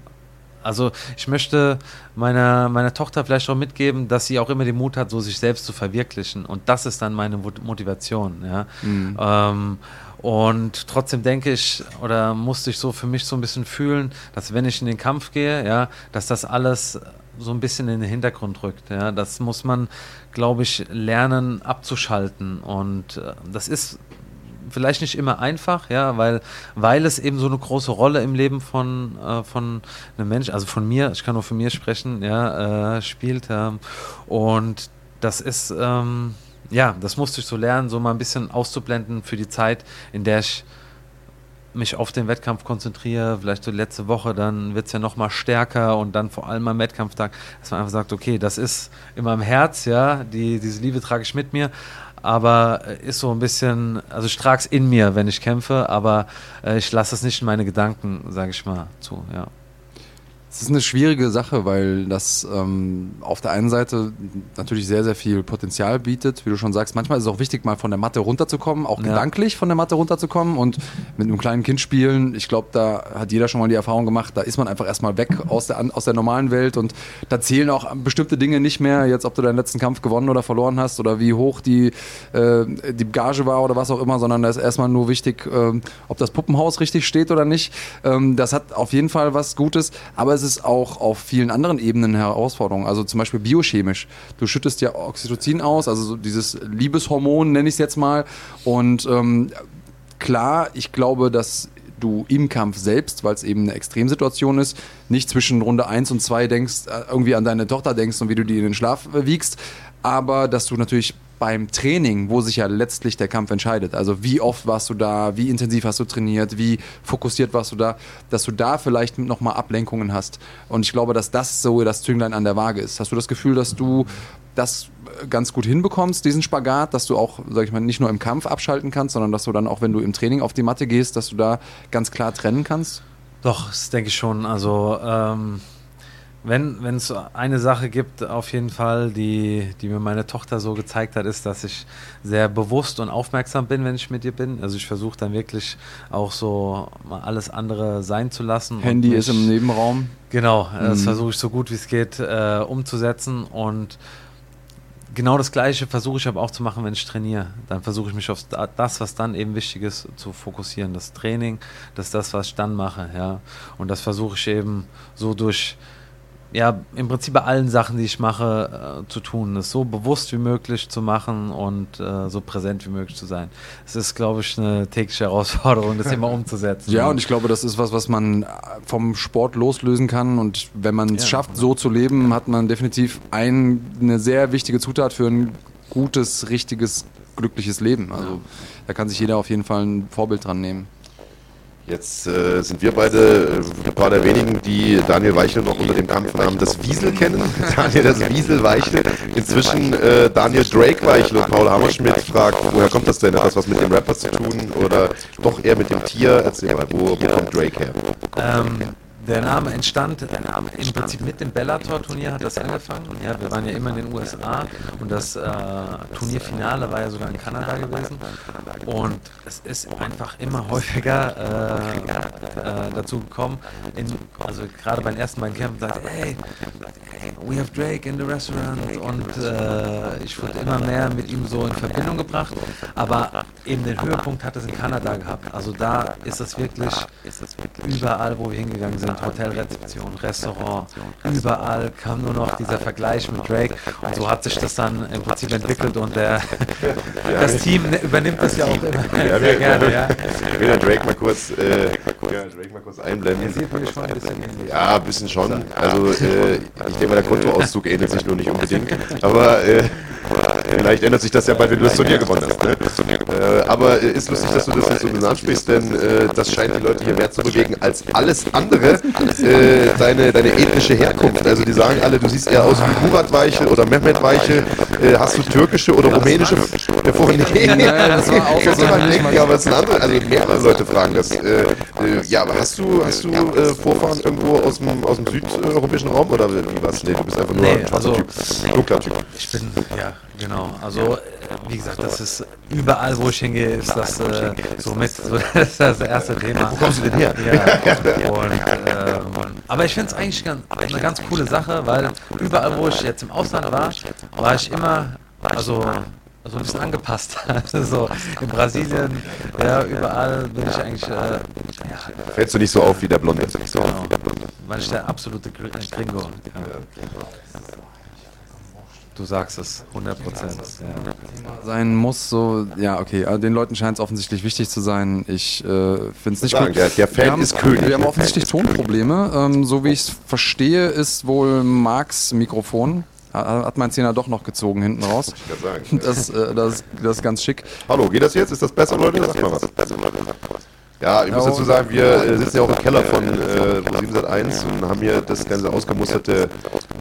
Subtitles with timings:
[0.62, 1.80] Also ich möchte
[2.14, 5.36] meiner, meiner Tochter vielleicht auch mitgeben, dass sie auch immer den Mut hat, so sich
[5.36, 6.46] selbst zu verwirklichen.
[6.46, 8.44] Und das ist dann meine Motivation.
[8.44, 8.66] Ja?
[8.82, 9.16] Mhm.
[9.18, 9.78] Ähm,
[10.18, 14.54] und trotzdem denke ich, oder musste ich so für mich so ein bisschen fühlen, dass
[14.54, 17.00] wenn ich in den Kampf gehe, ja, dass das alles
[17.38, 18.90] so ein bisschen in den Hintergrund rückt.
[18.90, 19.10] Ja.
[19.10, 19.88] Das muss man,
[20.32, 22.60] glaube ich, lernen abzuschalten.
[22.60, 23.98] Und äh, das ist
[24.70, 26.40] vielleicht nicht immer einfach, ja, weil,
[26.74, 29.82] weil es eben so eine große Rolle im Leben von, äh, von
[30.16, 33.48] einem Menschen, also von mir, ich kann nur von mir sprechen, ja, äh, spielt.
[33.50, 33.78] Ähm,
[34.26, 34.90] und
[35.20, 36.34] das ist, ähm,
[36.70, 40.24] ja, das musste ich so lernen, so mal ein bisschen auszublenden für die Zeit, in
[40.24, 40.64] der ich
[41.74, 45.96] mich auf den Wettkampf konzentriere, vielleicht so letzte Woche, dann wird es ja nochmal stärker
[45.98, 49.42] und dann vor allem am Wettkampftag, dass man einfach sagt, okay, das ist in meinem
[49.42, 51.70] Herz, ja, die, diese Liebe trage ich mit mir,
[52.22, 56.26] aber ist so ein bisschen, also ich trage es in mir, wenn ich kämpfe, aber
[56.64, 59.46] äh, ich lasse es nicht in meine Gedanken, sage ich mal, zu, ja.
[60.52, 64.12] Es ist eine schwierige Sache, weil das ähm, auf der einen Seite
[64.56, 66.44] natürlich sehr, sehr viel Potenzial bietet.
[66.44, 68.98] Wie du schon sagst, manchmal ist es auch wichtig, mal von der Matte runterzukommen, auch
[68.98, 69.10] ja.
[69.10, 70.78] gedanklich von der Matte runterzukommen und
[71.16, 72.34] mit einem kleinen Kind spielen.
[72.34, 75.16] Ich glaube, da hat jeder schon mal die Erfahrung gemacht, da ist man einfach erstmal
[75.16, 76.94] weg aus der, aus der normalen Welt und
[77.28, 79.06] da zählen auch bestimmte Dinge nicht mehr.
[79.06, 81.92] Jetzt, ob du deinen letzten Kampf gewonnen oder verloren hast oder wie hoch die,
[82.32, 85.80] äh, die Gage war oder was auch immer, sondern da ist erstmal nur wichtig, äh,
[86.08, 87.72] ob das Puppenhaus richtig steht oder nicht.
[88.02, 91.78] Ähm, das hat auf jeden Fall was Gutes, aber es ist auch auf vielen anderen
[91.78, 92.86] Ebenen eine Herausforderung.
[92.86, 94.08] Also zum Beispiel biochemisch.
[94.38, 98.24] Du schüttest ja Oxytocin aus, also so dieses Liebeshormon nenne ich es jetzt mal.
[98.64, 99.50] Und ähm,
[100.18, 101.68] klar, ich glaube, dass
[101.98, 104.76] du im Kampf selbst, weil es eben eine Extremsituation ist,
[105.08, 108.34] nicht zwischen Runde 1 und 2 denkst, äh, irgendwie an deine Tochter denkst und wie
[108.34, 109.58] du die in den Schlaf wiegst,
[110.02, 113.94] aber dass du natürlich beim Training, wo sich ja letztlich der Kampf entscheidet.
[113.94, 117.76] Also wie oft warst du da, wie intensiv hast du trainiert, wie fokussiert warst du
[117.76, 117.96] da,
[118.28, 120.38] dass du da vielleicht nochmal Ablenkungen hast.
[120.68, 123.00] Und ich glaube, dass das so das Zünglein an der Waage ist.
[123.00, 124.04] Hast du das Gefühl, dass du
[124.54, 124.90] das
[125.30, 128.46] ganz gut hinbekommst, diesen Spagat, dass du auch, sag ich mal, nicht nur im Kampf
[128.46, 131.16] abschalten kannst, sondern dass du dann auch, wenn du im Training auf die Matte gehst,
[131.16, 131.58] dass du da
[131.90, 133.02] ganz klar trennen kannst?
[133.42, 134.44] Doch, das denke ich schon.
[134.44, 135.62] Also ähm,
[136.42, 141.16] wenn es eine Sache gibt, auf jeden Fall, die, die mir meine Tochter so gezeigt
[141.16, 141.86] hat, ist, dass ich
[142.22, 144.62] sehr bewusst und aufmerksam bin, wenn ich mit ihr bin.
[144.62, 145.76] Also ich versuche dann wirklich
[146.10, 148.80] auch so mal alles andere sein zu lassen.
[148.80, 150.08] Handy ist im Nebenraum.
[150.30, 151.04] Genau, das mhm.
[151.04, 153.98] versuche ich so gut wie es geht äh, umzusetzen und
[155.14, 157.48] genau das Gleiche versuche ich aber auch zu machen, wenn ich trainiere.
[157.68, 158.44] Dann versuche ich mich auf
[158.76, 160.94] das, was dann eben wichtig ist, zu fokussieren.
[160.94, 161.58] Das Training,
[161.94, 163.10] das ist das, was ich dann mache.
[163.14, 163.40] Ja.
[163.76, 165.76] Und das versuche ich eben so durch
[166.52, 169.56] ja, im Prinzip bei allen Sachen, die ich mache, äh, zu tun.
[169.56, 173.50] Es so bewusst wie möglich zu machen und äh, so präsent wie möglich zu sein.
[173.86, 176.90] Es ist, glaube ich, eine tägliche Herausforderung, das immer umzusetzen.
[176.90, 178.44] Ja, und ich glaube, das ist was, was man
[178.84, 180.38] vom Sport loslösen kann.
[180.38, 181.28] Und wenn man es ja.
[181.28, 185.52] schafft, so zu leben, hat man definitiv ein, eine sehr wichtige Zutat für ein
[185.88, 187.04] gutes, richtiges,
[187.36, 188.12] glückliches Leben.
[188.12, 188.40] Also
[188.86, 190.88] da kann sich jeder auf jeden Fall ein Vorbild dran nehmen.
[191.90, 195.92] Jetzt äh, sind wir beide äh, ein paar der wenigen, die Daniel Weichel noch unter
[195.92, 197.42] dem Kampfnamen das Wiesel kennen.
[197.76, 199.02] Daniel das Wiesel Weichel.
[199.34, 203.34] Inzwischen äh, Daniel Drake Weichel und Paul Hammerschmidt fragt, woher kommt das denn?
[203.34, 205.08] Hat das was mit dem Rapper zu tun oder
[205.42, 206.42] doch eher mit dem Tier?
[206.44, 207.92] Erzähl mal, wo, wo kommt Drake her?
[208.36, 208.78] Ähm,
[209.30, 213.06] der Name entstand im Prinzip mit dem Bellator-Turnier hat das angefangen.
[213.24, 214.66] Ja, wir waren ja immer in den USA
[214.98, 215.42] und das äh,
[216.18, 218.18] Turnierfinale war ja sogar in Kanada gewesen.
[218.86, 221.98] Und es ist einfach immer häufiger äh,
[222.58, 223.58] äh, dazu gekommen,
[223.94, 224.06] in,
[224.44, 226.36] also gerade beim ersten beiden Camp sagt, hey,
[227.42, 231.66] we have Drake in the restaurant und äh, ich wurde immer mehr mit ihm so
[231.66, 232.54] in Verbindung gebracht.
[232.96, 235.54] Aber eben den Höhepunkt hat es in Kanada gehabt.
[235.54, 236.92] Also da ist es wirklich
[237.86, 240.88] überall, wo wir hingegangen sind Hotelrezeption, Restaurant,
[241.24, 245.22] überall kam nur noch dieser Vergleich mit Drake und so hat sich das dann im
[245.22, 246.40] Prinzip entwickelt und der,
[247.40, 249.92] das Team übernimmt das ja auch immer ja, sehr gerne.
[249.92, 250.08] Ja.
[250.52, 253.52] Ich will ja Drake mal kurz, äh, ja, Drake mal kurz einblenden.
[253.52, 254.36] Sieht man schon ein bisschen
[254.68, 255.64] ja, ein bisschen schon.
[255.74, 258.90] Also äh, ich denke mal, der Kontoauszug ähnelt sich nur nicht unbedingt.
[259.22, 259.84] Aber äh,
[260.68, 262.62] Vielleicht ändert sich das ja bald, wenn du das Turnier gewonnen hast.
[262.64, 262.76] Ne?
[263.14, 266.74] Äh, aber äh, ist lustig, dass du das jetzt so ansprichst, denn äh, das scheint
[266.74, 268.94] die Leute hier mehr zu bewegen als alles andere.
[268.94, 271.46] Äh, deine, deine ethnische Herkunft.
[271.46, 274.64] Also die sagen alle, du siehst eher aus wie Murat Weichel oder Mehmet Weichel.
[275.02, 277.44] Äh, hast du türkische oder rumänische Vorfahren?
[277.54, 280.84] Nee, ja, das war auch so man denken, aber es sind andere, also mehrere Leute
[280.84, 281.30] fragen das.
[281.30, 281.64] Äh,
[282.28, 283.32] ja, aber hast du, hast du
[283.74, 287.02] Vorfahren irgendwo aus dem, aus dem südeuropäischen Raum oder wie was?
[287.04, 288.74] Nee, du bist einfach nur nee, ein schwarzer also, Typ.
[288.74, 289.14] Dunkler Typ.
[289.38, 291.18] Ich bin, ja, Genau, also
[291.68, 296.00] wie gesagt, das ist überall, wo ich hingehe, ist das äh, somit so das, das
[296.00, 296.70] erste Thema.
[296.72, 297.34] Wo kommst du denn her?
[297.44, 299.20] Ja, und, äh,
[299.68, 303.22] aber ich finde es eigentlich ganz, eine ganz coole Sache, weil überall, wo ich jetzt
[303.22, 303.92] im Ausland war,
[304.36, 305.84] war ich immer, also
[306.42, 307.36] also ein bisschen angepasst.
[307.72, 308.08] so
[308.40, 309.22] in Brasilien,
[309.62, 311.02] ja, überall bin ich eigentlich.
[311.02, 311.40] Äh, ja.
[312.34, 313.46] Fällst du nicht so auf wie der Blonde?
[313.46, 313.66] Genau.
[313.66, 313.84] So
[314.66, 316.20] Weil ich der absolute Gringo.
[316.20, 316.30] Ja
[319.20, 320.56] du sagst es, 100 Prozent.
[320.80, 321.64] Ja.
[321.64, 325.24] Sein muss so, ja, okay, also den Leuten scheint es offensichtlich wichtig zu sein.
[325.28, 326.74] Ich äh, finde es nicht gut.
[326.74, 327.86] Der, der Fan haben, ist König.
[327.86, 329.30] Wir haben offensichtlich Tonprobleme.
[329.34, 334.42] Ähm, so wie ich es verstehe, ist wohl Marks Mikrofon hat mein Zehner doch noch
[334.42, 335.32] gezogen hinten raus.
[335.92, 337.62] Das, äh, das, das ist ganz schick.
[337.88, 338.50] Hallo, geht das jetzt?
[338.50, 339.22] Ist das besser, Leute?
[339.24, 339.68] Sag mal was.
[341.00, 344.64] Ja, ich muss dazu sagen, wir äh, sitzen ja auch im Keller von äh, 701
[344.64, 346.50] und haben hier das ganze ausgemusterte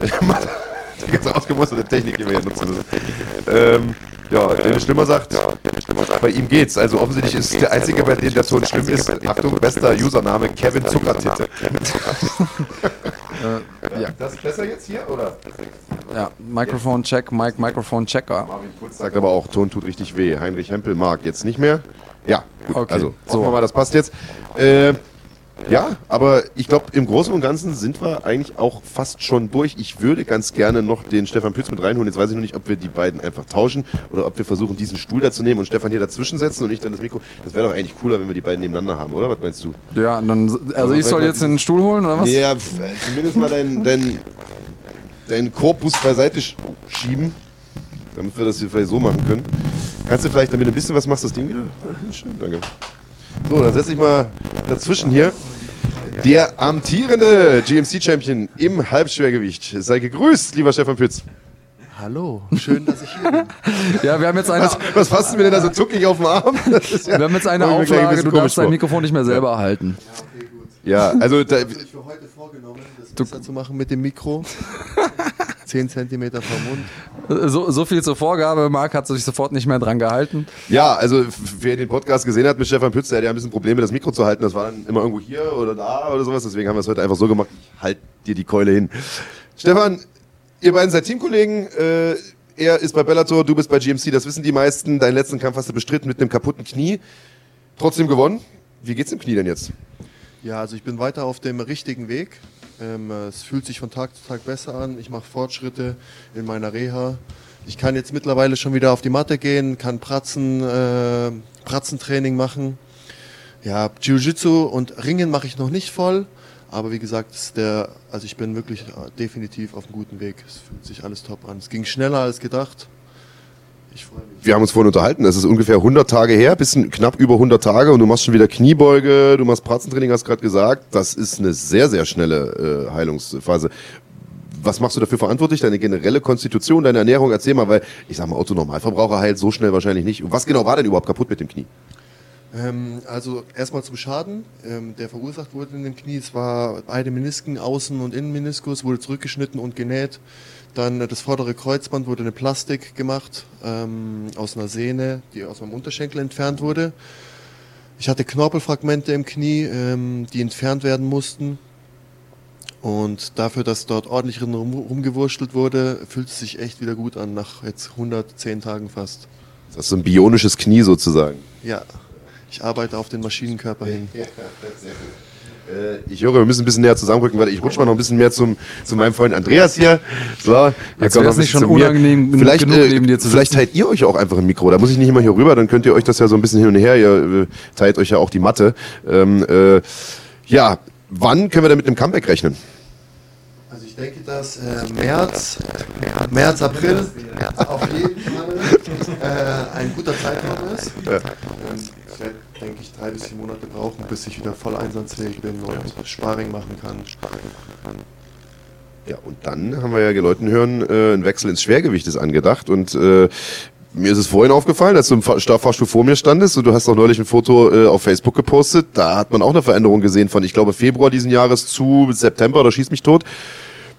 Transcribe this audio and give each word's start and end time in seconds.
die 1.06 1.12
ganze 1.12 1.34
ausgemusterte 1.34 1.84
Technik, 1.84 2.16
die 2.16 2.24
wir 2.26 2.38
hier 2.38 2.44
nutzen 2.44 2.68
müssen. 2.68 2.84
Ähm, 3.48 3.94
ja, 4.30 4.46
Dennis 4.54 4.84
Schlimmer 4.84 5.06
sagt, 5.06 5.36
bei 6.20 6.28
ihm 6.28 6.48
geht's. 6.48 6.78
Also 6.78 7.00
offensichtlich 7.00 7.34
ist 7.34 7.60
der 7.60 7.72
einzige, 7.72 8.04
bei 8.04 8.14
dem 8.14 8.32
der 8.32 8.44
Ton 8.44 8.64
schlimm 8.64 8.88
ist. 8.88 9.10
Achtung, 9.26 9.54
bester 9.58 9.92
Username, 9.92 10.48
Kevin 10.50 10.86
Zuckertitte. 10.86 11.48
äh, 13.42 14.00
ja. 14.02 14.08
Das 14.16 14.34
ist 14.34 14.42
besser 14.42 14.64
jetzt 14.64 14.86
hier, 14.86 15.08
oder? 15.08 15.36
Ja, 16.14 16.30
Mikrofon 16.38 17.02
check, 17.02 17.32
Mike, 17.32 17.60
Mikrofon 17.60 18.06
checker. 18.06 18.44
Marvin 18.46 18.70
Kurz 18.78 18.98
sagt 18.98 19.16
aber 19.16 19.30
auch, 19.30 19.48
Ton 19.48 19.68
tut 19.68 19.84
richtig 19.84 20.16
weh. 20.16 20.38
Heinrich 20.38 20.70
Hempel 20.70 20.94
mag 20.94 21.20
jetzt 21.24 21.44
nicht 21.44 21.58
mehr. 21.58 21.80
Ja, 22.26 22.44
gut. 22.68 22.76
Okay. 22.76 22.94
Also, 22.94 23.14
hoffen 23.28 23.42
wir 23.42 23.50
mal, 23.50 23.60
das 23.60 23.72
passt 23.72 23.94
jetzt. 23.94 24.12
Äh, 24.56 24.94
ja, 25.68 25.96
aber 26.08 26.44
ich 26.54 26.68
glaube, 26.68 26.86
im 26.92 27.06
Großen 27.06 27.32
und 27.32 27.40
Ganzen 27.40 27.74
sind 27.74 28.00
wir 28.00 28.24
eigentlich 28.24 28.58
auch 28.58 28.82
fast 28.82 29.22
schon 29.22 29.50
durch. 29.50 29.76
Ich 29.78 30.00
würde 30.00 30.24
ganz 30.24 30.52
gerne 30.52 30.82
noch 30.82 31.02
den 31.02 31.26
Stefan 31.26 31.52
Pütz 31.52 31.70
mit 31.70 31.82
reinholen. 31.82 32.06
Jetzt 32.06 32.16
weiß 32.16 32.30
ich 32.30 32.36
noch 32.36 32.42
nicht, 32.42 32.56
ob 32.56 32.68
wir 32.68 32.76
die 32.76 32.88
beiden 32.88 33.20
einfach 33.20 33.44
tauschen 33.44 33.84
oder 34.10 34.26
ob 34.26 34.38
wir 34.38 34.44
versuchen, 34.44 34.76
diesen 34.76 34.96
Stuhl 34.96 35.20
da 35.20 35.30
zu 35.30 35.42
nehmen 35.42 35.60
und 35.60 35.66
Stefan 35.66 35.90
hier 35.90 36.00
dazwischen 36.00 36.38
setzen 36.38 36.64
und 36.64 36.70
ich 36.70 36.80
dann 36.80 36.92
das 36.92 37.00
Mikro. 37.00 37.20
Das 37.44 37.54
wäre 37.54 37.68
doch 37.68 37.74
eigentlich 37.74 37.98
cooler, 38.00 38.20
wenn 38.20 38.28
wir 38.28 38.34
die 38.34 38.40
beiden 38.40 38.60
nebeneinander 38.60 38.98
haben, 38.98 39.12
oder? 39.12 39.28
Was 39.28 39.38
meinst 39.40 39.64
du? 39.64 39.74
Ja, 39.94 40.20
dann, 40.20 40.48
also, 40.48 40.74
also 40.74 40.94
ich 40.94 41.04
soll 41.04 41.22
jetzt 41.22 41.42
den 41.42 41.58
Stuhl 41.58 41.82
holen, 41.82 42.04
oder 42.04 42.20
was? 42.20 42.30
Ja, 42.30 42.54
zumindest 43.06 43.36
mal 43.36 43.48
deinen 43.48 43.84
dein, 43.84 44.18
dein 45.28 45.52
Korpus 45.52 45.92
beiseite 46.02 46.40
schieben, 46.40 47.34
damit 48.16 48.36
wir 48.36 48.44
das 48.44 48.58
hier 48.58 48.70
vielleicht 48.70 48.88
so 48.88 48.98
machen 48.98 49.24
können. 49.26 49.42
Kannst 50.08 50.24
du 50.24 50.30
vielleicht, 50.30 50.52
damit 50.52 50.66
du 50.66 50.72
ein 50.72 50.74
bisschen 50.74 50.94
was 50.94 51.06
machst, 51.06 51.24
das 51.24 51.32
Ding 51.32 51.48
wieder? 51.48 51.62
Schön, 52.10 52.32
danke. 52.38 52.60
So, 53.48 53.62
dann 53.62 53.72
setze 53.72 53.92
ich 53.92 53.98
mal 53.98 54.26
dazwischen 54.68 55.10
hier. 55.10 55.32
Der 56.24 56.60
amtierende 56.60 57.62
GMC-Champion 57.66 58.48
im 58.56 58.90
Halbschwergewicht. 58.90 59.74
Sei 59.78 59.98
gegrüßt, 60.00 60.54
lieber 60.54 60.72
Stefan 60.72 60.96
Pütz. 60.96 61.22
Hallo, 61.98 62.42
schön, 62.56 62.86
dass 62.86 63.02
ich 63.02 63.10
hier 63.20 63.30
bin. 63.30 63.42
Ja, 64.02 64.20
wir 64.20 64.28
haben 64.28 64.36
jetzt 64.38 64.50
eine, 64.50 64.64
Was, 64.64 64.78
was 64.94 65.08
fassen 65.08 65.36
wir 65.38 65.44
denn 65.44 65.52
da 65.52 65.60
so 65.60 65.68
zuckig 65.68 66.04
auf 66.06 66.16
dem 66.16 66.26
Arm? 66.26 66.56
Ja- 66.66 67.18
wir 67.18 67.24
haben 67.24 67.34
jetzt 67.34 67.46
eine 67.46 67.64
ein 67.66 67.70
Auflage, 67.70 68.08
bisschen 68.16 68.30
du 68.30 68.36
darfst 68.36 68.56
dein. 68.58 68.70
Mikrofon 68.70 69.02
nicht 69.02 69.12
mehr 69.12 69.24
selber 69.24 69.58
halten. 69.58 69.96
Ja, 70.82 71.10
also 71.20 71.44
da, 71.44 71.58
Ich 71.58 71.62
habe 71.64 71.74
für 71.74 72.04
heute 72.06 72.26
vorgenommen, 72.34 72.80
das 72.98 73.10
besser 73.28 73.42
zu 73.42 73.52
machen 73.52 73.76
mit 73.76 73.90
dem 73.90 74.00
Mikro. 74.00 74.44
10 75.70 75.88
cm 75.88 76.30
vom 76.32 76.64
Mund. 76.68 77.50
So, 77.50 77.70
so 77.70 77.84
viel 77.84 78.02
zur 78.02 78.16
Vorgabe. 78.16 78.68
Marc 78.68 78.94
hat 78.94 79.06
sich 79.06 79.24
sofort 79.24 79.52
nicht 79.52 79.66
mehr 79.66 79.78
dran 79.78 79.98
gehalten. 79.98 80.46
ja, 80.68 80.94
also 80.94 81.24
wer 81.60 81.76
den 81.76 81.88
Podcast 81.88 82.26
gesehen 82.26 82.46
hat 82.46 82.58
mit 82.58 82.66
Stefan 82.66 82.90
Pütz, 82.90 83.08
der 83.08 83.18
hat 83.18 83.24
ja 83.24 83.30
ein 83.30 83.36
bisschen 83.36 83.50
Probleme, 83.50 83.80
das 83.80 83.92
Mikro 83.92 84.10
zu 84.10 84.24
halten. 84.24 84.42
Das 84.42 84.52
war 84.52 84.66
dann 84.66 84.84
immer 84.86 85.00
irgendwo 85.00 85.20
hier 85.20 85.52
oder 85.56 85.74
da 85.74 86.12
oder 86.12 86.24
sowas. 86.24 86.42
Deswegen 86.42 86.68
haben 86.68 86.76
wir 86.76 86.80
es 86.80 86.88
heute 86.88 87.02
einfach 87.02 87.16
so 87.16 87.28
gemacht. 87.28 87.48
Ich 87.76 87.82
halt 87.82 87.98
dir 88.26 88.34
die 88.34 88.44
Keule 88.44 88.72
hin. 88.72 88.90
Stefan, 89.56 90.00
ihr 90.60 90.72
beiden 90.72 90.90
seid 90.90 91.04
Teamkollegen. 91.04 91.68
Äh, 91.78 92.16
er 92.56 92.78
ist 92.80 92.94
bei 92.94 93.02
Bellator, 93.02 93.44
du 93.44 93.54
bist 93.54 93.70
bei 93.70 93.78
GMC. 93.78 94.10
Das 94.10 94.26
wissen 94.26 94.42
die 94.42 94.52
meisten. 94.52 94.98
Deinen 94.98 95.14
letzten 95.14 95.38
Kampf 95.38 95.56
hast 95.56 95.68
du 95.68 95.72
bestritten 95.72 96.08
mit 96.08 96.20
einem 96.20 96.28
kaputten 96.28 96.64
Knie. 96.64 97.00
Trotzdem 97.78 98.08
gewonnen. 98.08 98.40
Wie 98.82 98.94
geht's 98.94 99.10
dem 99.10 99.18
Knie 99.18 99.34
denn 99.34 99.46
jetzt? 99.46 99.72
Ja, 100.42 100.60
also 100.60 100.74
ich 100.74 100.82
bin 100.82 100.98
weiter 100.98 101.24
auf 101.24 101.38
dem 101.40 101.60
richtigen 101.60 102.08
Weg. 102.08 102.40
Ähm, 102.80 103.10
äh, 103.10 103.26
es 103.26 103.42
fühlt 103.42 103.66
sich 103.66 103.78
von 103.78 103.90
Tag 103.90 104.14
zu 104.14 104.26
Tag 104.26 104.44
besser 104.44 104.74
an. 104.74 104.98
Ich 104.98 105.10
mache 105.10 105.24
Fortschritte 105.24 105.96
in 106.34 106.46
meiner 106.46 106.72
Reha. 106.72 107.18
Ich 107.66 107.76
kann 107.76 107.94
jetzt 107.94 108.12
mittlerweile 108.12 108.56
schon 108.56 108.72
wieder 108.72 108.92
auf 108.92 109.02
die 109.02 109.10
Matte 109.10 109.36
gehen, 109.36 109.76
kann 109.76 109.98
Pratzen, 109.98 110.62
äh, 110.62 111.30
Pratzentraining 111.64 112.36
machen. 112.36 112.78
Ja, 113.62 113.90
Jiu-Jitsu 114.00 114.62
und 114.62 115.04
Ringen 115.04 115.30
mache 115.30 115.46
ich 115.46 115.58
noch 115.58 115.68
nicht 115.68 115.90
voll. 115.90 116.26
Aber 116.70 116.90
wie 116.92 116.98
gesagt, 116.98 117.56
der, 117.56 117.90
also 118.10 118.24
ich 118.24 118.36
bin 118.36 118.54
wirklich 118.54 118.84
definitiv 119.18 119.74
auf 119.74 119.86
einem 119.86 119.92
guten 119.92 120.20
Weg. 120.20 120.36
Es 120.46 120.58
fühlt 120.58 120.84
sich 120.84 121.04
alles 121.04 121.22
top 121.22 121.48
an. 121.48 121.58
Es 121.58 121.68
ging 121.68 121.84
schneller 121.84 122.20
als 122.20 122.40
gedacht. 122.40 122.88
Wir 124.42 124.54
haben 124.54 124.62
uns 124.62 124.70
vorhin 124.70 124.86
unterhalten, 124.86 125.24
das 125.24 125.36
ist 125.36 125.44
ungefähr 125.44 125.76
100 125.76 126.08
Tage 126.08 126.32
her, 126.32 126.56
bisschen 126.56 126.90
knapp 126.90 127.16
über 127.20 127.34
100 127.34 127.62
Tage 127.62 127.92
und 127.92 128.00
du 128.00 128.06
machst 128.06 128.24
schon 128.24 128.32
wieder 128.32 128.48
Kniebeuge, 128.48 129.36
du 129.36 129.44
machst 129.44 129.64
Pratzentraining, 129.64 130.10
hast 130.10 130.24
gerade 130.24 130.40
gesagt. 130.40 130.84
Das 130.92 131.12
ist 131.12 131.40
eine 131.40 131.52
sehr, 131.52 131.88
sehr 131.90 132.06
schnelle 132.06 132.88
äh, 132.88 132.94
Heilungsphase. 132.94 133.68
Was 134.62 134.80
machst 134.80 134.96
du 134.96 135.00
dafür 135.00 135.18
verantwortlich? 135.18 135.60
Deine 135.60 135.78
generelle 135.78 136.20
Konstitution, 136.20 136.84
deine 136.84 136.98
Ernährung? 136.98 137.32
Erzähl 137.32 137.54
mal, 137.54 137.68
weil 137.68 137.82
ich 138.08 138.16
sag 138.16 138.28
mal, 138.28 138.36
Otto 138.36 138.54
Normalverbraucher 138.54 139.18
heilt 139.18 139.38
so 139.38 139.50
schnell 139.50 139.72
wahrscheinlich 139.72 140.04
nicht. 140.04 140.22
Und 140.22 140.32
was 140.32 140.46
genau 140.46 140.64
war 140.64 140.76
denn 140.76 140.86
überhaupt 140.86 141.06
kaputt 141.06 141.28
mit 141.28 141.40
dem 141.40 141.48
Knie? 141.48 141.66
Ähm, 142.54 143.00
also 143.06 143.44
erstmal 143.54 143.82
zum 143.82 143.96
Schaden, 143.96 144.44
ähm, 144.66 144.94
der 144.96 145.08
verursacht 145.08 145.54
wurde 145.54 145.76
in 145.76 145.84
dem 145.84 145.96
Knie. 145.96 146.16
Es 146.16 146.34
war 146.34 146.82
beide 146.86 147.10
Menisken, 147.10 147.58
Außen- 147.58 148.00
und 148.00 148.14
Innenmeniskus, 148.14 148.84
wurde 148.84 148.98
zurückgeschnitten 148.98 149.60
und 149.60 149.76
genäht. 149.76 150.18
Dann 150.74 151.00
äh, 151.00 151.08
das 151.08 151.20
vordere 151.20 151.54
Kreuzband 151.54 152.06
wurde 152.06 152.22
eine 152.22 152.32
Plastik 152.32 152.94
gemacht 152.94 153.44
ähm, 153.64 154.26
aus 154.36 154.56
einer 154.56 154.68
Sehne, 154.68 155.22
die 155.34 155.44
aus 155.44 155.60
meinem 155.60 155.72
Unterschenkel 155.72 156.20
entfernt 156.20 156.60
wurde. 156.60 156.92
Ich 157.98 158.08
hatte 158.08 158.24
Knorpelfragmente 158.24 159.12
im 159.12 159.24
Knie, 159.24 159.62
ähm, 159.62 160.26
die 160.32 160.40
entfernt 160.40 160.84
werden 160.84 161.06
mussten. 161.06 161.58
Und 162.82 163.38
dafür, 163.38 163.62
dass 163.62 163.84
dort 163.84 164.06
ordentlich 164.06 164.40
rum, 164.40 164.54
rumgewurschtelt 164.54 165.52
wurde, 165.52 166.00
fühlt 166.08 166.28
es 166.28 166.38
sich 166.38 166.58
echt 166.58 166.80
wieder 166.80 166.94
gut 166.94 167.18
an, 167.18 167.34
nach 167.34 167.62
jetzt 167.62 167.90
110 167.90 168.62
Tagen 168.62 168.88
fast. 168.88 169.28
Das 169.68 169.84
ist 169.84 169.90
so 169.90 169.96
ein 169.96 170.02
bionisches 170.02 170.56
Knie 170.56 170.80
sozusagen. 170.80 171.38
Ja, 171.62 171.82
ich 172.50 172.64
arbeite 172.64 172.96
auf 172.96 173.10
den 173.10 173.20
Maschinenkörper 173.20 173.84
hin. 173.86 174.08
Äh, 174.14 174.24
Ich 176.08 176.22
höre, 176.22 176.34
wir 176.34 176.44
müssen 176.44 176.62
ein 176.62 176.64
bisschen 176.64 176.82
näher 176.82 176.96
zusammenrücken, 176.96 177.38
weil 177.38 177.48
ich 177.48 177.62
rutsche 177.62 177.78
mal 177.78 177.84
noch 177.84 177.92
ein 177.92 177.96
bisschen 177.96 178.16
mehr 178.16 178.30
zum, 178.30 178.56
zu 178.84 178.96
meinem 178.96 179.14
Freund 179.14 179.34
Andreas 179.34 179.74
hier. 179.74 180.00
So, 180.42 180.72
wär's 180.98 181.14
noch 181.14 181.24
ein 181.24 181.36
nicht 181.38 181.50
schon 181.50 181.64
unangenehm 181.64 182.32
vielleicht, 182.38 182.64
genug, 182.64 182.78
äh, 182.78 182.88
neben 182.88 183.06
dir 183.06 183.18
zu 183.18 183.28
Vielleicht 183.28 183.52
sitzen. 183.52 183.66
teilt 183.66 183.74
ihr 183.74 183.88
euch 183.88 184.04
auch 184.04 184.16
einfach 184.16 184.38
ein 184.38 184.46
Mikro. 184.46 184.70
Da 184.70 184.78
muss 184.78 184.90
ich 184.90 184.98
nicht 184.98 185.08
immer 185.08 185.20
hier 185.20 185.34
rüber, 185.34 185.54
dann 185.54 185.68
könnt 185.68 185.86
ihr 185.86 185.94
euch 185.94 186.04
das 186.04 186.18
ja 186.18 186.28
so 186.28 186.34
ein 186.34 186.42
bisschen 186.42 186.58
hin 186.60 186.68
und 186.68 186.74
her. 186.74 186.96
Ihr 186.96 187.42
äh, 187.42 187.46
teilt 187.76 187.98
euch 187.98 188.10
ja 188.10 188.18
auch 188.18 188.30
die 188.30 188.38
Matte. 188.38 188.74
Ähm, 189.08 189.44
äh, 189.48 189.80
ja, 190.46 190.78
wann 191.10 191.48
können 191.50 191.64
wir 191.64 191.68
denn 191.68 191.78
mit 191.78 191.86
dem 191.86 191.94
Comeback 191.94 192.26
rechnen? 192.28 192.56
Also 193.70 193.86
ich 193.86 193.94
denke, 193.94 194.20
dass 194.26 194.56
äh, 194.56 194.92
März, 194.92 195.58
März, 196.30 196.62
April 196.62 197.06
auf 197.56 197.88
jeden 197.92 198.20
Fall 198.20 198.54
äh, 199.22 199.78
ein 199.78 199.92
guter 199.94 200.12
Zeitraum 200.12 200.74
ist. 200.74 200.92
Ähm, 201.06 201.20
werde, 202.18 202.34
denke 202.60 202.78
ich, 202.82 202.92
drei 202.92 203.10
bis 203.10 203.26
vier 203.26 203.36
Monate 203.38 203.66
brauchen, 203.66 204.04
bis 204.08 204.26
ich 204.26 204.38
wieder 204.38 204.52
voll 204.52 204.76
einsatzfähig 204.76 205.40
bin 205.40 205.54
und 205.62 206.08
Sparring 206.08 206.50
machen 206.52 206.76
kann. 206.78 206.96
Ja, 209.06 209.16
und 209.24 209.36
dann 209.42 209.82
haben 209.82 209.92
wir 209.92 210.00
ja 210.00 210.20
Leuten 210.20 210.48
hören, 210.48 210.82
äh, 210.88 211.14
ein 211.14 211.24
Wechsel 211.24 211.50
ins 211.50 211.62
Schwergewicht 211.62 212.06
ist 212.06 212.16
angedacht 212.16 212.70
und 212.70 212.94
äh, 212.94 213.28
mir 213.92 214.12
ist 214.12 214.18
es 214.18 214.28
vorhin 214.28 214.52
aufgefallen, 214.52 214.96
als 214.96 215.08
du 215.08 215.14
im 215.14 215.22
Fa- 215.22 215.40
Fahrstuhl 215.58 215.86
vor 215.86 216.04
mir 216.04 216.14
standest 216.14 216.56
und 216.56 216.64
du 216.66 216.72
hast 216.72 216.88
auch 216.88 216.94
neulich 216.94 217.18
ein 217.18 217.24
Foto 217.24 217.72
äh, 217.74 217.86
auf 217.88 218.02
Facebook 218.02 218.34
gepostet, 218.36 218.86
da 218.94 219.16
hat 219.16 219.32
man 219.32 219.42
auch 219.42 219.50
eine 219.50 219.62
Veränderung 219.62 220.00
gesehen 220.00 220.28
von, 220.28 220.44
ich 220.44 220.52
glaube, 220.52 220.72
Februar 220.72 221.10
diesen 221.10 221.30
Jahres 221.30 221.66
zu 221.66 222.08
September 222.12 222.60
oder 222.60 222.70
schieß 222.70 222.90
mich 222.90 223.02
tot. 223.02 223.24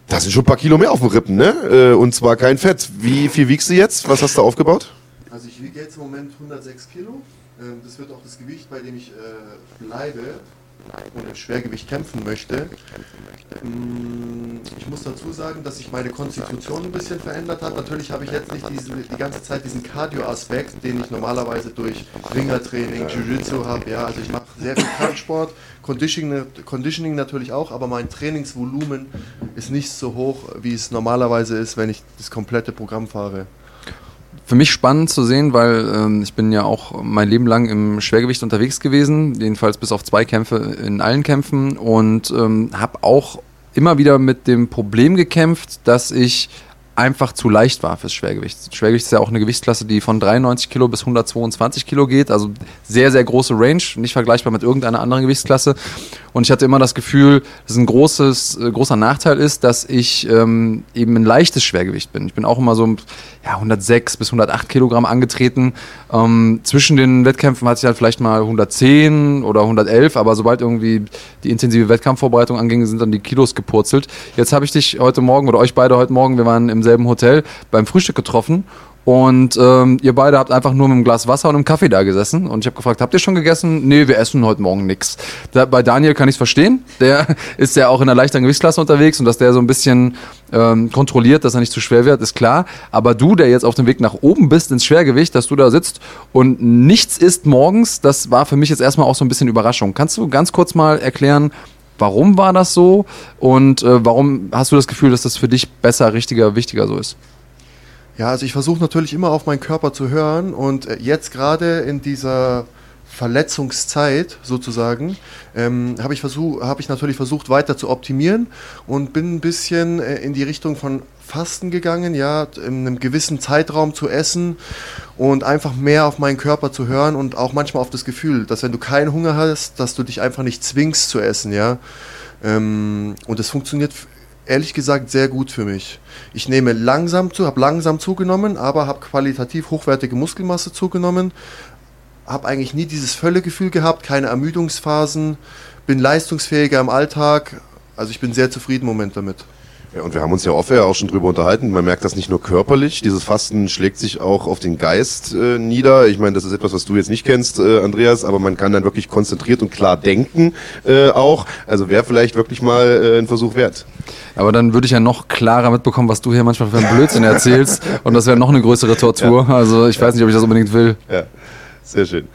Das 0.07 0.23
sind 0.23 0.31
schon 0.31 0.43
ein 0.43 0.45
paar 0.45 0.57
Kilo 0.57 0.77
mehr 0.77 0.91
auf 0.91 0.99
dem 0.99 1.09
Rippen, 1.09 1.35
ne? 1.35 1.53
Äh, 1.69 1.93
und 1.93 2.13
zwar 2.13 2.35
kein 2.37 2.57
Fett. 2.57 2.89
Wie 2.99 3.27
viel 3.27 3.47
wiegst 3.49 3.69
du 3.69 3.73
jetzt? 3.73 4.07
Was 4.07 4.21
hast 4.21 4.37
du 4.37 4.41
aufgebaut? 4.41 4.93
Also 5.29 5.47
ich 5.47 5.61
wiege 5.61 5.79
jetzt 5.79 5.95
im 5.97 6.03
Moment 6.03 6.31
106 6.39 6.87
Kilo. 6.89 7.21
Ähm, 7.61 7.81
Das 7.83 7.99
wird 7.99 8.11
auch 8.11 8.21
das 8.23 8.37
Gewicht, 8.37 8.69
bei 8.69 8.79
dem 8.79 8.97
ich 8.97 9.09
äh, 9.11 9.83
bleibe 9.85 10.39
und 11.13 11.29
im 11.29 11.35
Schwergewicht 11.35 11.87
kämpfen 11.87 12.23
möchte. 12.23 12.67
Mm, 13.63 14.61
Ich 14.77 14.87
muss 14.87 15.03
dazu 15.03 15.31
sagen, 15.31 15.63
dass 15.63 15.77
sich 15.77 15.91
meine 15.91 16.09
Konstitution 16.09 16.85
ein 16.85 16.91
bisschen 16.91 17.19
verändert 17.19 17.61
hat. 17.61 17.75
Natürlich 17.75 18.11
habe 18.11 18.25
ich 18.25 18.31
jetzt 18.31 18.51
nicht 18.51 18.67
diese, 18.69 18.95
die 18.95 19.15
ganze 19.15 19.43
Zeit 19.43 19.63
diesen 19.63 19.83
Cardio-Aspekt, 19.83 20.83
den 20.83 21.01
ich 21.01 21.11
normalerweise 21.11 21.69
durch 21.69 22.05
Ringertraining, 22.33 23.07
Jiu-Jitsu 23.07 23.63
habe. 23.63 23.89
Ja, 23.91 24.05
also 24.05 24.21
ich 24.21 24.31
mache 24.31 24.45
sehr 24.59 24.75
viel 24.75 24.85
Kraftsport, 24.97 25.53
Conditioning, 25.83 26.45
Conditioning 26.65 27.13
natürlich 27.13 27.51
auch, 27.51 27.71
aber 27.71 27.85
mein 27.87 28.09
Trainingsvolumen 28.09 29.05
ist 29.55 29.69
nicht 29.69 29.91
so 29.91 30.15
hoch, 30.15 30.49
wie 30.61 30.73
es 30.73 30.89
normalerweise 30.89 31.57
ist, 31.59 31.77
wenn 31.77 31.89
ich 31.91 32.01
das 32.17 32.31
komplette 32.31 32.71
Programm 32.71 33.07
fahre. 33.07 33.45
Für 34.51 34.57
mich 34.57 34.71
spannend 34.71 35.09
zu 35.09 35.23
sehen, 35.23 35.53
weil 35.53 35.89
ähm, 35.95 36.21
ich 36.21 36.33
bin 36.33 36.51
ja 36.51 36.63
auch 36.63 37.01
mein 37.01 37.29
Leben 37.29 37.47
lang 37.47 37.69
im 37.69 38.01
Schwergewicht 38.01 38.43
unterwegs 38.43 38.81
gewesen, 38.81 39.33
jedenfalls 39.35 39.77
bis 39.77 39.93
auf 39.93 40.03
zwei 40.03 40.25
Kämpfe 40.25 40.75
in 40.83 40.99
allen 40.99 41.23
Kämpfen 41.23 41.77
und 41.77 42.31
ähm, 42.31 42.69
habe 42.73 43.01
auch 43.01 43.41
immer 43.75 43.97
wieder 43.97 44.19
mit 44.19 44.47
dem 44.47 44.67
Problem 44.67 45.15
gekämpft, 45.15 45.79
dass 45.85 46.11
ich 46.11 46.49
einfach 46.95 47.31
zu 47.31 47.49
leicht 47.49 47.83
war 47.83 47.95
fürs 47.97 48.13
Schwergewicht. 48.13 48.75
Schwergewicht 48.75 49.05
ist 49.05 49.11
ja 49.11 49.19
auch 49.19 49.29
eine 49.29 49.39
Gewichtsklasse, 49.39 49.85
die 49.85 50.01
von 50.01 50.19
93 50.19 50.69
Kilo 50.69 50.87
bis 50.87 51.01
122 51.01 51.85
Kilo 51.85 52.05
geht, 52.05 52.29
also 52.29 52.51
sehr, 52.83 53.11
sehr 53.11 53.23
große 53.23 53.53
Range, 53.57 53.81
nicht 53.95 54.13
vergleichbar 54.13 54.51
mit 54.51 54.63
irgendeiner 54.63 54.99
anderen 54.99 55.23
Gewichtsklasse. 55.23 55.75
Und 56.33 56.43
ich 56.43 56.51
hatte 56.51 56.65
immer 56.65 56.79
das 56.79 56.95
Gefühl, 56.95 57.43
dass 57.67 57.77
ein 57.77 57.85
großes, 57.85 58.57
äh, 58.57 58.71
großer 58.71 58.95
Nachteil 58.95 59.37
ist, 59.37 59.63
dass 59.63 59.85
ich 59.85 60.29
ähm, 60.29 60.83
eben 60.93 61.15
ein 61.15 61.23
leichtes 61.23 61.63
Schwergewicht 61.63 62.13
bin. 62.13 62.27
Ich 62.27 62.33
bin 62.33 62.45
auch 62.45 62.57
immer 62.57 62.75
so 62.75 62.95
ja, 63.43 63.55
106 63.55 64.17
bis 64.17 64.29
108 64.29 64.69
Kilogramm 64.69 65.05
angetreten. 65.05 65.73
Ähm, 66.11 66.61
zwischen 66.63 66.95
den 66.97 67.25
Wettkämpfen 67.25 67.67
hatte 67.67 67.79
ich 67.79 67.85
halt 67.85 67.97
vielleicht 67.97 68.21
mal 68.21 68.41
110 68.41 69.43
oder 69.43 69.61
111, 69.61 70.15
aber 70.15 70.35
sobald 70.35 70.61
irgendwie 70.61 71.03
die 71.43 71.49
intensive 71.49 71.89
Wettkampfvorbereitung 71.89 72.57
anging, 72.57 72.85
sind 72.85 73.01
dann 73.01 73.11
die 73.11 73.19
Kilos 73.19 73.55
gepurzelt. 73.55 74.07
Jetzt 74.37 74.53
habe 74.53 74.63
ich 74.65 74.71
dich 74.71 74.99
heute 74.99 75.21
Morgen 75.21 75.47
oder 75.47 75.59
euch 75.59 75.73
beide 75.73 75.97
heute 75.97 76.13
Morgen, 76.13 76.37
wir 76.37 76.45
waren 76.45 76.69
im 76.69 76.80
selben 76.83 77.07
Hotel, 77.07 77.43
beim 77.71 77.85
Frühstück 77.85 78.15
getroffen 78.15 78.65
und 79.03 79.57
ähm, 79.59 79.97
ihr 80.03 80.13
beide 80.13 80.37
habt 80.37 80.51
einfach 80.51 80.73
nur 80.73 80.87
mit 80.87 80.95
einem 80.95 81.03
Glas 81.03 81.27
Wasser 81.27 81.49
und 81.49 81.55
einem 81.55 81.65
Kaffee 81.65 81.89
da 81.89 82.03
gesessen. 82.03 82.45
Und 82.45 82.59
ich 82.59 82.67
habe 82.67 82.75
gefragt, 82.75 83.01
habt 83.01 83.13
ihr 83.13 83.19
schon 83.19 83.33
gegessen? 83.33 83.87
Nee, 83.87 84.07
wir 84.07 84.19
essen 84.19 84.45
heute 84.45 84.61
Morgen. 84.61 84.91
Da, 85.51 85.65
bei 85.65 85.81
Daniel 85.81 86.13
kann 86.13 86.29
ich 86.29 86.33
es 86.33 86.37
verstehen. 86.37 86.83
Der 86.99 87.25
ist 87.57 87.75
ja 87.75 87.87
auch 87.87 88.01
in 88.01 88.09
einer 88.09 88.15
leichteren 88.15 88.43
Gewichtsklasse 88.43 88.79
unterwegs 88.79 89.19
und 89.19 89.25
dass 89.25 89.39
der 89.39 89.53
so 89.53 89.59
ein 89.59 89.65
bisschen 89.65 90.17
ähm, 90.53 90.91
kontrolliert, 90.91 91.43
dass 91.45 91.55
er 91.55 91.61
nicht 91.61 91.71
zu 91.71 91.81
schwer 91.81 92.05
wird, 92.05 92.21
ist 92.21 92.35
klar. 92.35 92.65
Aber 92.91 93.15
du, 93.15 93.35
der 93.35 93.49
jetzt 93.49 93.65
auf 93.65 93.73
dem 93.73 93.87
Weg 93.87 94.01
nach 94.01 94.13
oben 94.21 94.49
bist 94.49 94.71
ins 94.71 94.85
Schwergewicht, 94.85 95.33
dass 95.33 95.47
du 95.47 95.55
da 95.55 95.71
sitzt 95.71 95.99
und 96.31 96.61
nichts 96.61 97.17
isst 97.17 97.47
morgens, 97.47 98.01
das 98.01 98.29
war 98.29 98.45
für 98.45 98.55
mich 98.55 98.69
jetzt 98.69 98.81
erstmal 98.81 99.07
auch 99.07 99.15
so 99.15 99.25
ein 99.25 99.29
bisschen 99.29 99.47
Überraschung. 99.47 99.95
Kannst 99.95 100.15
du 100.17 100.27
ganz 100.27 100.51
kurz 100.51 100.75
mal 100.75 100.99
erklären, 100.99 101.51
warum 102.01 102.37
war 102.37 102.51
das 102.51 102.73
so 102.73 103.05
und 103.39 103.83
äh, 103.83 104.03
warum 104.05 104.49
hast 104.51 104.71
du 104.71 104.75
das 104.75 104.87
Gefühl, 104.87 105.11
dass 105.11 105.21
das 105.21 105.37
für 105.37 105.47
dich 105.47 105.69
besser, 105.69 106.13
richtiger, 106.13 106.55
wichtiger 106.55 106.87
so 106.87 106.97
ist? 106.97 107.15
Ja, 108.17 108.27
also 108.27 108.45
ich 108.45 108.51
versuche 108.51 108.81
natürlich 108.81 109.13
immer 109.13 109.29
auf 109.29 109.45
meinen 109.45 109.61
Körper 109.61 109.93
zu 109.93 110.09
hören 110.09 110.53
und 110.53 110.87
äh, 110.87 110.97
jetzt 110.99 111.31
gerade 111.31 111.79
in 111.79 112.01
dieser 112.01 112.65
Verletzungszeit 113.11 114.37
sozusagen 114.41 115.17
ähm, 115.55 115.95
habe 116.01 116.13
ich, 116.13 116.21
versuch, 116.21 116.61
hab 116.61 116.79
ich 116.79 116.87
natürlich 116.87 117.17
versucht 117.17 117.49
weiter 117.49 117.75
zu 117.75 117.89
optimieren 117.89 118.47
und 118.87 119.11
bin 119.11 119.35
ein 119.35 119.39
bisschen 119.41 119.99
äh, 119.99 120.15
in 120.15 120.33
die 120.33 120.43
Richtung 120.43 120.75
von 120.75 121.01
Fasten 121.19 121.71
gegangen, 121.71 122.15
ja, 122.15 122.47
in 122.55 122.87
einem 122.87 122.99
gewissen 122.99 123.39
Zeitraum 123.39 123.93
zu 123.93 124.09
essen 124.09 124.57
und 125.17 125.43
einfach 125.43 125.75
mehr 125.75 126.05
auf 126.05 126.19
meinen 126.19 126.37
Körper 126.37 126.71
zu 126.71 126.87
hören 126.87 127.15
und 127.15 127.37
auch 127.37 127.53
manchmal 127.53 127.81
auf 127.81 127.89
das 127.89 128.05
Gefühl, 128.05 128.45
dass 128.45 128.63
wenn 128.63 128.71
du 128.71 128.77
keinen 128.77 129.11
Hunger 129.11 129.35
hast, 129.35 129.79
dass 129.79 129.93
du 129.93 130.03
dich 130.03 130.21
einfach 130.21 130.43
nicht 130.43 130.63
zwingst 130.63 131.09
zu 131.09 131.19
essen, 131.19 131.51
ja. 131.51 131.79
Ähm, 132.43 133.15
und 133.27 133.39
es 133.39 133.49
funktioniert 133.49 133.91
ehrlich 134.45 134.73
gesagt 134.73 135.09
sehr 135.09 135.27
gut 135.27 135.51
für 135.51 135.65
mich. 135.65 135.99
Ich 136.33 136.49
nehme 136.49 136.73
langsam 136.73 137.33
zu, 137.33 137.45
habe 137.45 137.59
langsam 137.59 137.99
zugenommen, 137.99 138.57
aber 138.57 138.87
habe 138.87 138.99
qualitativ 138.99 139.71
hochwertige 139.71 140.15
Muskelmasse 140.15 140.73
zugenommen. 140.73 141.31
Habe 142.31 142.47
eigentlich 142.47 142.73
nie 142.73 142.85
dieses 142.85 143.13
Völlegefühl 143.13 143.71
gehabt, 143.71 144.03
keine 144.03 144.27
Ermüdungsphasen, 144.27 145.37
bin 145.85 145.99
leistungsfähiger 145.99 146.79
im 146.79 146.89
Alltag. 146.89 147.59
Also 147.97 148.11
ich 148.11 148.21
bin 148.21 148.31
sehr 148.31 148.49
zufrieden 148.49 148.83
im 148.83 148.87
Moment 148.87 149.17
damit. 149.17 149.43
Ja, 149.93 150.03
und 150.03 150.13
wir 150.13 150.21
haben 150.21 150.31
uns 150.31 150.45
ja 150.45 150.53
oft 150.53 150.69
ja 150.69 150.83
auch 150.83 150.95
schon 150.95 151.09
drüber 151.09 151.27
unterhalten. 151.27 151.69
Man 151.69 151.83
merkt 151.83 152.05
das 152.05 152.15
nicht 152.15 152.29
nur 152.29 152.41
körperlich, 152.41 153.01
dieses 153.01 153.25
Fasten 153.25 153.67
schlägt 153.67 153.97
sich 153.97 154.21
auch 154.21 154.47
auf 154.47 154.59
den 154.59 154.77
Geist 154.77 155.33
äh, 155.33 155.59
nieder. 155.59 156.07
Ich 156.07 156.17
meine, 156.17 156.33
das 156.33 156.45
ist 156.45 156.53
etwas, 156.53 156.71
was 156.71 156.85
du 156.85 156.95
jetzt 156.95 157.09
nicht 157.09 157.25
kennst, 157.25 157.59
äh, 157.59 157.81
Andreas, 157.81 158.23
aber 158.23 158.39
man 158.39 158.55
kann 158.55 158.71
dann 158.71 158.85
wirklich 158.85 159.09
konzentriert 159.09 159.61
und 159.61 159.69
klar 159.69 159.97
denken 159.97 160.53
äh, 160.85 161.09
auch. 161.09 161.45
Also 161.67 161.89
wäre 161.89 162.05
vielleicht 162.05 162.35
wirklich 162.37 162.61
mal 162.61 162.85
äh, 162.87 163.19
ein 163.19 163.27
Versuch 163.27 163.55
wert. 163.55 163.85
Aber 164.37 164.53
dann 164.53 164.73
würde 164.73 164.85
ich 164.85 164.91
ja 164.91 165.01
noch 165.01 165.27
klarer 165.27 165.71
mitbekommen, 165.71 166.07
was 166.07 166.21
du 166.21 166.31
hier 166.31 166.45
manchmal 166.45 166.69
für 166.69 166.77
einen 166.77 166.95
Blödsinn 166.95 167.25
erzählst. 167.25 167.83
und 168.05 168.13
das 168.13 168.25
wäre 168.27 168.37
noch 168.37 168.49
eine 168.49 168.61
größere 168.61 168.95
Tortur. 168.95 169.45
Ja. 169.49 169.55
Also 169.55 169.87
ich 169.87 169.99
weiß 169.99 170.15
nicht, 170.15 170.23
ob 170.23 170.29
ich 170.29 170.35
das 170.35 170.43
unbedingt 170.43 170.71
will. 170.71 170.95
Ja, 171.11 171.23
sehr 171.83 172.05
schön. 172.05 172.27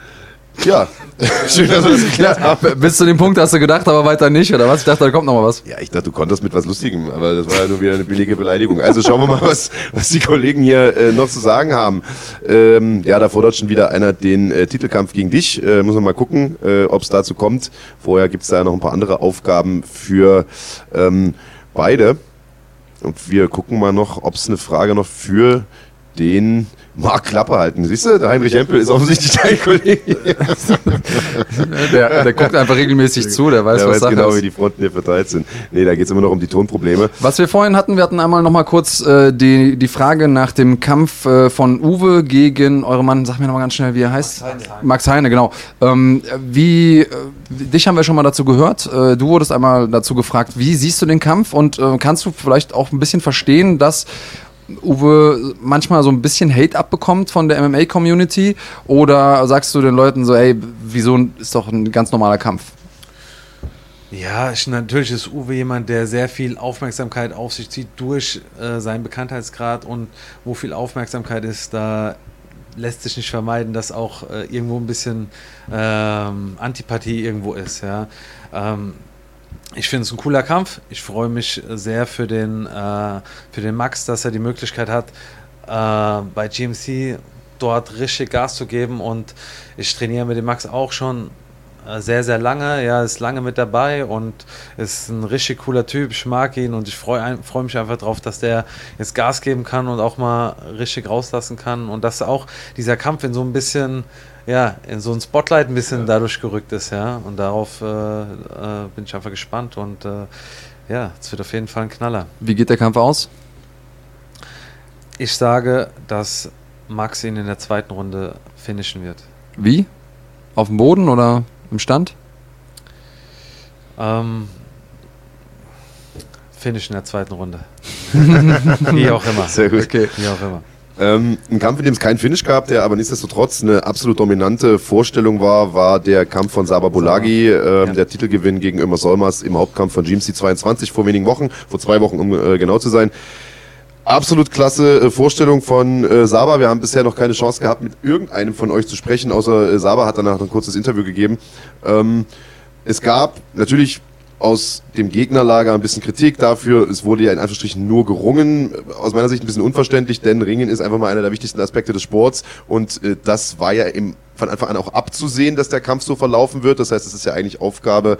Ja, 0.64 0.88
schön, 1.48 1.68
dass 1.68 1.84
wir 1.84 1.92
das 1.92 2.04
geklärt 2.04 2.40
haben. 2.40 2.80
Bis 2.80 2.96
zu 2.96 3.04
dem 3.04 3.16
Punkt 3.16 3.38
hast 3.38 3.52
du 3.52 3.60
gedacht, 3.60 3.86
aber 3.86 4.04
weiter 4.04 4.30
nicht, 4.30 4.52
oder 4.54 4.68
was? 4.68 4.80
Ich 4.80 4.86
dachte, 4.86 5.04
da 5.04 5.10
kommt 5.10 5.26
noch 5.26 5.34
mal 5.34 5.44
was. 5.44 5.62
Ja, 5.66 5.78
ich 5.80 5.90
dachte, 5.90 6.04
du 6.04 6.12
konntest 6.12 6.42
mit 6.42 6.54
was 6.54 6.64
Lustigem, 6.64 7.10
aber 7.10 7.34
das 7.34 7.46
war 7.46 7.62
ja 7.62 7.68
nur 7.68 7.80
wieder 7.80 7.94
eine 7.94 8.04
billige 8.04 8.36
Beleidigung. 8.36 8.80
Also 8.80 9.02
schauen 9.02 9.20
wir 9.20 9.26
mal, 9.26 9.40
was, 9.40 9.70
was 9.92 10.08
die 10.08 10.20
Kollegen 10.20 10.62
hier 10.62 10.96
äh, 10.96 11.12
noch 11.12 11.28
zu 11.28 11.40
sagen 11.40 11.72
haben. 11.72 12.02
Ähm, 12.46 13.02
ja, 13.04 13.18
da 13.18 13.28
fordert 13.28 13.56
schon 13.56 13.68
wieder 13.68 13.90
einer 13.90 14.12
den 14.12 14.50
äh, 14.50 14.66
Titelkampf 14.66 15.12
gegen 15.12 15.30
dich. 15.30 15.62
Äh, 15.62 15.82
muss 15.82 15.94
man 15.94 16.04
mal 16.04 16.14
gucken, 16.14 16.56
äh, 16.64 16.84
ob 16.84 17.02
es 17.02 17.08
dazu 17.08 17.34
kommt. 17.34 17.70
Vorher 17.98 18.28
gibt 18.28 18.42
es 18.42 18.48
da 18.48 18.64
noch 18.64 18.72
ein 18.72 18.80
paar 18.80 18.92
andere 18.92 19.20
Aufgaben 19.20 19.82
für 19.82 20.46
ähm, 20.94 21.34
beide. 21.74 22.16
Und 23.02 23.30
wir 23.30 23.48
gucken 23.48 23.78
mal 23.78 23.92
noch, 23.92 24.22
ob 24.22 24.34
es 24.34 24.48
eine 24.48 24.56
Frage 24.56 24.94
noch 24.94 25.06
für 25.06 25.64
den 26.18 26.66
Mark 26.96 27.24
Klappe 27.24 27.58
halten. 27.58 27.84
Siehst 27.84 28.06
du, 28.06 28.18
der 28.18 28.30
Heinrich 28.30 28.54
Empel 28.54 28.80
ist 28.80 28.88
offensichtlich 28.88 29.32
dein 29.32 29.60
Kollege. 29.64 30.16
der, 31.92 32.24
der 32.24 32.32
guckt 32.32 32.54
einfach 32.54 32.74
regelmäßig 32.74 33.28
zu, 33.30 33.50
der 33.50 33.64
weiß, 33.64 33.82
der 33.82 33.90
was 33.90 34.00
weiß 34.00 34.10
genau, 34.10 34.30
ist. 34.30 34.36
wie 34.36 34.42
die 34.42 34.50
Fronten 34.50 34.80
hier 34.80 34.90
verteilt 34.90 35.28
sind. 35.28 35.46
Nee, 35.70 35.84
da 35.84 35.94
geht 35.94 36.06
es 36.06 36.10
immer 36.10 36.22
noch 36.22 36.30
um 36.30 36.40
die 36.40 36.46
Tonprobleme. 36.46 37.10
Was 37.20 37.38
wir 37.38 37.48
vorhin 37.48 37.76
hatten, 37.76 37.96
wir 37.96 38.02
hatten 38.02 38.18
einmal 38.18 38.42
noch 38.42 38.50
mal 38.50 38.64
kurz 38.64 39.00
äh, 39.00 39.32
die, 39.32 39.76
die 39.76 39.88
Frage 39.88 40.26
nach 40.28 40.52
dem 40.52 40.80
Kampf 40.80 41.26
äh, 41.26 41.50
von 41.50 41.80
Uwe 41.80 42.24
gegen 42.24 42.82
eure 42.82 43.04
Mann, 43.04 43.26
sag 43.26 43.38
mir 43.38 43.46
noch 43.46 43.54
mal 43.54 43.60
ganz 43.60 43.74
schnell, 43.74 43.94
wie 43.94 44.02
er 44.02 44.12
heißt. 44.12 44.40
Max 44.40 44.52
Heine, 44.52 44.82
Max 44.82 45.08
Heine 45.08 45.30
genau. 45.30 45.52
Ähm, 45.82 46.22
wie, 46.40 47.00
äh, 47.00 47.06
dich 47.50 47.86
haben 47.86 47.96
wir 47.96 48.04
schon 48.04 48.16
mal 48.16 48.22
dazu 48.22 48.44
gehört. 48.44 48.86
Äh, 48.86 49.16
du 49.16 49.28
wurdest 49.28 49.52
einmal 49.52 49.88
dazu 49.88 50.14
gefragt, 50.14 50.52
wie 50.56 50.74
siehst 50.74 51.00
du 51.02 51.06
den 51.06 51.20
Kampf 51.20 51.52
und 51.52 51.78
äh, 51.78 51.98
kannst 51.98 52.24
du 52.24 52.32
vielleicht 52.34 52.74
auch 52.74 52.92
ein 52.92 52.98
bisschen 52.98 53.20
verstehen, 53.20 53.78
dass 53.78 54.06
Uwe 54.82 55.54
manchmal 55.60 56.02
so 56.02 56.10
ein 56.10 56.22
bisschen 56.22 56.54
Hate 56.54 56.78
abbekommt 56.78 57.30
von 57.30 57.48
der 57.48 57.66
MMA-Community? 57.68 58.56
Oder 58.86 59.46
sagst 59.46 59.74
du 59.74 59.80
den 59.80 59.94
Leuten 59.94 60.24
so, 60.24 60.34
ey, 60.34 60.56
wieso 60.82 61.18
ist 61.38 61.54
doch 61.54 61.68
ein 61.68 61.92
ganz 61.92 62.12
normaler 62.12 62.38
Kampf? 62.38 62.72
Ja, 64.10 64.52
natürlich 64.66 65.10
ist 65.10 65.32
Uwe 65.32 65.54
jemand, 65.54 65.88
der 65.88 66.06
sehr 66.06 66.28
viel 66.28 66.58
Aufmerksamkeit 66.58 67.32
auf 67.32 67.52
sich 67.52 67.68
zieht 67.70 67.88
durch 67.96 68.40
äh, 68.60 68.78
seinen 68.78 69.02
Bekanntheitsgrad 69.02 69.84
und 69.84 70.08
wo 70.44 70.54
viel 70.54 70.72
Aufmerksamkeit 70.72 71.44
ist, 71.44 71.74
da 71.74 72.16
lässt 72.76 73.02
sich 73.02 73.16
nicht 73.16 73.30
vermeiden, 73.30 73.72
dass 73.72 73.90
auch 73.90 74.30
äh, 74.30 74.44
irgendwo 74.44 74.78
ein 74.78 74.86
bisschen 74.86 75.28
ähm, 75.72 76.56
Antipathie 76.58 77.24
irgendwo 77.24 77.54
ist. 77.54 77.82
Ja. 77.82 78.06
Ähm, 78.52 78.94
ich 79.74 79.88
finde 79.88 80.02
es 80.02 80.12
ein 80.12 80.16
cooler 80.16 80.42
Kampf. 80.42 80.80
Ich 80.90 81.02
freue 81.02 81.28
mich 81.28 81.62
sehr 81.68 82.06
für 82.06 82.26
den, 82.26 82.66
äh, 82.66 83.20
für 83.52 83.60
den 83.60 83.74
Max, 83.74 84.04
dass 84.04 84.24
er 84.24 84.30
die 84.30 84.38
Möglichkeit 84.38 84.88
hat, 84.88 85.10
äh, 85.66 86.24
bei 86.34 86.48
GMC 86.48 87.18
dort 87.58 87.98
richtig 87.98 88.30
Gas 88.30 88.56
zu 88.56 88.66
geben. 88.66 89.00
Und 89.00 89.34
ich 89.76 89.94
trainiere 89.94 90.26
mit 90.26 90.36
dem 90.36 90.44
Max 90.44 90.66
auch 90.66 90.92
schon 90.92 91.30
äh, 91.86 92.00
sehr, 92.00 92.24
sehr 92.24 92.38
lange. 92.38 92.82
Er 92.82 93.04
ist 93.04 93.20
lange 93.20 93.40
mit 93.40 93.58
dabei 93.58 94.04
und 94.04 94.34
ist 94.76 95.08
ein 95.08 95.24
richtig 95.24 95.58
cooler 95.58 95.86
Typ. 95.86 96.10
Ich 96.10 96.26
mag 96.26 96.56
ihn 96.56 96.74
und 96.74 96.88
ich 96.88 96.96
freue 96.96 97.38
freu 97.42 97.62
mich 97.62 97.76
einfach 97.78 97.96
darauf, 97.96 98.20
dass 98.20 98.40
der 98.40 98.64
jetzt 98.98 99.14
Gas 99.14 99.40
geben 99.40 99.64
kann 99.64 99.88
und 99.88 100.00
auch 100.00 100.18
mal 100.18 100.56
richtig 100.78 101.08
rauslassen 101.08 101.56
kann. 101.56 101.88
Und 101.88 102.04
dass 102.04 102.22
auch 102.22 102.46
dieser 102.76 102.96
Kampf 102.96 103.24
in 103.24 103.34
so 103.34 103.42
ein 103.42 103.52
bisschen 103.52 104.04
ja, 104.46 104.76
in 104.86 105.00
so 105.00 105.12
ein 105.12 105.20
Spotlight 105.20 105.68
ein 105.68 105.74
bisschen 105.74 106.00
ja. 106.00 106.06
dadurch 106.06 106.40
gerückt 106.40 106.72
ist, 106.72 106.90
ja. 106.90 107.16
Und 107.16 107.36
darauf 107.36 107.80
äh, 107.80 107.84
äh, 107.84 108.24
bin 108.94 109.04
ich 109.04 109.14
einfach 109.14 109.30
gespannt 109.30 109.76
und 109.76 110.04
äh, 110.04 110.26
ja, 110.88 111.10
es 111.20 111.32
wird 111.32 111.40
auf 111.40 111.52
jeden 111.52 111.66
Fall 111.66 111.84
ein 111.84 111.88
Knaller. 111.88 112.26
Wie 112.40 112.54
geht 112.54 112.70
der 112.70 112.76
Kampf 112.76 112.96
aus? 112.96 113.28
Ich 115.18 115.34
sage, 115.34 115.90
dass 116.06 116.50
Max 116.88 117.24
ihn 117.24 117.36
in 117.36 117.46
der 117.46 117.58
zweiten 117.58 117.92
Runde 117.92 118.36
finishen 118.56 119.02
wird. 119.02 119.22
Wie? 119.56 119.86
Auf 120.54 120.68
dem 120.68 120.76
Boden 120.76 121.08
oder 121.08 121.42
im 121.70 121.78
Stand? 121.78 122.14
Ähm, 123.98 124.48
Finish 126.56 126.90
in 126.90 126.94
der 126.94 127.04
zweiten 127.04 127.34
Runde. 127.34 127.60
Wie 128.12 129.10
auch 129.10 129.24
immer. 129.24 129.48
Sehr 129.48 129.68
gut. 129.70 129.84
Okay. 129.84 130.08
Wie 130.16 130.28
auch 130.28 130.40
immer. 130.40 130.62
Ähm, 130.98 131.36
ein 131.50 131.58
Kampf, 131.58 131.78
in 131.78 131.84
dem 131.84 131.92
es 131.92 132.00
keinen 132.00 132.16
Finish 132.16 132.42
gab, 132.42 132.68
der 132.68 132.82
aber 132.82 132.96
nichtsdestotrotz 132.96 133.62
eine 133.62 133.84
absolut 133.84 134.18
dominante 134.18 134.78
Vorstellung 134.78 135.40
war, 135.40 135.74
war 135.74 136.00
der 136.00 136.24
Kampf 136.24 136.52
von 136.52 136.66
Saba 136.66 136.88
Bolagi, 136.88 137.50
ähm, 137.50 137.88
ja. 137.88 137.92
der 137.92 138.08
Titelgewinn 138.08 138.60
gegen 138.60 138.78
Ömer 138.78 138.96
Solmers 138.96 139.42
im 139.42 139.58
Hauptkampf 139.58 139.92
von 139.92 140.04
GMC 140.04 140.34
22 140.34 140.92
vor 140.92 141.04
wenigen 141.04 141.26
Wochen, 141.26 141.50
vor 141.68 141.78
zwei 141.78 142.00
Wochen, 142.00 142.18
um 142.18 142.32
äh, 142.32 142.56
genau 142.56 142.78
zu 142.78 142.88
sein. 142.88 143.10
Absolut 144.06 144.50
klasse 144.50 145.00
äh, 145.00 145.10
Vorstellung 145.10 145.60
von 145.60 146.04
äh, 146.04 146.26
Saba. 146.26 146.60
Wir 146.60 146.68
haben 146.68 146.80
bisher 146.80 147.02
noch 147.02 147.16
keine 147.16 147.34
Chance 147.34 147.60
gehabt, 147.60 147.82
mit 147.82 147.92
irgendeinem 148.02 148.54
von 148.54 148.70
euch 148.70 148.86
zu 148.86 148.96
sprechen, 148.96 149.32
außer 149.32 149.72
äh, 149.72 149.78
Saba 149.78 150.06
hat 150.06 150.16
danach 150.16 150.40
ein 150.40 150.48
kurzes 150.48 150.76
Interview 150.76 151.04
gegeben. 151.04 151.36
Ähm, 151.84 152.24
es 152.86 153.02
gab 153.02 153.34
natürlich 153.52 154.00
aus 154.38 154.82
dem 154.96 155.08
Gegnerlager 155.08 155.72
ein 155.74 155.80
bisschen 155.80 156.02
Kritik 156.02 156.36
dafür. 156.38 156.88
Es 156.88 157.04
wurde 157.04 157.24
ja 157.24 157.32
in 157.32 157.38
Anführungsstrichen 157.38 157.86
nur 157.86 158.04
gerungen. 158.04 158.72
Aus 158.98 159.14
meiner 159.14 159.28
Sicht 159.28 159.42
ein 159.42 159.46
bisschen 159.46 159.62
unverständlich, 159.62 160.20
denn 160.20 160.42
Ringen 160.42 160.68
ist 160.68 160.80
einfach 160.80 160.98
mal 160.98 161.10
einer 161.10 161.22
der 161.22 161.32
wichtigsten 161.32 161.60
Aspekte 161.60 161.92
des 161.92 162.02
Sports. 162.02 162.44
Und 162.68 163.02
äh, 163.02 163.16
das 163.22 163.58
war 163.58 163.72
ja 163.72 163.84
im, 163.84 164.14
von 164.34 164.48
Anfang 164.48 164.68
an 164.68 164.76
auch 164.76 164.92
abzusehen, 164.92 165.56
dass 165.56 165.68
der 165.68 165.80
Kampf 165.80 166.02
so 166.04 166.16
verlaufen 166.16 166.62
wird. 166.62 166.80
Das 166.80 166.92
heißt, 166.92 167.06
es 167.06 167.14
ist 167.14 167.24
ja 167.24 167.32
eigentlich 167.32 167.60
Aufgabe, 167.60 168.18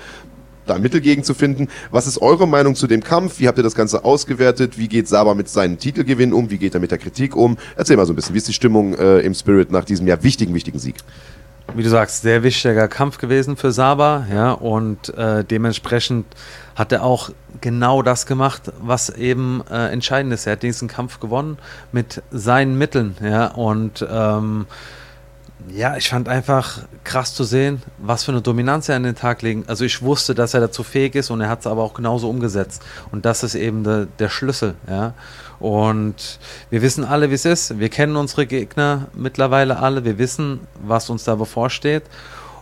da 0.66 0.78
Mittel 0.78 1.00
gegen 1.00 1.22
zu 1.22 1.34
finden. 1.34 1.68
Was 1.90 2.06
ist 2.06 2.20
eure 2.20 2.48
Meinung 2.48 2.74
zu 2.74 2.86
dem 2.86 3.02
Kampf? 3.02 3.38
Wie 3.38 3.48
habt 3.48 3.58
ihr 3.58 3.62
das 3.62 3.74
Ganze 3.74 4.04
ausgewertet? 4.04 4.78
Wie 4.78 4.88
geht 4.88 5.08
Saba 5.08 5.34
mit 5.34 5.48
seinem 5.48 5.78
Titelgewinn 5.78 6.32
um? 6.32 6.50
Wie 6.50 6.58
geht 6.58 6.74
er 6.74 6.80
mit 6.80 6.90
der 6.90 6.98
Kritik 6.98 7.36
um? 7.36 7.56
Erzähl 7.76 7.96
mal 7.96 8.06
so 8.06 8.12
ein 8.12 8.16
bisschen, 8.16 8.34
wie 8.34 8.38
ist 8.38 8.48
die 8.48 8.52
Stimmung 8.52 8.94
äh, 8.94 9.20
im 9.20 9.34
Spirit 9.34 9.70
nach 9.70 9.84
diesem 9.84 10.06
ja 10.06 10.22
wichtigen, 10.22 10.54
wichtigen 10.54 10.78
Sieg? 10.78 10.96
Wie 11.74 11.82
du 11.82 11.88
sagst, 11.88 12.22
sehr 12.22 12.42
wichtiger 12.42 12.88
Kampf 12.88 13.18
gewesen 13.18 13.56
für 13.56 13.72
Saba, 13.72 14.26
ja, 14.32 14.52
und 14.52 15.12
äh, 15.16 15.44
dementsprechend 15.44 16.26
hat 16.74 16.92
er 16.92 17.02
auch 17.02 17.30
genau 17.60 18.02
das 18.02 18.26
gemacht, 18.26 18.72
was 18.80 19.10
eben 19.10 19.62
äh, 19.70 19.88
entscheidend 19.88 20.32
ist. 20.32 20.46
Er 20.46 20.52
hat 20.52 20.62
diesen 20.62 20.88
Kampf 20.88 21.20
gewonnen 21.20 21.58
mit 21.92 22.22
seinen 22.30 22.78
Mitteln, 22.78 23.16
ja, 23.22 23.46
und 23.48 24.06
ähm, 24.08 24.66
ja, 25.68 25.96
ich 25.96 26.08
fand 26.08 26.28
einfach 26.28 26.80
krass 27.02 27.34
zu 27.34 27.44
sehen, 27.44 27.82
was 27.98 28.24
für 28.24 28.32
eine 28.32 28.42
Dominanz 28.42 28.88
er 28.88 28.96
an 28.96 29.02
den 29.02 29.16
Tag 29.16 29.42
legen. 29.42 29.64
Also 29.66 29.84
ich 29.84 30.02
wusste, 30.02 30.34
dass 30.34 30.54
er 30.54 30.60
dazu 30.60 30.82
fähig 30.82 31.14
ist 31.14 31.30
und 31.30 31.40
er 31.40 31.48
hat 31.48 31.60
es 31.60 31.66
aber 31.66 31.82
auch 31.82 31.94
genauso 31.94 32.30
umgesetzt. 32.30 32.82
Und 33.10 33.24
das 33.24 33.42
ist 33.42 33.54
eben 33.54 33.82
de, 33.82 34.06
der 34.18 34.28
Schlüssel, 34.28 34.74
ja. 34.88 35.14
Und 35.58 36.38
wir 36.68 36.82
wissen 36.82 37.04
alle, 37.04 37.30
wie 37.30 37.34
es 37.34 37.46
ist. 37.46 37.78
Wir 37.78 37.88
kennen 37.88 38.16
unsere 38.16 38.46
Gegner 38.46 39.06
mittlerweile 39.14 39.78
alle. 39.78 40.04
Wir 40.04 40.18
wissen, 40.18 40.60
was 40.84 41.08
uns 41.08 41.24
da 41.24 41.34
bevorsteht. 41.34 42.04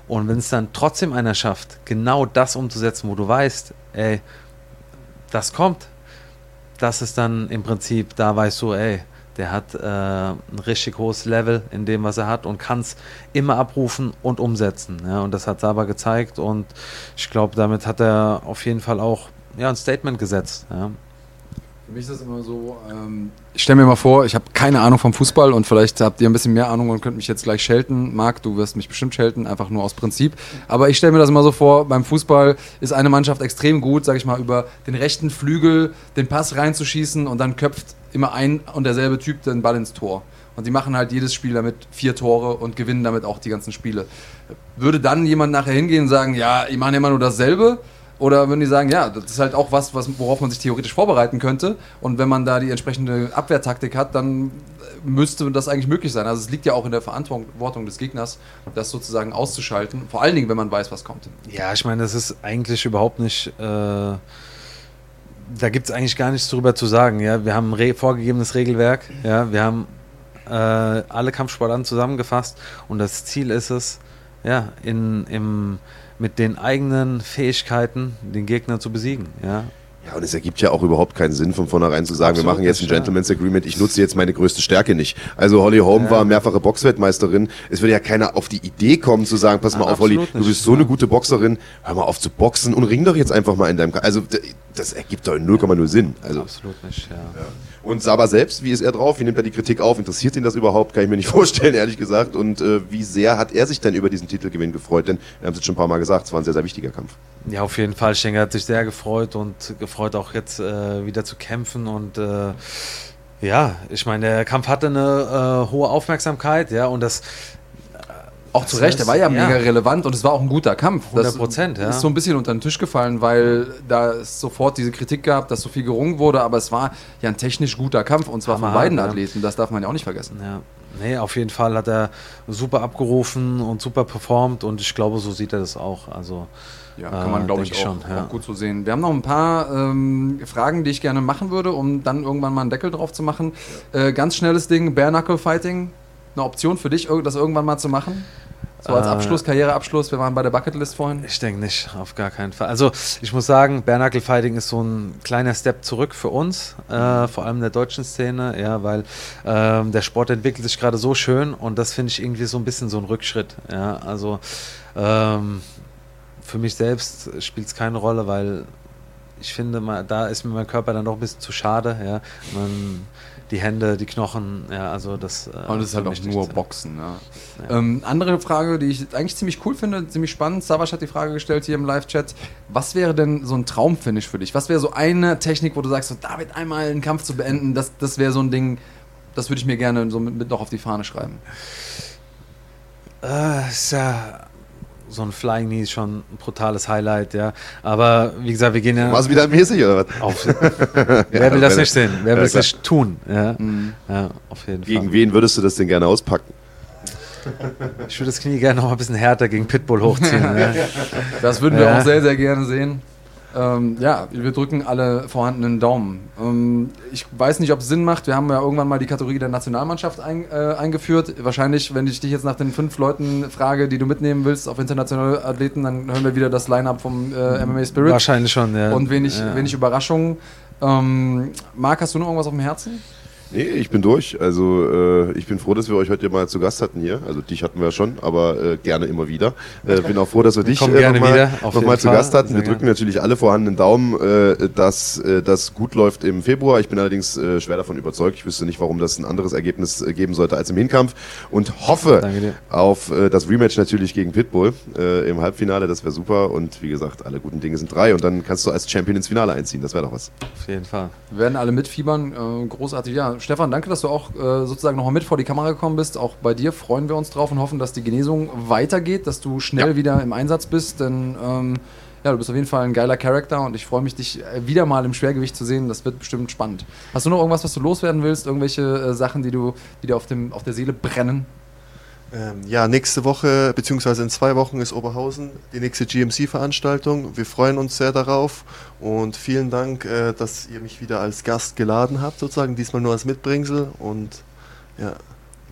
Und 0.06 0.28
wenn 0.28 0.38
es 0.38 0.48
dann 0.48 0.68
trotzdem 0.72 1.12
einer 1.12 1.34
schafft, 1.34 1.84
genau 1.84 2.24
das 2.24 2.56
umzusetzen, 2.56 3.08
wo 3.10 3.14
du 3.16 3.26
weißt, 3.26 3.74
ey, 3.94 4.20
das 5.30 5.52
kommt, 5.52 5.88
das 6.78 7.02
ist 7.02 7.18
dann 7.18 7.48
im 7.48 7.62
Prinzip, 7.62 8.14
da 8.14 8.36
weißt 8.36 8.62
du, 8.62 8.74
ey, 8.74 9.00
der 9.36 9.50
hat 9.50 9.74
äh, 9.74 9.78
ein 9.86 10.58
richtig 10.66 10.98
hohes 10.98 11.24
Level 11.24 11.62
in 11.70 11.86
dem, 11.86 12.04
was 12.04 12.18
er 12.18 12.26
hat 12.26 12.46
und 12.46 12.58
kann 12.58 12.80
es 12.80 12.96
immer 13.32 13.56
abrufen 13.56 14.12
und 14.22 14.40
umsetzen. 14.40 14.98
Ja, 15.06 15.20
und 15.22 15.32
das 15.32 15.46
hat 15.46 15.60
Saba 15.60 15.84
gezeigt 15.84 16.38
und 16.38 16.66
ich 17.16 17.30
glaube, 17.30 17.56
damit 17.56 17.86
hat 17.86 18.00
er 18.00 18.42
auf 18.44 18.64
jeden 18.64 18.80
Fall 18.80 19.00
auch 19.00 19.28
ja, 19.56 19.68
ein 19.68 19.76
Statement 19.76 20.18
gesetzt. 20.18 20.66
Ja. 20.70 20.90
Für 21.86 21.92
mich 21.92 22.02
ist 22.02 22.12
das 22.12 22.22
immer 22.22 22.42
so, 22.42 22.78
ähm, 22.90 23.30
ich 23.52 23.62
stelle 23.62 23.76
mir 23.76 23.84
mal 23.84 23.96
vor, 23.96 24.24
ich 24.24 24.34
habe 24.34 24.46
keine 24.54 24.80
Ahnung 24.80 24.98
vom 24.98 25.12
Fußball 25.12 25.52
und 25.52 25.66
vielleicht 25.66 26.00
habt 26.00 26.18
ihr 26.22 26.30
ein 26.30 26.32
bisschen 26.32 26.54
mehr 26.54 26.70
Ahnung 26.70 26.88
und 26.88 27.02
könnt 27.02 27.16
mich 27.16 27.28
jetzt 27.28 27.44
gleich 27.44 27.62
schelten. 27.62 28.16
Marc, 28.16 28.40
du 28.42 28.56
wirst 28.56 28.74
mich 28.74 28.88
bestimmt 28.88 29.14
schelten, 29.14 29.46
einfach 29.46 29.68
nur 29.68 29.82
aus 29.82 29.92
Prinzip. 29.92 30.32
Aber 30.66 30.88
ich 30.88 30.96
stelle 30.96 31.12
mir 31.12 31.18
das 31.18 31.28
immer 31.28 31.42
so 31.42 31.52
vor, 31.52 31.86
beim 31.86 32.02
Fußball 32.02 32.56
ist 32.80 32.94
eine 32.94 33.10
Mannschaft 33.10 33.42
extrem 33.42 33.82
gut, 33.82 34.06
sage 34.06 34.16
ich 34.16 34.24
mal, 34.24 34.40
über 34.40 34.66
den 34.86 34.94
rechten 34.94 35.28
Flügel 35.28 35.92
den 36.16 36.26
Pass 36.26 36.56
reinzuschießen 36.56 37.26
und 37.26 37.36
dann 37.36 37.56
köpft 37.56 37.94
immer 38.14 38.32
ein 38.32 38.60
und 38.72 38.84
derselbe 38.84 39.18
Typ 39.18 39.42
den 39.42 39.62
Ball 39.62 39.76
ins 39.76 39.92
Tor. 39.92 40.22
Und 40.56 40.66
die 40.66 40.70
machen 40.70 40.96
halt 40.96 41.12
jedes 41.12 41.34
Spiel 41.34 41.52
damit 41.52 41.74
vier 41.90 42.14
Tore 42.14 42.54
und 42.54 42.76
gewinnen 42.76 43.02
damit 43.02 43.24
auch 43.24 43.38
die 43.38 43.50
ganzen 43.50 43.72
Spiele. 43.72 44.06
Würde 44.76 45.00
dann 45.00 45.26
jemand 45.26 45.52
nachher 45.52 45.72
hingehen 45.72 46.02
und 46.02 46.08
sagen, 46.08 46.34
ja, 46.34 46.66
ich 46.68 46.76
mache 46.76 46.94
immer 46.94 47.10
nur 47.10 47.18
dasselbe? 47.18 47.78
Oder 48.20 48.48
würden 48.48 48.60
die 48.60 48.66
sagen, 48.66 48.88
ja, 48.88 49.08
das 49.08 49.24
ist 49.24 49.38
halt 49.40 49.54
auch 49.54 49.72
was, 49.72 49.92
was, 49.92 50.08
worauf 50.18 50.40
man 50.40 50.48
sich 50.48 50.60
theoretisch 50.60 50.94
vorbereiten 50.94 51.40
könnte. 51.40 51.76
Und 52.00 52.18
wenn 52.18 52.28
man 52.28 52.44
da 52.44 52.60
die 52.60 52.70
entsprechende 52.70 53.30
Abwehrtaktik 53.34 53.96
hat, 53.96 54.14
dann 54.14 54.52
müsste 55.04 55.50
das 55.50 55.68
eigentlich 55.68 55.88
möglich 55.88 56.12
sein. 56.12 56.26
Also 56.26 56.40
es 56.42 56.50
liegt 56.50 56.64
ja 56.64 56.74
auch 56.74 56.84
in 56.84 56.92
der 56.92 57.02
Verantwortung 57.02 57.86
des 57.86 57.98
Gegners, 57.98 58.38
das 58.74 58.90
sozusagen 58.90 59.32
auszuschalten. 59.32 60.02
Vor 60.08 60.22
allen 60.22 60.36
Dingen, 60.36 60.48
wenn 60.48 60.56
man 60.56 60.70
weiß, 60.70 60.92
was 60.92 61.04
kommt. 61.04 61.28
Ja, 61.50 61.72
ich 61.72 61.84
meine, 61.84 62.02
das 62.02 62.14
ist 62.14 62.36
eigentlich 62.42 62.84
überhaupt 62.84 63.18
nicht. 63.18 63.52
Äh, 63.58 64.14
da 65.58 65.68
gibt 65.68 65.88
es 65.88 65.94
eigentlich 65.94 66.16
gar 66.16 66.30
nichts 66.30 66.48
drüber 66.48 66.74
zu 66.74 66.86
sagen. 66.86 67.20
Ja? 67.20 67.44
Wir 67.44 67.54
haben 67.54 67.70
ein 67.70 67.74
re 67.74 67.94
vorgegebenes 67.94 68.54
Regelwerk. 68.54 69.02
Ja? 69.22 69.52
Wir 69.52 69.62
haben 69.62 69.86
äh, 70.46 70.50
alle 70.50 71.32
Kampfsportarten 71.32 71.84
zusammengefasst 71.84 72.58
und 72.88 72.98
das 72.98 73.24
Ziel 73.24 73.50
ist 73.50 73.70
es, 73.70 73.98
ja, 74.42 74.72
in, 74.82 75.24
im, 75.28 75.78
mit 76.18 76.38
den 76.38 76.58
eigenen 76.58 77.20
Fähigkeiten 77.20 78.16
den 78.22 78.46
Gegner 78.46 78.78
zu 78.78 78.90
besiegen. 78.90 79.28
Ja? 79.42 79.64
Ja, 80.06 80.16
und 80.16 80.22
es 80.22 80.34
ergibt 80.34 80.60
ja 80.60 80.70
auch 80.70 80.82
überhaupt 80.82 81.14
keinen 81.14 81.32
Sinn, 81.32 81.54
von 81.54 81.66
vornherein 81.66 82.04
zu 82.04 82.14
sagen, 82.14 82.32
Absolut 82.32 82.46
wir 82.46 82.52
machen 82.52 82.64
jetzt 82.64 82.82
ein 82.82 82.88
Gentleman's 82.88 83.28
ja. 83.28 83.36
Agreement, 83.36 83.64
ich 83.64 83.78
nutze 83.78 84.00
jetzt 84.00 84.16
meine 84.16 84.32
größte 84.32 84.60
Stärke 84.60 84.94
nicht. 84.94 85.16
Also 85.36 85.62
Holly 85.62 85.78
Holm 85.78 86.04
ja. 86.04 86.10
war 86.10 86.24
mehrfache 86.24 86.60
Boxweltmeisterin. 86.60 87.48
Es 87.70 87.80
würde 87.80 87.92
ja 87.92 88.00
keiner 88.00 88.36
auf 88.36 88.48
die 88.48 88.58
Idee 88.58 88.98
kommen 88.98 89.24
zu 89.24 89.36
sagen, 89.36 89.60
pass 89.60 89.78
mal 89.78 89.84
auf, 89.84 90.00
Holly, 90.00 90.20
du 90.32 90.44
bist 90.44 90.62
so 90.62 90.74
eine 90.74 90.84
gute 90.84 91.06
Boxerin, 91.06 91.58
hör 91.82 91.94
mal 91.94 92.02
auf 92.02 92.20
zu 92.20 92.30
boxen 92.30 92.74
und 92.74 92.84
ring 92.84 93.04
doch 93.04 93.16
jetzt 93.16 93.32
einfach 93.32 93.56
mal 93.56 93.70
in 93.70 93.76
deinem... 93.76 93.92
K 93.92 94.00
also 94.00 94.22
das 94.74 94.92
ergibt 94.92 95.26
doch 95.26 95.34
0,0 95.34 95.86
Sinn. 95.86 96.14
Also, 96.22 96.40
Absolut 96.40 96.82
nicht, 96.84 97.08
ja. 97.08 97.16
ja. 97.16 97.46
Und 97.82 98.02
Saba 98.02 98.26
selbst, 98.26 98.64
wie 98.64 98.70
ist 98.70 98.80
er 98.80 98.92
drauf? 98.92 99.20
Wie 99.20 99.24
nimmt 99.24 99.36
er 99.36 99.42
die 99.42 99.50
Kritik 99.50 99.80
auf? 99.80 99.98
Interessiert 99.98 100.36
ihn 100.36 100.42
das 100.42 100.54
überhaupt? 100.54 100.94
Kann 100.94 101.04
ich 101.04 101.10
mir 101.10 101.16
nicht 101.16 101.28
vorstellen, 101.34 101.74
ehrlich 101.74 101.96
gesagt. 101.96 102.34
Und 102.34 102.60
äh, 102.60 102.80
wie 102.90 103.04
sehr 103.04 103.38
hat 103.38 103.52
er 103.52 103.66
sich 103.66 103.80
denn 103.80 103.94
über 103.94 104.10
diesen 104.10 104.26
Titelgewinn 104.26 104.72
gefreut? 104.72 105.08
Denn 105.08 105.18
wir 105.40 105.46
haben 105.46 105.52
es 105.52 105.58
jetzt 105.58 105.66
schon 105.66 105.74
ein 105.74 105.76
paar 105.76 105.88
Mal 105.88 105.98
gesagt, 105.98 106.26
es 106.26 106.32
war 106.32 106.40
ein 106.40 106.44
sehr, 106.44 106.54
sehr 106.54 106.64
wichtiger 106.64 106.90
Kampf. 106.90 107.14
Ja, 107.46 107.62
auf 107.62 107.76
jeden 107.78 107.94
Fall. 107.94 108.14
Schenker 108.14 108.40
hat 108.40 108.52
sich 108.52 108.64
sehr 108.64 108.84
gefreut 108.84 109.36
und 109.36 109.54
gefreut 109.78 109.93
auch 109.98 110.34
jetzt 110.34 110.60
äh, 110.60 111.06
wieder 111.06 111.24
zu 111.24 111.36
kämpfen 111.36 111.86
und 111.86 112.18
äh, 112.18 112.52
ja, 113.40 113.76
ich 113.90 114.06
meine, 114.06 114.26
der 114.26 114.44
Kampf 114.44 114.68
hatte 114.68 114.86
eine 114.86 115.66
äh, 115.66 115.70
hohe 115.70 115.88
Aufmerksamkeit, 115.88 116.70
ja, 116.70 116.86
und 116.86 117.00
das 117.00 117.22
auch 118.54 118.66
zu 118.66 118.76
Recht, 118.76 119.00
er 119.00 119.08
war 119.08 119.16
ja, 119.16 119.24
ja, 119.24 119.28
mega 119.28 119.56
relevant 119.56 120.06
und 120.06 120.14
es 120.14 120.22
war 120.22 120.32
auch 120.32 120.40
ein 120.40 120.48
guter 120.48 120.76
Kampf. 120.76 121.06
100 121.06 121.36
Prozent, 121.36 121.78
ja. 121.78 121.90
ist 121.90 122.00
so 122.00 122.06
ein 122.06 122.14
bisschen 122.14 122.36
unter 122.36 122.54
den 122.54 122.60
Tisch 122.60 122.78
gefallen, 122.78 123.20
weil 123.20 123.66
da 123.88 124.12
es 124.12 124.40
sofort 124.40 124.78
diese 124.78 124.92
Kritik 124.92 125.24
gab, 125.24 125.48
dass 125.48 125.60
so 125.60 125.68
viel 125.68 125.82
gerungen 125.82 126.20
wurde, 126.20 126.40
aber 126.40 126.56
es 126.56 126.70
war 126.70 126.92
ja 127.20 127.30
ein 127.30 127.36
technisch 127.36 127.76
guter 127.76 128.04
Kampf 128.04 128.28
und 128.28 128.42
zwar 128.42 128.56
Hammer, 128.56 128.68
von 128.68 128.74
beiden 128.74 128.98
ja. 128.98 129.06
Athleten, 129.06 129.42
das 129.42 129.56
darf 129.56 129.72
man 129.72 129.82
ja 129.82 129.88
auch 129.88 129.92
nicht 129.92 130.04
vergessen. 130.04 130.38
Ja. 130.40 130.60
Nee, 131.02 131.18
auf 131.18 131.34
jeden 131.34 131.50
Fall 131.50 131.74
hat 131.74 131.88
er 131.88 132.10
super 132.46 132.82
abgerufen 132.82 133.60
und 133.60 133.82
super 133.82 134.04
performt 134.04 134.62
und 134.62 134.80
ich 134.80 134.94
glaube, 134.94 135.18
so 135.18 135.32
sieht 135.32 135.52
er 135.52 135.58
das 135.58 135.76
auch. 135.76 136.06
Also, 136.06 136.46
ja, 136.96 137.10
kann 137.10 137.30
man, 137.30 137.42
äh, 137.42 137.46
glaube 137.46 137.62
ich, 137.62 137.72
auch, 137.72 137.76
schon, 137.76 137.98
ja. 138.08 138.24
auch, 138.24 138.28
gut 138.28 138.44
so 138.44 138.54
sehen. 138.54 138.86
Wir 138.86 138.92
haben 138.92 139.00
noch 139.00 139.10
ein 139.10 139.22
paar 139.22 139.70
ähm, 139.70 140.40
Fragen, 140.44 140.84
die 140.84 140.90
ich 140.90 141.00
gerne 141.00 141.20
machen 141.20 141.50
würde, 141.50 141.72
um 141.72 142.02
dann 142.02 142.24
irgendwann 142.24 142.54
mal 142.54 142.62
einen 142.62 142.70
Deckel 142.70 142.90
drauf 142.90 143.12
zu 143.12 143.22
machen. 143.22 143.52
Äh, 143.92 144.12
ganz 144.12 144.36
schnelles 144.36 144.68
Ding, 144.68 144.94
Bare 144.94 145.10
Knuckle 145.10 145.38
Fighting. 145.38 145.90
Eine 146.36 146.44
Option 146.44 146.76
für 146.76 146.90
dich, 146.90 147.08
das 147.22 147.36
irgendwann 147.36 147.64
mal 147.64 147.78
zu 147.78 147.88
machen? 147.88 148.24
So 148.86 148.94
als 148.94 149.06
äh, 149.06 149.10
Abschluss, 149.10 149.42
Karriereabschluss, 149.44 150.10
wir 150.10 150.18
waren 150.18 150.34
bei 150.34 150.42
der 150.42 150.50
Bucketlist 150.50 150.94
vorhin. 150.94 151.24
Ich 151.24 151.38
denke 151.38 151.58
nicht, 151.58 151.88
auf 151.98 152.14
gar 152.14 152.30
keinen 152.30 152.52
Fall. 152.52 152.68
Also 152.68 152.92
ich 153.22 153.32
muss 153.32 153.46
sagen, 153.46 153.82
Bernackel 153.82 154.20
Fighting 154.20 154.56
ist 154.56 154.68
so 154.68 154.82
ein 154.82 155.14
kleiner 155.24 155.54
Step 155.54 155.84
zurück 155.84 156.14
für 156.14 156.28
uns, 156.28 156.76
äh, 156.90 157.26
vor 157.26 157.46
allem 157.46 157.56
in 157.56 157.62
der 157.62 157.70
deutschen 157.70 158.04
Szene, 158.04 158.60
ja, 158.60 158.82
weil 158.82 159.04
ähm, 159.46 159.90
der 159.90 160.02
Sport 160.02 160.30
entwickelt 160.30 160.64
sich 160.64 160.78
gerade 160.78 160.98
so 160.98 161.14
schön 161.14 161.54
und 161.54 161.78
das 161.78 161.94
finde 161.94 162.10
ich 162.10 162.22
irgendwie 162.22 162.44
so 162.44 162.58
ein 162.58 162.64
bisschen 162.64 162.90
so 162.90 162.98
ein 162.98 163.04
Rückschritt. 163.04 163.56
Ja, 163.70 163.96
also 163.96 164.38
ähm, 164.94 165.62
für 166.54 166.60
mich 166.60 166.76
selbst 166.76 167.42
spielt 167.42 167.66
es 167.66 167.74
keine 167.74 167.98
Rolle, 167.98 168.28
weil 168.28 168.64
ich 169.40 169.52
finde, 169.52 169.82
da 170.06 170.28
ist 170.28 170.44
mir 170.44 170.54
mein 170.54 170.68
Körper 170.68 170.92
dann 170.92 171.04
doch 171.04 171.14
ein 171.14 171.18
bisschen 171.18 171.40
zu 171.40 171.50
schade. 171.50 171.96
Ja. 172.00 172.20
Man, 172.56 173.08
die 173.50 173.58
Hände, 173.58 173.96
die 173.96 174.06
Knochen, 174.06 174.66
ja, 174.70 174.92
also 174.92 175.16
das. 175.16 175.48
Äh, 175.48 175.50
Und 175.66 175.80
das 175.80 175.88
ist 175.88 175.96
halt 175.96 176.06
auch 176.06 176.22
nur 176.22 176.46
Boxen, 176.46 176.96
ja. 176.96 177.16
ja. 177.68 177.76
Ähm, 177.76 178.02
andere 178.04 178.38
Frage, 178.38 178.78
die 178.78 178.86
ich 178.86 179.12
eigentlich 179.16 179.34
ziemlich 179.34 179.66
cool 179.66 179.74
finde, 179.74 180.06
ziemlich 180.06 180.30
spannend. 180.30 180.62
Savasch 180.62 180.92
hat 180.92 181.02
die 181.02 181.08
Frage 181.08 181.32
gestellt 181.32 181.64
hier 181.64 181.74
im 181.74 181.86
Live-Chat. 181.86 182.36
Was 182.68 182.94
wäre 182.94 183.16
denn 183.16 183.44
so 183.44 183.56
ein 183.56 183.66
Traumfinish 183.66 184.28
für 184.28 184.38
dich? 184.38 184.54
Was 184.54 184.68
wäre 184.68 184.78
so 184.78 184.92
eine 184.92 185.40
Technik, 185.40 185.74
wo 185.74 185.82
du 185.82 185.88
sagst, 185.88 186.10
so, 186.10 186.14
David, 186.20 186.54
einmal 186.54 186.86
einen 186.88 187.00
Kampf 187.00 187.24
zu 187.24 187.34
beenden, 187.34 187.74
das, 187.74 187.90
das 187.98 188.16
wäre 188.16 188.30
so 188.30 188.38
ein 188.38 188.52
Ding, 188.52 188.78
das 189.34 189.50
würde 189.50 189.58
ich 189.58 189.66
mir 189.66 189.76
gerne 189.76 190.08
so 190.08 190.20
mit, 190.20 190.36
mit 190.36 190.50
noch 190.50 190.60
auf 190.60 190.70
die 190.70 190.78
Fahne 190.78 191.02
schreiben. 191.02 191.40
Äh, 193.24 193.68
ist 193.70 193.90
ja 193.90 194.46
so 195.14 195.22
ein 195.22 195.32
Flying 195.32 195.68
Knee 195.68 195.82
ist 195.82 195.92
schon 195.92 196.18
ein 196.18 196.36
brutales 196.38 196.88
Highlight, 196.88 197.34
ja. 197.34 197.52
Aber 197.82 198.32
wie 198.40 198.52
gesagt, 198.52 198.74
wir 198.74 198.80
gehen 198.80 198.96
ja. 198.96 199.12
Was 199.12 199.28
wieder 199.28 199.48
mäßig 199.48 199.82
oder 199.82 199.96
was? 199.98 200.06
Auf, 200.20 200.46
wer 201.30 201.52
will 201.52 201.60
das 201.60 201.76
nicht 201.76 201.92
sehen? 201.92 202.10
Wer 202.24 202.36
will 202.36 202.44
es 202.44 202.54
nicht 202.54 202.82
tun? 202.82 203.16
Ja, 203.28 203.54
mhm. 203.58 203.94
ja, 204.08 204.30
auf 204.48 204.66
jeden 204.66 204.82
Gegen 204.82 205.00
Fall. 205.00 205.10
Gegen 205.10 205.12
wen 205.12 205.32
würdest 205.32 205.56
du 205.56 205.62
das 205.62 205.76
denn 205.76 205.88
gerne 205.88 206.06
auspacken? 206.06 206.52
Ich 208.08 208.18
würde 208.18 208.30
das 208.30 208.40
Knie 208.40 208.58
gerne 208.58 208.80
noch 208.80 208.90
ein 208.90 208.96
bisschen 208.96 209.14
härter 209.14 209.48
gegen 209.48 209.66
Pitbull 209.66 210.00
hochziehen. 210.00 210.42
ja. 210.42 210.74
Das 211.42 211.60
würden 211.60 211.78
wir 211.78 211.94
auch 211.94 212.02
sehr, 212.02 212.22
sehr 212.22 212.36
gerne 212.36 212.64
sehen. 212.64 213.02
Ähm, 213.56 213.96
ja, 214.00 214.28
wir 214.30 214.52
drücken 214.52 214.86
alle 214.86 215.28
vorhandenen 215.28 215.80
Daumen. 215.80 216.28
Ähm, 216.40 216.90
ich 217.12 217.26
weiß 217.30 217.60
nicht, 217.60 217.72
ob 217.72 217.80
es 217.80 217.88
Sinn 217.88 218.04
macht. 218.04 218.26
Wir 218.26 218.34
haben 218.34 218.48
ja 218.48 218.60
irgendwann 218.60 218.88
mal 218.88 218.98
die 218.98 219.06
Kategorie 219.06 219.38
der 219.38 219.48
Nationalmannschaft 219.48 220.20
ein, 220.20 220.44
äh, 220.50 220.74
eingeführt. 220.74 221.34
Wahrscheinlich, 221.42 221.94
wenn 221.94 222.06
ich 222.06 222.20
dich 222.20 222.30
jetzt 222.30 222.44
nach 222.44 222.56
den 222.56 222.72
fünf 222.72 222.98
Leuten 222.98 223.50
frage, 223.50 223.88
die 223.88 223.98
du 223.98 224.06
mitnehmen 224.06 224.44
willst 224.44 224.68
auf 224.68 224.78
internationale 224.78 225.44
Athleten, 225.44 225.82
dann 225.82 226.10
hören 226.10 226.24
wir 226.24 226.34
wieder 226.34 226.50
das 226.50 226.68
Line-Up 226.68 227.00
vom 227.00 227.32
äh, 227.32 227.64
MMA 227.64 227.84
Spirit. 227.84 228.12
Wahrscheinlich 228.12 228.52
schon, 228.52 228.76
ja. 228.76 228.92
Und 228.92 229.10
wenig, 229.10 229.38
ja. 229.38 229.54
wenig 229.54 229.72
Überraschungen. 229.72 230.36
Ähm, 230.82 231.52
Marc, 231.74 232.00
hast 232.00 232.14
du 232.14 232.18
noch 232.18 232.26
irgendwas 232.26 232.46
auf 232.46 232.52
dem 232.52 232.60
Herzen? 232.60 233.02
Nee, 233.54 233.62
ich 233.62 233.90
bin 233.90 234.02
durch. 234.02 234.40
Also 234.40 234.88
äh, 234.90 235.32
ich 235.38 235.46
bin 235.46 235.58
froh, 235.58 235.74
dass 235.74 235.88
wir 235.88 235.96
euch 235.96 236.10
heute 236.10 236.28
mal 236.28 236.48
zu 236.48 236.58
Gast 236.58 236.82
hatten 236.82 237.00
hier. 237.00 237.20
Also 237.26 237.40
dich 237.40 237.62
hatten 237.62 237.80
wir 237.80 237.92
schon, 237.92 238.14
aber 238.20 238.62
äh, 238.62 238.76
gerne 238.76 239.06
immer 239.06 239.28
wieder. 239.28 239.54
Äh, 239.86 240.00
bin 240.00 240.18
auch 240.18 240.28
froh, 240.28 240.42
dass 240.42 240.56
wir 240.56 240.64
dich 240.64 240.80
äh, 240.82 241.12
nochmal 241.12 241.50
noch 241.62 241.96
zu 241.98 242.10
Gast 242.10 242.34
hatten. 242.34 242.54
Wir 242.54 242.62
drücken 242.62 242.86
natürlich 242.86 243.22
alle 243.22 243.36
vorhandenen 243.36 243.76
Daumen, 243.76 244.20
äh, 244.20 244.68
dass 244.68 245.18
äh, 245.18 245.42
das 245.42 245.74
gut 245.74 245.94
läuft 245.94 246.24
im 246.24 246.42
Februar. 246.42 246.80
Ich 246.80 246.88
bin 246.88 246.98
allerdings 246.98 247.36
äh, 247.36 247.60
schwer 247.60 247.76
davon 247.76 247.96
überzeugt. 247.96 248.36
Ich 248.36 248.46
wüsste 248.46 248.64
nicht, 248.64 248.80
warum 248.80 248.98
das 248.98 249.18
ein 249.18 249.24
anderes 249.24 249.52
Ergebnis 249.52 250.02
äh, 250.02 250.12
geben 250.12 250.34
sollte 250.34 250.56
als 250.56 250.70
im 250.70 250.76
Hinkampf. 250.76 251.14
Und 251.50 251.86
hoffe 251.86 252.22
auf 252.70 253.10
äh, 253.10 253.30
das 253.30 253.48
Rematch 253.48 253.76
natürlich 253.76 254.14
gegen 254.14 254.32
Pitbull 254.32 254.72
äh, 254.98 255.28
im 255.28 255.40
Halbfinale. 255.40 255.86
Das 255.86 256.02
wäre 256.02 256.12
super. 256.12 256.50
Und 256.50 256.82
wie 256.82 256.88
gesagt, 256.88 257.24
alle 257.24 257.40
guten 257.40 257.60
Dinge 257.60 257.78
sind 257.78 257.94
drei. 257.94 258.14
Und 258.14 258.24
dann 258.24 258.44
kannst 258.44 258.66
du 258.66 258.70
als 258.70 258.90
Champion 258.90 259.16
ins 259.16 259.28
Finale 259.28 259.52
einziehen. 259.52 259.80
Das 259.80 259.94
wäre 259.94 260.04
doch 260.04 260.12
was. 260.12 260.32
Auf 260.42 260.68
jeden 260.68 260.84
Fall. 260.84 261.10
Wir 261.30 261.38
werden 261.38 261.56
alle 261.56 261.72
mitfiebern. 261.72 262.32
Äh, 262.32 262.66
großartig. 262.66 263.14
Ja, 263.14 263.38
Stefan, 263.44 263.70
danke, 263.70 263.90
dass 263.90 264.00
du 264.00 264.08
auch 264.08 264.34
äh, 264.34 264.66
sozusagen 264.66 264.96
nochmal 264.96 265.12
mit 265.12 265.22
vor 265.22 265.36
die 265.36 265.44
Kamera 265.44 265.70
gekommen 265.70 265.96
bist. 265.96 266.16
Auch 266.16 266.36
bei 266.36 266.54
dir 266.54 266.72
freuen 266.72 267.10
wir 267.10 267.16
uns 267.16 267.28
drauf 267.28 267.52
und 267.52 267.58
hoffen, 267.58 267.78
dass 267.78 267.92
die 267.92 268.02
Genesung 268.02 268.48
weitergeht, 268.54 269.26
dass 269.26 269.42
du 269.42 269.60
schnell 269.60 269.90
ja. 269.90 269.96
wieder 269.96 270.22
im 270.22 270.32
Einsatz 270.32 270.64
bist, 270.64 271.00
denn 271.00 271.36
ähm, 271.42 271.74
ja, 272.24 272.32
du 272.32 272.38
bist 272.38 272.48
auf 272.48 272.56
jeden 272.56 272.66
Fall 272.66 272.84
ein 272.84 272.94
geiler 272.94 273.18
Charakter 273.18 273.60
und 273.60 273.76
ich 273.76 273.84
freue 273.84 274.00
mich, 274.00 274.14
dich 274.14 274.42
äh, 274.42 274.66
wieder 274.66 274.86
mal 274.86 275.04
im 275.04 275.12
Schwergewicht 275.12 275.54
zu 275.54 275.66
sehen. 275.66 275.88
Das 275.88 276.06
wird 276.06 276.20
bestimmt 276.20 276.50
spannend. 276.50 276.86
Hast 277.12 277.26
du 277.26 277.30
noch 277.30 277.36
irgendwas, 277.36 277.64
was 277.64 277.74
du 277.74 277.80
loswerden 277.80 278.22
willst? 278.22 278.46
Irgendwelche 278.46 278.80
äh, 278.80 279.12
Sachen, 279.12 279.42
die, 279.42 279.50
du, 279.50 279.74
die 280.02 280.06
dir 280.06 280.16
auf, 280.16 280.24
dem, 280.24 280.54
auf 280.54 280.62
der 280.62 280.72
Seele 280.72 280.94
brennen? 280.94 281.44
Ähm, 282.34 282.62
ja, 282.66 282.88
nächste 282.88 283.22
Woche, 283.22 283.72
beziehungsweise 283.76 284.24
in 284.24 284.30
zwei 284.30 284.56
Wochen 284.56 284.80
ist 284.80 284.92
Oberhausen 284.92 285.52
die 285.72 285.78
nächste 285.78 286.04
GMC-Veranstaltung. 286.04 287.36
Wir 287.36 287.46
freuen 287.46 287.78
uns 287.78 287.96
sehr 287.96 288.10
darauf 288.10 288.64
und 288.98 289.36
vielen 289.36 289.70
Dank, 289.70 290.04
äh, 290.04 290.32
dass 290.32 290.66
ihr 290.66 290.80
mich 290.80 291.00
wieder 291.00 291.20
als 291.20 291.44
Gast 291.44 291.76
geladen 291.76 292.20
habt, 292.20 292.40
sozusagen, 292.40 292.74
diesmal 292.74 293.02
nur 293.02 293.12
als 293.12 293.24
Mitbringsel 293.24 293.88
und 294.00 294.42
ja. 294.98 295.14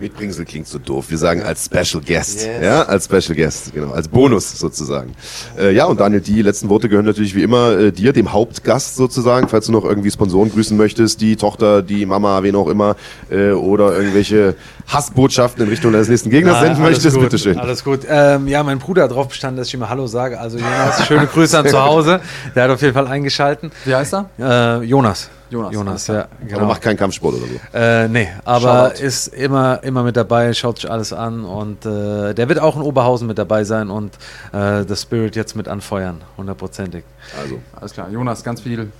Mitbringsel 0.01 0.44
klingt 0.44 0.66
so 0.66 0.78
doof. 0.78 1.06
Wir 1.10 1.19
sagen 1.19 1.43
als 1.43 1.66
Special 1.66 2.02
Guest. 2.05 2.44
Yes. 2.44 2.62
Ja, 2.62 2.82
als 2.82 3.05
Special 3.05 3.36
Guest, 3.36 3.73
genau. 3.73 3.93
Als 3.93 4.09
Bonus 4.09 4.59
sozusagen. 4.59 5.14
Äh, 5.59 5.74
ja, 5.74 5.85
und 5.85 6.01
Daniel, 6.01 6.20
die 6.20 6.43
letzten 6.43 6.69
Worte 6.69 6.89
gehören 6.89 7.05
natürlich 7.05 7.35
wie 7.35 7.43
immer 7.43 7.78
äh, 7.78 7.93
dir, 7.93 8.12
dem 8.12 8.32
Hauptgast 8.32 8.97
sozusagen, 8.97 9.48
falls 9.48 9.66
du 9.66 9.73
noch 9.73 9.85
irgendwie 9.85 10.10
Sponsoren 10.10 10.51
grüßen 10.51 10.77
möchtest, 10.77 11.20
die 11.20 11.36
Tochter, 11.36 11.82
die 11.82 12.06
Mama, 12.06 12.43
wen 12.43 12.56
auch 12.56 12.69
immer, 12.69 12.97
äh, 13.31 13.51
oder 13.51 13.97
irgendwelche 13.97 14.56
Hassbotschaften 14.89 15.62
in 15.64 15.70
Richtung 15.70 15.93
deines 15.93 16.09
nächsten 16.09 16.31
Gegners 16.31 16.55
ja, 16.55 16.60
senden 16.62 16.82
möchtest, 16.82 17.14
gut, 17.14 17.24
bitteschön. 17.24 17.59
Alles 17.59 17.85
gut. 17.85 18.01
Ähm, 18.09 18.48
ja, 18.48 18.62
mein 18.62 18.78
Bruder 18.78 19.05
hat 19.05 19.10
darauf 19.10 19.28
bestanden, 19.28 19.59
dass 19.59 19.69
ich 19.69 19.74
immer 19.74 19.89
Hallo 19.89 20.06
sage. 20.06 20.40
Also 20.40 20.59
Jonas, 20.59 21.06
schöne 21.06 21.27
Grüße 21.27 21.59
an 21.59 21.69
zu 21.69 21.78
Hause. 21.85 22.20
Der 22.55 22.64
hat 22.64 22.70
auf 22.70 22.82
jeden 22.82 22.94
Fall 22.94 23.06
eingeschalten. 23.06 23.70
Wie 23.85 23.94
heißt 23.94 24.14
er? 24.14 24.81
Äh, 24.81 24.85
Jonas. 24.85 25.31
Jonas. 25.53 25.74
Jonas, 25.74 26.07
ja. 26.07 26.29
Genau. 26.47 26.59
Aber 26.59 26.66
macht 26.69 26.83
keinen 26.83 26.97
Kampfsport 26.97 27.35
oder 27.35 27.45
so. 27.47 27.79
Äh, 27.79 28.09
nee, 28.09 28.29
aber 28.45 28.91
Shoutout. 28.91 29.05
ist 29.05 29.27
immer, 29.29 29.83
immer 29.85 30.03
mit 30.03 30.16
dabei, 30.16 30.55
schaut 30.55 30.81
sich 30.81 30.91
alles 30.91 31.12
an 31.12 31.45
und 31.45 31.85
äh, 31.85 32.35
der 32.35 32.49
wird 32.49 32.59
auch 32.59 32.77
in 32.77 32.83
Oberhausen 32.83 33.29
mit 33.29 33.39
dabei 33.39 33.65
sein 33.65 33.91
und 33.91 34.15
äh, 34.53 34.85
das 34.85 35.03
Spirit 35.03 35.37
jetzt 35.37 35.55
mit 35.55 35.69
anfeuern, 35.69 36.23
hundertprozentig. 36.39 37.05
Also, 37.41 37.59
alles 37.79 37.93
klar. 37.93 38.09
Jonas, 38.11 38.43
ganz 38.43 38.62
viel 38.62 38.91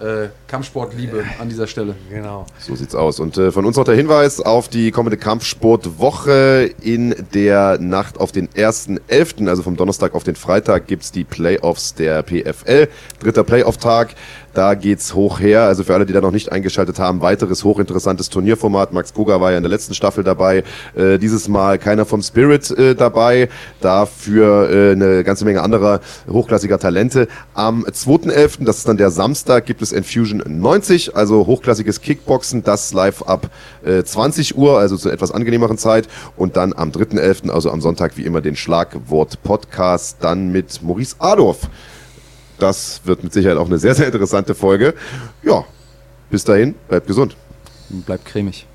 äh, 0.00 0.28
Kampfsportliebe 0.48 1.24
an 1.38 1.48
dieser 1.48 1.66
Stelle. 1.66 1.94
Genau. 2.08 2.46
So 2.58 2.74
sieht's 2.74 2.94
aus. 2.94 3.20
Und 3.20 3.36
äh, 3.36 3.52
von 3.52 3.64
uns 3.64 3.76
noch 3.76 3.84
der 3.84 3.94
Hinweis 3.94 4.40
auf 4.40 4.68
die 4.68 4.90
kommende 4.90 5.16
Kampfsportwoche. 5.16 6.70
In 6.80 7.14
der 7.34 7.78
Nacht 7.78 8.18
auf 8.18 8.32
den 8.32 8.48
1.11., 8.48 9.48
also 9.48 9.62
vom 9.62 9.76
Donnerstag 9.76 10.14
auf 10.14 10.24
den 10.24 10.36
Freitag, 10.36 10.86
gibt's 10.86 11.12
die 11.12 11.24
Playoffs 11.24 11.94
der 11.94 12.22
PFL. 12.22 12.88
Dritter 13.20 13.44
Playoff-Tag. 13.44 14.14
Da 14.54 14.74
geht's 14.74 15.14
hoch 15.14 15.40
her. 15.40 15.62
Also 15.62 15.84
für 15.84 15.94
alle, 15.94 16.06
die 16.06 16.12
da 16.12 16.20
noch 16.20 16.32
nicht 16.32 16.50
eingeschaltet 16.50 16.98
haben, 16.98 17.20
weiteres 17.20 17.62
hochinteressantes 17.64 18.30
Turnierformat. 18.30 18.92
Max 18.92 19.14
Koga 19.14 19.40
war 19.40 19.52
ja 19.52 19.56
in 19.56 19.62
der 19.62 19.70
letzten 19.70 19.94
Staffel 19.94 20.24
dabei. 20.24 20.64
Äh, 20.96 21.18
dieses 21.18 21.48
Mal 21.48 21.78
keiner 21.78 22.04
vom 22.04 22.22
Spirit 22.22 22.70
äh, 22.70 22.94
dabei. 22.94 23.48
Dafür 23.80 24.70
äh, 24.70 24.92
eine 24.92 25.24
ganze 25.24 25.44
Menge 25.44 25.62
anderer 25.62 26.00
hochklassiger 26.28 26.78
Talente. 26.78 27.28
Am 27.54 27.84
2.11., 27.84 28.64
das 28.64 28.78
ist 28.78 28.88
dann 28.88 28.96
der 28.96 29.10
Samstag, 29.10 29.66
gibt 29.66 29.82
es 29.82 29.92
Infusion 29.92 30.42
90, 30.46 31.16
also 31.16 31.46
hochklassiges 31.46 32.00
Kickboxen, 32.00 32.64
das 32.64 32.92
live 32.92 33.22
ab 33.22 33.50
äh, 33.84 34.02
20 34.02 34.56
Uhr, 34.56 34.78
also 34.78 34.96
zu 34.96 35.10
etwas 35.10 35.30
angenehmeren 35.30 35.78
Zeit. 35.78 36.08
Und 36.36 36.56
dann 36.56 36.72
am 36.72 36.90
3.11., 36.90 37.50
also 37.50 37.70
am 37.70 37.80
Sonntag 37.80 38.16
wie 38.16 38.24
immer 38.24 38.40
den 38.40 38.56
Schlagwort-Podcast, 38.56 40.16
dann 40.20 40.50
mit 40.50 40.82
Maurice 40.82 41.16
Adorf. 41.18 41.68
Das 42.60 43.00
wird 43.04 43.24
mit 43.24 43.32
Sicherheit 43.32 43.56
auch 43.58 43.66
eine 43.66 43.78
sehr, 43.78 43.94
sehr 43.94 44.06
interessante 44.06 44.54
Folge. 44.54 44.94
Ja, 45.42 45.64
bis 46.30 46.44
dahin, 46.44 46.74
bleibt 46.88 47.06
gesund. 47.06 47.36
Bleibt 47.88 48.24
cremig. 48.26 48.66